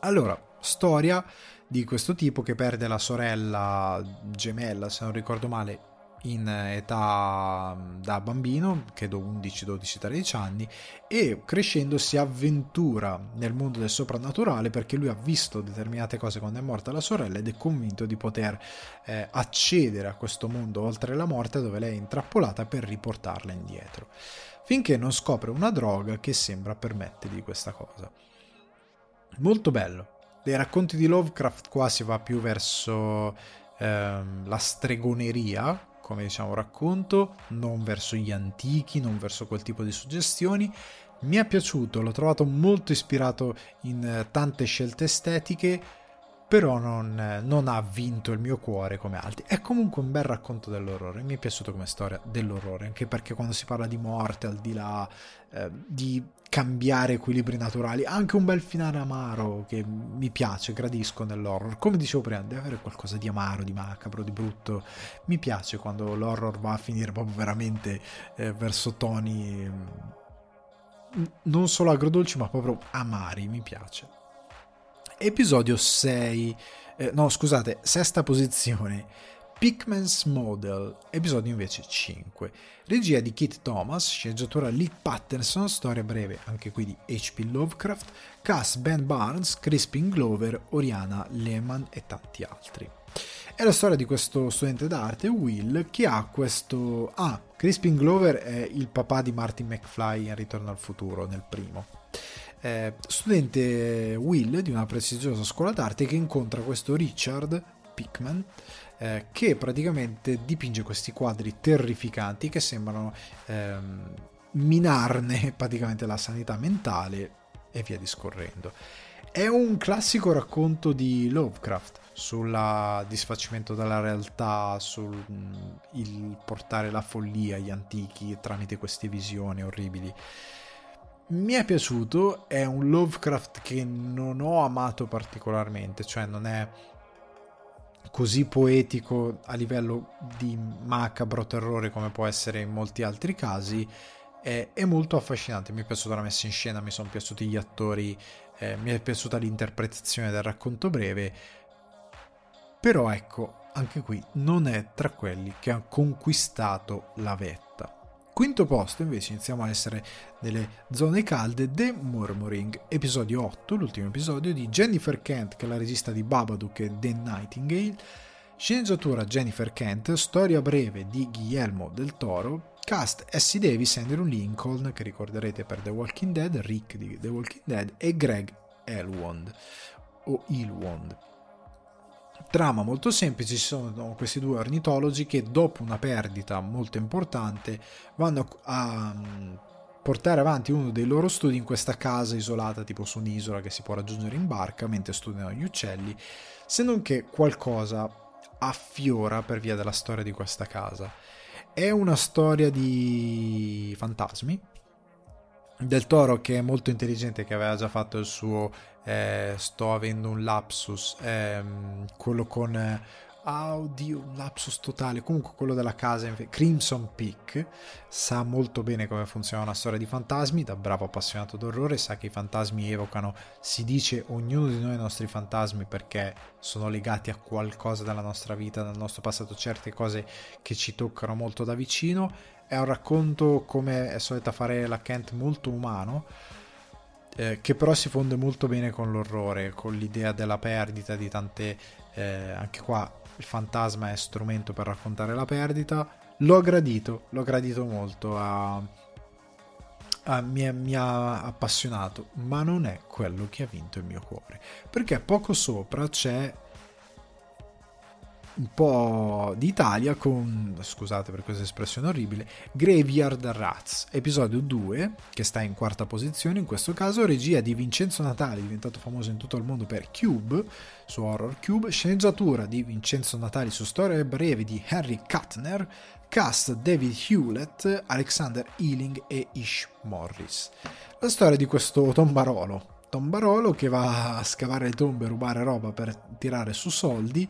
Allora, 0.01 0.39
storia 0.59 1.25
di 1.67 1.83
questo 1.83 2.13
tipo 2.13 2.43
che 2.43 2.53
perde 2.53 2.87
la 2.87 2.99
sorella 2.99 4.03
gemella, 4.25 4.87
se 4.89 5.03
non 5.03 5.13
ricordo 5.13 5.47
male, 5.47 5.79
in 6.23 6.47
età 6.47 7.75
mm, 7.77 8.01
da 8.01 8.19
bambino, 8.19 8.85
credo 8.93 9.19
11, 9.19 9.65
12, 9.65 9.99
13 9.99 10.35
anni, 10.35 10.67
e 11.07 11.41
crescendo 11.45 11.97
si 11.97 12.17
avventura 12.17 13.19
nel 13.35 13.53
mondo 13.53 13.79
del 13.79 13.89
soprannaturale 13.89 14.69
perché 14.69 14.97
lui 14.97 15.07
ha 15.07 15.13
visto 15.13 15.61
determinate 15.61 16.17
cose 16.17 16.39
quando 16.39 16.59
è 16.59 16.61
morta 16.61 16.91
la 16.91 17.01
sorella 17.01 17.37
ed 17.37 17.47
è 17.47 17.55
convinto 17.57 18.05
di 18.05 18.15
poter 18.15 18.59
eh, 19.05 19.27
accedere 19.31 20.07
a 20.07 20.15
questo 20.15 20.47
mondo 20.47 20.81
oltre 20.81 21.15
la 21.15 21.25
morte 21.25 21.61
dove 21.61 21.79
lei 21.79 21.93
è 21.93 21.97
intrappolata 21.97 22.65
per 22.65 22.83
riportarla 22.83 23.51
indietro, 23.51 24.07
finché 24.65 24.97
non 24.97 25.11
scopre 25.11 25.51
una 25.51 25.71
droga 25.71 26.19
che 26.19 26.33
sembra 26.33 26.75
permettergli 26.75 27.43
questa 27.43 27.71
cosa. 27.71 28.11
Molto 29.37 29.71
bello. 29.71 30.15
Dei 30.43 30.55
racconti 30.55 30.97
di 30.97 31.07
Lovecraft 31.07 31.69
qua 31.69 31.89
si 31.89 32.03
va 32.03 32.19
più 32.19 32.39
verso 32.39 33.35
ehm, 33.77 34.47
la 34.47 34.57
stregoneria, 34.57 35.87
come 36.07 36.23
diciamo 36.23 36.53
racconto, 36.53 37.35
non 37.49 37.83
verso 37.83 38.15
gli 38.15 38.31
antichi, 38.31 39.01
non 39.01 39.17
verso 39.17 39.45
quel 39.45 39.61
tipo 39.61 39.83
di 39.83 39.91
suggestioni. 39.91 40.73
Mi 41.21 41.35
è 41.35 41.45
piaciuto, 41.45 42.01
l'ho 42.01 42.11
trovato 42.11 42.45
molto 42.45 42.93
ispirato 42.93 43.53
in 43.81 44.05
eh, 44.05 44.31
tante 44.31 44.63
scelte 44.63 45.03
estetiche, 45.03 45.81
però 46.47 46.77
non, 46.77 47.41
non, 47.43 47.67
ha 47.67 47.81
vinto 47.81 48.31
il 48.31 48.39
mio 48.39 48.57
cuore 48.57 48.97
come 48.97 49.17
altri. 49.17 49.43
È 49.45 49.59
comunque 49.59 50.01
un 50.01 50.11
bel 50.11 50.23
racconto 50.23 50.69
dell'orrore, 50.69 51.23
mi 51.23 51.33
è 51.33 51.37
piaciuto 51.37 51.73
come 51.73 51.85
storia 51.85 52.21
dell'orrore, 52.23 52.85
anche 52.85 53.05
perché 53.05 53.33
quando 53.33 53.51
si 53.51 53.65
parla 53.65 53.85
di 53.85 53.97
morte, 53.97 54.47
al 54.47 54.55
di 54.55 54.71
là 54.71 55.09
eh, 55.49 55.69
di 55.85 56.23
cambiare 56.49 57.13
equilibri 57.13 57.57
naturali, 57.57 58.05
anche 58.05 58.35
un 58.35 58.45
bel 58.45 58.61
finale 58.61 58.97
amaro 58.97 59.65
che 59.67 59.83
mi 59.85 60.29
piace, 60.29 60.73
gradisco 60.73 61.23
nell'horror. 61.23 61.77
Come 61.77 61.97
dicevo 61.97 62.21
prima, 62.21 62.41
deve 62.41 62.61
avere 62.61 62.79
qualcosa 62.81 63.17
di 63.17 63.27
amaro, 63.27 63.63
di 63.63 63.73
macabro, 63.73 64.23
di 64.23 64.31
brutto. 64.31 64.83
Mi 65.25 65.37
piace 65.37 65.77
quando 65.77 66.15
l'horror 66.15 66.59
va 66.59 66.73
a 66.73 66.77
finire 66.77 67.11
proprio 67.11 67.35
veramente 67.35 67.99
eh, 68.35 68.51
verso 68.53 68.93
toni 68.95 69.69
mm, 71.15 71.23
non 71.43 71.67
solo 71.67 71.91
agrodolci, 71.91 72.37
ma 72.37 72.47
proprio 72.47 72.77
amari, 72.91 73.47
mi 73.47 73.61
piace 73.61 74.17
episodio 75.17 75.77
6, 75.77 76.55
eh, 76.97 77.11
no 77.13 77.27
scusate, 77.29 77.79
sesta 77.81 78.21
posizione, 78.21 79.05
Pickman's 79.59 80.25
Model, 80.25 80.95
episodio 81.09 81.51
invece 81.51 81.83
5. 81.87 82.51
Regia 82.85 83.19
di 83.19 83.33
Kit 83.33 83.61
Thomas, 83.63 84.07
sceneggiatura 84.07 84.69
Lee 84.69 84.91
Patterson, 85.01 85.67
storia 85.67 86.03
breve 86.03 86.37
anche 86.43 86.69
qui 86.69 86.85
di 86.85 86.95
H.P. 87.07 87.39
Lovecraft, 87.51 88.11
cast 88.43 88.77
Ben 88.77 89.03
Barnes, 89.03 89.59
Crispin 89.59 90.09
Glover, 90.09 90.61
Oriana 90.69 91.25
Lehman 91.31 91.87
e 91.89 92.03
tanti 92.05 92.43
altri. 92.43 92.87
È 93.55 93.63
la 93.63 93.71
storia 93.71 93.95
di 93.95 94.05
questo 94.05 94.51
studente 94.51 94.85
d'arte, 94.85 95.27
Will, 95.27 95.87
che 95.89 96.05
ha 96.05 96.23
questo... 96.25 97.11
Ah, 97.15 97.41
Crispin 97.55 97.95
Glover 97.95 98.35
è 98.35 98.59
il 98.59 98.87
papà 98.87 99.23
di 99.23 99.31
Martin 99.31 99.65
McFly 99.65 100.27
in 100.27 100.35
Ritorno 100.35 100.69
al 100.69 100.77
futuro, 100.77 101.25
nel 101.25 101.43
primo 101.49 101.85
eh, 102.61 102.93
studente 103.07 104.15
Will 104.15 104.59
di 104.59 104.71
una 104.71 104.85
prestigiosa 104.85 105.43
scuola 105.43 105.71
d'arte 105.71 106.05
che 106.05 106.15
incontra 106.15 106.61
questo 106.61 106.95
Richard 106.95 107.63
Pickman 107.93 108.43
eh, 108.97 109.27
che 109.31 109.55
praticamente 109.55 110.39
dipinge 110.45 110.83
questi 110.83 111.11
quadri 111.11 111.55
terrificanti 111.59 112.49
che 112.49 112.59
sembrano 112.59 113.13
ehm, 113.45 114.13
minarne 114.51 115.53
praticamente 115.57 116.05
la 116.05 116.17
sanità 116.17 116.57
mentale 116.57 117.31
e 117.71 117.83
via 117.83 117.97
discorrendo. 117.97 118.71
È 119.31 119.45
un 119.45 119.77
classico 119.77 120.31
racconto 120.31 120.93
di 120.93 121.29
Lovecraft 121.29 121.99
sul 122.13 123.05
disfacimento 123.07 123.75
della 123.75 123.99
realtà, 123.99 124.79
sul 124.79 125.25
mm, 125.31 126.31
portare 126.43 126.89
la 126.89 127.01
follia 127.01 127.57
agli 127.57 127.69
antichi 127.69 128.35
tramite 128.41 128.77
queste 128.77 129.07
visioni 129.07 129.61
orribili 129.61 130.11
mi 131.29 131.53
è 131.53 131.65
piaciuto, 131.65 132.47
è 132.47 132.63
un 132.63 132.89
Lovecraft 132.89 133.61
che 133.61 133.83
non 133.83 134.39
ho 134.39 134.63
amato 134.63 135.07
particolarmente, 135.07 136.05
cioè 136.05 136.25
non 136.25 136.45
è 136.45 136.65
così 138.11 138.45
poetico 138.45 139.39
a 139.45 139.55
livello 139.55 140.15
di 140.37 140.57
macabro 140.57 141.45
terrore 141.45 141.89
come 141.89 142.09
può 142.09 142.25
essere 142.25 142.61
in 142.61 142.71
molti 142.71 143.03
altri 143.03 143.35
casi, 143.35 143.87
è, 144.41 144.69
è 144.73 144.85
molto 144.85 145.17
affascinante, 145.17 145.71
mi 145.71 145.81
è 145.81 145.85
piaciuta 145.85 146.15
la 146.15 146.21
messa 146.21 146.45
in 146.45 146.51
scena, 146.51 146.81
mi 146.81 146.91
sono 146.91 147.09
piaciuti 147.09 147.45
gli 147.45 147.55
attori, 147.55 148.17
eh, 148.59 148.75
mi 148.77 148.91
è 148.91 148.99
piaciuta 148.99 149.37
l'interpretazione 149.37 150.31
del 150.31 150.43
racconto 150.43 150.89
breve, 150.89 151.33
però 152.79 153.09
ecco, 153.11 153.65
anche 153.73 154.01
qui 154.01 154.23
non 154.33 154.67
è 154.67 154.93
tra 154.93 155.09
quelli 155.09 155.53
che 155.59 155.71
ha 155.71 155.81
conquistato 155.81 157.11
la 157.15 157.35
vetta. 157.35 157.96
Quinto 158.37 158.67
posto 158.67 159.01
invece 159.01 159.33
iniziamo 159.33 159.63
a 159.63 159.69
essere 159.69 160.05
nelle 160.41 160.69
zone 160.91 161.23
calde, 161.23 161.71
The 161.71 161.91
Murmuring, 161.91 162.81
episodio 162.87 163.43
8, 163.43 163.73
l'ultimo 163.73 164.05
episodio 164.05 164.53
di 164.53 164.67
Jennifer 164.67 165.23
Kent, 165.23 165.55
che 165.55 165.65
è 165.65 165.67
la 165.67 165.77
regista 165.77 166.11
di 166.11 166.21
Babadook 166.21 166.81
e 166.81 166.99
The 166.99 167.13
Nightingale, 167.13 167.95
sceneggiatura 168.55 169.23
Jennifer 169.23 169.73
Kent, 169.73 170.13
storia 170.13 170.61
breve 170.61 171.07
di 171.09 171.27
Guillermo 171.31 171.89
del 171.91 172.15
Toro, 172.15 172.75
cast 172.79 173.25
Essie 173.31 173.59
Davis, 173.59 173.97
Andrew 173.97 174.23
Lincoln, 174.23 174.91
che 174.93 175.01
ricorderete 175.01 175.65
per 175.65 175.79
The 175.79 175.89
Walking 175.89 176.31
Dead, 176.31 176.57
Rick 176.57 176.95
di 176.95 177.17
The 177.19 177.29
Walking 177.29 177.63
Dead 177.63 177.91
e 177.97 178.15
Greg 178.15 178.53
Elwond 178.83 179.51
o 180.25 180.43
Ilwond. 180.49 181.26
Trama 182.49 182.81
molto 182.81 183.11
semplice, 183.11 183.55
ci 183.55 183.61
sono 183.61 184.15
questi 184.17 184.39
due 184.39 184.59
ornitologi 184.59 185.25
che 185.25 185.43
dopo 185.43 185.83
una 185.83 185.97
perdita 185.97 186.61
molto 186.61 186.97
importante 186.97 187.77
vanno 188.15 188.47
a 188.63 189.13
mm, 189.13 189.53
portare 190.01 190.39
avanti 190.39 190.71
uno 190.71 190.91
dei 190.91 191.03
loro 191.03 191.27
studi 191.27 191.57
in 191.57 191.65
questa 191.65 191.97
casa 191.97 192.37
isolata 192.37 192.85
tipo 192.85 193.03
su 193.03 193.19
un'isola 193.19 193.59
che 193.59 193.69
si 193.69 193.81
può 193.81 193.95
raggiungere 193.95 194.37
in 194.37 194.47
barca 194.47 194.87
mentre 194.87 195.11
studiano 195.11 195.51
gli 195.51 195.63
uccelli, 195.63 196.15
se 196.65 196.83
non 196.83 197.01
che 197.01 197.25
qualcosa 197.25 198.09
affiora 198.59 199.41
per 199.41 199.59
via 199.59 199.75
della 199.75 199.91
storia 199.91 200.23
di 200.23 200.31
questa 200.31 200.65
casa. 200.65 201.11
È 201.73 201.89
una 201.89 202.15
storia 202.15 202.69
di 202.69 203.93
fantasmi, 203.97 204.59
del 205.77 206.07
Toro 206.07 206.41
che 206.41 206.57
è 206.57 206.61
molto 206.61 206.89
intelligente, 206.89 207.45
che 207.45 207.53
aveva 207.53 207.75
già 207.75 207.87
fatto 207.87 208.17
il 208.17 208.25
suo 208.25 208.71
eh, 209.03 209.53
sto 209.57 209.93
avendo 209.93 210.29
un 210.29 210.43
lapsus, 210.43 211.17
ehm, 211.21 212.05
quello 212.17 212.45
con 212.45 212.99
ah 213.49 213.77
oddio, 213.77 214.19
un 214.19 214.35
lapsus 214.35 214.77
totale, 214.81 215.23
comunque 215.23 215.53
quello 215.55 215.73
della 215.73 215.95
casa, 215.95 216.29
Crimson 216.49 217.11
Peak, 217.15 217.65
sa 218.09 218.43
molto 218.43 218.83
bene 218.83 219.07
come 219.07 219.25
funziona 219.25 219.63
una 219.63 219.73
storia 219.73 219.97
di 219.97 220.05
fantasmi, 220.05 220.63
da 220.63 220.75
bravo 220.75 221.05
appassionato 221.05 221.55
d'orrore, 221.55 221.95
sa 221.95 222.17
che 222.17 222.25
i 222.25 222.29
fantasmi 222.29 222.91
evocano, 222.91 223.33
si 223.61 223.85
dice, 223.85 224.25
ognuno 224.27 224.67
di 224.67 224.81
noi 224.81 224.95
i 224.95 224.97
nostri 224.97 225.27
fantasmi 225.27 225.85
perché 225.85 226.35
sono 226.59 226.89
legati 226.89 227.29
a 227.29 227.37
qualcosa 227.37 228.03
della 228.03 228.19
nostra 228.19 228.53
vita, 228.53 228.83
dal 228.83 228.97
nostro 228.97 229.21
passato, 229.21 229.55
certe 229.55 229.93
cose 229.93 230.25
che 230.61 230.75
ci 230.75 230.93
toccano 230.93 231.33
molto 231.33 231.63
da 231.63 231.73
vicino. 231.73 232.55
È 232.67 232.77
un 232.77 232.85
racconto, 232.85 233.63
come 233.65 234.11
è 234.11 234.19
solita 234.19 234.51
fare 234.51 234.87
la 234.87 235.01
Kent, 235.01 235.31
molto 235.31 235.69
umano, 235.69 236.25
eh, 237.35 237.59
che 237.61 237.75
però 237.75 237.93
si 237.93 238.09
fonde 238.09 238.35
molto 238.35 238.67
bene 238.67 238.89
con 238.89 239.11
l'orrore, 239.11 239.69
con 239.71 239.95
l'idea 239.95 240.31
della 240.31 240.57
perdita 240.57 241.15
di 241.15 241.29
tante... 241.29 241.77
Eh, 242.13 242.51
anche 242.51 242.81
qua 242.81 243.09
il 243.37 243.43
fantasma 243.43 244.11
è 244.11 244.15
strumento 244.15 244.73
per 244.73 244.87
raccontare 244.87 245.33
la 245.33 245.45
perdita. 245.45 246.09
L'ho 246.37 246.61
gradito, 246.61 247.25
l'ho 247.29 247.43
gradito 247.43 247.85
molto. 247.85 248.37
A, 248.37 248.81
a, 250.23 250.41
mi, 250.41 250.71
mi, 250.73 250.95
ha 250.95 251.43
appassionato, 251.43 252.29
ma 252.33 252.63
non 252.63 252.85
è 252.85 252.99
quello 253.07 253.47
che 253.49 253.63
ha 253.63 253.67
vinto 253.69 253.99
il 253.99 254.05
mio 254.05 254.21
cuore. 254.21 254.59
Perché 254.89 255.19
poco 255.19 255.53
sopra 255.53 256.07
c'è 256.09 256.53
un 258.57 258.69
po' 258.73 259.53
d'Italia 259.57 260.15
con, 260.15 260.75
scusate 260.79 261.31
per 261.31 261.43
questa 261.43 261.63
espressione 261.63 262.07
orribile, 262.07 262.47
Graveyard 262.71 263.45
Rats, 263.45 264.07
episodio 264.11 264.59
2, 264.59 265.11
che 265.31 265.43
sta 265.43 265.61
in 265.61 265.73
quarta 265.73 266.05
posizione 266.05 266.59
in 266.59 266.65
questo 266.65 266.93
caso, 266.93 267.25
regia 267.25 267.61
di 267.61 267.73
Vincenzo 267.73 268.23
Natali, 268.23 268.61
diventato 268.61 268.99
famoso 268.99 269.29
in 269.29 269.37
tutto 269.37 269.57
il 269.57 269.63
mondo 269.63 269.85
per 269.85 270.09
Cube, 270.11 270.63
su 271.05 271.21
Horror 271.21 271.57
Cube, 271.59 271.91
sceneggiatura 271.91 272.65
di 272.65 272.83
Vincenzo 272.83 273.37
Natali 273.37 273.69
su 273.69 273.85
storie 273.85 274.25
brevi 274.25 274.63
di 274.63 274.81
Henry 274.87 275.19
Kuttner, 275.27 275.87
cast 276.27 276.73
David 276.73 277.15
Hewlett, 277.29 278.03
Alexander 278.07 278.65
Ealing 278.77 279.23
e 279.27 279.47
Ish 279.53 279.87
Morris. 280.01 280.69
La 281.19 281.29
storia 281.29 281.57
di 281.57 281.65
questo 281.65 282.11
tombarolo, 282.11 282.96
tombarolo 283.09 283.71
che 283.71 283.87
va 283.87 284.37
a 284.37 284.43
scavare 284.43 284.85
le 284.85 284.91
tombe 284.91 285.25
e 285.25 285.27
rubare 285.27 285.63
roba 285.63 285.91
per 285.91 286.15
tirare 286.37 286.73
su 286.73 286.89
soldi 286.89 287.47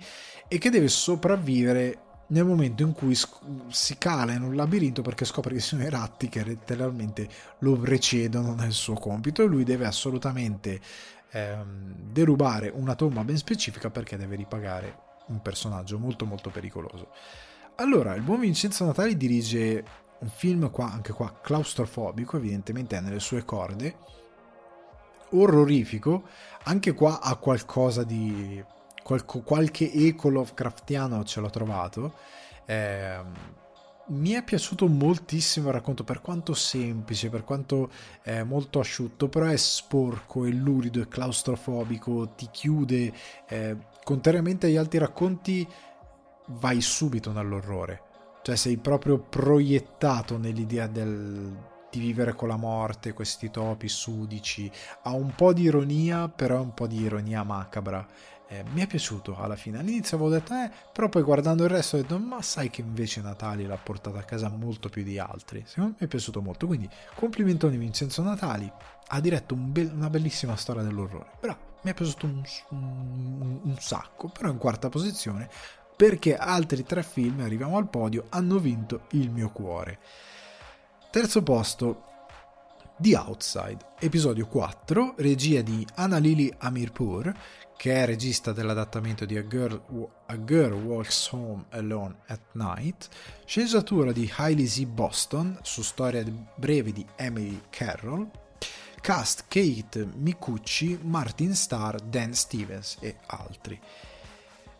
e 0.47 0.57
che 0.57 0.69
deve 0.69 0.87
sopravvivere 0.87 2.01
nel 2.27 2.45
momento 2.45 2.83
in 2.83 2.91
cui 2.91 3.17
si 3.69 3.97
cala 3.97 4.33
in 4.33 4.41
un 4.41 4.55
labirinto 4.55 5.01
perché 5.01 5.25
scopre 5.25 5.53
che 5.53 5.61
sono 5.61 5.83
i 5.83 5.89
ratti 5.89 6.27
che 6.27 6.43
letteralmente 6.43 7.27
lo 7.59 7.77
precedono 7.77 8.53
nel 8.53 8.73
suo 8.73 8.95
compito 8.95 9.43
e 9.43 9.45
lui 9.45 9.63
deve 9.63 9.85
assolutamente 9.85 10.79
ehm, 11.31 12.11
derubare 12.11 12.69
una 12.73 12.95
tomba 12.95 13.23
ben 13.23 13.37
specifica 13.37 13.89
perché 13.89 14.17
deve 14.17 14.35
ripagare 14.35 15.05
un 15.27 15.41
personaggio 15.41 15.97
molto 15.99 16.25
molto 16.25 16.49
pericoloso. 16.49 17.09
Allora, 17.75 18.15
il 18.15 18.23
buon 18.23 18.39
Vincenzo 18.39 18.85
Natali 18.85 19.15
dirige 19.15 19.83
un 20.19 20.29
film 20.29 20.71
qua, 20.71 20.91
anche 20.91 21.13
qua 21.13 21.39
claustrofobico, 21.41 22.37
evidentemente 22.37 22.97
è 22.97 23.01
nelle 23.01 23.19
sue 23.19 23.45
corde, 23.45 23.97
orrorifico, 25.31 26.23
anche 26.63 26.93
qua 26.93 27.21
ha 27.21 27.35
qualcosa 27.35 28.03
di 28.03 28.63
qualco, 29.03 29.41
qualche 29.41 29.91
eco 29.91 30.29
Lovecraftiano 30.29 31.23
ce 31.23 31.39
l'ho 31.39 31.49
trovato. 31.49 32.13
Eh, 32.65 33.55
mi 34.09 34.31
è 34.31 34.43
piaciuto 34.43 34.87
moltissimo 34.87 35.67
il 35.67 35.73
racconto, 35.73 36.03
per 36.03 36.21
quanto 36.21 36.53
semplice, 36.53 37.29
per 37.29 37.43
quanto 37.43 37.89
è 38.21 38.43
molto 38.43 38.79
asciutto, 38.79 39.27
però 39.27 39.47
è 39.47 39.57
sporco, 39.57 40.45
è 40.45 40.49
lurido, 40.49 41.01
è 41.01 41.07
claustrofobico, 41.07 42.29
ti 42.29 42.47
chiude. 42.51 43.13
Eh, 43.47 43.77
contrariamente 44.03 44.67
agli 44.67 44.77
altri 44.77 44.99
racconti, 44.99 45.67
vai 46.47 46.79
subito 46.79 47.31
nell'orrore. 47.31 48.01
Cioè 48.43 48.55
sei 48.55 48.77
proprio 48.77 49.19
proiettato 49.19 50.37
nell'idea 50.37 50.87
del, 50.87 51.53
di 51.97 52.05
vivere 52.05 52.33
con 52.33 52.47
la 52.47 52.57
morte, 52.57 53.13
questi 53.13 53.49
topi 53.49 53.87
sudici. 53.87 54.71
Ha 55.03 55.11
un 55.11 55.33
po' 55.35 55.53
di 55.53 55.63
ironia, 55.63 56.27
però 56.29 56.57
è 56.57 56.61
un 56.61 56.73
po' 56.73 56.87
di 56.87 57.01
ironia 57.01 57.43
macabra 57.43 58.05
eh, 58.49 58.63
mi 58.71 58.81
è 58.81 58.87
piaciuto 58.87 59.37
alla 59.37 59.55
fine. 59.55 59.79
All'inizio 59.79 60.15
avevo 60.15 60.31
detto, 60.31 60.53
eh, 60.53 60.71
però 60.91 61.09
poi 61.09 61.21
guardando 61.21 61.63
il 61.63 61.69
resto 61.69 61.97
ho 61.97 62.01
detto, 62.01 62.17
ma 62.17 62.41
sai 62.41 62.69
che 62.69 62.81
invece 62.81 63.21
Natali 63.21 63.65
l'ha 63.65 63.77
portata 63.77 64.19
a 64.19 64.23
casa 64.23 64.49
molto 64.49 64.89
più 64.89 65.03
di 65.03 65.19
altri. 65.19 65.63
Secondo 65.65 65.95
me 65.99 66.05
è 66.05 66.07
piaciuto 66.07 66.41
molto. 66.41 66.65
Quindi, 66.67 66.89
complimentoni 67.15 67.77
Vincenzo 67.77 68.21
Natali. 68.21 68.71
Ha 69.09 69.21
diretto 69.21 69.53
un 69.53 69.71
be- 69.71 69.89
una 69.93 70.09
bellissima 70.09 70.55
storia 70.55 70.81
dell'orrore. 70.81 71.31
Però 71.39 71.55
mi 71.81 71.91
è 71.91 71.93
piaciuto 71.93 72.25
un, 72.25 72.43
un, 72.69 73.59
un 73.63 73.75
sacco. 73.79 74.29
Però 74.29 74.49
in 74.49 74.57
quarta 74.57 74.89
posizione, 74.89 75.49
perché 75.95 76.35
altri 76.35 76.83
tre 76.83 77.03
film, 77.03 77.41
arriviamo 77.41 77.77
al 77.77 77.89
podio, 77.89 78.25
hanno 78.29 78.59
vinto 78.59 79.07
il 79.11 79.29
mio 79.29 79.49
cuore. 79.49 79.99
Terzo 81.09 81.41
posto, 81.41 82.03
The 82.97 83.15
Outside, 83.15 83.77
episodio 83.97 84.45
4, 84.45 85.15
regia 85.17 85.61
di 85.61 85.87
Anna 85.95 86.17
Lili 86.17 86.53
Amirpur, 86.57 87.33
che 87.77 87.93
è 87.93 88.05
regista 88.05 88.51
dell'adattamento 88.51 89.23
di 89.23 89.37
A 89.37 89.47
Girl, 89.47 90.09
A 90.25 90.43
Girl 90.43 90.73
Walks 90.73 91.31
Home 91.31 91.65
Alone 91.69 92.17
at 92.27 92.41
Night, 92.51 93.07
sceneggiatura 93.45 94.11
di 94.11 94.29
Hailey 94.35 94.67
Z. 94.67 94.83
Boston 94.83 95.57
su 95.61 95.81
storia 95.81 96.25
breve 96.55 96.91
di 96.91 97.05
Emily 97.15 97.61
Carroll, 97.69 98.29
cast 98.99 99.45
Kate 99.47 100.05
Mikucci, 100.13 100.99
Martin 101.03 101.55
Starr, 101.55 101.99
Dan 102.01 102.33
Stevens 102.33 102.97
e 102.99 103.15
altri. 103.27 103.79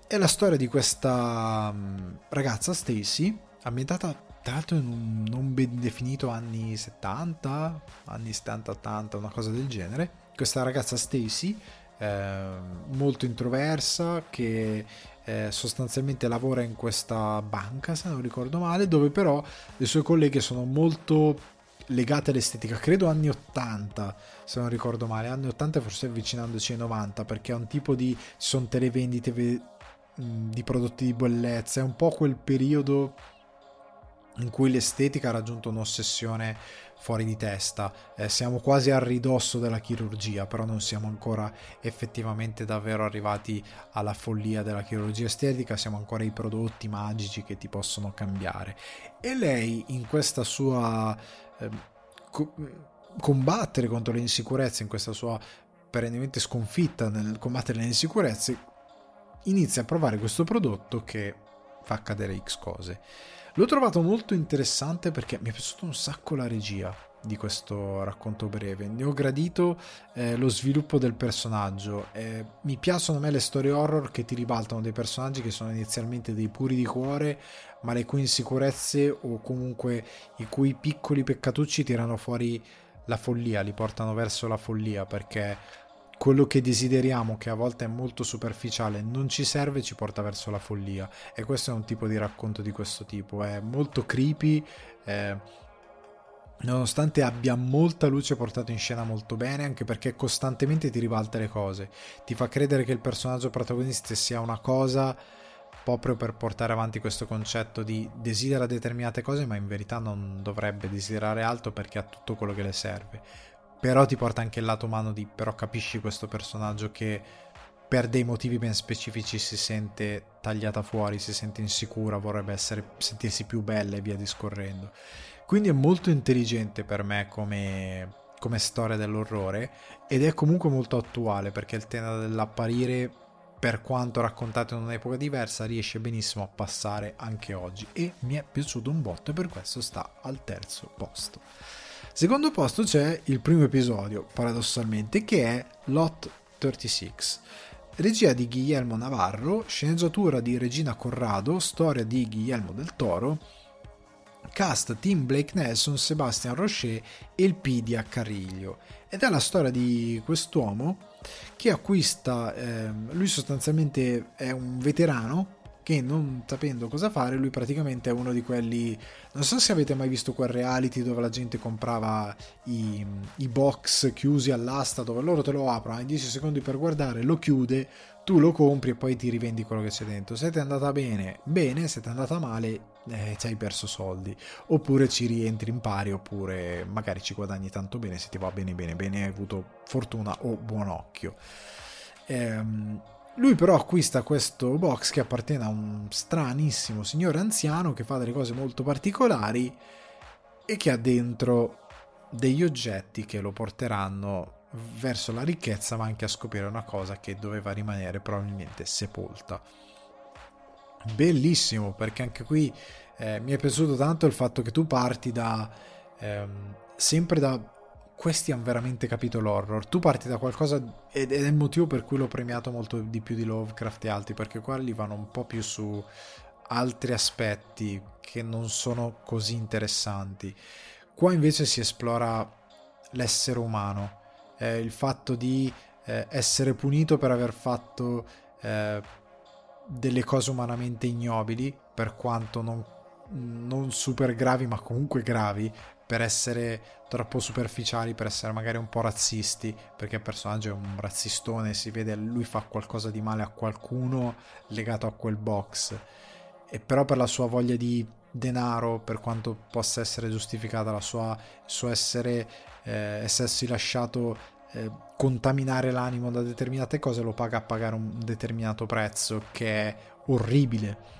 È 0.05 0.17
la 0.17 0.27
storia 0.27 0.57
di 0.57 0.67
questa 0.67 1.71
mm, 1.73 2.15
ragazza 2.29 2.73
Stacy, 2.73 3.35
ambientata 3.63 4.26
tra 4.47 4.55
l'altro 4.55 4.77
in 4.77 4.87
un 4.87 5.25
non 5.29 5.53
ben 5.53 5.77
definito 5.77 6.29
anni 6.29 6.77
70, 6.77 7.81
anni 8.05 8.29
70-80, 8.29 9.17
una 9.17 9.27
cosa 9.27 9.49
del 9.49 9.67
genere. 9.67 10.09
Questa 10.33 10.63
ragazza 10.63 10.95
Stacy 10.95 11.59
eh, 11.97 12.47
molto 12.91 13.25
introversa 13.25 14.23
che 14.29 14.85
eh, 15.25 15.47
sostanzialmente 15.51 16.29
lavora 16.29 16.61
in 16.61 16.75
questa 16.75 17.41
banca, 17.41 17.93
se 17.93 18.07
non 18.07 18.21
ricordo 18.21 18.59
male, 18.59 18.87
dove 18.87 19.09
però 19.09 19.43
le 19.75 19.85
sue 19.85 20.01
colleghe 20.01 20.39
sono 20.39 20.63
molto 20.63 21.37
legate 21.87 22.31
all'estetica, 22.31 22.77
credo 22.77 23.09
anni 23.09 23.27
80, 23.27 24.15
se 24.45 24.61
non 24.61 24.69
ricordo 24.69 25.07
male, 25.07 25.27
anni 25.27 25.47
80 25.47 25.81
forse 25.81 26.05
avvicinandoci 26.05 26.71
ai 26.71 26.77
90, 26.77 27.25
perché 27.25 27.51
è 27.51 27.55
un 27.55 27.67
tipo 27.67 27.95
di 27.95 28.15
sono 28.37 28.67
televendite 28.69 29.33
di 30.15 30.63
prodotti 30.63 31.03
di 31.03 31.13
bellezza, 31.13 31.81
è 31.81 31.83
un 31.83 31.97
po' 31.97 32.11
quel 32.11 32.37
periodo 32.37 33.35
in 34.37 34.49
cui 34.49 34.71
l'estetica 34.71 35.29
ha 35.29 35.33
raggiunto 35.33 35.69
un'ossessione 35.69 36.57
fuori 36.99 37.23
di 37.25 37.37
testa. 37.37 37.93
Eh, 38.15 38.29
siamo 38.29 38.59
quasi 38.59 38.91
a 38.91 38.99
ridosso 38.99 39.59
della 39.59 39.79
chirurgia, 39.79 40.45
però 40.45 40.65
non 40.65 40.81
siamo 40.81 41.07
ancora 41.07 41.51
effettivamente 41.81 42.65
davvero 42.65 43.03
arrivati 43.03 43.63
alla 43.91 44.13
follia 44.13 44.63
della 44.63 44.83
chirurgia 44.83 45.25
estetica, 45.25 45.77
siamo 45.77 45.97
ancora 45.97 46.23
ai 46.23 46.31
prodotti 46.31 46.87
magici 46.87 47.43
che 47.43 47.57
ti 47.57 47.67
possono 47.67 48.13
cambiare. 48.13 48.75
E 49.21 49.35
lei 49.35 49.85
in 49.87 50.07
questa 50.07 50.43
sua 50.43 51.17
eh, 51.59 51.69
co- 52.31 52.53
combattere 53.19 53.87
contro 53.87 54.13
le 54.13 54.19
insicurezze, 54.19 54.83
in 54.83 54.89
questa 54.89 55.13
sua 55.13 55.39
perennemente 55.89 56.39
sconfitta 56.39 57.09
nel 57.09 57.37
combattere 57.39 57.79
le 57.79 57.85
insicurezze, 57.85 58.57
inizia 59.43 59.83
a 59.83 59.85
provare 59.85 60.17
questo 60.17 60.43
prodotto 60.43 61.03
che 61.03 61.33
fa 61.83 61.95
accadere 61.95 62.39
X 62.43 62.59
cose. 62.59 62.99
L'ho 63.57 63.65
trovato 63.65 64.03
molto 64.03 64.35
interessante 64.35 65.09
perché 65.09 65.39
mi 65.41 65.49
è 65.49 65.51
piaciuto 65.51 65.85
un 65.85 65.95
sacco 65.95 66.35
la 66.35 66.47
regia 66.47 66.95
di 67.23 67.35
questo 67.37 68.03
racconto 68.03 68.45
breve. 68.45 68.87
Ne 68.87 69.03
ho 69.03 69.13
gradito 69.13 69.79
eh, 70.13 70.35
lo 70.35 70.47
sviluppo 70.47 70.99
del 70.99 71.15
personaggio. 71.15 72.09
Eh, 72.11 72.45
mi 72.61 72.77
piacciono 72.77 73.17
a 73.17 73.21
me 73.21 73.31
le 73.31 73.39
storie 73.39 73.71
horror 73.71 74.11
che 74.11 74.25
ti 74.25 74.35
ribaltano 74.35 74.79
dei 74.79 74.91
personaggi 74.91 75.41
che 75.41 75.49
sono 75.49 75.71
inizialmente 75.71 76.35
dei 76.35 76.49
puri 76.49 76.75
di 76.75 76.85
cuore, 76.85 77.39
ma 77.81 77.93
le 77.93 78.05
cui 78.05 78.19
insicurezze 78.19 79.09
o 79.09 79.41
comunque 79.41 80.05
i 80.35 80.45
cui 80.47 80.75
piccoli 80.75 81.23
peccatucci 81.23 81.83
tirano 81.83 82.15
fuori 82.15 82.63
la 83.05 83.17
follia, 83.17 83.61
li 83.61 83.73
portano 83.73 84.13
verso 84.13 84.47
la 84.47 84.57
follia 84.57 85.07
perché 85.07 85.57
quello 86.17 86.47
che 86.47 86.61
desideriamo, 86.61 87.37
che 87.37 87.49
a 87.49 87.53
volte 87.53 87.85
è 87.85 87.87
molto 87.87 88.23
superficiale, 88.23 89.01
non 89.01 89.29
ci 89.29 89.43
serve, 89.43 89.81
ci 89.81 89.95
porta 89.95 90.21
verso 90.21 90.49
la 90.49 90.59
follia. 90.59 91.09
E 91.33 91.43
questo 91.43 91.71
è 91.71 91.73
un 91.73 91.85
tipo 91.85 92.07
di 92.07 92.17
racconto 92.17 92.61
di 92.61 92.71
questo 92.71 93.05
tipo. 93.05 93.43
È 93.43 93.59
molto 93.59 94.05
creepy. 94.05 94.65
Eh, 95.05 95.37
nonostante 96.61 97.21
abbia 97.21 97.55
molta 97.55 98.07
luce 98.07 98.35
portato 98.35 98.71
in 98.71 98.79
scena 98.79 99.03
molto 99.03 99.35
bene, 99.35 99.63
anche 99.63 99.85
perché 99.85 100.15
costantemente 100.15 100.89
ti 100.89 100.99
ribalta 100.99 101.37
le 101.37 101.49
cose. 101.49 101.89
Ti 102.25 102.33
fa 102.33 102.47
credere 102.47 102.83
che 102.83 102.91
il 102.91 102.99
personaggio 102.99 103.49
protagonista 103.49 104.15
sia 104.15 104.39
una 104.39 104.59
cosa 104.59 105.15
proprio 105.83 106.17
per 106.17 106.33
portare 106.33 106.73
avanti 106.73 106.99
questo 106.99 107.25
concetto 107.25 107.81
di 107.81 108.09
desidera 108.15 108.65
determinate 108.65 109.21
cose, 109.21 109.45
ma 109.45 109.55
in 109.55 109.67
verità 109.67 109.99
non 109.99 110.39
dovrebbe 110.41 110.89
desiderare 110.89 111.43
altro 111.43 111.71
perché 111.71 111.99
ha 111.99 112.03
tutto 112.03 112.35
quello 112.35 112.53
che 112.53 112.63
le 112.63 112.73
serve 112.73 113.21
però 113.79 114.05
ti 114.05 114.15
porta 114.15 114.41
anche 114.41 114.59
il 114.59 114.65
lato 114.65 114.85
umano 114.85 115.11
di 115.11 115.27
però 115.33 115.53
capisci 115.55 115.99
questo 115.99 116.27
personaggio 116.27 116.91
che 116.91 117.21
per 117.87 118.09
dei 118.09 118.23
motivi 118.23 118.57
ben 118.57 118.73
specifici 118.73 119.39
si 119.39 119.55
sente 119.55 120.23
tagliata 120.41 120.81
fuori, 120.81 121.19
si 121.19 121.33
sente 121.33 121.61
insicura, 121.61 122.17
vorrebbe 122.17 122.51
essere, 122.51 122.91
sentirsi 122.97 123.45
più 123.45 123.61
bella 123.61 123.95
e 123.95 124.01
via 124.01 124.17
discorrendo. 124.17 124.91
Quindi 125.45 125.69
è 125.69 125.73
molto 125.73 126.09
intelligente 126.09 126.83
per 126.83 127.03
me 127.03 127.27
come, 127.29 128.11
come 128.39 128.59
storia 128.59 128.97
dell'orrore 128.97 129.71
ed 130.09 130.25
è 130.25 130.33
comunque 130.33 130.69
molto 130.69 130.97
attuale 130.97 131.51
perché 131.51 131.77
il 131.77 131.87
tema 131.87 132.17
dell'apparire 132.17 133.09
per 133.57 133.81
quanto 133.81 134.21
raccontato 134.21 134.75
in 134.75 134.83
un'epoca 134.83 135.15
diversa 135.15 135.65
riesce 135.65 135.99
benissimo 135.99 136.43
a 136.43 136.47
passare 136.47 137.13
anche 137.15 137.53
oggi 137.53 137.87
e 137.93 138.13
mi 138.19 138.35
è 138.35 138.43
piaciuto 138.43 138.89
un 138.89 139.01
botto 139.01 139.31
e 139.31 139.33
per 139.33 139.47
questo 139.47 139.81
sta 139.81 140.17
al 140.21 140.43
terzo 140.43 140.91
posto. 140.95 141.39
Secondo 142.17 142.49
posto 142.49 142.81
c'è 142.81 143.21
il 143.25 143.41
primo 143.41 143.65
episodio, 143.65 144.25
paradossalmente, 144.33 145.23
che 145.23 145.43
è 145.43 145.65
Lot 145.83 146.27
36 146.57 147.11
regia 147.97 148.33
di 148.33 148.47
Guillermo 148.47 148.95
Navarro, 148.95 149.63
sceneggiatura 149.67 150.39
di 150.39 150.57
Regina 150.57 150.95
Corrado, 150.95 151.59
storia 151.59 152.03
di 152.03 152.27
Guillermo 152.27 152.71
del 152.71 152.95
Toro, 152.95 153.37
cast 154.51 154.97
Tim 154.97 155.27
Blake 155.27 155.51
Nelson, 155.53 155.99
Sebastian 155.99 156.55
Rocher 156.55 157.03
e 157.35 157.43
il 157.43 157.53
Pidia 157.53 158.01
Cariglio. 158.01 158.79
Ed 159.09 159.21
è 159.21 159.29
la 159.29 159.39
storia 159.39 159.69
di 159.69 160.19
quest'uomo 160.25 160.97
che 161.55 161.69
acquista, 161.69 162.51
eh, 162.55 162.91
lui 163.11 163.27
sostanzialmente 163.27 164.31
è 164.35 164.49
un 164.49 164.79
veterano 164.79 165.56
che 165.87 166.01
non 166.01 166.43
sapendo 166.45 166.89
cosa 166.89 167.09
fare, 167.09 167.37
lui 167.37 167.49
praticamente 167.49 168.09
è 168.09 168.13
uno 168.13 168.33
di 168.33 168.41
quelli. 168.41 168.99
Non 169.31 169.45
so 169.45 169.57
se 169.57 169.71
avete 169.71 169.95
mai 169.95 170.09
visto 170.09 170.33
quel 170.33 170.49
reality 170.49 171.01
dove 171.01 171.21
la 171.21 171.29
gente 171.29 171.59
comprava 171.59 172.35
i, 172.63 173.05
i 173.37 173.47
box 173.47 174.11
chiusi 174.11 174.51
all'asta, 174.51 175.03
dove 175.03 175.21
loro 175.21 175.41
te 175.41 175.53
lo 175.53 175.69
aprono, 175.69 175.99
hai 175.99 176.05
10 176.05 176.27
secondi 176.27 176.59
per 176.59 176.77
guardare, 176.77 177.23
lo 177.23 177.39
chiude, 177.39 177.87
tu 178.25 178.37
lo 178.37 178.51
compri 178.51 178.89
e 178.89 178.95
poi 178.95 179.15
ti 179.15 179.29
rivendi 179.29 179.63
quello 179.63 179.81
che 179.81 179.87
c'è 179.87 180.03
dentro. 180.03 180.35
Se 180.35 180.51
ti 180.51 180.57
è 180.57 180.61
andata 180.61 180.91
bene, 180.91 181.39
bene, 181.45 181.87
se 181.87 182.01
ti 182.01 182.09
è 182.09 182.11
andata 182.11 182.37
male, 182.37 182.79
eh, 183.07 183.37
ci 183.39 183.47
hai 183.47 183.55
perso 183.55 183.87
soldi. 183.87 184.35
Oppure 184.65 185.07
ci 185.07 185.25
rientri 185.25 185.71
in 185.71 185.79
pari, 185.79 186.11
oppure 186.11 186.83
magari 186.83 187.21
ci 187.21 187.33
guadagni 187.33 187.69
tanto 187.69 187.97
bene, 187.97 188.17
se 188.17 188.27
ti 188.27 188.37
va 188.37 188.51
bene, 188.51 188.73
bene, 188.73 188.97
bene, 188.97 189.23
hai 189.23 189.29
avuto 189.29 189.63
fortuna 189.85 190.35
o 190.41 190.57
buon 190.57 190.89
occhio. 190.89 191.35
Ehm 192.25 193.01
lui 193.37 193.55
però 193.55 193.75
acquista 193.75 194.23
questo 194.23 194.77
box 194.77 195.11
che 195.11 195.19
appartiene 195.19 195.63
a 195.63 195.69
un 195.69 196.07
stranissimo 196.09 197.03
signore 197.03 197.39
anziano 197.39 197.93
che 197.93 198.03
fa 198.03 198.17
delle 198.17 198.33
cose 198.33 198.53
molto 198.53 198.83
particolari 198.83 199.75
e 200.65 200.77
che 200.77 200.91
ha 200.91 200.97
dentro 200.97 201.85
degli 202.29 202.63
oggetti 202.63 203.25
che 203.25 203.39
lo 203.39 203.51
porteranno 203.51 204.53
verso 204.99 205.31
la 205.31 205.43
ricchezza 205.43 205.95
ma 205.97 206.05
anche 206.05 206.25
a 206.25 206.29
scoprire 206.29 206.65
una 206.65 206.83
cosa 206.83 207.19
che 207.19 207.35
doveva 207.35 207.71
rimanere 207.71 208.19
probabilmente 208.19 208.85
sepolta. 208.85 209.61
Bellissimo 211.13 211.93
perché 211.93 212.23
anche 212.23 212.43
qui 212.43 212.73
eh, 213.17 213.39
mi 213.39 213.53
è 213.53 213.57
piaciuto 213.57 213.95
tanto 213.95 214.25
il 214.25 214.33
fatto 214.33 214.61
che 214.61 214.71
tu 214.71 214.85
parti 214.87 215.31
da 215.31 215.69
ehm, 216.17 216.75
sempre 216.95 217.39
da 217.39 217.59
questi 218.17 218.51
hanno 218.51 218.63
veramente 218.63 219.05
capito 219.05 219.39
l'horror. 219.39 219.85
Tu 219.85 219.99
parti 219.99 220.27
da 220.27 220.39
qualcosa 220.39 220.81
ed 221.11 221.31
è 221.31 221.37
il 221.37 221.53
motivo 221.53 221.85
per 221.85 222.03
cui 222.03 222.17
l'ho 222.17 222.27
premiato 222.27 222.71
molto 222.71 222.99
di 222.99 223.21
più 223.21 223.35
di 223.35 223.43
Lovecraft 223.43 224.05
e 224.05 224.09
altri, 224.09 224.33
perché 224.33 224.59
quelli 224.59 224.91
vanno 224.91 225.13
un 225.13 225.29
po' 225.29 225.45
più 225.45 225.61
su 225.61 226.03
altri 226.69 227.13
aspetti 227.13 228.01
che 228.19 228.41
non 228.41 228.69
sono 228.69 229.19
così 229.23 229.53
interessanti. 229.53 230.53
Qua 231.13 231.31
invece 231.31 231.65
si 231.65 231.79
esplora 231.79 232.51
l'essere 233.11 233.59
umano, 233.59 234.19
eh, 234.57 234.79
il 234.79 234.91
fatto 234.91 235.35
di 235.35 235.71
eh, 236.05 236.25
essere 236.29 236.73
punito 236.73 237.19
per 237.19 237.29
aver 237.29 237.53
fatto 237.53 238.25
eh, 238.61 238.99
delle 239.85 240.23
cose 240.23 240.49
umanamente 240.49 241.05
ignobili, 241.05 241.75
per 241.93 242.15
quanto 242.15 242.63
non, 242.63 242.83
non 243.29 243.91
super 243.91 244.33
gravi, 244.33 244.65
ma 244.65 244.79
comunque 244.79 245.21
gravi, 245.21 245.71
per 246.07 246.21
essere 246.21 246.81
troppo 247.09 247.39
superficiali, 247.39 248.13
per 248.13 248.27
essere 248.27 248.53
magari 248.53 248.77
un 248.77 248.89
po' 248.89 249.01
razzisti, 249.01 249.75
perché 249.95 250.15
il 250.15 250.21
personaggio 250.21 250.69
è 250.69 250.73
un 250.73 250.95
razzistone, 250.97 251.73
si 251.73 251.91
vede 251.91 252.15
lui 252.15 252.45
fa 252.45 252.61
qualcosa 252.61 253.11
di 253.11 253.21
male 253.21 253.43
a 253.43 253.49
qualcuno 253.49 254.35
legato 254.67 255.05
a 255.05 255.11
quel 255.11 255.35
box, 255.35 255.95
e 256.69 256.79
però 256.79 257.05
per 257.05 257.17
la 257.17 257.27
sua 257.27 257.47
voglia 257.47 257.75
di 257.75 258.05
denaro, 258.31 258.99
per 258.99 259.19
quanto 259.19 259.57
possa 259.69 260.01
essere 260.01 260.29
giustificata 260.29 260.91
la 260.91 261.01
sua, 261.01 261.37
suo 261.65 261.89
essere, 261.89 262.47
eh, 262.83 262.91
essersi 263.23 263.67
lasciato 263.67 264.37
eh, 264.71 264.89
contaminare 265.17 265.91
l'animo 265.91 266.31
da 266.31 266.41
determinate 266.41 266.99
cose, 266.99 267.21
lo 267.21 267.33
paga 267.33 267.57
a 267.57 267.61
pagare 267.61 267.95
un 267.95 268.19
determinato 268.23 268.85
prezzo 268.85 269.43
che 269.51 269.87
è 269.87 269.95
orribile 270.27 271.16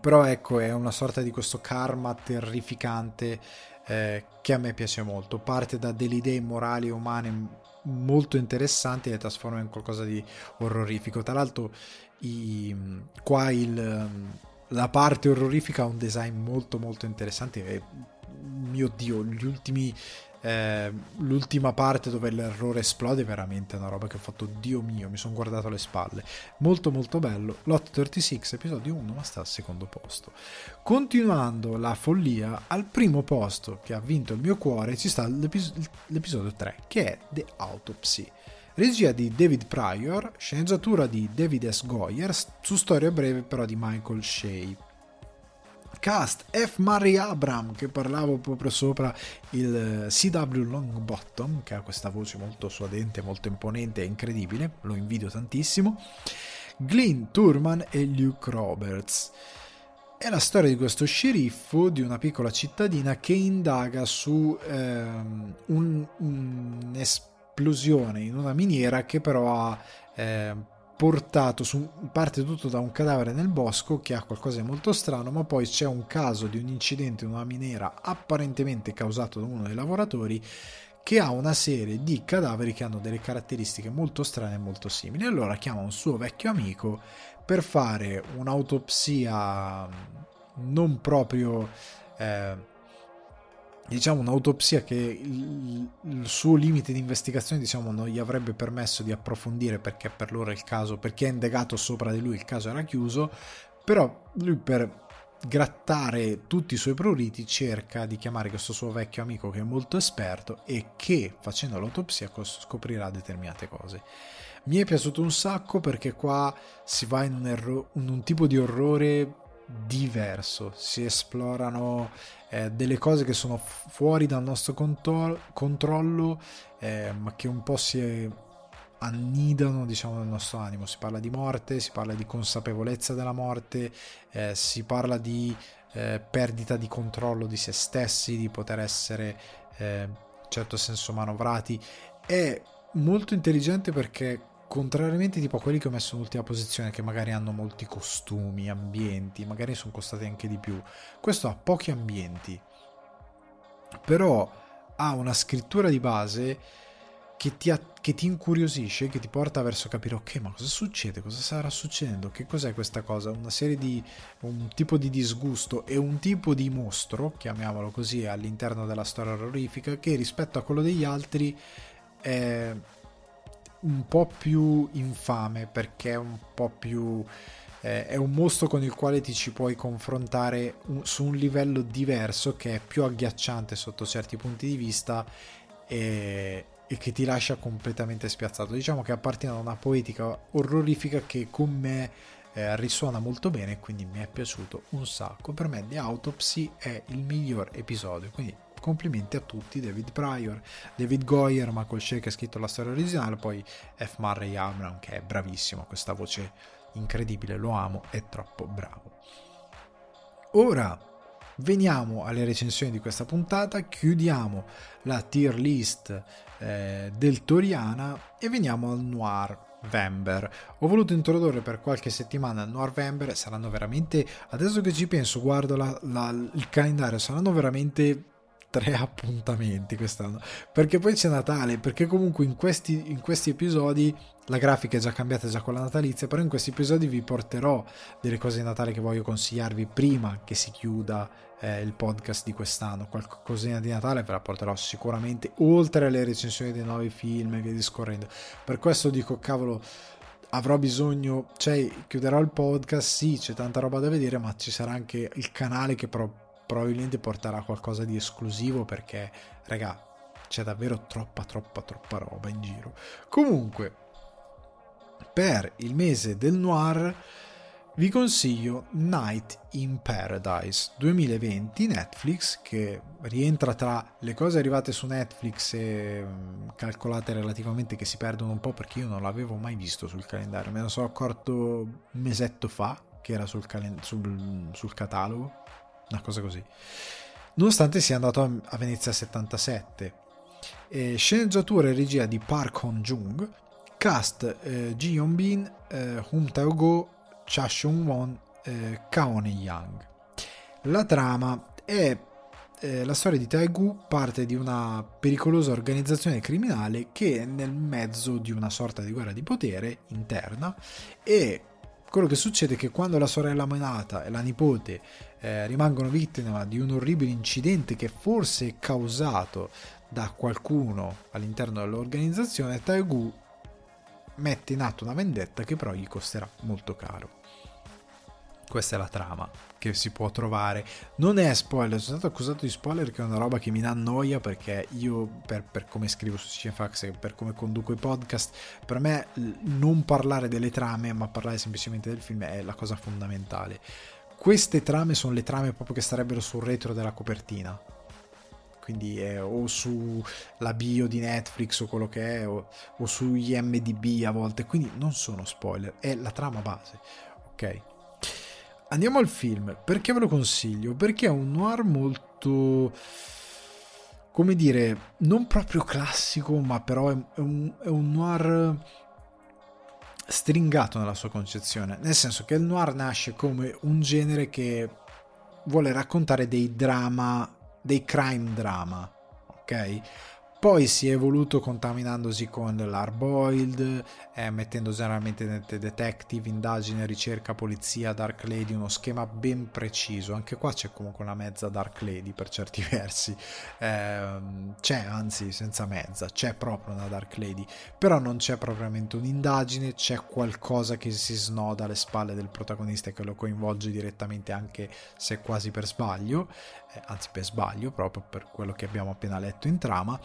però 0.00 0.24
ecco, 0.24 0.58
è 0.60 0.72
una 0.72 0.90
sorta 0.90 1.22
di 1.22 1.30
questo 1.30 1.60
karma 1.60 2.14
terrificante 2.14 3.40
eh, 3.86 4.24
che 4.42 4.52
a 4.52 4.58
me 4.58 4.74
piace 4.74 5.02
molto. 5.02 5.38
Parte 5.38 5.78
da 5.78 5.92
delle 5.92 6.16
idee 6.16 6.40
morali 6.40 6.88
e 6.88 6.92
umane 6.92 7.48
molto 7.82 8.36
interessanti 8.36 9.08
e 9.08 9.12
le 9.12 9.18
trasforma 9.18 9.60
in 9.60 9.68
qualcosa 9.68 10.04
di 10.04 10.22
orrorifico. 10.58 11.22
Tra 11.22 11.34
l'altro, 11.34 11.72
i, 12.18 12.76
qua 13.22 13.50
il, 13.50 14.08
la 14.68 14.88
parte 14.88 15.28
orrorifica 15.28 15.82
ha 15.82 15.86
un 15.86 15.98
design 15.98 16.36
molto 16.36 16.78
molto 16.78 17.06
interessante. 17.06 17.66
E, 17.66 17.82
mio 18.40 18.92
dio, 18.94 19.24
gli 19.24 19.44
ultimi 19.44 19.92
eh, 20.40 20.92
l'ultima 21.16 21.72
parte 21.72 22.10
dove 22.10 22.30
l'errore 22.30 22.80
esplode 22.80 23.22
è 23.22 23.24
veramente 23.24 23.76
una 23.76 23.88
roba 23.88 24.06
che 24.06 24.16
ho 24.16 24.20
fatto 24.20 24.48
Dio 24.60 24.80
mio 24.80 25.08
mi 25.08 25.16
sono 25.16 25.34
guardato 25.34 25.66
alle 25.68 25.78
spalle. 25.78 26.22
Molto 26.58 26.90
molto 26.90 27.18
bello. 27.18 27.58
Lot 27.64 27.90
36 27.90 28.40
episodio 28.52 28.94
1 28.94 29.12
ma 29.12 29.22
sta 29.22 29.40
al 29.40 29.46
secondo 29.46 29.86
posto. 29.86 30.32
Continuando 30.82 31.76
la 31.76 31.94
follia 31.94 32.64
al 32.66 32.84
primo 32.84 33.22
posto 33.22 33.80
che 33.82 33.94
ha 33.94 34.00
vinto 34.00 34.32
il 34.32 34.40
mio 34.40 34.56
cuore 34.56 34.96
ci 34.96 35.08
sta 35.08 35.26
l'epis- 35.26 35.72
l'episodio 36.06 36.52
3 36.52 36.76
che 36.86 37.04
è 37.04 37.18
The 37.30 37.44
Autopsy. 37.56 38.30
Regia 38.74 39.10
di 39.10 39.32
David 39.34 39.66
Pryor 39.66 40.32
sceneggiatura 40.36 41.06
di 41.06 41.28
David 41.34 41.68
S. 41.68 41.84
Goyer 41.84 42.32
su 42.60 42.76
storia 42.76 43.10
breve 43.10 43.42
però 43.42 43.64
di 43.64 43.74
Michael 43.76 44.22
Shea 44.22 44.86
cast 45.98 46.44
F. 46.50 46.78
Murray 46.78 47.16
Abram 47.16 47.74
che 47.74 47.88
parlavo 47.88 48.38
proprio 48.38 48.70
sopra 48.70 49.14
il 49.50 49.74
eh, 49.74 50.06
CW 50.08 50.62
Longbottom 50.62 51.62
che 51.62 51.74
ha 51.74 51.80
questa 51.80 52.10
voce 52.10 52.38
molto 52.38 52.68
suadente, 52.68 53.22
molto 53.22 53.48
imponente 53.48 54.02
e 54.02 54.04
incredibile, 54.04 54.72
lo 54.82 54.94
invidio 54.94 55.28
tantissimo 55.28 56.00
Glenn 56.76 57.24
Turman 57.32 57.84
e 57.90 58.04
Luke 58.04 58.50
Roberts 58.50 59.32
è 60.18 60.28
la 60.30 60.40
storia 60.40 60.68
di 60.68 60.76
questo 60.76 61.04
sceriffo 61.04 61.90
di 61.90 62.00
una 62.00 62.18
piccola 62.18 62.50
cittadina 62.50 63.18
che 63.18 63.34
indaga 63.34 64.04
su 64.04 64.58
ehm, 64.66 65.54
un, 65.66 66.06
un'esplosione 66.16 68.20
in 68.20 68.36
una 68.36 68.52
miniera 68.52 69.04
che 69.04 69.20
però 69.20 69.54
ha 69.54 69.78
eh, 70.14 70.56
portato 70.98 71.62
su 71.62 71.88
parte 72.10 72.44
tutto 72.44 72.66
da 72.68 72.80
un 72.80 72.90
cadavere 72.90 73.32
nel 73.32 73.46
bosco 73.46 74.00
che 74.00 74.14
ha 74.14 74.24
qualcosa 74.24 74.60
di 74.60 74.66
molto 74.66 74.92
strano, 74.92 75.30
ma 75.30 75.44
poi 75.44 75.64
c'è 75.64 75.86
un 75.86 76.08
caso 76.08 76.48
di 76.48 76.58
un 76.58 76.66
incidente 76.66 77.24
in 77.24 77.30
una 77.30 77.44
miniera 77.44 78.00
apparentemente 78.02 78.92
causato 78.92 79.38
da 79.38 79.46
uno 79.46 79.62
dei 79.62 79.76
lavoratori 79.76 80.42
che 81.04 81.20
ha 81.20 81.30
una 81.30 81.52
serie 81.52 82.02
di 82.02 82.24
cadaveri 82.24 82.72
che 82.72 82.82
hanno 82.82 82.98
delle 82.98 83.20
caratteristiche 83.20 83.90
molto 83.90 84.24
strane 84.24 84.56
e 84.56 84.58
molto 84.58 84.88
simili. 84.88 85.24
Allora 85.24 85.54
chiama 85.54 85.82
un 85.82 85.92
suo 85.92 86.16
vecchio 86.16 86.50
amico 86.50 87.00
per 87.46 87.62
fare 87.62 88.20
un'autopsia 88.36 89.88
non 90.56 91.00
proprio 91.00 91.68
eh, 92.18 92.56
diciamo 93.88 94.20
un'autopsia 94.20 94.84
che 94.84 94.94
il, 94.94 95.88
il, 96.02 96.26
suo 96.28 96.56
limite 96.56 96.92
di 96.92 96.98
investigazione 96.98 97.60
diciamo 97.60 97.90
non 97.90 98.06
gli 98.06 98.18
avrebbe 98.18 98.52
permesso 98.52 99.02
di 99.02 99.12
approfondire 99.12 99.78
perché 99.78 100.10
per 100.10 100.30
loro 100.30 100.50
il 100.50 100.62
caso 100.62 100.98
perché 100.98 101.26
è 101.26 101.30
indagato 101.30 101.76
sopra 101.76 102.12
di 102.12 102.20
lui 102.20 102.34
il 102.34 102.44
caso 102.44 102.68
era 102.68 102.82
chiuso 102.82 103.30
però 103.84 104.24
lui 104.34 104.56
per 104.56 105.06
grattare 105.46 106.46
tutti 106.46 106.74
i 106.74 106.76
suoi 106.76 106.94
pruriti 106.94 107.46
cerca 107.46 108.06
di 108.06 108.16
chiamare 108.16 108.48
questo 108.48 108.72
suo 108.72 108.90
vecchio 108.90 109.22
amico 109.22 109.50
che 109.50 109.60
è 109.60 109.62
molto 109.62 109.96
esperto 109.96 110.62
e 110.64 110.90
che 110.96 111.34
facendo 111.40 111.78
l'autopsia 111.78 112.30
scoprirà 112.42 113.10
determinate 113.10 113.68
cose. 113.68 114.02
Mi 114.64 114.78
è 114.78 114.84
piaciuto 114.84 115.22
un 115.22 115.30
sacco 115.30 115.80
perché 115.80 116.12
qua 116.12 116.54
si 116.84 117.06
va 117.06 117.22
in 117.24 117.34
un, 117.34 117.46
erro- 117.46 117.90
in 117.94 118.08
un 118.08 118.22
tipo 118.22 118.46
di 118.46 118.58
orrore 118.58 119.34
diverso 119.68 120.72
si 120.74 121.04
esplorano 121.04 122.10
eh, 122.50 122.70
delle 122.70 122.98
cose 122.98 123.24
che 123.24 123.32
sono 123.32 123.58
fuori 123.58 124.26
dal 124.26 124.42
nostro 124.42 124.74
contro- 124.74 125.40
controllo, 125.52 126.40
eh, 126.78 127.12
ma 127.12 127.34
che 127.34 127.48
un 127.48 127.62
po' 127.62 127.76
si 127.76 128.30
annidano 129.00 129.86
diciamo 129.86 130.18
nel 130.18 130.26
nostro 130.26 130.58
animo. 130.58 130.86
Si 130.86 130.96
parla 130.98 131.20
di 131.20 131.30
morte, 131.30 131.80
si 131.80 131.90
parla 131.92 132.14
di 132.14 132.26
consapevolezza 132.26 133.14
della 133.14 133.32
morte, 133.32 133.92
eh, 134.30 134.54
si 134.54 134.84
parla 134.84 135.18
di 135.18 135.54
eh, 135.92 136.20
perdita 136.20 136.76
di 136.76 136.88
controllo 136.88 137.46
di 137.46 137.56
se 137.56 137.72
stessi, 137.72 138.36
di 138.36 138.48
poter 138.48 138.78
essere 138.80 139.38
eh, 139.76 140.02
in 140.02 140.50
certo 140.50 140.76
senso 140.76 141.12
manovrati. 141.12 141.80
È 142.26 142.60
molto 142.92 143.34
intelligente 143.34 143.92
perché 143.92 144.40
contrariamente 144.68 145.40
tipo 145.40 145.56
a 145.56 145.60
quelli 145.60 145.78
che 145.78 145.88
ho 145.88 145.90
messo 145.90 146.14
in 146.14 146.20
ultima 146.20 146.42
posizione, 146.42 146.90
che 146.90 147.02
magari 147.02 147.32
hanno 147.32 147.52
molti 147.52 147.86
costumi, 147.86 148.68
ambienti, 148.68 149.44
magari 149.44 149.74
sono 149.74 149.92
costati 149.92 150.26
anche 150.26 150.46
di 150.46 150.58
più, 150.58 150.80
questo 151.20 151.48
ha 151.48 151.54
pochi 151.54 151.90
ambienti, 151.90 152.60
però 154.04 154.50
ha 154.94 155.12
una 155.14 155.32
scrittura 155.32 155.88
di 155.88 155.98
base 155.98 156.58
che 157.38 157.56
ti, 157.56 157.72
che 158.00 158.14
ti, 158.14 158.26
incuriosisce, 158.26 159.08
che 159.08 159.20
ti 159.20 159.28
porta 159.28 159.62
verso 159.62 159.88
capire, 159.88 160.16
ok, 160.16 160.36
ma 160.40 160.50
cosa 160.50 160.66
succede? 160.66 161.22
Cosa 161.22 161.40
starà 161.40 161.70
succedendo? 161.70 162.30
Che 162.30 162.46
cos'è 162.46 162.74
questa 162.74 163.02
cosa? 163.02 163.30
Una 163.30 163.48
serie 163.48 163.78
di, 163.78 164.02
un 164.40 164.68
tipo 164.74 164.98
di 164.98 165.08
disgusto 165.08 165.86
e 165.86 165.96
un 165.96 166.18
tipo 166.18 166.52
di 166.52 166.68
mostro, 166.68 167.32
chiamiamolo 167.38 167.90
così, 167.90 168.26
all'interno 168.26 168.86
della 168.86 169.04
storia 169.04 169.32
orrorifica, 169.32 169.98
che 169.98 170.16
rispetto 170.16 170.58
a 170.58 170.62
quello 170.62 170.82
degli 170.82 171.04
altri 171.04 171.56
è 172.20 172.74
un 173.80 174.06
po' 174.06 174.30
più 174.38 174.88
infame, 174.92 175.66
perché 175.66 176.12
è 176.12 176.16
un 176.16 176.38
po' 176.54 176.70
più... 176.70 177.24
Eh, 177.80 178.06
è 178.06 178.16
un 178.16 178.32
mostro 178.32 178.66
con 178.66 178.82
il 178.82 178.94
quale 178.94 179.20
ti 179.20 179.32
ci 179.32 179.52
puoi 179.52 179.76
confrontare 179.76 180.76
un, 180.86 181.04
su 181.04 181.24
un 181.24 181.36
livello 181.36 181.82
diverso, 181.82 182.56
che 182.56 182.74
è 182.74 182.80
più 182.80 183.04
agghiacciante 183.04 183.76
sotto 183.76 184.04
certi 184.04 184.36
punti 184.36 184.66
di 184.66 184.76
vista. 184.76 185.24
E, 185.86 186.64
e 186.90 186.96
che 186.96 187.12
ti 187.12 187.24
lascia 187.24 187.56
completamente 187.56 188.28
spiazzato. 188.28 188.72
Diciamo 188.72 189.02
che 189.02 189.12
appartiene 189.12 189.54
a 189.54 189.58
una 189.58 189.76
poetica 189.76 190.36
orrorifica 190.52 191.20
che 191.26 191.48
con 191.50 191.70
me 191.70 192.10
eh, 192.54 192.74
risuona 192.76 193.18
molto 193.18 193.50
bene, 193.50 193.78
quindi 193.78 194.06
mi 194.06 194.20
è 194.20 194.26
piaciuto 194.26 194.84
un 194.90 195.06
sacco. 195.06 195.52
Per 195.52 195.68
me 195.68 195.86
The 195.86 195.98
Autopsy 195.98 196.70
è 196.78 197.02
il 197.08 197.18
miglior 197.18 197.68
episodio, 197.72 198.30
quindi 198.30 198.56
complimenti 198.88 199.36
a 199.36 199.40
tutti, 199.40 199.80
David 199.80 200.12
Pryor, 200.12 200.60
David 200.96 201.24
Goyer, 201.24 201.70
Michael 201.70 202.00
Shea 202.00 202.20
che 202.20 202.30
ha 202.30 202.32
scritto 202.32 202.58
la 202.58 202.68
storia 202.68 202.92
originale, 202.92 203.36
poi 203.36 203.62
F. 203.96 204.16
Murray 204.16 204.56
Abram 204.56 204.98
che 204.98 205.16
è 205.16 205.20
bravissimo, 205.20 205.84
questa 205.84 206.14
voce 206.14 206.52
incredibile, 206.94 207.58
lo 207.58 207.70
amo, 207.70 208.02
è 208.08 208.28
troppo 208.30 208.66
bravo. 208.66 209.18
Ora 210.52 210.98
veniamo 211.56 212.24
alle 212.24 212.46
recensioni 212.46 212.90
di 212.90 212.98
questa 212.98 213.26
puntata, 213.26 213.80
chiudiamo 213.82 214.64
la 215.02 215.20
tier 215.20 215.54
list 215.56 216.22
eh, 216.58 217.12
del 217.14 217.44
Toriana 217.44 218.18
e 218.38 218.48
veniamo 218.48 218.92
al 218.92 219.00
Noir 219.00 219.66
Vember. 219.90 220.50
Ho 220.78 220.88
voluto 220.88 221.12
introdurre 221.12 221.60
per 221.60 221.82
qualche 221.82 222.08
settimana 222.08 222.62
il 222.62 222.92
Vember, 222.94 223.36
saranno 223.36 223.68
veramente, 223.68 224.26
adesso 224.48 224.80
che 224.80 224.94
ci 224.94 225.06
penso, 225.06 225.42
guardo 225.42 225.76
la, 225.76 225.98
la, 226.04 226.30
il 226.30 226.68
calendario, 226.70 227.18
saranno 227.18 227.52
veramente 227.52 228.36
tre 228.70 228.94
appuntamenti 228.96 229.96
quest'anno. 229.96 230.40
Perché 230.72 230.98
poi 230.98 231.14
c'è 231.14 231.28
Natale 231.28 231.78
perché 231.78 232.06
comunque 232.06 232.44
in 232.44 232.56
questi, 232.56 233.10
in 233.10 233.20
questi 233.20 233.50
episodi 233.50 234.14
la 234.46 234.58
grafica 234.58 234.96
è 234.96 235.00
già 235.00 235.12
cambiata 235.12 235.46
già 235.48 235.60
con 235.60 235.74
la 235.74 235.80
natalizia 235.80 236.26
però 236.26 236.40
in 236.40 236.48
questi 236.48 236.70
episodi 236.70 237.06
vi 237.06 237.20
porterò 237.20 237.84
delle 238.20 238.38
cose 238.38 238.58
di 238.58 238.64
Natale 238.64 238.92
che 238.92 239.00
voglio 239.00 239.22
consigliarvi 239.22 239.86
prima 239.92 240.40
che 240.42 240.54
si 240.54 240.70
chiuda 240.70 241.28
eh, 241.60 241.80
il 241.80 241.92
podcast 241.92 242.44
di 242.44 242.52
quest'anno. 242.52 243.08
Qualcosina 243.08 243.80
di 243.80 243.90
Natale 243.90 244.22
ve 244.22 244.32
la 244.32 244.40
porterò 244.40 244.74
sicuramente 244.76 245.52
oltre 245.58 246.06
alle 246.06 246.24
recensioni 246.24 246.72
dei 246.72 246.84
nuovi 246.84 247.10
film 247.10 247.54
e 247.54 247.60
via 247.60 247.72
discorrendo. 247.72 248.28
Per 248.64 248.78
questo 248.78 249.10
dico 249.10 249.38
cavolo 249.38 249.80
avrò 250.50 250.78
bisogno 250.78 251.48
cioè 251.58 251.86
chiuderò 252.06 252.40
il 252.40 252.48
podcast 252.48 253.06
sì 253.06 253.36
c'è 253.38 253.52
tanta 253.52 253.80
roba 253.80 253.98
da 253.98 254.08
vedere 254.08 254.38
ma 254.38 254.54
ci 254.56 254.70
sarà 254.70 254.92
anche 254.92 255.30
il 255.34 255.52
canale 255.52 255.94
che 255.94 256.08
però 256.08 256.26
probabilmente 256.68 257.18
porterà 257.18 257.62
qualcosa 257.62 258.04
di 258.04 258.14
esclusivo 258.14 258.84
perché, 258.84 259.32
raga, 259.64 259.98
c'è 260.48 260.62
davvero 260.62 261.06
troppa, 261.06 261.44
troppa, 261.44 261.80
troppa 261.80 262.18
roba 262.18 262.50
in 262.50 262.60
giro. 262.60 262.92
Comunque, 263.30 263.90
per 265.32 265.72
il 265.76 265.94
mese 265.94 266.36
del 266.36 266.52
noir 266.52 267.14
vi 267.94 268.10
consiglio 268.10 268.86
Night 268.90 269.58
in 269.72 270.00
Paradise 270.02 270.92
2020 270.98 271.86
Netflix 271.88 272.60
che 272.62 273.00
rientra 273.22 273.74
tra 273.74 274.14
le 274.20 274.34
cose 274.34 274.58
arrivate 274.58 274.92
su 274.92 275.06
Netflix 275.06 275.72
e 275.72 276.22
mm, 276.24 276.68
calcolate 276.76 277.32
relativamente 277.32 277.96
che 277.96 278.04
si 278.04 278.16
perdono 278.16 278.52
un 278.52 278.60
po' 278.60 278.72
perché 278.72 279.00
io 279.00 279.08
non 279.08 279.22
l'avevo 279.22 279.56
mai 279.56 279.74
visto 279.74 280.06
sul 280.06 280.26
calendario 280.26 280.70
me 280.70 280.82
ne 280.82 280.88
sono 280.88 281.06
accorto 281.06 281.52
un 281.80 282.20
mesetto 282.22 282.68
fa 282.68 283.02
che 283.20 283.32
era 283.32 283.46
sul, 283.46 283.66
calen- 283.66 284.00
sul, 284.00 284.68
sul 284.72 284.94
catalogo 284.94 285.64
una 286.10 286.20
cosa 286.20 286.40
così. 286.40 286.62
Nonostante 287.54 288.00
sia 288.00 288.16
andato 288.16 288.60
a 288.64 288.76
Venezia 288.76 289.12
77. 289.12 290.12
Eh, 290.88 291.16
sceneggiatura 291.16 291.88
e 291.88 291.92
regia 291.92 292.26
di 292.26 292.38
Park 292.38 292.84
Hong-jung, 292.84 293.48
cast 293.96 294.56
eh, 294.62 294.94
Ji 294.96 295.10
Yeon-bin, 295.12 295.70
eh, 295.88 296.24
Hum 296.30 296.50
Tae-go, 296.50 297.08
Cha 297.44 297.68
Seung-won, 297.68 298.38
eh, 298.62 299.00
Kaone 299.08 299.48
Yang. 299.48 300.06
La 300.82 301.04
trama 301.04 301.74
è 301.84 302.16
eh, 302.80 303.04
la 303.04 303.14
storia 303.14 303.38
di 303.38 303.46
Taegu 303.46 304.04
parte 304.06 304.46
di 304.46 304.54
una 304.54 305.02
pericolosa 305.02 305.72
organizzazione 305.72 306.40
criminale 306.40 307.08
che 307.12 307.40
è 307.40 307.44
nel 307.44 307.72
mezzo 307.72 308.38
di 308.38 308.52
una 308.52 308.70
sorta 308.70 309.02
di 309.02 309.10
guerra 309.10 309.32
di 309.32 309.42
potere 309.42 309.98
interna 310.08 310.74
e 311.24 311.62
quello 312.10 312.26
che 312.26 312.36
succede 312.36 312.74
è 312.74 312.76
che 312.76 312.90
quando 312.90 313.18
la 313.18 313.26
sorella 313.26 313.66
menata 313.66 314.24
e 314.24 314.30
la 314.30 314.40
nipote 314.40 315.00
eh, 315.40 315.66
rimangono 315.66 316.08
vittime 316.08 316.66
di 316.66 316.78
un 316.78 316.90
orribile 316.90 317.30
incidente 317.30 317.96
che 317.96 318.08
forse 318.08 318.66
è 318.66 318.74
causato 318.78 319.70
da 320.08 320.32
qualcuno 320.34 321.16
all'interno 321.32 321.80
dell'organizzazione, 321.80 322.82
Taegu 322.82 323.32
mette 324.36 324.72
in 324.72 324.80
atto 324.80 325.04
una 325.04 325.12
vendetta 325.12 325.64
che 325.64 325.76
però 325.76 325.92
gli 325.92 326.06
costerà 326.06 326.48
molto 326.62 326.96
caro. 326.96 327.37
Questa 328.68 328.96
è 328.96 328.98
la 328.98 329.08
trama 329.08 329.48
che 329.78 329.94
si 329.94 330.10
può 330.10 330.30
trovare. 330.30 330.84
Non 331.16 331.38
è 331.38 331.54
spoiler, 331.54 331.98
sono 332.00 332.18
stato 332.18 332.32
accusato 332.32 332.66
di 332.66 332.70
spoiler 332.70 333.10
che 333.10 333.22
è 333.22 333.24
una 333.24 333.38
roba 333.38 333.58
che 333.58 333.70
mi 333.70 333.82
annoia 333.82 334.40
perché 334.40 334.86
io, 334.90 335.26
per, 335.46 335.62
per 335.62 335.86
come 335.86 336.06
scrivo 336.06 336.36
su 336.36 336.48
Cinefax 336.48 337.04
e 337.04 337.10
per 337.12 337.34
come 337.34 337.54
conduco 337.54 337.92
i 337.92 337.96
podcast, 337.96 338.54
per 338.84 339.00
me 339.00 339.28
non 339.62 340.04
parlare 340.04 340.48
delle 340.48 340.70
trame 340.70 341.14
ma 341.14 341.28
parlare 341.28 341.56
semplicemente 341.56 342.10
del 342.10 342.20
film 342.20 342.44
è 342.44 342.60
la 342.60 342.74
cosa 342.74 342.94
fondamentale. 342.94 343.80
Queste 344.36 344.82
trame 344.82 345.14
sono 345.14 345.32
le 345.32 345.42
trame 345.42 345.72
proprio 345.72 345.96
che 345.96 346.02
starebbero 346.02 346.40
sul 346.40 346.62
retro 346.62 346.92
della 346.92 347.12
copertina. 347.12 347.80
Quindi 348.82 349.20
è 349.20 349.42
o 349.42 349.66
sulla 349.66 350.72
bio 350.74 351.06
di 351.06 351.20
Netflix 351.20 351.80
o 351.80 351.86
quello 351.86 352.08
che 352.08 352.40
è 352.40 352.48
o, 352.48 352.68
o 352.96 353.06
su 353.06 353.34
IMDB 353.34 354.24
a 354.24 354.30
volte. 354.30 354.64
Quindi 354.64 354.90
non 354.96 355.12
sono 355.12 355.44
spoiler 355.44 355.94
è 356.00 356.14
la 356.14 356.30
trama 356.30 356.60
base 356.60 356.98
ok 357.58 357.87
andiamo 358.88 359.18
al 359.18 359.28
film. 359.28 359.76
Perché 359.84 360.12
ve 360.12 360.20
lo 360.20 360.28
consiglio? 360.28 360.94
Perché 360.94 361.26
è 361.26 361.30
un 361.30 361.50
noir 361.50 361.84
molto 361.84 362.92
come 364.30 364.54
dire 364.54 365.14
non 365.18 365.48
proprio 365.48 365.82
classico 365.82 366.56
ma 366.60 366.80
però 366.80 367.08
è 367.08 367.16
un, 367.40 367.74
è 367.82 367.88
un 367.88 368.12
noir 368.12 368.76
stringato 370.28 370.98
nella 370.98 371.14
sua 371.14 371.30
concezione, 371.30 371.98
nel 372.02 372.14
senso 372.14 372.44
che 372.44 372.54
il 372.54 372.60
noir 372.60 372.94
nasce 372.94 373.32
come 373.32 373.76
un 373.80 374.00
genere 374.00 374.48
che 374.48 374.88
vuole 375.64 375.90
raccontare 375.90 376.46
dei 376.46 376.76
drama, 376.76 377.50
dei 377.82 378.04
crime 378.04 378.52
drama, 378.52 379.10
ok? 379.46 380.00
Poi 380.60 380.88
si 380.88 381.08
è 381.08 381.12
evoluto 381.12 381.60
contaminandosi 381.60 382.48
con 382.48 382.74
l'hard 382.76 383.14
boiled, 383.14 384.04
eh, 384.34 384.50
mettendo 384.50 384.90
generalmente 384.90 385.62
detective, 385.78 386.48
indagine, 386.48 387.06
ricerca, 387.06 387.54
polizia, 387.54 388.12
dark 388.12 388.42
lady, 388.42 388.74
uno 388.74 388.88
schema 388.88 389.24
ben 389.24 389.70
preciso. 389.70 390.34
Anche 390.34 390.56
qua 390.56 390.72
c'è 390.72 390.90
comunque 390.92 391.22
una 391.22 391.36
mezza 391.36 391.68
dark 391.68 392.00
lady 392.00 392.32
per 392.32 392.48
certi 392.48 392.82
versi. 392.90 393.36
Eh, 393.78 394.40
c'è, 394.80 395.04
anzi, 395.04 395.52
senza 395.52 395.86
mezza, 395.86 396.26
c'è 396.26 396.54
proprio 396.54 396.94
una 396.94 397.06
dark 397.06 397.36
lady, 397.36 397.64
però 397.96 398.18
non 398.18 398.38
c'è 398.38 398.56
propriamente 398.56 399.14
un'indagine, 399.14 399.94
c'è 399.94 400.16
qualcosa 400.16 400.96
che 400.96 401.12
si 401.12 401.36
snoda 401.36 401.84
alle 401.84 401.94
spalle 401.94 402.34
del 402.34 402.48
protagonista 402.48 403.10
e 403.10 403.12
che 403.12 403.22
lo 403.22 403.36
coinvolge 403.36 403.92
direttamente 403.92 404.50
anche 404.50 404.90
se 405.16 405.38
quasi 405.38 405.70
per 405.70 405.86
sbaglio, 405.86 406.48
eh, 406.94 407.02
anzi 407.06 407.28
per 407.30 407.44
sbaglio, 407.44 407.92
proprio 407.92 408.24
per 408.28 408.48
quello 408.50 408.72
che 408.72 408.86
abbiamo 408.86 409.12
appena 409.12 409.38
letto 409.38 409.68
in 409.68 409.78
trama 409.78 410.18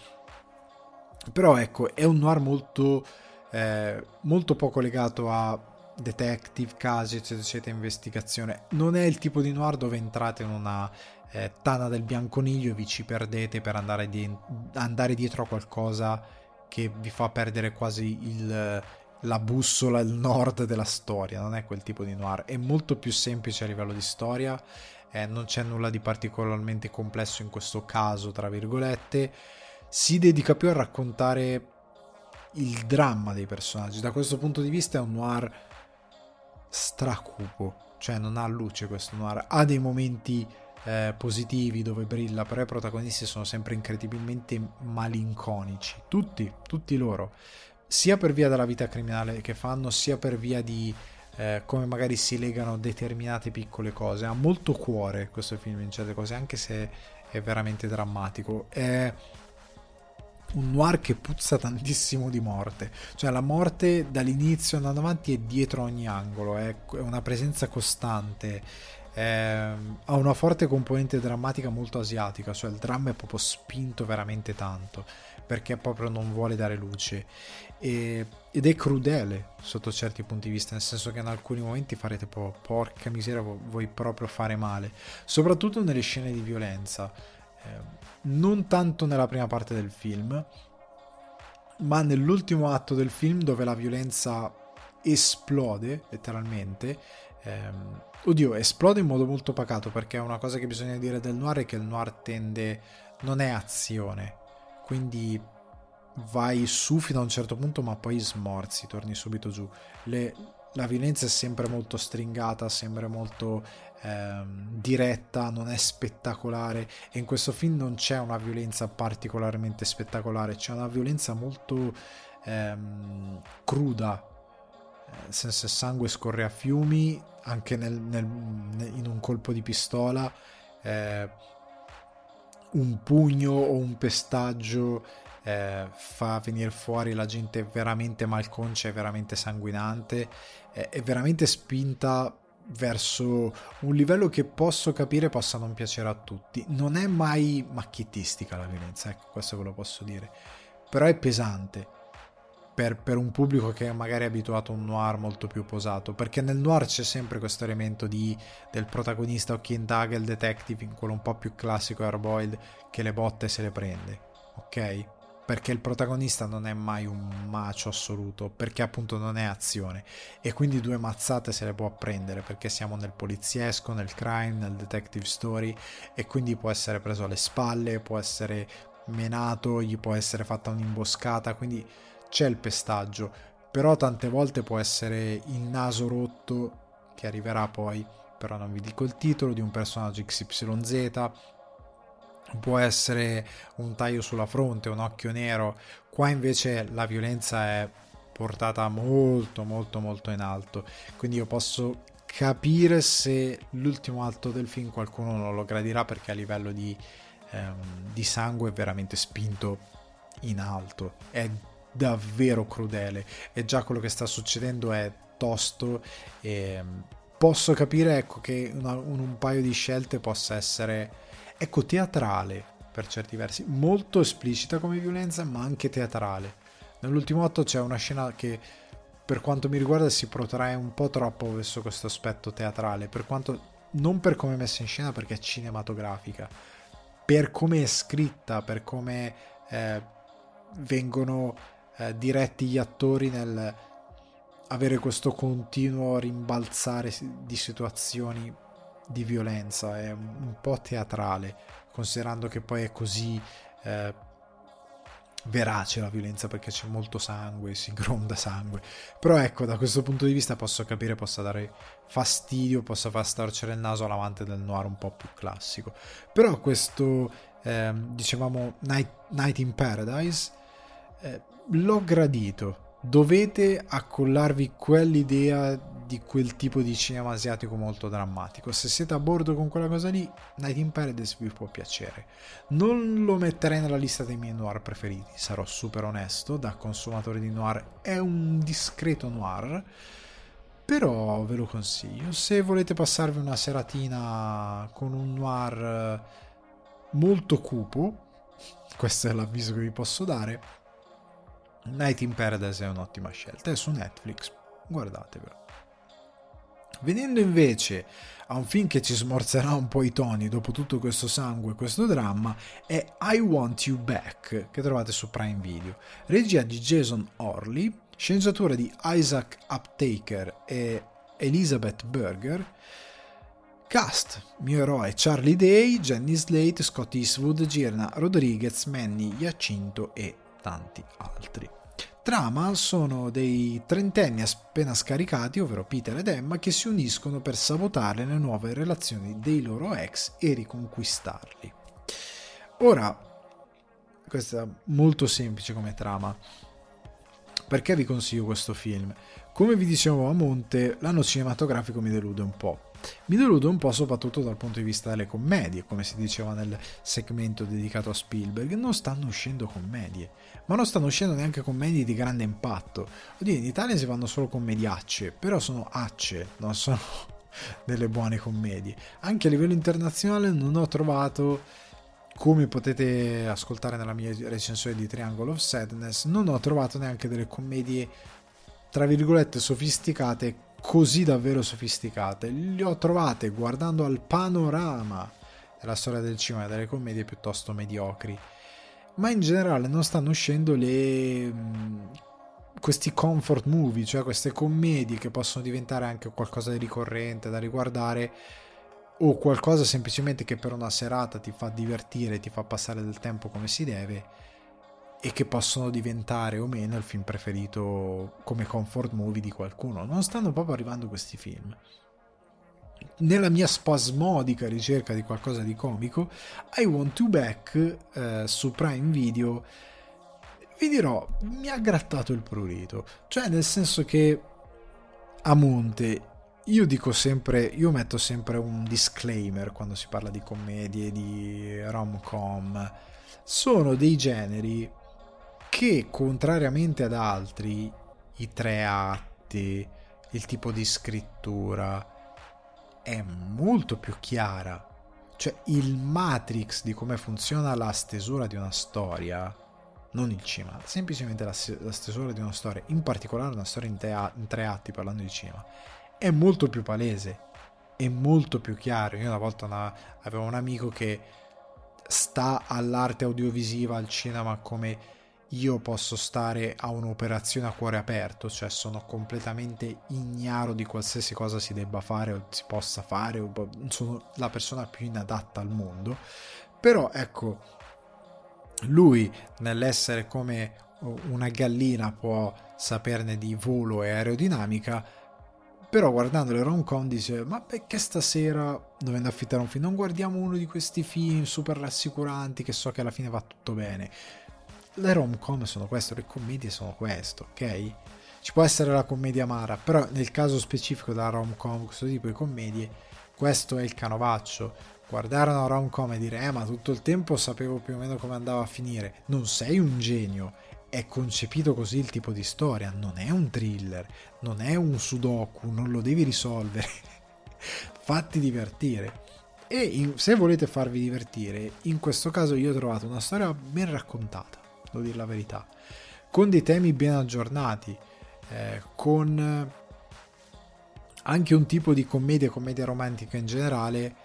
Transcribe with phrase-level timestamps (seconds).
[1.32, 3.06] però ecco, è un noir molto,
[3.52, 5.60] eh, molto poco legato a
[5.96, 8.64] detective, casi, eccetera, eccetera, investigazione.
[8.70, 10.90] Non è il tipo di noir dove entrate in una
[11.32, 14.30] eh, tana del bianconiglio e vi ci perdete per andare, di-
[14.74, 16.24] andare dietro a qualcosa
[16.68, 18.84] che vi fa perdere quasi il,
[19.22, 21.42] la bussola, il nord della storia.
[21.42, 24.62] Non è quel tipo di noir, è molto più semplice a livello di storia.
[25.12, 29.32] Eh, non c'è nulla di particolarmente complesso in questo caso, tra virgolette
[29.94, 31.68] si dedica più a raccontare
[32.54, 34.02] il dramma dei personaggi.
[34.02, 35.52] Da questo punto di vista è un noir
[36.68, 40.48] stracupo, cioè non ha luce questo noir, ha dei momenti
[40.86, 47.34] eh, positivi dove brilla, però i protagonisti sono sempre incredibilmente malinconici, tutti, tutti loro,
[47.86, 50.92] sia per via della vita criminale che fanno, sia per via di
[51.36, 54.26] eh, come magari si legano determinate piccole cose.
[54.26, 56.90] Ha molto cuore questo film in certe cose, anche se
[57.30, 58.66] è veramente drammatico.
[58.70, 59.14] È
[60.54, 62.92] un noir che puzza tantissimo di morte.
[63.16, 68.62] Cioè la morte dall'inizio andando avanti è dietro ogni angolo, è una presenza costante.
[69.16, 75.06] ha una forte componente drammatica molto asiatica, cioè il dramma è proprio spinto veramente tanto
[75.46, 77.26] perché proprio non vuole dare luce
[77.84, 81.96] e, ed è crudele sotto certi punti di vista, nel senso che in alcuni momenti
[81.96, 84.92] farete po' porca miseria, vuoi proprio fare male,
[85.26, 87.12] soprattutto nelle scene di violenza,
[87.62, 87.93] eh,
[88.24, 90.46] non tanto nella prima parte del film,
[91.78, 94.54] ma nell'ultimo atto del film dove la violenza
[95.02, 96.98] esplode letteralmente.
[97.44, 101.60] Ehm, oddio, esplode in modo molto pacato perché una cosa che bisogna dire del noir
[101.60, 102.82] è che il noir tende,
[103.22, 104.38] non è azione,
[104.86, 105.40] quindi
[106.32, 109.68] vai su fino a un certo punto ma poi smorzi, torni subito giù.
[110.04, 110.34] Le,
[110.74, 113.64] la violenza è sempre molto stringata, sempre molto
[114.04, 120.56] ehm, diretta, non è spettacolare e in questo film non c'è una violenza particolarmente spettacolare,
[120.56, 121.94] c'è una violenza molto
[122.44, 124.28] ehm, cruda,
[125.24, 128.24] nel senso il sangue scorre a fiumi anche nel, nel,
[128.96, 130.32] in un colpo di pistola.
[130.82, 131.30] Eh,
[132.72, 135.06] un pugno o un pestaggio
[135.44, 140.28] eh, fa venire fuori la gente veramente malconcia e veramente sanguinante,
[140.74, 142.36] eh, è veramente spinta
[142.68, 146.64] verso un livello che posso capire possa non piacere a tutti.
[146.70, 150.32] Non è mai macchiettistica la violenza, ecco, questo ve lo posso dire,
[150.90, 152.02] però è pesante.
[152.74, 156.42] Per, per, un pubblico che è magari abituato a un noir molto più posato, perché
[156.42, 158.36] nel noir c'è sempre questo elemento di,
[158.72, 162.58] del protagonista occhi in daga, il detective, in quello un po' più classico Airboiled,
[162.90, 164.20] che le botte se le prende,
[164.56, 165.06] ok?
[165.46, 170.04] Perché il protagonista non è mai un macio assoluto, perché appunto non è azione.
[170.42, 174.74] E quindi due mazzate se le può prendere perché siamo nel poliziesco, nel crime, nel
[174.74, 175.76] detective story
[176.14, 178.68] e quindi può essere preso alle spalle, può essere
[179.08, 181.86] menato, gli può essere fatta un'imboscata, quindi
[182.30, 183.32] c'è il pestaggio,
[183.70, 186.80] però tante volte può essere il naso rotto
[187.16, 188.06] che arriverà poi,
[188.38, 191.32] però non vi dico il titolo, di un personaggio XYZ
[192.60, 195.78] può essere un taglio sulla fronte, un occhio nero,
[196.10, 197.90] qua invece la violenza è
[198.32, 200.86] portata molto molto molto in alto,
[201.18, 206.34] quindi io posso capire se l'ultimo atto del film qualcuno non lo gradirà perché a
[206.34, 206.96] livello di,
[207.52, 209.78] ehm, di sangue è veramente spinto
[210.42, 211.48] in alto, è
[211.92, 213.26] davvero crudele.
[213.54, 216.02] E già quello che sta succedendo è tosto.
[216.42, 216.84] E
[217.38, 221.12] posso capire ecco, che una, un, un paio di scelte possa essere
[221.58, 226.62] ecco, teatrale per certi versi, molto esplicita come violenza, ma anche teatrale.
[227.00, 228.60] Nell'ultimo atto c'è una scena che,
[229.26, 233.72] per quanto mi riguarda, si protrae un po' troppo verso questo aspetto teatrale, per quanto
[233.92, 236.48] non per come è messa in scena, perché è cinematografica,
[237.26, 239.34] per come è scritta, per come
[239.70, 240.02] eh,
[240.78, 241.56] vengono
[241.98, 243.92] eh, diretti gli attori nel
[244.74, 247.14] avere questo continuo rimbalzare
[247.44, 248.54] di situazioni
[249.08, 251.56] di violenza, è un po' teatrale,
[251.92, 253.42] considerando che poi è così
[253.84, 254.14] eh,
[255.46, 258.82] verace la violenza perché c'è molto sangue, si gronda sangue.
[259.20, 261.72] Però ecco, da questo punto di vista posso capire possa dare
[262.08, 265.94] fastidio, possa far starcere il naso all'amante del noir un po' più classico.
[266.32, 267.32] Però questo,
[267.64, 270.52] eh, dicevamo, Night, Night in Paradise,
[271.22, 275.76] eh, l'ho gradito dovete accollarvi quell'idea
[276.06, 278.72] di quel tipo di cinema asiatico molto drammatico.
[278.72, 282.26] Se siete a bordo con quella cosa lì, Night in Paradise vi può piacere.
[282.70, 287.50] Non lo metterei nella lista dei miei noir preferiti, sarò super onesto, da consumatore di
[287.50, 289.84] noir è un discreto noir,
[290.86, 292.32] però ve lo consiglio.
[292.32, 296.22] Se volete passarvi una seratina con un noir
[297.12, 298.18] molto cupo,
[298.98, 300.82] questo è l'avviso che vi posso dare,
[301.86, 304.52] Night in Paradise è un'ottima scelta, è su Netflix,
[304.88, 305.63] guardatevelo.
[307.02, 308.06] Venendo invece
[308.48, 311.76] a un film che ci smorzerà un po' i toni dopo tutto questo sangue e
[311.76, 312.56] questo dramma,
[312.86, 315.98] è I Want You Back, che trovate su Prime Video.
[316.28, 321.04] Regia di Jason Orley, sceneggiatura di Isaac Uptaker e
[321.38, 322.66] Elizabeth Berger.
[323.88, 331.04] Cast, mio eroe Charlie Day, Jenny Slate, Scott Eastwood, Girna Rodriguez, Manny Giacinto e tanti
[331.18, 331.70] altri.
[332.24, 338.24] Trama sono dei trentenni appena scaricati, ovvero Peter ed Emma, che si uniscono per sabotare
[338.24, 341.74] le nuove relazioni dei loro ex e riconquistarli.
[342.80, 343.16] Ora,
[344.26, 346.34] questa è molto semplice come trama.
[347.68, 349.14] Perché vi consiglio questo film?
[349.52, 352.92] Come vi dicevo a monte, l'anno cinematografico mi delude un po'.
[353.26, 356.80] Mi delude un po' soprattutto dal punto di vista delle commedie, come si diceva nel
[357.02, 360.30] segmento dedicato a Spielberg, non stanno uscendo commedie,
[360.66, 363.08] ma non stanno uscendo neanche commedie di grande impatto.
[363.40, 367.00] Oddio, in Italia si fanno solo commediacce, però sono acce, non sono
[367.86, 368.96] delle buone commedie.
[369.22, 371.62] Anche a livello internazionale non ho trovato
[372.36, 377.48] come potete ascoltare nella mia recensione di Triangle of Sadness, non ho trovato neanche delle
[377.48, 378.10] commedie
[378.90, 382.50] tra virgolette sofisticate così davvero sofisticate.
[382.52, 385.32] Le ho trovate guardando al panorama
[385.80, 388.38] della storia del cinema e delle commedie piuttosto mediocri.
[389.16, 392.06] Ma in generale non stanno uscendo le mm,
[392.80, 398.32] questi comfort movie, cioè queste commedie che possono diventare anche qualcosa di ricorrente da riguardare
[399.20, 403.50] o qualcosa semplicemente che per una serata ti fa divertire, ti fa passare del tempo
[403.50, 404.26] come si deve
[405.22, 410.04] e che possono diventare o meno il film preferito come comfort movie di qualcuno.
[410.04, 411.74] Non stanno proprio arrivando questi film.
[413.18, 416.30] Nella mia spasmodica ricerca di qualcosa di comico,
[416.78, 419.64] I Want to Back eh, su Prime Video,
[420.80, 423.06] vi dirò, mi ha grattato il prurito.
[423.28, 424.42] Cioè, nel senso che
[425.42, 426.22] a monte
[426.66, 432.92] io dico sempre, io metto sempre un disclaimer quando si parla di commedie, di rom-com.
[433.44, 434.90] Sono dei generi
[435.70, 437.92] che contrariamente ad altri,
[438.38, 439.88] i tre atti,
[440.32, 442.13] il tipo di scrittura
[443.04, 444.88] è molto più chiara.
[445.36, 449.54] Cioè il matrix di come funziona la stesura di una storia,
[450.12, 454.32] non il cinema, semplicemente la, stesura di una storia, in particolare una storia in, te-
[454.36, 455.64] in tre atti parlando di cinema,
[456.18, 457.40] è molto più palese,
[457.98, 459.18] è molto più chiaro.
[459.18, 461.20] Io una volta una, avevo un amico che
[462.08, 464.98] sta all'arte audiovisiva, al cinema come
[465.54, 471.60] io posso stare a un'operazione a cuore aperto, cioè sono completamente ignaro di qualsiasi cosa
[471.60, 473.52] si debba fare o si possa fare, o
[473.90, 476.18] sono la persona più inadatta al mondo.
[476.80, 477.60] Però ecco,
[478.88, 480.74] lui nell'essere come
[481.30, 485.06] una gallina può saperne di volo e aerodinamica,
[485.90, 490.58] però guardando le rom-com dice ma perché stasera dovendo affittare un film non guardiamo uno
[490.58, 494.10] di questi film super rassicuranti che so che alla fine va tutto bene
[494.96, 497.94] le rom-com sono questo, le commedie sono questo, ok?
[498.42, 502.34] Ci può essere la commedia amara, però nel caso specifico della rom-com, questo tipo di
[502.34, 502.90] commedie,
[503.36, 504.92] questo è il canovaccio.
[505.10, 508.36] Guardare una rom-com e dire, eh, ma tutto il tempo sapevo più o meno come
[508.36, 509.22] andava a finire.
[509.28, 510.54] Non sei un genio,
[510.90, 514.06] è concepito così il tipo di storia, non è un thriller,
[514.42, 516.88] non è un sudoku, non lo devi risolvere.
[517.58, 519.22] Fatti divertire.
[519.68, 523.90] E in, se volete farvi divertire, in questo caso io ho trovato una storia ben
[523.90, 524.63] raccontata
[524.94, 525.66] devo dire la verità,
[526.32, 527.96] con dei temi ben aggiornati,
[528.50, 529.82] eh, con eh,
[531.24, 534.16] anche un tipo di commedia, commedia romantica in generale,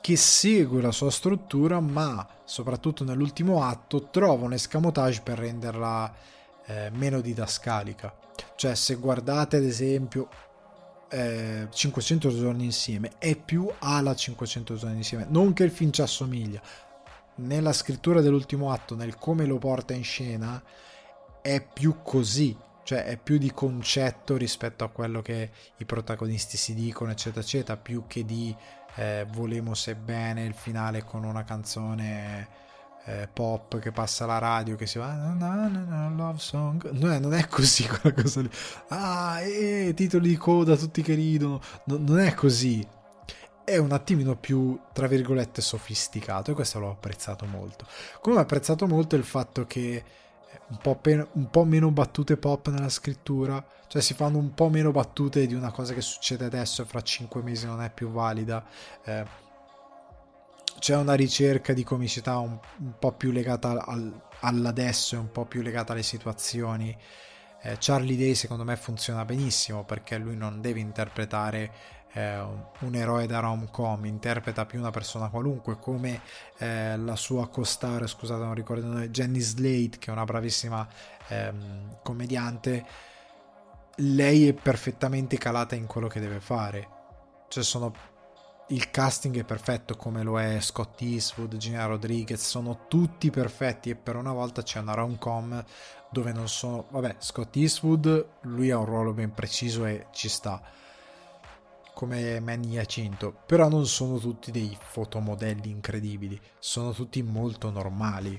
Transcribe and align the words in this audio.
che 0.00 0.16
segue 0.16 0.80
la 0.80 0.92
sua 0.92 1.10
struttura, 1.10 1.80
ma 1.80 2.26
soprattutto 2.44 3.02
nell'ultimo 3.02 3.64
atto 3.64 4.08
trova 4.10 4.44
un 4.44 4.52
escamotage 4.52 5.20
per 5.22 5.38
renderla 5.38 6.14
eh, 6.66 6.90
meno 6.94 7.20
didascalica. 7.20 8.14
Cioè, 8.54 8.74
se 8.74 8.94
guardate 8.96 9.56
ad 9.56 9.64
esempio 9.64 10.28
eh, 11.08 11.68
500 11.70 12.28
giorni 12.30 12.64
insieme, 12.64 13.12
è 13.18 13.36
più 13.36 13.68
alla 13.78 14.14
500 14.14 14.76
giorni 14.76 14.96
insieme, 14.96 15.26
non 15.28 15.52
che 15.52 15.64
il 15.64 15.70
film 15.70 15.90
ci 15.90 16.02
assomiglia, 16.02 16.60
nella 17.36 17.72
scrittura 17.72 18.20
dell'ultimo 18.20 18.70
atto, 18.70 18.94
nel 18.94 19.16
come 19.16 19.46
lo 19.46 19.58
porta 19.58 19.94
in 19.94 20.04
scena, 20.04 20.62
è 21.40 21.60
più 21.60 22.02
così, 22.02 22.56
cioè 22.82 23.04
è 23.04 23.16
più 23.16 23.38
di 23.38 23.52
concetto 23.52 24.36
rispetto 24.36 24.84
a 24.84 24.88
quello 24.88 25.22
che 25.22 25.50
i 25.76 25.84
protagonisti 25.84 26.56
si 26.56 26.74
dicono, 26.74 27.10
eccetera, 27.10 27.40
eccetera, 27.40 27.76
più 27.76 28.04
che 28.06 28.24
di 28.24 28.54
eh, 28.96 29.26
volemo 29.32 29.74
se 29.74 29.94
bene 29.94 30.44
il 30.44 30.54
finale 30.54 31.04
con 31.04 31.24
una 31.24 31.44
canzone 31.44 32.48
eh, 33.04 33.28
pop 33.32 33.78
che 33.78 33.92
passa 33.92 34.24
alla 34.24 34.38
radio 34.38 34.74
che 34.74 34.86
si 34.86 34.98
va 34.98 35.12
no, 35.14 35.34
no, 35.34 35.68
no, 35.68 36.14
love 36.16 36.38
song 36.38 36.90
no, 36.90 37.18
non 37.18 37.34
è 37.34 37.46
così 37.46 37.86
quella 37.86 38.20
cosa 38.20 38.40
lì. 38.40 38.50
Ah 38.88 39.40
eh, 39.40 39.92
titoli 39.94 40.30
di 40.30 40.36
coda 40.36 40.76
tutti 40.76 41.02
che 41.02 41.14
ridono. 41.14 41.60
No, 41.84 41.98
non 41.98 42.18
è 42.18 42.34
così 42.34 42.86
è 43.66 43.78
un 43.78 43.90
attimino 43.90 44.36
più, 44.36 44.78
tra 44.92 45.08
virgolette, 45.08 45.60
sofisticato 45.60 46.52
e 46.52 46.54
questo 46.54 46.78
l'ho 46.78 46.90
apprezzato 46.90 47.46
molto. 47.46 47.84
Come 48.20 48.36
ho 48.36 48.38
apprezzato 48.38 48.86
molto 48.86 49.16
il 49.16 49.24
fatto 49.24 49.66
che 49.66 50.04
un 50.68 50.78
po, 50.80 50.94
pen- 50.94 51.26
un 51.32 51.50
po' 51.50 51.64
meno 51.64 51.90
battute 51.90 52.36
pop 52.36 52.68
nella 52.68 52.88
scrittura, 52.88 53.64
cioè 53.88 54.00
si 54.00 54.14
fanno 54.14 54.38
un 54.38 54.54
po' 54.54 54.68
meno 54.68 54.92
battute 54.92 55.48
di 55.48 55.54
una 55.54 55.72
cosa 55.72 55.94
che 55.94 56.00
succede 56.00 56.44
adesso 56.44 56.82
e 56.82 56.84
fra 56.84 57.02
cinque 57.02 57.42
mesi 57.42 57.66
non 57.66 57.82
è 57.82 57.90
più 57.90 58.12
valida. 58.12 58.64
Eh, 59.02 59.24
c'è 60.78 60.94
una 60.94 61.14
ricerca 61.14 61.72
di 61.72 61.82
comicità 61.82 62.38
un, 62.38 62.56
un 62.78 62.92
po' 63.00 63.12
più 63.14 63.32
legata 63.32 63.84
al, 63.84 64.12
all'adesso 64.42 65.16
e 65.16 65.18
un 65.18 65.32
po' 65.32 65.44
più 65.44 65.60
legata 65.60 65.92
alle 65.92 66.04
situazioni. 66.04 66.96
Eh, 67.62 67.78
Charlie 67.80 68.16
Day 68.16 68.36
secondo 68.36 68.62
me 68.62 68.76
funziona 68.76 69.24
benissimo 69.24 69.82
perché 69.82 70.18
lui 70.18 70.36
non 70.36 70.60
deve 70.60 70.78
interpretare 70.78 71.95
eh, 72.16 72.38
un 72.38 72.94
eroe 72.94 73.26
da 73.26 73.40
rom-com, 73.40 74.06
interpreta 74.06 74.64
più 74.64 74.78
una 74.78 74.90
persona 74.90 75.28
qualunque, 75.28 75.78
come 75.78 76.22
eh, 76.56 76.96
la 76.96 77.14
sua 77.14 77.48
costare, 77.48 78.06
scusate 78.06 78.42
non 78.42 78.54
ricordo 78.54 78.82
il 78.82 78.88
nome, 78.88 79.10
Jenny 79.10 79.40
Slate, 79.40 79.98
che 79.98 80.08
è 80.08 80.12
una 80.12 80.24
bravissima 80.24 80.88
ehm, 81.28 81.98
commediante, 82.02 82.86
lei 83.96 84.48
è 84.48 84.54
perfettamente 84.54 85.36
calata 85.36 85.74
in 85.74 85.86
quello 85.86 86.08
che 86.08 86.20
deve 86.20 86.40
fare. 86.40 86.88
Cioè 87.48 87.62
sono 87.62 87.92
il 88.68 88.90
casting 88.90 89.38
è 89.38 89.44
perfetto 89.44 89.94
come 89.94 90.22
lo 90.22 90.40
è 90.40 90.58
Scott 90.60 91.00
Eastwood, 91.02 91.56
Gina 91.58 91.84
Rodriguez, 91.84 92.42
sono 92.42 92.86
tutti 92.88 93.30
perfetti 93.30 93.90
e 93.90 93.94
per 93.94 94.16
una 94.16 94.32
volta 94.32 94.62
c'è 94.62 94.80
una 94.80 94.94
rom-com 94.94 95.64
dove 96.10 96.32
non 96.32 96.48
sono... 96.48 96.86
Vabbè, 96.88 97.16
Scott 97.18 97.54
Eastwood, 97.56 98.26
lui 98.42 98.70
ha 98.70 98.78
un 98.78 98.86
ruolo 98.86 99.12
ben 99.12 99.34
preciso 99.34 99.84
e 99.84 100.06
ci 100.12 100.28
sta, 100.28 100.60
come 101.96 102.40
Manny 102.40 102.72
Jacinto, 102.72 103.34
però 103.46 103.70
non 103.70 103.86
sono 103.86 104.18
tutti 104.18 104.50
dei 104.50 104.76
fotomodelli 104.78 105.70
incredibili, 105.70 106.38
sono 106.58 106.92
tutti 106.92 107.22
molto 107.22 107.70
normali. 107.70 108.38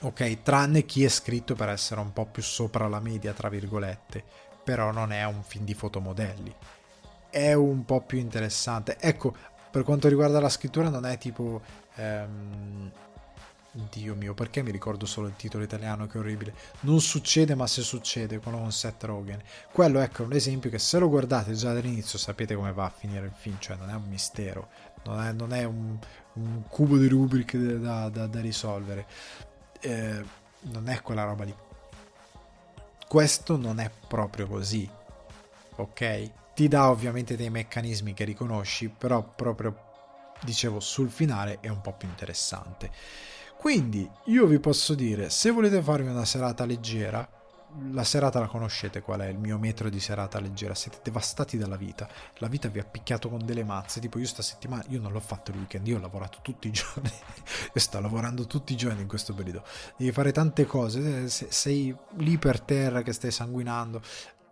Ok, 0.00 0.42
tranne 0.42 0.84
chi 0.84 1.04
è 1.04 1.08
scritto 1.08 1.54
per 1.54 1.68
essere 1.68 2.00
un 2.00 2.12
po' 2.12 2.26
più 2.26 2.42
sopra 2.42 2.88
la 2.88 2.98
media, 2.98 3.32
tra 3.32 3.48
virgolette, 3.48 4.24
però 4.64 4.90
non 4.90 5.12
è 5.12 5.24
un 5.24 5.44
film 5.44 5.64
di 5.64 5.74
fotomodelli 5.74 6.54
è 7.34 7.52
un 7.52 7.84
po' 7.84 8.00
più 8.00 8.18
interessante. 8.18 8.96
Ecco, 9.00 9.34
per 9.68 9.82
quanto 9.82 10.06
riguarda 10.06 10.38
la 10.38 10.48
scrittura 10.48 10.88
non 10.88 11.04
è 11.04 11.18
tipo... 11.18 11.60
Ehm, 11.96 12.92
Dio 13.90 14.14
mio, 14.14 14.34
perché 14.34 14.62
mi 14.62 14.70
ricordo 14.70 15.06
solo 15.06 15.26
il 15.26 15.36
titolo 15.36 15.64
italiano 15.64 16.06
che 16.06 16.18
orribile? 16.18 16.54
Non 16.80 17.00
succede, 17.00 17.54
ma 17.54 17.66
se 17.66 17.82
succede, 17.82 18.38
quello 18.38 18.58
con 18.58 18.72
Seth 18.72 19.02
Rogen. 19.04 19.42
Quello 19.72 20.00
ecco 20.00 20.22
è 20.22 20.26
un 20.26 20.32
esempio 20.32 20.70
che 20.70 20.78
se 20.78 20.98
lo 20.98 21.08
guardate 21.08 21.52
già 21.54 21.72
dall'inizio 21.72 22.18
sapete 22.18 22.54
come 22.54 22.72
va 22.72 22.84
a 22.84 22.92
finire 22.96 23.26
il 23.26 23.32
film, 23.34 23.56
cioè 23.58 23.76
non 23.76 23.90
è 23.90 23.94
un 23.94 24.04
mistero, 24.08 24.68
non 25.04 25.20
è, 25.22 25.32
non 25.32 25.52
è 25.52 25.64
un, 25.64 25.98
un, 26.34 26.62
cubo 26.68 26.96
di 26.96 27.08
Rubik 27.08 27.56
da, 27.56 28.08
da, 28.08 28.26
da 28.26 28.40
risolvere. 28.40 29.06
Eh, 29.80 30.24
non 30.60 30.88
è 30.88 31.00
quella 31.02 31.24
roba 31.24 31.44
lì. 31.44 31.54
Questo 33.06 33.56
non 33.56 33.80
è 33.80 33.90
proprio 34.08 34.46
così, 34.46 34.88
ok? 35.76 36.30
ti 36.54 36.68
dà 36.68 36.88
ovviamente 36.88 37.36
dei 37.36 37.50
meccanismi 37.50 38.14
che 38.14 38.24
riconosci, 38.24 38.88
però 38.88 39.22
proprio 39.22 39.92
dicevo 40.42 40.78
sul 40.78 41.10
finale 41.10 41.58
è 41.60 41.68
un 41.68 41.80
po' 41.80 41.92
più 41.92 42.08
interessante. 42.08 42.90
Quindi 43.64 44.06
io 44.24 44.44
vi 44.44 44.60
posso 44.60 44.94
dire, 44.94 45.30
se 45.30 45.50
volete 45.50 45.80
farvi 45.80 46.10
una 46.10 46.26
serata 46.26 46.66
leggera, 46.66 47.26
la 47.92 48.04
serata 48.04 48.38
la 48.38 48.46
conoscete 48.46 49.00
qual 49.00 49.20
è 49.20 49.28
il 49.28 49.38
mio 49.38 49.56
metro 49.56 49.88
di 49.88 50.00
serata 50.00 50.38
leggera, 50.38 50.74
siete 50.74 50.98
devastati 51.02 51.56
dalla 51.56 51.76
vita, 51.76 52.06
la 52.40 52.48
vita 52.48 52.68
vi 52.68 52.78
ha 52.78 52.84
picchiato 52.84 53.30
con 53.30 53.42
delle 53.42 53.64
mazze, 53.64 54.00
tipo 54.00 54.18
io 54.18 54.26
sta 54.26 54.42
settimana, 54.42 54.84
io 54.88 55.00
non 55.00 55.12
l'ho 55.12 55.20
fatto 55.20 55.50
il 55.50 55.56
weekend, 55.56 55.86
io 55.86 55.96
ho 55.96 56.00
lavorato 56.00 56.40
tutti 56.42 56.68
i 56.68 56.70
giorni, 56.76 57.10
io 57.10 57.80
sto 57.80 58.00
lavorando 58.00 58.46
tutti 58.46 58.74
i 58.74 58.76
giorni 58.76 59.00
in 59.00 59.08
questo 59.08 59.32
periodo, 59.32 59.64
devi 59.96 60.12
fare 60.12 60.30
tante 60.30 60.66
cose, 60.66 61.30
sei 61.30 61.96
lì 62.16 62.36
per 62.36 62.60
terra 62.60 63.00
che 63.00 63.14
stai 63.14 63.30
sanguinando, 63.30 64.02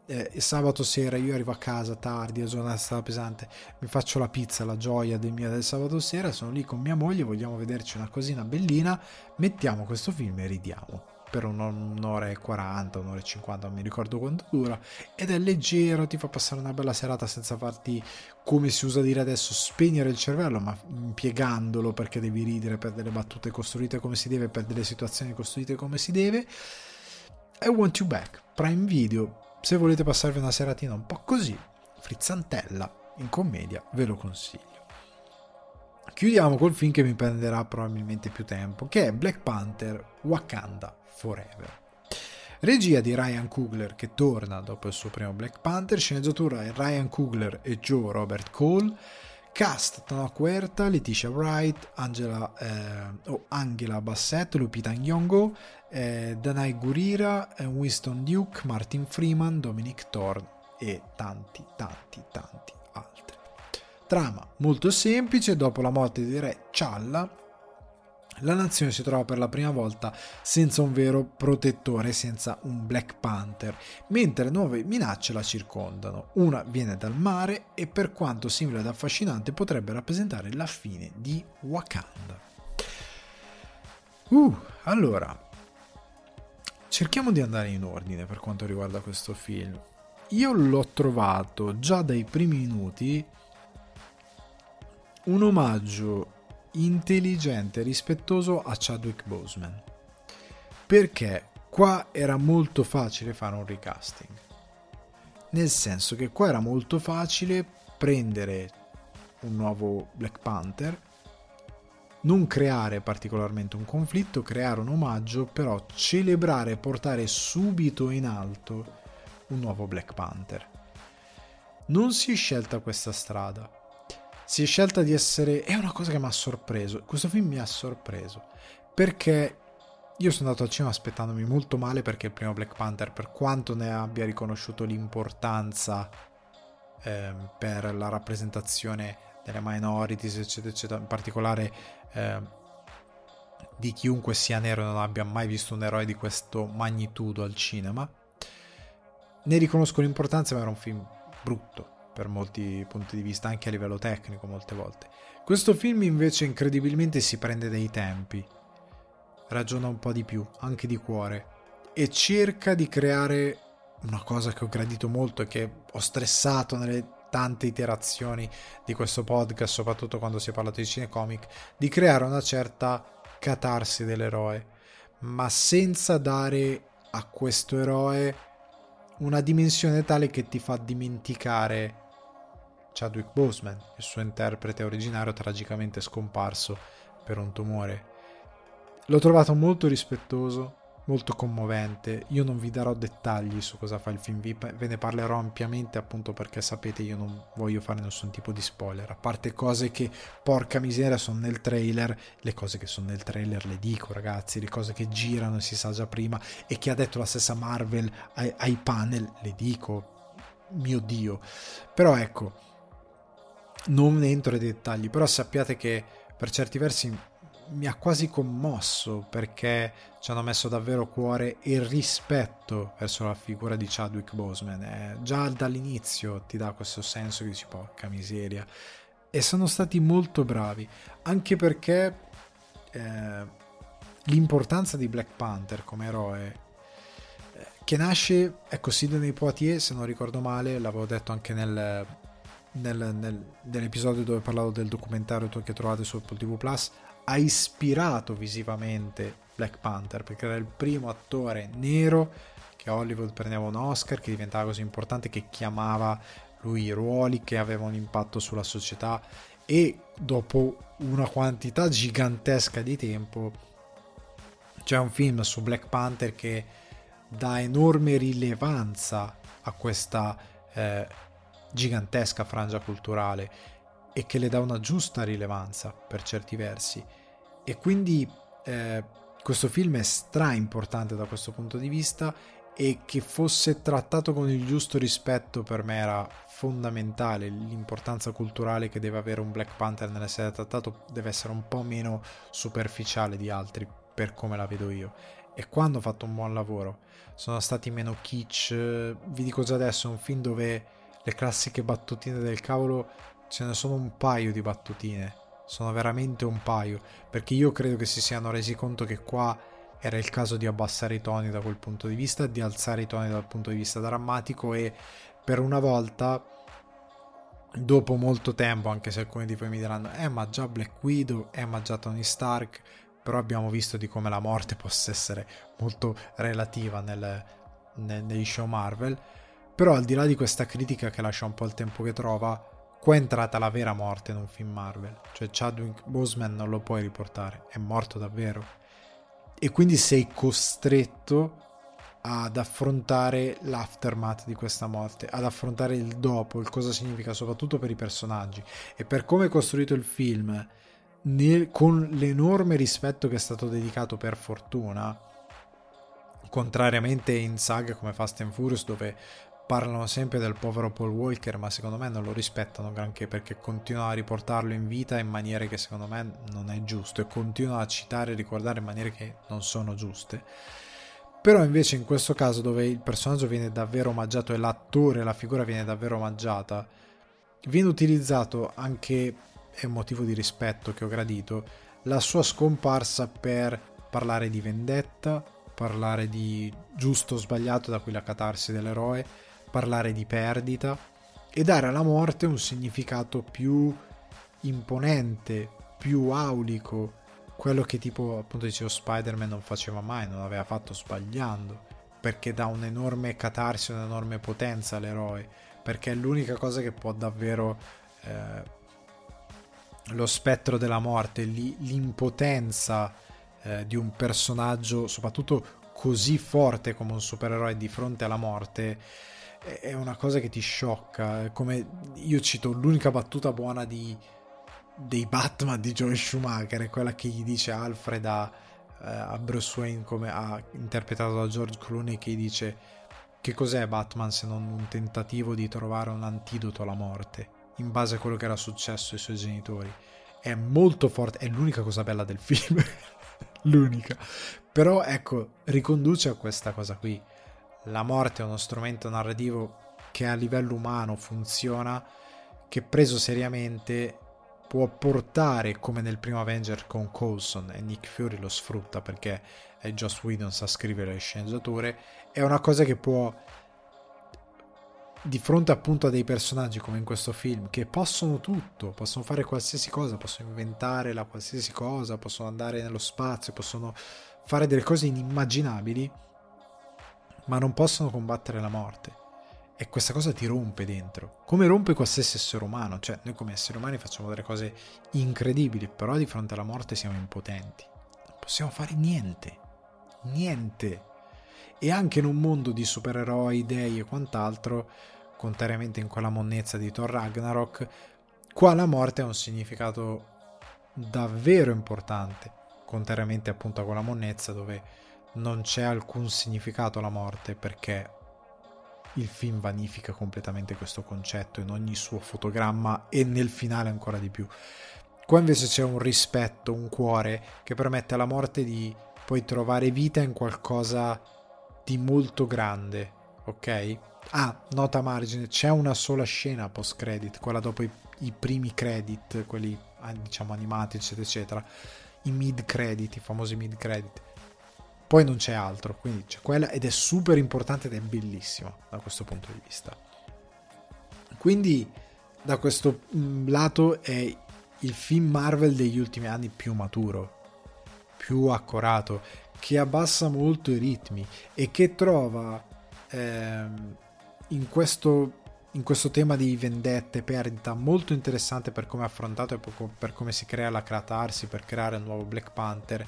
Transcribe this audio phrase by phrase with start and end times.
[0.06, 3.48] eh, sabato sera io arrivo a casa tardi, la giornata è stata pesante,
[3.78, 6.94] mi faccio la pizza, la gioia del mio del sabato sera, sono lì con mia
[6.94, 9.00] moglie, vogliamo vederci una cosina bellina,
[9.36, 14.18] mettiamo questo film e ridiamo per un'ora e 40, un'ora e 50, non mi ricordo
[14.18, 14.78] quanto dura,
[15.14, 18.02] ed è leggero, ti fa passare una bella serata senza farti,
[18.44, 23.08] come si usa dire adesso, spegnere il cervello, ma impiegandolo perché devi ridere per delle
[23.08, 26.46] battute costruite come si deve, per delle situazioni costruite come si deve.
[27.62, 31.56] I Want You Back, Prime Video, se volete passarvi una seratina un po' così,
[32.00, 34.70] frizzantella, in commedia, ve lo consiglio.
[36.12, 41.80] Chiudiamo col film che mi prenderà probabilmente più tempo, che è Black Panther Wakanda Forever.
[42.58, 47.60] Regia di Ryan Coogler che torna dopo il suo primo Black Panther, sceneggiatura Ryan Coogler
[47.62, 48.94] e Joe Robert Cole,
[49.52, 55.56] cast Tana Huerta, Leticia Wright, Angela, eh, oh, Angela Bassett, Lupita Nyong'o,
[55.92, 60.48] eh, Danai Gurira, eh, Winston Duke, Martin Freeman, Dominic Thorne
[60.78, 63.36] e tanti, tanti, tanti altri.
[64.06, 67.28] Trama molto semplice, dopo la morte di Re Challa,
[68.40, 73.16] la nazione si trova per la prima volta senza un vero protettore, senza un Black
[73.20, 73.76] Panther,
[74.08, 76.30] mentre nuove minacce la circondano.
[76.34, 81.44] Una viene dal mare e per quanto simile ed affascinante potrebbe rappresentare la fine di
[81.60, 82.40] Wakanda.
[84.30, 85.41] Uh, allora,
[86.92, 89.80] cerchiamo di andare in ordine per quanto riguarda questo film.
[90.28, 93.24] Io l'ho trovato già dai primi minuti
[95.24, 96.32] un omaggio
[96.72, 99.82] intelligente e rispettoso a Chadwick Boseman.
[100.84, 104.38] Perché qua era molto facile fare un recasting.
[105.52, 107.64] Nel senso che qua era molto facile
[107.96, 108.68] prendere
[109.40, 111.00] un nuovo Black Panther,
[112.22, 119.00] non creare particolarmente un conflitto, creare un omaggio, però celebrare e portare subito in alto
[119.48, 120.68] un nuovo Black Panther.
[121.86, 123.80] Non si è scelta questa strada
[124.52, 125.62] si è scelta di essere...
[125.62, 127.04] È una cosa che mi ha sorpreso.
[127.06, 128.48] Questo film mi ha sorpreso.
[128.92, 129.56] Perché
[130.18, 133.74] io sono andato al cinema aspettandomi molto male perché il primo Black Panther, per quanto
[133.74, 136.10] ne abbia riconosciuto l'importanza
[137.02, 141.72] eh, per la rappresentazione delle minorities, eccetera, eccetera, in particolare
[142.12, 142.40] eh,
[143.76, 147.54] di chiunque sia nero e non abbia mai visto un eroe di questo magnitudo al
[147.54, 148.08] cinema,
[149.44, 151.04] ne riconosco l'importanza, ma era un film
[151.42, 155.08] brutto per molti punti di vista, anche a livello tecnico molte volte.
[155.44, 158.44] Questo film invece incredibilmente si prende dei tempi,
[159.48, 161.46] ragiona un po' di più, anche di cuore,
[161.92, 163.58] e cerca di creare
[164.02, 168.46] una cosa che ho gradito molto e che ho stressato nelle tante iterazioni
[168.84, 171.46] di questo podcast, soprattutto quando si è parlato di cinecomic,
[171.78, 173.02] di creare una certa
[173.38, 174.66] catarsi dell'eroe,
[175.20, 176.82] ma senza dare
[177.12, 178.36] a questo eroe
[179.20, 181.94] una dimensione tale che ti fa dimenticare
[182.92, 186.76] Chadwick Boseman, il suo interprete originario tragicamente scomparso
[187.24, 188.10] per un tumore.
[189.06, 190.80] L'ho trovato molto rispettoso,
[191.12, 192.24] molto commovente.
[192.28, 196.32] Io non vi darò dettagli su cosa fa il film, ve ne parlerò ampiamente appunto
[196.32, 200.10] perché sapete io non voglio fare nessun tipo di spoiler, a parte cose che
[200.42, 204.70] porca miseria sono nel trailer, le cose che sono nel trailer le dico ragazzi, le
[204.70, 208.54] cose che girano si sa già prima e che ha detto la stessa Marvel ai,
[208.56, 210.34] ai panel le dico,
[210.70, 211.40] mio dio.
[211.94, 212.52] Però ecco,
[213.88, 216.02] non entro nei dettagli, però sappiate che
[216.38, 217.14] per certi versi
[217.70, 223.76] mi ha quasi commosso perché ci hanno messo davvero cuore e rispetto verso la figura
[223.76, 224.82] di Chadwick Boseman.
[224.82, 228.66] Eh, già dall'inizio ti dà questo senso che dici porca miseria.
[229.30, 230.86] E sono stati molto bravi,
[231.22, 232.18] anche perché
[232.90, 233.46] eh,
[234.24, 236.56] l'importanza di Black Panther come eroe
[237.54, 242.06] eh, che nasce, ecco, Sidney Poitier, se non ricordo male, l'avevo detto anche nel,
[242.72, 246.90] nel, nel, nell'episodio dove parlavo del documentario che trovate su Apple TV Plus,
[247.24, 252.32] ha ispirato visivamente Black Panther perché era il primo attore nero
[252.76, 256.20] che a Hollywood prendeva un Oscar, che diventava così importante, che chiamava
[256.62, 259.22] lui i ruoli che avevano un impatto sulla società.
[259.64, 263.52] E dopo una quantità gigantesca di tempo
[264.82, 266.64] c'è un film su Black Panther che
[267.28, 270.36] dà enorme rilevanza a questa
[270.72, 271.06] eh,
[271.72, 273.50] gigantesca frangia culturale
[274.12, 277.04] e che le dà una giusta rilevanza per certi versi.
[277.64, 278.28] E quindi
[278.64, 279.04] eh,
[279.42, 282.34] questo film è stra importante da questo punto di vista
[282.74, 287.48] e che fosse trattato con il giusto rispetto per me era fondamentale.
[287.48, 292.22] L'importanza culturale che deve avere un Black Panther nell'essere trattato deve essere un po' meno
[292.50, 295.12] superficiale di altri per come la vedo io.
[295.54, 296.98] E quando ho fatto un buon lavoro
[297.34, 298.72] sono stati meno kitsch.
[298.72, 300.86] Vi dico già adesso, è un film dove
[301.22, 303.10] le classiche battutine del cavolo
[303.52, 305.34] ce ne sono un paio di battutine,
[305.66, 306.98] sono veramente un paio,
[307.28, 309.54] perché io credo che si siano resi conto che qua
[310.00, 313.06] era il caso di abbassare i toni da quel punto di vista, di alzare i
[313.06, 314.94] toni dal punto di vista drammatico e
[315.44, 316.42] per una volta
[317.74, 321.48] dopo molto tempo, anche se alcuni di voi mi diranno eh ma già Black Widow,
[321.50, 322.80] eh ma già Tony Stark,
[323.22, 325.46] però abbiamo visto di come la morte possa essere
[325.78, 327.44] molto relativa nel,
[327.96, 329.18] nel, negli show Marvel,
[329.74, 332.70] però al di là di questa critica che lascia un po' il tempo che trova,
[333.02, 336.78] Qua è entrata la vera morte in un film Marvel, cioè Chadwick Boseman non lo
[336.78, 338.64] puoi riportare, è morto davvero.
[339.58, 341.56] E quindi sei costretto
[342.20, 347.90] ad affrontare l'aftermath di questa morte, ad affrontare il dopo, il cosa significa soprattutto per
[347.90, 348.62] i personaggi.
[348.94, 350.64] E per come è costruito il film,
[351.22, 355.18] nel, con l'enorme rispetto che è stato dedicato per fortuna,
[356.48, 359.16] contrariamente in saghe come Fast and Furious dove
[359.72, 364.10] parlano sempre del povero Paul Walker, ma secondo me non lo rispettano granché perché continuano
[364.10, 367.86] a riportarlo in vita in maniere che secondo me non è giusto e continuano a
[367.86, 370.44] citare e ricordare in maniere che non sono giuste.
[371.40, 375.64] Però invece in questo caso dove il personaggio viene davvero omaggiato e l'attore, la figura
[375.64, 376.86] viene davvero omaggiata,
[377.68, 379.34] viene utilizzato anche,
[379.70, 381.64] è un motivo di rispetto che ho gradito,
[382.02, 383.80] la sua scomparsa per
[384.10, 385.42] parlare di vendetta,
[385.74, 390.96] parlare di giusto o sbagliato, da cui la catarsi dell'eroe, parlare di perdita
[391.50, 393.94] e dare alla morte un significato più
[394.60, 395.68] imponente,
[395.98, 397.20] più aulico,
[397.56, 401.80] quello che tipo appunto dicevo Spider-Man non faceva mai, non aveva fatto sbagliando,
[402.20, 405.48] perché dà un'enorme catarsi, un'enorme potenza all'eroe,
[405.82, 407.78] perché è l'unica cosa che può davvero
[408.20, 408.80] eh,
[410.06, 413.14] lo spettro della morte, l'impotenza
[413.62, 418.98] eh, di un personaggio, soprattutto così forte come un supereroe di fronte alla morte,
[419.64, 421.50] è una cosa che ti sciocca.
[421.50, 424.16] Come io cito l'unica battuta buona di,
[424.96, 428.50] dei Batman di Joel Schumacher, è quella che gli dice Alfred a,
[429.02, 432.76] eh, a Bruce Wayne, come ha interpretato da George Clooney, che gli dice
[433.40, 438.16] che cos'è Batman se non un tentativo di trovare un antidoto alla morte, in base
[438.16, 439.92] a quello che era successo ai suoi genitori.
[440.40, 442.82] È molto forte, è l'unica cosa bella del film.
[443.62, 444.16] l'unica.
[444.72, 447.20] Però ecco, riconduce a questa cosa qui
[447.84, 449.80] la morte è uno strumento narrativo
[450.10, 452.04] che a livello umano funziona,
[452.68, 454.16] che preso seriamente
[454.68, 459.42] può portare, come nel primo Avenger con Coulson e Nick Fury lo sfrutta perché
[459.78, 461.98] è Joss Whedon sa scrivere le sceneggiature,
[462.32, 463.34] è una cosa che può
[465.24, 469.44] di fronte appunto a dei personaggi come in questo film che possono tutto, possono fare
[469.44, 473.94] qualsiasi cosa, possono inventare la qualsiasi cosa, possono andare nello spazio, possono
[474.44, 476.10] fare delle cose inimmaginabili
[477.46, 479.20] ma non possono combattere la morte.
[479.76, 483.78] E questa cosa ti rompe dentro, come rompe qualsiasi essere umano, cioè noi come esseri
[483.78, 484.74] umani facciamo delle cose
[485.12, 487.84] incredibili, però di fronte alla morte siamo impotenti.
[488.28, 489.58] Non possiamo fare niente,
[490.22, 491.02] niente.
[491.78, 494.88] E anche in un mondo di supereroi, dei e quant'altro,
[495.36, 497.88] contrariamente in quella monnezza di Thor Ragnarok,
[498.54, 500.26] qua la morte ha un significato
[500.94, 502.52] davvero importante,
[502.84, 505.00] contrariamente appunto a quella monnezza dove
[505.34, 508.10] non c'è alcun significato alla morte perché
[509.14, 514.30] il film vanifica completamente questo concetto in ogni suo fotogramma e nel finale ancora di
[514.30, 514.46] più.
[515.26, 518.94] Qua invece c'è un rispetto, un cuore che permette alla morte di
[519.24, 521.20] poi trovare vita in qualcosa
[521.84, 523.12] di molto grande,
[523.44, 523.98] ok?
[524.30, 528.72] Ah, nota a margine, c'è una sola scena post credit, quella dopo i, i primi
[528.74, 531.64] credit, quelli ah, diciamo animati, eccetera, eccetera,
[532.22, 534.31] i mid credit, i famosi mid credit.
[535.12, 538.96] Poi non c'è altro, quindi c'è quella ed è super importante ed è bellissima da
[538.96, 539.94] questo punto di vista.
[541.36, 541.86] Quindi
[542.40, 544.34] da questo mm, lato è
[544.78, 547.40] il film Marvel degli ultimi anni più maturo,
[548.16, 549.20] più accorato,
[549.58, 552.64] che abbassa molto i ritmi e che trova
[553.10, 553.96] ehm,
[554.48, 555.32] in, questo,
[555.72, 559.60] in questo tema di vendette, perdita, molto interessante per come è affrontato e
[559.98, 563.06] per come si crea la catarsi, per creare un nuovo Black Panther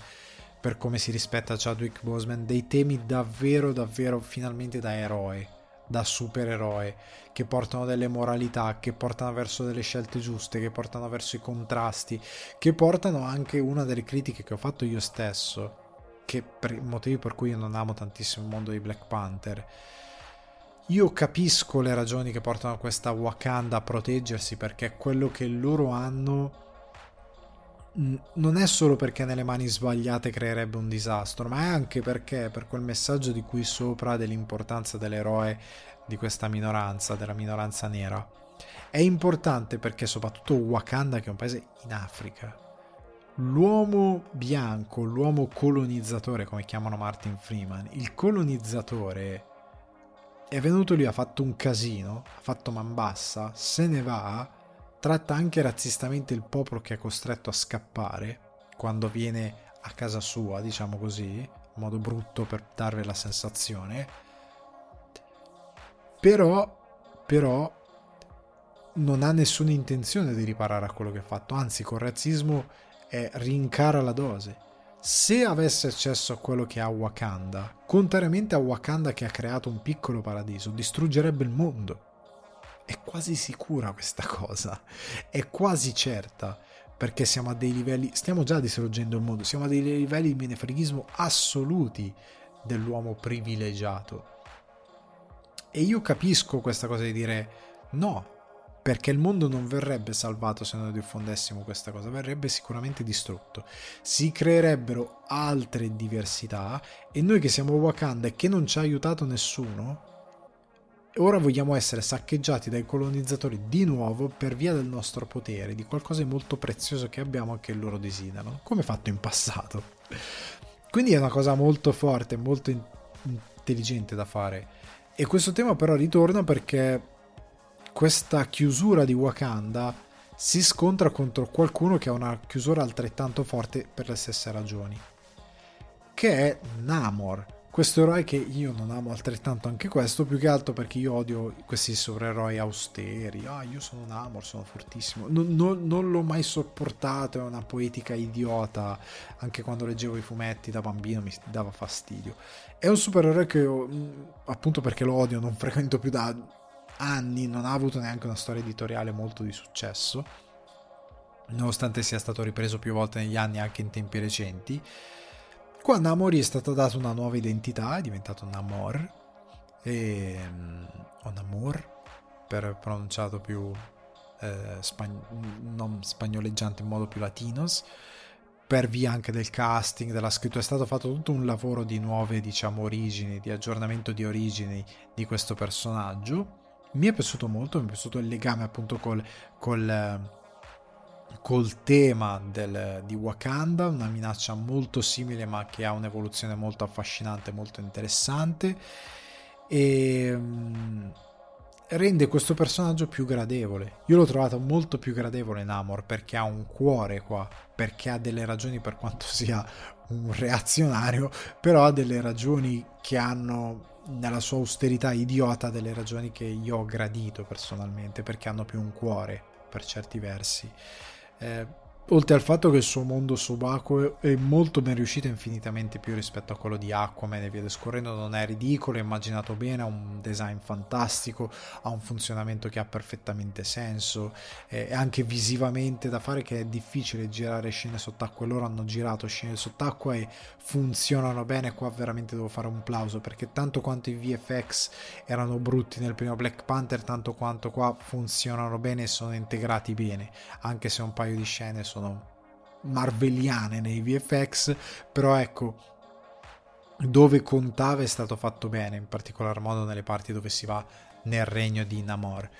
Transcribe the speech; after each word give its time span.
per 0.64 0.78
come 0.78 0.96
si 0.96 1.10
rispetta 1.10 1.56
Chadwick 1.58 2.02
Boseman, 2.02 2.46
dei 2.46 2.66
temi 2.66 3.04
davvero, 3.04 3.74
davvero 3.74 4.18
finalmente 4.18 4.78
da 4.78 4.96
eroe, 4.96 5.46
da 5.86 6.02
supereroe, 6.02 6.96
che 7.34 7.44
portano 7.44 7.84
delle 7.84 8.08
moralità, 8.08 8.78
che 8.80 8.94
portano 8.94 9.34
verso 9.34 9.66
delle 9.66 9.82
scelte 9.82 10.20
giuste, 10.20 10.60
che 10.60 10.70
portano 10.70 11.06
verso 11.10 11.36
i 11.36 11.40
contrasti, 11.40 12.18
che 12.58 12.72
portano 12.72 13.24
anche 13.24 13.58
una 13.58 13.84
delle 13.84 14.04
critiche 14.04 14.42
che 14.42 14.54
ho 14.54 14.56
fatto 14.56 14.86
io 14.86 15.00
stesso, 15.00 16.22
che 16.24 16.42
per 16.42 16.80
motivi 16.80 17.18
per 17.18 17.34
cui 17.34 17.50
io 17.50 17.58
non 17.58 17.74
amo 17.74 17.92
tantissimo 17.92 18.46
il 18.46 18.50
mondo 18.50 18.70
di 18.70 18.80
Black 18.80 19.06
Panther. 19.06 19.66
Io 20.86 21.12
capisco 21.12 21.82
le 21.82 21.92
ragioni 21.92 22.32
che 22.32 22.40
portano 22.40 22.78
questa 22.78 23.10
Wakanda 23.10 23.76
a 23.76 23.82
proteggersi 23.82 24.56
perché 24.56 24.96
quello 24.96 25.30
che 25.30 25.46
loro 25.46 25.90
hanno 25.90 26.63
non 27.96 28.56
è 28.56 28.66
solo 28.66 28.96
perché 28.96 29.24
nelle 29.24 29.44
mani 29.44 29.66
sbagliate 29.66 30.30
creerebbe 30.30 30.76
un 30.76 30.88
disastro, 30.88 31.48
ma 31.48 31.62
è 31.62 31.66
anche 31.66 32.00
perché 32.02 32.50
per 32.50 32.66
quel 32.66 32.82
messaggio 32.82 33.30
di 33.32 33.42
qui 33.42 33.62
sopra 33.64 34.16
dell'importanza 34.16 34.98
dell'eroe 34.98 35.58
di 36.06 36.16
questa 36.16 36.48
minoranza, 36.48 37.14
della 37.14 37.34
minoranza 37.34 37.86
nera. 37.88 38.26
È 38.90 38.98
importante 38.98 39.78
perché 39.78 40.06
soprattutto 40.06 40.54
Wakanda, 40.54 41.20
che 41.20 41.26
è 41.26 41.30
un 41.30 41.36
paese 41.36 41.66
in 41.84 41.92
Africa, 41.92 42.56
l'uomo 43.36 44.24
bianco, 44.32 45.02
l'uomo 45.02 45.48
colonizzatore, 45.52 46.44
come 46.44 46.64
chiamano 46.64 46.96
Martin 46.96 47.36
Freeman, 47.38 47.88
il 47.92 48.14
colonizzatore 48.14 49.44
è 50.48 50.60
venuto 50.60 50.94
lì, 50.94 51.04
ha 51.04 51.12
fatto 51.12 51.42
un 51.42 51.56
casino, 51.56 52.22
ha 52.24 52.40
fatto 52.40 52.70
man 52.70 52.94
bassa, 52.94 53.50
se 53.54 53.86
ne 53.86 54.02
va 54.02 54.48
tratta 55.04 55.34
anche 55.34 55.60
razzistamente 55.60 56.32
il 56.32 56.42
popolo 56.42 56.80
che 56.80 56.94
è 56.94 56.96
costretto 56.96 57.50
a 57.50 57.52
scappare 57.52 58.38
quando 58.74 59.10
viene 59.10 59.54
a 59.82 59.90
casa 59.90 60.18
sua, 60.18 60.62
diciamo 60.62 60.96
così, 60.96 61.40
in 61.40 61.48
modo 61.74 61.98
brutto 61.98 62.44
per 62.46 62.64
darvi 62.74 63.04
la 63.04 63.12
sensazione. 63.12 64.08
Però, 66.18 67.22
però 67.26 67.70
non 68.94 69.22
ha 69.22 69.32
nessuna 69.32 69.72
intenzione 69.72 70.32
di 70.32 70.42
riparare 70.42 70.86
a 70.86 70.92
quello 70.92 71.12
che 71.12 71.18
ha 71.18 71.22
fatto, 71.22 71.52
anzi 71.52 71.82
col 71.82 71.98
razzismo 71.98 72.64
è 73.06 73.28
rincara 73.34 74.00
la 74.00 74.12
dose. 74.12 74.56
Se 75.00 75.44
avesse 75.44 75.88
accesso 75.88 76.32
a 76.32 76.38
quello 76.38 76.64
che 76.64 76.80
ha 76.80 76.88
Wakanda, 76.88 77.74
contrariamente 77.84 78.54
a 78.54 78.58
Wakanda 78.58 79.12
che 79.12 79.26
ha 79.26 79.30
creato 79.30 79.68
un 79.68 79.82
piccolo 79.82 80.22
paradiso, 80.22 80.70
distruggerebbe 80.70 81.44
il 81.44 81.50
mondo 81.50 82.12
è 82.84 82.98
quasi 82.98 83.34
sicura 83.34 83.92
questa 83.92 84.26
cosa, 84.26 84.80
è 85.30 85.48
quasi 85.48 85.94
certa, 85.94 86.58
perché 86.96 87.24
siamo 87.24 87.50
a 87.50 87.54
dei 87.54 87.72
livelli, 87.72 88.10
stiamo 88.14 88.42
già 88.42 88.60
distruggendo 88.60 89.16
il 89.16 89.22
mondo, 89.22 89.42
siamo 89.42 89.64
a 89.64 89.68
dei 89.68 89.82
livelli 89.82 90.28
di 90.28 90.34
menefreghismo 90.34 91.06
assoluti 91.16 92.12
dell'uomo 92.62 93.14
privilegiato. 93.14 94.32
E 95.70 95.80
io 95.80 96.00
capisco 96.02 96.60
questa 96.60 96.86
cosa 96.86 97.02
di 97.02 97.12
dire 97.12 97.48
no, 97.90 98.32
perché 98.80 99.10
il 99.10 99.18
mondo 99.18 99.48
non 99.48 99.66
verrebbe 99.66 100.12
salvato 100.12 100.62
se 100.62 100.76
noi 100.76 100.92
diffondessimo 100.92 101.62
questa 101.62 101.90
cosa, 101.90 102.10
verrebbe 102.10 102.48
sicuramente 102.48 103.02
distrutto. 103.02 103.64
Si 104.02 104.30
creerebbero 104.30 105.22
altre 105.26 105.96
diversità 105.96 106.80
e 107.10 107.22
noi 107.22 107.40
che 107.40 107.48
siamo 107.48 107.72
Wakanda 107.72 108.28
e 108.28 108.36
che 108.36 108.46
non 108.46 108.66
ci 108.66 108.78
ha 108.78 108.82
aiutato 108.82 109.24
nessuno, 109.24 110.13
ora 111.18 111.38
vogliamo 111.38 111.74
essere 111.74 112.00
saccheggiati 112.00 112.70
dai 112.70 112.84
colonizzatori 112.84 113.60
di 113.68 113.84
nuovo 113.84 114.28
per 114.28 114.56
via 114.56 114.72
del 114.72 114.86
nostro 114.86 115.26
potere, 115.26 115.74
di 115.74 115.84
qualcosa 115.84 116.22
di 116.22 116.28
molto 116.28 116.56
prezioso 116.56 117.08
che 117.08 117.20
abbiamo 117.20 117.54
e 117.54 117.60
che 117.60 117.72
loro 117.72 117.98
desiderano, 117.98 118.60
come 118.62 118.82
fatto 118.82 119.10
in 119.10 119.20
passato. 119.20 119.82
Quindi 120.90 121.12
è 121.12 121.18
una 121.18 121.28
cosa 121.28 121.54
molto 121.54 121.92
forte, 121.92 122.36
molto 122.36 122.70
in- 122.70 122.82
intelligente 123.22 124.14
da 124.14 124.24
fare. 124.24 124.68
E 125.14 125.26
questo 125.26 125.52
tema 125.52 125.76
però 125.76 125.94
ritorna 125.94 126.42
perché 126.42 127.00
questa 127.92 128.46
chiusura 128.46 129.04
di 129.04 129.12
Wakanda 129.12 129.94
si 130.36 130.62
scontra 130.64 131.10
contro 131.10 131.46
qualcuno 131.46 131.96
che 131.96 132.08
ha 132.08 132.12
una 132.12 132.40
chiusura 132.44 132.82
altrettanto 132.82 133.44
forte 133.44 133.86
per 133.92 134.08
le 134.08 134.16
stesse 134.16 134.50
ragioni, 134.50 134.98
che 136.12 136.30
è 136.30 136.58
Namor 136.80 137.53
questo 137.74 138.02
eroe 138.02 138.22
che 138.22 138.36
io 138.36 138.70
non 138.70 138.92
amo 138.92 139.10
altrettanto 139.10 139.66
anche 139.66 139.88
questo, 139.88 140.24
più 140.24 140.38
che 140.38 140.46
altro 140.46 140.72
perché 140.72 141.00
io 141.00 141.12
odio 141.12 141.56
questi 141.66 141.96
sovraeroi 141.96 142.56
austeri. 142.58 143.46
Ah, 143.46 143.64
io 143.64 143.80
sono 143.80 144.02
un 144.02 144.12
Amor, 144.12 144.44
sono 144.44 144.62
fortissimo. 144.62 145.26
Non, 145.28 145.56
non, 145.56 145.84
non, 145.84 146.12
l'ho 146.12 146.22
mai 146.22 146.44
sopportato, 146.44 147.40
è 147.40 147.42
una 147.42 147.62
poetica 147.62 148.14
idiota. 148.14 148.96
Anche 149.38 149.62
quando 149.62 149.86
leggevo 149.86 150.16
i 150.16 150.20
fumetti 150.20 150.70
da 150.70 150.80
bambino 150.82 151.20
mi 151.20 151.32
dava 151.50 151.72
fastidio. 151.72 152.36
È 152.78 152.86
un 152.86 152.96
supereroe 152.96 153.44
che, 153.46 153.58
io, 153.58 153.88
mm, 153.88 154.22
appunto 154.44 154.80
perché 154.80 155.02
lo 155.02 155.14
odio, 155.14 155.40
non 155.40 155.56
frequento 155.56 155.98
più 155.98 156.10
da 156.10 156.32
anni, 156.98 157.48
non 157.48 157.64
ha 157.64 157.72
avuto 157.72 157.98
neanche 157.98 158.26
una 158.26 158.36
storia 158.36 158.62
editoriale 158.62 159.10
molto 159.10 159.42
di 159.42 159.50
successo. 159.50 160.24
Nonostante 161.48 162.04
sia 162.04 162.20
stato 162.20 162.44
ripreso 162.44 162.78
più 162.78 162.92
volte 162.92 163.18
negli 163.18 163.36
anni, 163.36 163.58
anche 163.58 163.80
in 163.80 163.90
tempi 163.90 164.20
recenti 164.20 164.80
Qua 165.84 165.96
a 165.96 165.98
Namor 165.98 166.32
è 166.34 166.40
stata 166.40 166.72
data 166.72 166.96
una 166.96 167.12
nuova 167.12 167.36
identità, 167.36 167.98
è 167.98 168.00
diventato 168.00 168.46
Namor, 168.46 169.06
e, 169.82 170.38
o 171.24 171.30
Namor, 171.30 171.88
per 172.48 172.78
pronunciato 172.80 173.38
più 173.38 173.70
eh, 174.40 174.78
spagn- 174.80 175.20
non 175.76 176.02
spagnoleggiante 176.02 176.80
in 176.80 176.88
modo 176.88 177.06
più 177.06 177.20
latinos, 177.20 177.84
per 178.66 178.88
via 178.88 179.12
anche 179.12 179.30
del 179.30 179.50
casting, 179.50 180.10
della 180.10 180.30
scrittura, 180.30 180.60
è 180.60 180.64
stato 180.64 180.86
fatto 180.86 181.12
tutto 181.12 181.32
un 181.32 181.44
lavoro 181.44 181.84
di 181.84 181.98
nuove, 181.98 182.40
diciamo, 182.40 182.80
origini, 182.80 183.38
di 183.38 183.50
aggiornamento 183.50 184.12
di 184.12 184.24
origini 184.24 184.82
di 185.14 185.26
questo 185.26 185.54
personaggio. 185.54 186.86
Mi 186.92 187.08
è 187.08 187.12
piaciuto 187.12 187.46
molto, 187.46 187.78
mi 187.80 187.84
è 187.84 187.88
piaciuto 187.88 188.16
il 188.16 188.28
legame 188.28 188.64
appunto 188.64 188.96
col, 188.96 189.22
col 189.58 190.18
col 191.40 191.82
tema 191.82 192.40
del, 192.50 193.02
di 193.06 193.14
Wakanda, 193.14 193.88
una 193.88 194.06
minaccia 194.06 194.54
molto 194.54 195.00
simile 195.00 195.46
ma 195.46 195.66
che 195.66 195.84
ha 195.84 195.92
un'evoluzione 195.92 196.54
molto 196.54 196.84
affascinante, 196.84 197.52
molto 197.52 197.80
interessante 197.80 198.76
e 199.68 200.32
um, 200.32 201.12
rende 201.88 202.28
questo 202.28 202.54
personaggio 202.54 203.06
più 203.06 203.24
gradevole. 203.24 204.00
Io 204.06 204.16
l'ho 204.16 204.24
trovato 204.24 204.58
molto 204.58 204.98
più 204.98 205.12
gradevole 205.12 205.64
Namor 205.64 206.04
perché 206.04 206.36
ha 206.36 206.44
un 206.44 206.66
cuore 206.66 207.20
qua, 207.20 207.48
perché 207.74 208.10
ha 208.10 208.18
delle 208.18 208.44
ragioni 208.44 208.80
per 208.80 208.96
quanto 208.96 209.26
sia 209.28 209.64
un 210.08 210.32
reazionario, 210.32 211.30
però 211.60 211.84
ha 211.84 211.92
delle 211.92 212.20
ragioni 212.20 212.84
che 213.00 213.16
hanno 213.16 213.92
nella 214.06 214.40
sua 214.40 214.58
austerità 214.58 215.12
idiota 215.12 215.70
delle 215.70 215.94
ragioni 215.94 216.30
che 216.30 216.44
io 216.44 216.78
ho 216.78 216.84
gradito 216.84 217.44
personalmente 217.44 218.22
perché 218.22 218.50
hanno 218.50 218.64
più 218.64 218.78
un 218.78 218.92
cuore 218.92 219.42
per 219.70 219.84
certi 219.84 220.18
versi. 220.18 220.70
Eh, 221.44 221.66
oltre 222.08 222.34
al 222.34 222.42
fatto 222.42 222.68
che 222.68 222.76
il 222.76 222.82
suo 222.82 223.02
mondo 223.02 223.34
subacqueo 223.34 224.20
è 224.20 224.34
molto 224.36 224.82
ben 224.82 224.94
riuscito 224.94 225.26
infinitamente 225.26 225.98
più 225.98 226.14
rispetto 226.14 226.52
a 226.52 226.56
quello 226.56 226.76
di 226.76 226.92
Aquaman 226.92 227.42
e 227.42 227.48
via 227.48 227.62
discorrendo 227.62 228.14
non 228.14 228.34
è 228.34 228.44
ridicolo, 228.44 228.98
è 228.98 229.00
immaginato 229.00 229.54
bene 229.54 229.82
ha 229.82 229.86
un 229.86 230.20
design 230.20 230.58
fantastico 230.58 231.50
ha 231.80 231.88
un 231.88 232.00
funzionamento 232.00 232.68
che 232.68 232.78
ha 232.78 232.84
perfettamente 232.84 233.64
senso 233.64 234.34
e 234.68 234.92
anche 234.92 235.22
visivamente 235.22 236.10
da 236.10 236.18
fare 236.20 236.42
che 236.42 236.60
è 236.60 236.64
difficile 236.66 237.30
girare 237.30 237.70
scene 237.70 237.96
sott'acqua 237.96 238.44
e 238.44 238.48
loro 238.50 238.66
hanno 238.66 238.84
girato 238.84 239.26
scene 239.26 239.56
sott'acqua 239.56 240.14
e 240.14 240.28
funzionano 240.58 241.42
bene 241.46 241.72
qua 241.72 241.88
veramente 241.88 242.36
devo 242.36 242.48
fare 242.48 242.66
un 242.66 242.82
plauso 242.82 243.20
perché 243.20 243.50
tanto 243.50 243.80
quanto 243.80 244.10
i 244.10 244.14
VFX 244.14 244.90
erano 245.24 245.58
brutti 245.58 246.00
nel 246.00 246.14
primo 246.14 246.36
Black 246.36 246.64
Panther 246.64 247.02
tanto 247.02 247.32
quanto 247.32 247.70
qua 247.70 247.96
funzionano 247.98 248.78
bene 248.78 249.04
e 249.04 249.06
sono 249.06 249.34
integrati 249.34 249.94
bene 249.94 250.30
anche 250.60 250.90
se 250.90 251.00
un 251.00 251.14
paio 251.14 251.34
di 251.34 251.44
scene 251.44 251.82
sono 251.82 251.93
sono 251.94 252.32
marvelliane 252.82 253.80
nei 253.80 254.00
VFX, 254.00 254.74
però 255.12 255.36
ecco, 255.36 255.76
dove 256.98 257.40
contava 257.42 258.02
è 258.02 258.06
stato 258.06 258.34
fatto 258.34 258.68
bene, 258.68 258.96
in 258.96 259.06
particolar 259.06 259.60
modo 259.60 259.84
nelle 259.84 260.02
parti 260.02 260.32
dove 260.32 260.48
si 260.48 260.66
va 260.66 260.84
nel 261.24 261.44
regno 261.44 261.84
di 261.84 262.02
Namor. 262.02 262.50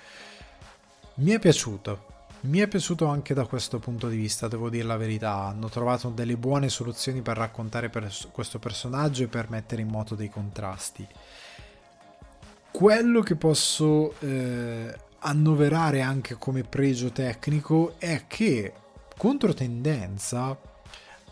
Mi 1.15 1.31
è 1.31 1.39
piaciuto, 1.39 2.27
mi 2.41 2.59
è 2.59 2.67
piaciuto 2.67 3.07
anche 3.07 3.33
da 3.33 3.45
questo 3.45 3.77
punto 3.79 4.07
di 4.07 4.15
vista, 4.15 4.47
devo 4.47 4.69
dire 4.69 4.85
la 4.85 4.97
verità. 4.97 5.33
Hanno 5.33 5.67
trovato 5.67 6.09
delle 6.09 6.37
buone 6.37 6.69
soluzioni 6.69 7.21
per 7.21 7.35
raccontare 7.35 7.89
per 7.89 8.09
questo 8.31 8.57
personaggio 8.57 9.23
e 9.23 9.27
per 9.27 9.49
mettere 9.49 9.81
in 9.81 9.89
moto 9.89 10.15
dei 10.15 10.29
contrasti. 10.29 11.05
Quello 12.71 13.21
che 13.21 13.35
posso 13.35 14.17
eh, 14.19 14.93
annoverare 15.19 16.01
anche 16.01 16.35
come 16.35 16.63
pregio 16.63 17.11
tecnico 17.11 17.95
è 17.97 18.23
che 18.27 18.73
controtendenza 19.17 20.57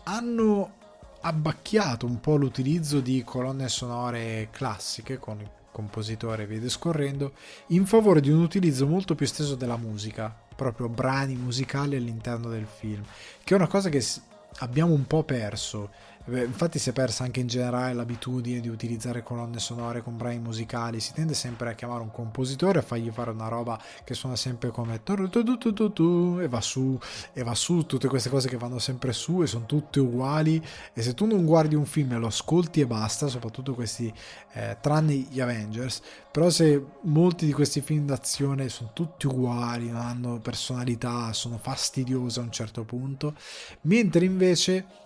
hanno 0.04 0.72
abbacchiato 1.20 2.06
un 2.06 2.20
po' 2.20 2.36
l'utilizzo 2.36 3.00
di 3.00 3.22
colonne 3.24 3.68
sonore 3.68 4.48
classiche 4.50 5.18
con 5.18 5.40
il 5.40 5.50
compositore 5.70 6.44
e 6.44 6.46
via 6.46 6.60
discorrendo 6.60 7.32
in 7.68 7.86
favore 7.86 8.20
di 8.20 8.30
un 8.30 8.40
utilizzo 8.40 8.86
molto 8.86 9.14
più 9.14 9.26
esteso 9.26 9.54
della 9.54 9.76
musica, 9.76 10.34
proprio 10.54 10.88
brani 10.88 11.34
musicali 11.34 11.96
all'interno 11.96 12.48
del 12.48 12.66
film, 12.66 13.02
che 13.42 13.54
è 13.54 13.56
una 13.56 13.66
cosa 13.66 13.88
che 13.88 14.04
abbiamo 14.58 14.92
un 14.92 15.06
po' 15.06 15.24
perso 15.24 15.90
Infatti 16.26 16.78
si 16.78 16.88
è 16.88 16.92
persa 16.94 17.24
anche 17.24 17.40
in 17.40 17.48
generale 17.48 17.92
l'abitudine 17.92 18.60
di 18.60 18.68
utilizzare 18.68 19.22
colonne 19.22 19.58
sonore 19.58 20.02
con 20.02 20.16
brani 20.16 20.38
musicali, 20.38 20.98
si 20.98 21.12
tende 21.12 21.34
sempre 21.34 21.68
a 21.68 21.74
chiamare 21.74 22.00
un 22.00 22.10
compositore 22.10 22.78
a 22.78 22.82
fargli 22.82 23.10
fare 23.10 23.30
una 23.30 23.48
roba 23.48 23.78
che 24.04 24.14
suona 24.14 24.34
sempre 24.34 24.70
come 24.70 25.02
e 25.04 26.48
va 26.48 26.60
su 26.62 26.98
e 27.32 27.42
va 27.42 27.54
su, 27.54 27.84
tutte 27.84 28.08
queste 28.08 28.30
cose 28.30 28.48
che 28.48 28.56
vanno 28.56 28.78
sempre 28.78 29.12
su 29.12 29.42
e 29.42 29.46
sono 29.46 29.66
tutte 29.66 30.00
uguali. 30.00 30.64
E 30.94 31.02
se 31.02 31.12
tu 31.12 31.26
non 31.26 31.44
guardi 31.44 31.74
un 31.74 31.84
film 31.84 32.12
e 32.12 32.16
lo 32.16 32.28
ascolti 32.28 32.80
e 32.80 32.86
basta, 32.86 33.26
soprattutto 33.26 33.74
questi 33.74 34.12
eh, 34.52 34.78
tranne 34.80 35.14
gli 35.14 35.40
Avengers, 35.40 36.00
però 36.30 36.48
se 36.48 36.82
molti 37.02 37.44
di 37.44 37.52
questi 37.52 37.82
film 37.82 38.06
d'azione 38.06 38.70
sono 38.70 38.90
tutti 38.94 39.26
uguali, 39.26 39.90
non 39.90 40.00
hanno 40.00 40.38
personalità, 40.38 41.32
sono 41.34 41.58
fastidiosi 41.58 42.38
a 42.38 42.42
un 42.42 42.50
certo 42.50 42.84
punto, 42.84 43.34
mentre 43.82 44.24
invece 44.24 45.02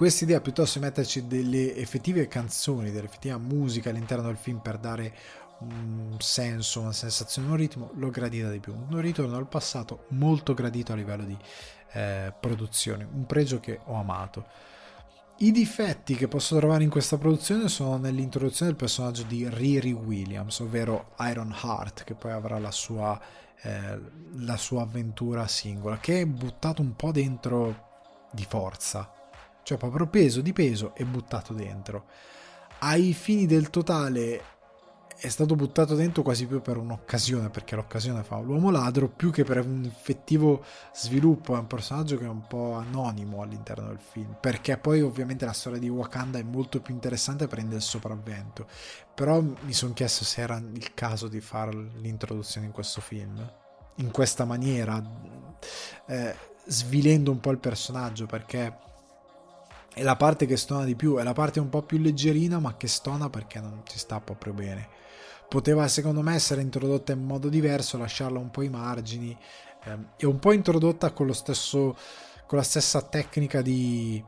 questa 0.00 0.24
idea 0.24 0.40
piuttosto 0.40 0.78
di 0.78 0.86
metterci 0.86 1.26
delle 1.26 1.76
effettive 1.76 2.26
canzoni, 2.26 2.90
dell'effettiva 2.90 3.36
musica 3.36 3.90
all'interno 3.90 4.28
del 4.28 4.38
film 4.38 4.60
per 4.60 4.78
dare 4.78 5.14
un 5.58 6.16
senso, 6.20 6.80
una 6.80 6.92
sensazione, 6.94 7.48
un 7.48 7.56
ritmo, 7.56 7.90
l'ho 7.96 8.08
gradita 8.08 8.48
di 8.48 8.60
più. 8.60 8.72
Un 8.72 8.98
ritorno 8.98 9.36
al 9.36 9.46
passato 9.46 10.06
molto 10.08 10.54
gradito 10.54 10.92
a 10.92 10.94
livello 10.94 11.24
di 11.24 11.36
eh, 11.92 12.32
produzione, 12.40 13.06
un 13.12 13.26
pregio 13.26 13.60
che 13.60 13.78
ho 13.84 13.92
amato. 13.92 14.46
I 15.40 15.52
difetti 15.52 16.14
che 16.14 16.28
posso 16.28 16.56
trovare 16.56 16.82
in 16.82 16.88
questa 16.88 17.18
produzione 17.18 17.68
sono 17.68 17.98
nell'introduzione 17.98 18.70
del 18.70 18.80
personaggio 18.80 19.24
di 19.24 19.50
Riri 19.50 19.92
Williams, 19.92 20.60
ovvero 20.60 21.10
Iron 21.28 21.54
Heart, 21.62 22.04
che 22.04 22.14
poi 22.14 22.32
avrà 22.32 22.58
la 22.58 22.72
sua, 22.72 23.20
eh, 23.60 24.00
la 24.36 24.56
sua 24.56 24.80
avventura 24.80 25.46
singola, 25.46 25.98
che 25.98 26.22
è 26.22 26.24
buttato 26.24 26.80
un 26.80 26.96
po' 26.96 27.12
dentro 27.12 27.88
di 28.32 28.46
forza 28.48 29.18
cioè 29.70 29.78
proprio 29.78 30.08
peso 30.08 30.40
di 30.40 30.52
peso 30.52 30.94
e 30.96 31.04
buttato 31.04 31.52
dentro. 31.52 32.06
Ai 32.80 33.12
fini 33.12 33.46
del 33.46 33.70
totale 33.70 34.42
è 35.16 35.28
stato 35.28 35.54
buttato 35.54 35.94
dentro 35.94 36.22
quasi 36.22 36.46
più 36.46 36.60
per 36.60 36.78
un'occasione, 36.78 37.50
perché 37.50 37.76
l'occasione 37.76 38.24
fa 38.24 38.38
l'uomo 38.38 38.70
ladro, 38.70 39.08
più 39.08 39.30
che 39.30 39.44
per 39.44 39.64
un 39.64 39.84
effettivo 39.84 40.64
sviluppo. 40.92 41.54
È 41.54 41.58
un 41.58 41.66
personaggio 41.66 42.16
che 42.16 42.24
è 42.24 42.28
un 42.28 42.46
po' 42.48 42.72
anonimo 42.72 43.42
all'interno 43.42 43.88
del 43.88 44.00
film, 44.00 44.34
perché 44.40 44.76
poi 44.78 45.02
ovviamente 45.02 45.44
la 45.44 45.52
storia 45.52 45.78
di 45.78 45.88
Wakanda 45.88 46.38
è 46.38 46.42
molto 46.42 46.80
più 46.80 46.94
interessante 46.94 47.44
e 47.44 47.48
prende 47.48 47.76
il 47.76 47.82
sopravvento. 47.82 48.66
Però 49.14 49.40
mi 49.40 49.72
sono 49.72 49.92
chiesto 49.92 50.24
se 50.24 50.40
era 50.40 50.56
il 50.56 50.94
caso 50.94 51.28
di 51.28 51.40
fare 51.40 51.72
l'introduzione 51.98 52.66
in 52.66 52.72
questo 52.72 53.00
film, 53.00 53.48
in 53.96 54.10
questa 54.10 54.44
maniera, 54.46 55.00
eh, 56.06 56.34
svilendo 56.64 57.30
un 57.30 57.40
po' 57.40 57.50
il 57.50 57.58
personaggio, 57.58 58.26
perché 58.26 58.88
è 59.92 60.02
la 60.02 60.16
parte 60.16 60.46
che 60.46 60.56
stona 60.56 60.84
di 60.84 60.94
più, 60.94 61.16
è 61.16 61.22
la 61.22 61.32
parte 61.32 61.60
un 61.60 61.68
po' 61.68 61.82
più 61.82 61.98
leggerina 61.98 62.58
ma 62.58 62.76
che 62.76 62.88
stona 62.88 63.28
perché 63.28 63.60
non 63.60 63.82
ci 63.84 63.98
sta 63.98 64.20
proprio 64.20 64.52
bene. 64.52 64.88
Poteva 65.48 65.88
secondo 65.88 66.22
me 66.22 66.34
essere 66.34 66.62
introdotta 66.62 67.12
in 67.12 67.24
modo 67.24 67.48
diverso, 67.48 67.98
lasciarla 67.98 68.38
un 68.38 68.50
po' 68.50 68.60
ai 68.60 68.68
margini 68.68 69.36
ehm, 69.84 70.10
e 70.16 70.26
un 70.26 70.38
po' 70.38 70.52
introdotta 70.52 71.10
con, 71.10 71.26
lo 71.26 71.32
stesso, 71.32 71.96
con 72.46 72.58
la 72.58 72.64
stessa 72.64 73.02
tecnica 73.02 73.60
di, 73.60 74.22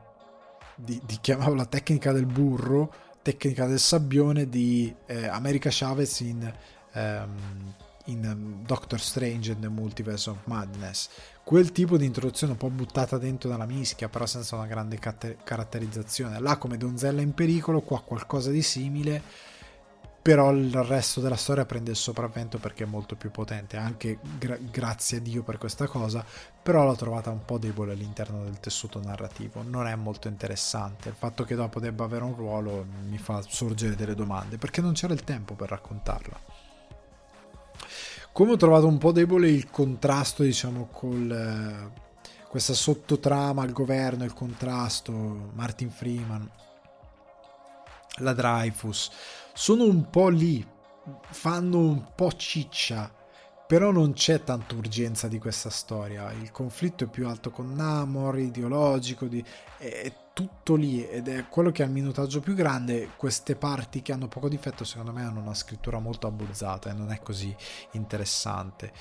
di, 0.75 1.01
di 1.05 1.17
chiamavo 1.21 1.53
la 1.53 1.65
tecnica 1.65 2.11
del 2.11 2.25
burro, 2.25 2.93
tecnica 3.21 3.65
del 3.65 3.79
sabbione 3.79 4.49
di 4.49 4.93
eh, 5.05 5.27
America 5.27 5.69
Chavez 5.71 6.19
in, 6.19 6.53
ehm, 6.91 7.73
in 8.05 8.61
Doctor 8.65 8.99
Strange 8.99 9.51
and 9.51 9.61
the 9.61 9.69
Multiverse 9.69 10.29
of 10.29 10.37
Madness 10.45 11.09
quel 11.43 11.73
tipo 11.73 11.97
di 11.97 12.05
introduzione 12.05 12.53
un 12.53 12.57
po' 12.57 12.69
buttata 12.69 13.17
dentro 13.17 13.49
dalla 13.49 13.65
mischia, 13.65 14.07
però 14.07 14.25
senza 14.25 14.55
una 14.55 14.65
grande 14.65 14.97
caratterizzazione. 14.97 16.39
Là 16.39 16.57
come 16.57 16.77
donzella 16.77 17.21
in 17.21 17.33
pericolo, 17.33 17.81
qua 17.81 18.01
qualcosa 18.01 18.49
di 18.49 18.61
simile, 18.61 19.21
però 20.21 20.53
il 20.53 20.71
resto 20.83 21.19
della 21.19 21.35
storia 21.35 21.65
prende 21.65 21.91
il 21.91 21.97
sopravvento 21.97 22.57
perché 22.57 22.85
è 22.85 22.87
molto 22.87 23.17
più 23.17 23.29
potente, 23.29 23.75
anche 23.75 24.19
gra- 24.39 24.57
grazie 24.57 25.17
a 25.17 25.19
Dio 25.19 25.43
per 25.43 25.57
questa 25.57 25.85
cosa, 25.85 26.25
però 26.63 26.85
l'ho 26.85 26.95
trovata 26.95 27.29
un 27.29 27.43
po' 27.43 27.57
debole 27.57 27.91
all'interno 27.91 28.41
del 28.45 28.61
tessuto 28.61 29.01
narrativo, 29.03 29.63
non 29.63 29.85
è 29.85 29.95
molto 29.95 30.29
interessante, 30.29 31.09
il 31.09 31.15
fatto 31.15 31.43
che 31.43 31.55
dopo 31.55 31.81
debba 31.81 32.05
avere 32.05 32.23
un 32.23 32.35
ruolo 32.35 32.85
mi 33.09 33.17
fa 33.17 33.41
sorgere 33.45 33.95
delle 33.95 34.15
domande, 34.15 34.57
perché 34.57 34.79
non 34.79 34.93
c'era 34.93 35.13
il 35.13 35.25
tempo 35.25 35.55
per 35.55 35.67
raccontarla. 35.67 36.52
Come 38.33 38.53
ho 38.53 38.57
trovato 38.57 38.87
un 38.87 38.97
po' 38.97 39.11
debole 39.11 39.47
il 39.47 39.69
contrasto, 39.69 40.41
diciamo, 40.41 40.87
con 40.91 41.31
eh, 41.31 42.01
questa 42.47 42.73
sottotrama 42.73 43.61
al 43.61 43.71
governo, 43.71 44.23
il 44.23 44.33
contrasto, 44.33 45.51
Martin 45.53 45.91
Freeman, 45.91 46.49
la 48.17 48.33
Dreyfus, 48.33 49.11
sono 49.53 49.83
un 49.83 50.09
po' 50.09 50.29
lì, 50.29 50.65
fanno 51.29 51.77
un 51.77 52.05
po' 52.15 52.31
ciccia, 52.31 53.13
però 53.67 53.91
non 53.91 54.13
c'è 54.13 54.43
tanta 54.43 54.73
urgenza 54.73 55.27
di 55.27 55.37
questa 55.37 55.69
storia. 55.69 56.31
Il 56.31 56.49
conflitto 56.49 57.03
è 57.03 57.07
più 57.09 57.27
alto 57.27 57.51
con 57.51 57.71
Namor, 57.75 58.39
ideologico, 58.39 59.27
di, 59.27 59.45
è, 59.77 60.11
tutto 60.33 60.75
lì 60.75 61.07
ed 61.07 61.27
è 61.27 61.47
quello 61.47 61.71
che 61.71 61.83
ha 61.83 61.85
il 61.85 61.91
minutaggio 61.91 62.39
più 62.39 62.55
grande. 62.55 63.11
Queste 63.15 63.55
parti 63.55 64.01
che 64.01 64.11
hanno 64.11 64.27
poco 64.27 64.49
difetto, 64.49 64.83
secondo 64.83 65.11
me, 65.11 65.23
hanno 65.23 65.39
una 65.39 65.53
scrittura 65.53 65.99
molto 65.99 66.27
abbozzata 66.27 66.89
e 66.89 66.93
non 66.93 67.11
è 67.11 67.21
così 67.21 67.55
interessante. 67.91 68.91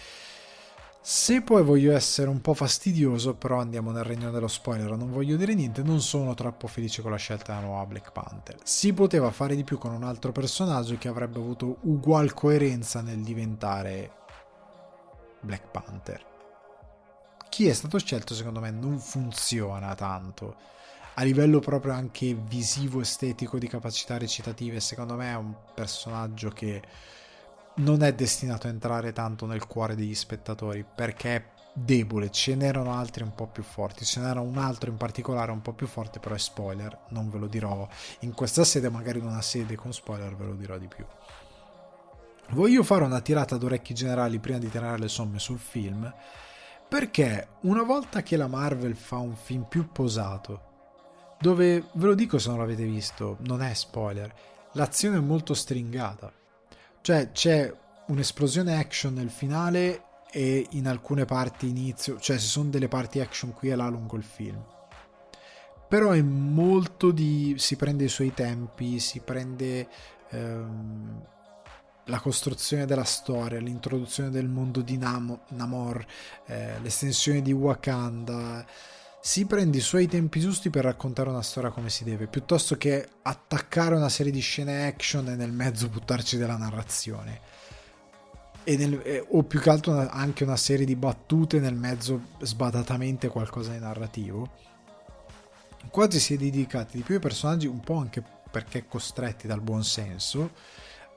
Se 1.04 1.42
poi 1.42 1.64
voglio 1.64 1.92
essere 1.96 2.28
un 2.28 2.40
po' 2.40 2.54
fastidioso, 2.54 3.34
però 3.34 3.58
andiamo 3.58 3.90
nel 3.90 4.04
regno 4.04 4.30
dello 4.30 4.46
spoiler, 4.46 4.94
non 4.96 5.10
voglio 5.10 5.36
dire 5.36 5.52
niente, 5.52 5.82
non 5.82 6.00
sono 6.00 6.32
troppo 6.34 6.68
felice 6.68 7.02
con 7.02 7.10
la 7.10 7.16
scelta 7.16 7.54
della 7.54 7.66
nuova 7.66 7.86
Black 7.86 8.12
Panther. 8.12 8.58
Si 8.62 8.92
poteva 8.92 9.32
fare 9.32 9.56
di 9.56 9.64
più 9.64 9.78
con 9.78 9.92
un 9.92 10.04
altro 10.04 10.30
personaggio 10.30 10.96
che 10.98 11.08
avrebbe 11.08 11.40
avuto 11.40 11.78
ugual 11.82 12.34
coerenza 12.34 13.00
nel 13.00 13.20
diventare 13.20 14.12
Black 15.40 15.70
Panther. 15.72 16.24
Chi 17.48 17.66
è 17.66 17.72
stato 17.72 17.98
scelto 17.98 18.34
secondo 18.34 18.60
me 18.60 18.70
non 18.70 19.00
funziona 19.00 19.96
tanto 19.96 20.54
a 21.14 21.22
livello 21.22 21.60
proprio 21.60 21.92
anche 21.92 22.34
visivo, 22.34 23.00
estetico, 23.00 23.58
di 23.58 23.68
capacità 23.68 24.18
recitative, 24.18 24.80
secondo 24.80 25.14
me 25.14 25.30
è 25.30 25.36
un 25.36 25.54
personaggio 25.74 26.50
che 26.50 26.82
non 27.76 28.02
è 28.02 28.12
destinato 28.12 28.66
a 28.66 28.70
entrare 28.70 29.12
tanto 29.12 29.46
nel 29.46 29.66
cuore 29.66 29.94
degli 29.94 30.14
spettatori 30.14 30.84
perché 30.84 31.36
è 31.36 31.44
debole, 31.74 32.30
ce 32.30 32.54
n'erano 32.54 32.92
altri 32.94 33.22
un 33.22 33.34
po' 33.34 33.46
più 33.46 33.62
forti, 33.62 34.04
ce 34.04 34.20
n'era 34.20 34.40
un 34.40 34.58
altro 34.58 34.90
in 34.90 34.96
particolare 34.96 35.52
un 35.52 35.62
po' 35.62 35.72
più 35.72 35.86
forte, 35.86 36.18
però 36.18 36.34
è 36.34 36.38
spoiler, 36.38 37.06
non 37.08 37.30
ve 37.30 37.38
lo 37.38 37.46
dirò 37.46 37.88
in 38.20 38.34
questa 38.34 38.64
sede, 38.64 38.90
magari 38.90 39.18
in 39.18 39.26
una 39.26 39.42
sede 39.42 39.74
con 39.74 39.92
spoiler 39.92 40.34
ve 40.36 40.44
lo 40.44 40.54
dirò 40.54 40.76
di 40.76 40.88
più. 40.88 41.04
Voglio 42.50 42.82
fare 42.82 43.04
una 43.04 43.20
tirata 43.20 43.56
d'orecchi 43.56 43.94
generali 43.94 44.38
prima 44.38 44.58
di 44.58 44.68
tirare 44.68 44.98
le 44.98 45.08
somme 45.08 45.38
sul 45.38 45.58
film 45.58 46.12
Perché 46.92 47.48
una 47.62 47.84
volta 47.84 48.22
che 48.22 48.36
la 48.36 48.48
Marvel 48.48 48.94
fa 48.94 49.16
un 49.16 49.34
film 49.34 49.62
più 49.62 49.90
posato, 49.90 50.71
dove 51.42 51.88
ve 51.92 52.06
lo 52.06 52.14
dico 52.14 52.38
se 52.38 52.48
non 52.48 52.58
l'avete 52.58 52.84
visto, 52.84 53.36
non 53.40 53.62
è 53.62 53.74
spoiler, 53.74 54.32
l'azione 54.72 55.16
è 55.16 55.20
molto 55.20 55.54
stringata. 55.54 56.32
Cioè 57.00 57.32
c'è 57.32 57.74
un'esplosione 58.06 58.78
action 58.78 59.14
nel 59.14 59.30
finale 59.30 60.04
e 60.30 60.68
in 60.70 60.86
alcune 60.86 61.24
parti 61.24 61.68
inizio, 61.68 62.20
cioè 62.20 62.38
ci 62.38 62.46
sono 62.46 62.70
delle 62.70 62.86
parti 62.86 63.18
action 63.18 63.52
qui 63.52 63.70
e 63.70 63.74
là 63.74 63.88
lungo 63.88 64.16
il 64.16 64.22
film. 64.22 64.64
Però 65.88 66.12
è 66.12 66.22
molto 66.22 67.10
di... 67.10 67.56
si 67.58 67.74
prende 67.74 68.04
i 68.04 68.08
suoi 68.08 68.32
tempi, 68.32 69.00
si 69.00 69.20
prende 69.20 69.88
ehm, 70.30 71.26
la 72.04 72.20
costruzione 72.20 72.86
della 72.86 73.04
storia, 73.04 73.58
l'introduzione 73.58 74.30
del 74.30 74.48
mondo 74.48 74.80
di 74.80 74.96
Nam- 74.96 75.40
Namor, 75.48 76.06
eh, 76.46 76.78
l'estensione 76.80 77.42
di 77.42 77.52
Wakanda 77.52 78.64
si 79.24 79.46
prende 79.46 79.78
i 79.78 79.80
suoi 79.80 80.08
tempi 80.08 80.40
giusti 80.40 80.68
per 80.68 80.82
raccontare 80.82 81.28
una 81.28 81.42
storia 81.42 81.70
come 81.70 81.90
si 81.90 82.02
deve, 82.02 82.26
piuttosto 82.26 82.76
che 82.76 83.08
attaccare 83.22 83.94
una 83.94 84.08
serie 84.08 84.32
di 84.32 84.40
scene 84.40 84.88
action 84.88 85.28
e 85.28 85.36
nel 85.36 85.52
mezzo 85.52 85.88
buttarci 85.88 86.36
della 86.36 86.56
narrazione. 86.56 87.40
Nel, 88.64 89.00
eh, 89.04 89.24
o 89.30 89.44
più 89.44 89.60
che 89.60 89.70
altro 89.70 89.92
una, 89.92 90.10
anche 90.10 90.42
una 90.42 90.56
serie 90.56 90.84
di 90.84 90.96
battute 90.96 91.60
nel 91.60 91.76
mezzo 91.76 92.30
sbadatamente 92.40 93.28
qualcosa 93.28 93.70
di 93.70 93.78
narrativo. 93.78 94.50
Quasi 95.88 96.18
si 96.18 96.34
è 96.34 96.36
dedicati 96.36 96.96
di 96.96 97.04
più 97.04 97.14
ai 97.14 97.20
personaggi, 97.20 97.68
un 97.68 97.78
po' 97.78 97.98
anche 97.98 98.24
perché 98.50 98.88
costretti 98.88 99.46
dal 99.46 99.60
buon 99.60 99.84
senso, 99.84 100.50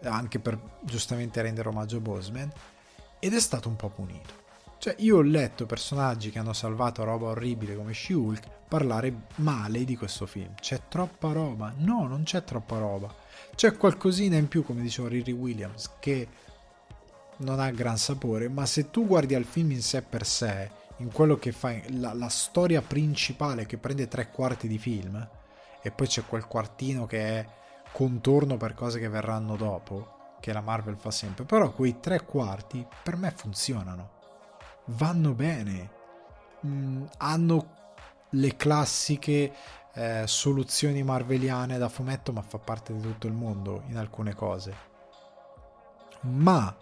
anche 0.04 0.38
per 0.38 0.60
giustamente 0.82 1.42
rendere 1.42 1.70
omaggio 1.70 1.98
a 1.98 2.02
Bosman, 2.02 2.52
ed 3.18 3.34
è 3.34 3.40
stato 3.40 3.68
un 3.68 3.76
po' 3.76 3.90
punito. 3.90 4.45
Cioè, 4.78 4.96
io 5.00 5.18
ho 5.18 5.22
letto 5.22 5.66
personaggi 5.66 6.30
che 6.30 6.40
hanno 6.40 6.54
salvato 6.54 7.04
roba 7.04 7.28
orribile 7.28 7.76
come 7.76 7.94
She-Hulk 7.94 8.64
parlare 8.68 9.28
male 9.36 9.84
di 9.84 9.96
questo 9.96 10.26
film. 10.26 10.54
C'è 10.56 10.82
troppa 10.88 11.32
roba. 11.32 11.74
No, 11.78 12.08
non 12.08 12.24
c'è 12.24 12.44
troppa 12.44 12.78
roba. 12.78 13.14
C'è 13.56 13.76
qualcosina 13.78 14.36
in 14.36 14.48
più, 14.48 14.64
come 14.64 14.82
diceva 14.82 15.08
Riri 15.08 15.32
Williams, 15.32 15.92
che 16.00 16.28
non 17.38 17.60
ha 17.60 17.70
gran 17.72 17.98
sapore, 17.98 18.48
ma 18.50 18.66
se 18.66 18.92
tu 18.92 19.06
guardi 19.08 19.34
al 19.34 19.46
film 19.46 19.72
in 19.72 19.82
sé 19.82 20.02
per 20.02 20.26
sé, 20.26 20.70
in 20.98 21.12
quello 21.12 21.38
che 21.38 21.52
fa 21.52 21.74
la, 21.90 22.14
la 22.14 22.30
storia 22.30 22.82
principale 22.82 23.66
che 23.66 23.78
prende 23.78 24.08
tre 24.08 24.30
quarti 24.30 24.68
di 24.68 24.78
film, 24.78 25.28
e 25.82 25.92
poi 25.92 26.08
c'è 26.08 26.26
quel 26.26 26.48
quartino 26.48 27.06
che 27.06 27.40
è 27.40 27.48
contorno 27.92 28.58
per 28.58 28.74
cose 28.74 29.00
che 29.00 29.10
verranno 29.10 29.56
dopo, 29.56 30.36
che 30.40 30.54
la 30.54 30.62
Marvel 30.62 30.98
fa 30.98 31.12
sempre, 31.12 31.46
però 31.46 31.72
quei 31.72 32.00
tre 32.00 32.24
quarti 32.24 32.86
per 33.04 33.16
me 33.16 33.32
funzionano 33.36 34.12
vanno 34.86 35.34
bene, 35.34 35.90
mm, 36.66 37.04
hanno 37.18 37.74
le 38.30 38.56
classiche 38.56 39.54
eh, 39.94 40.24
soluzioni 40.26 41.04
marveliane 41.04 41.78
da 41.78 41.90
fumetto, 41.90 42.32
ma 42.32 42.42
fa 42.42 42.58
parte 42.58 42.94
di 42.94 43.02
tutto 43.02 43.28
il 43.28 43.34
mondo 43.34 43.84
in 43.88 43.98
alcune 43.98 44.34
cose. 44.34 44.94
Ma 46.22 46.76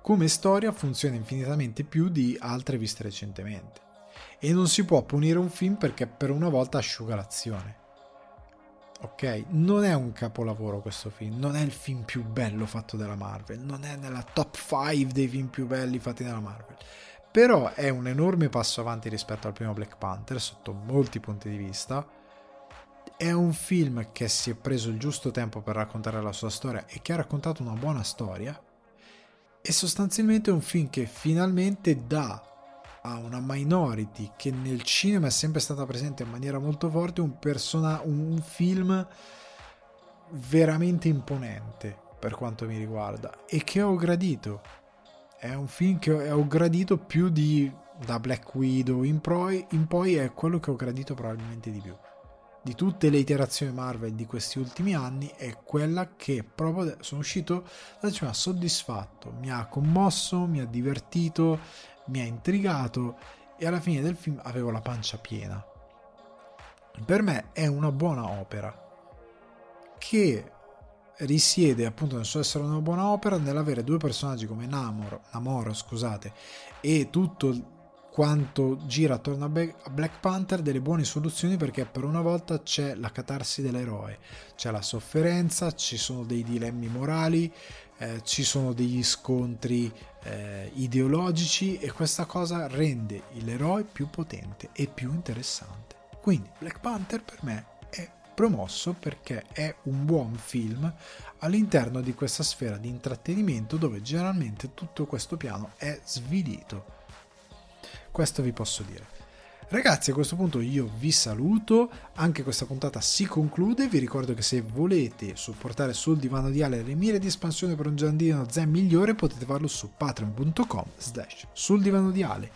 come 0.00 0.28
storia 0.28 0.72
funziona 0.72 1.16
infinitamente 1.16 1.84
più 1.84 2.08
di 2.08 2.36
altre 2.40 2.78
viste 2.78 3.02
recentemente. 3.02 3.80
E 4.38 4.52
non 4.52 4.68
si 4.68 4.84
può 4.84 5.02
punire 5.02 5.38
un 5.38 5.50
film 5.50 5.74
perché 5.74 6.06
per 6.06 6.30
una 6.30 6.48
volta 6.48 6.78
asciuga 6.78 7.14
l'azione. 7.14 7.80
Ok? 9.00 9.44
Non 9.48 9.84
è 9.84 9.94
un 9.94 10.12
capolavoro 10.12 10.80
questo 10.80 11.10
film, 11.10 11.38
non 11.38 11.56
è 11.56 11.60
il 11.60 11.72
film 11.72 12.02
più 12.02 12.24
bello 12.24 12.66
fatto 12.66 12.96
dalla 12.96 13.16
Marvel, 13.16 13.58
non 13.58 13.84
è 13.84 13.96
nella 13.96 14.22
top 14.22 14.56
5 14.56 15.06
dei 15.12 15.26
film 15.26 15.48
più 15.48 15.66
belli 15.66 15.98
fatti 15.98 16.22
dalla 16.22 16.38
Marvel 16.38 16.76
però 17.32 17.72
è 17.72 17.88
un 17.88 18.06
enorme 18.06 18.50
passo 18.50 18.82
avanti 18.82 19.08
rispetto 19.08 19.46
al 19.46 19.54
primo 19.54 19.72
Black 19.72 19.96
Panther 19.96 20.38
sotto 20.38 20.74
molti 20.74 21.18
punti 21.18 21.48
di 21.48 21.56
vista. 21.56 22.06
È 23.16 23.30
un 23.32 23.54
film 23.54 24.12
che 24.12 24.28
si 24.28 24.50
è 24.50 24.54
preso 24.54 24.90
il 24.90 24.98
giusto 24.98 25.30
tempo 25.30 25.62
per 25.62 25.76
raccontare 25.76 26.20
la 26.20 26.32
sua 26.32 26.50
storia 26.50 26.84
e 26.86 27.00
che 27.00 27.14
ha 27.14 27.16
raccontato 27.16 27.62
una 27.62 27.72
buona 27.72 28.02
storia. 28.02 28.60
E 29.62 29.72
sostanzialmente 29.72 30.50
è 30.50 30.52
un 30.52 30.60
film 30.60 30.90
che 30.90 31.06
finalmente 31.06 32.06
dà 32.06 32.42
a 33.04 33.16
una 33.16 33.40
minority 33.40 34.32
che 34.36 34.50
nel 34.50 34.82
cinema 34.82 35.28
è 35.28 35.30
sempre 35.30 35.60
stata 35.60 35.86
presente 35.86 36.24
in 36.24 36.30
maniera 36.30 36.58
molto 36.58 36.90
forte 36.90 37.22
un, 37.22 37.38
persona- 37.38 38.02
un 38.04 38.42
film 38.42 39.06
veramente 40.32 41.08
imponente 41.08 41.96
per 42.18 42.34
quanto 42.34 42.66
mi 42.66 42.76
riguarda 42.76 43.44
e 43.46 43.64
che 43.64 43.80
ho 43.80 43.96
gradito 43.96 44.81
è 45.42 45.54
un 45.54 45.66
film 45.66 45.98
che 45.98 46.30
ho 46.30 46.46
gradito 46.46 46.96
più 46.96 47.28
di 47.28 47.68
da 48.06 48.20
Black 48.20 48.54
Widow 48.54 49.02
in 49.02 49.20
poi, 49.20 49.66
in 49.70 49.88
poi 49.88 50.14
è 50.14 50.32
quello 50.32 50.60
che 50.60 50.70
ho 50.70 50.76
gradito 50.76 51.14
probabilmente 51.14 51.72
di 51.72 51.80
più 51.80 51.96
di 52.62 52.76
tutte 52.76 53.10
le 53.10 53.18
iterazioni 53.18 53.72
Marvel 53.72 54.12
di 54.12 54.24
questi 54.24 54.60
ultimi 54.60 54.94
anni 54.94 55.32
è 55.36 55.58
quella 55.64 56.10
che 56.14 56.44
proprio 56.44 56.96
sono 57.00 57.22
uscito 57.22 57.66
ha 58.00 58.32
soddisfatto, 58.32 59.32
mi 59.40 59.50
ha 59.50 59.66
commosso, 59.66 60.46
mi 60.46 60.60
ha 60.60 60.64
divertito, 60.64 61.58
mi 62.06 62.20
ha 62.20 62.24
intrigato 62.24 63.16
e 63.58 63.66
alla 63.66 63.80
fine 63.80 64.00
del 64.00 64.14
film 64.14 64.38
avevo 64.44 64.70
la 64.70 64.80
pancia 64.80 65.18
piena. 65.18 65.60
Per 67.04 67.22
me 67.22 67.50
è 67.50 67.66
una 67.66 67.90
buona 67.90 68.30
opera 68.30 68.78
che 69.98 70.52
risiede 71.18 71.86
appunto 71.86 72.16
nel 72.16 72.24
suo 72.24 72.40
essere 72.40 72.64
una 72.64 72.80
buona 72.80 73.06
opera 73.06 73.36
nell'avere 73.38 73.84
due 73.84 73.98
personaggi 73.98 74.46
come 74.46 74.66
Namor, 74.66 75.20
Namor 75.32 75.74
scusate, 75.76 76.32
e 76.80 77.08
tutto 77.10 77.80
quanto 78.12 78.78
gira 78.84 79.14
attorno 79.14 79.46
a 79.46 79.48
Black 79.48 80.20
Panther 80.20 80.60
delle 80.60 80.82
buone 80.82 81.02
soluzioni 81.02 81.56
perché 81.56 81.86
per 81.86 82.04
una 82.04 82.20
volta 82.20 82.62
c'è 82.62 82.94
la 82.94 83.10
catarsi 83.10 83.62
dell'eroe, 83.62 84.18
c'è 84.54 84.70
la 84.70 84.82
sofferenza, 84.82 85.72
ci 85.72 85.96
sono 85.96 86.22
dei 86.22 86.42
dilemmi 86.42 86.88
morali, 86.88 87.50
eh, 87.96 88.20
ci 88.22 88.42
sono 88.42 88.74
degli 88.74 89.02
scontri 89.02 89.90
eh, 90.24 90.70
ideologici 90.74 91.78
e 91.78 91.90
questa 91.90 92.26
cosa 92.26 92.66
rende 92.66 93.22
l'eroe 93.44 93.84
più 93.84 94.10
potente 94.10 94.68
e 94.74 94.88
più 94.88 95.10
interessante. 95.10 95.96
Quindi 96.20 96.50
Black 96.58 96.80
Panther 96.80 97.22
per 97.22 97.38
me 97.42 97.71
promosso 98.34 98.94
perché 98.98 99.44
è 99.52 99.74
un 99.84 100.04
buon 100.04 100.34
film 100.34 100.92
all'interno 101.38 102.00
di 102.00 102.14
questa 102.14 102.42
sfera 102.42 102.76
di 102.76 102.88
intrattenimento 102.88 103.76
dove 103.76 104.02
generalmente 104.02 104.74
tutto 104.74 105.06
questo 105.06 105.36
piano 105.36 105.72
è 105.76 106.00
svilito. 106.04 107.00
Questo 108.10 108.42
vi 108.42 108.52
posso 108.52 108.82
dire. 108.82 109.20
Ragazzi, 109.72 110.10
a 110.10 110.14
questo 110.14 110.36
punto 110.36 110.60
io 110.60 110.90
vi 110.98 111.10
saluto, 111.10 111.90
anche 112.16 112.42
questa 112.42 112.66
puntata 112.66 113.00
si 113.00 113.24
conclude, 113.24 113.88
vi 113.88 113.98
ricordo 113.98 114.34
che 114.34 114.42
se 114.42 114.60
volete 114.60 115.34
supportare 115.34 115.94
sul 115.94 116.18
divano 116.18 116.50
di 116.50 116.62
Ale 116.62 116.82
le 116.82 116.94
mire 116.94 117.18
di 117.18 117.28
espansione 117.28 117.74
per 117.74 117.86
un 117.86 117.96
giardino 117.96 118.46
zen 118.50 118.68
migliore 118.68 119.14
potete 119.14 119.46
farlo 119.46 119.68
su 119.68 119.92
patreon.com 119.96 120.84
slash 120.98 121.46
sul 121.52 121.80
divano 121.80 122.10
di 122.10 122.22
Ale 122.22 122.50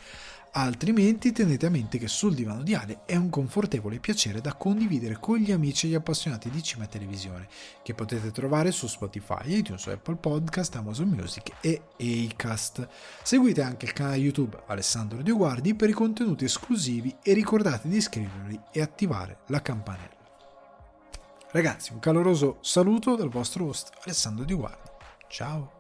altrimenti 0.63 1.33
tenete 1.33 1.67
a 1.67 1.71
mente 1.71 1.99
che 1.99 2.09
sul 2.09 2.35
divano 2.35 2.63
di 2.63 2.75
Ale 2.75 3.01
è 3.05 3.15
un 3.15 3.29
confortevole 3.29 3.99
piacere 3.99 4.41
da 4.41 4.55
condividere 4.55 5.19
con 5.21 5.37
gli 5.37 5.53
amici 5.53 5.87
e 5.87 5.91
gli 5.91 5.95
appassionati 5.95 6.49
di 6.49 6.63
cinema 6.63 6.87
e 6.87 6.91
televisione, 6.91 7.49
che 7.83 7.95
potete 7.95 8.31
trovare 8.31 8.71
su 8.71 8.87
Spotify, 8.87 9.59
iTunes, 9.59 9.87
Apple 9.87 10.17
Podcast, 10.17 10.75
Amazon 10.77 11.09
Music 11.09 11.53
e 11.61 11.83
Acast. 12.31 12.89
Seguite 13.23 13.61
anche 13.61 13.85
il 13.85 13.93
canale 13.93 14.17
YouTube 14.17 14.63
Alessandro 14.67 15.21
Dioguardi 15.21 15.75
per 15.75 15.91
i 15.91 15.93
contenuti 15.93 16.47
esclusivi 16.47 17.15
e 17.23 17.35
ricordate 17.35 17.89
di 17.89 17.97
iscrivervi 17.97 18.59
e 18.73 18.81
attivare 18.81 19.41
la 19.49 19.61
campanella. 19.61 20.15
Ragazzi, 21.51 21.93
un 21.93 21.99
caloroso 21.99 22.59
saluto 22.63 23.15
dal 23.15 23.29
vostro 23.29 23.67
host 23.67 23.91
Alessandro 24.05 24.45
Dioguardi. 24.45 24.91
Ciao! 25.29 25.76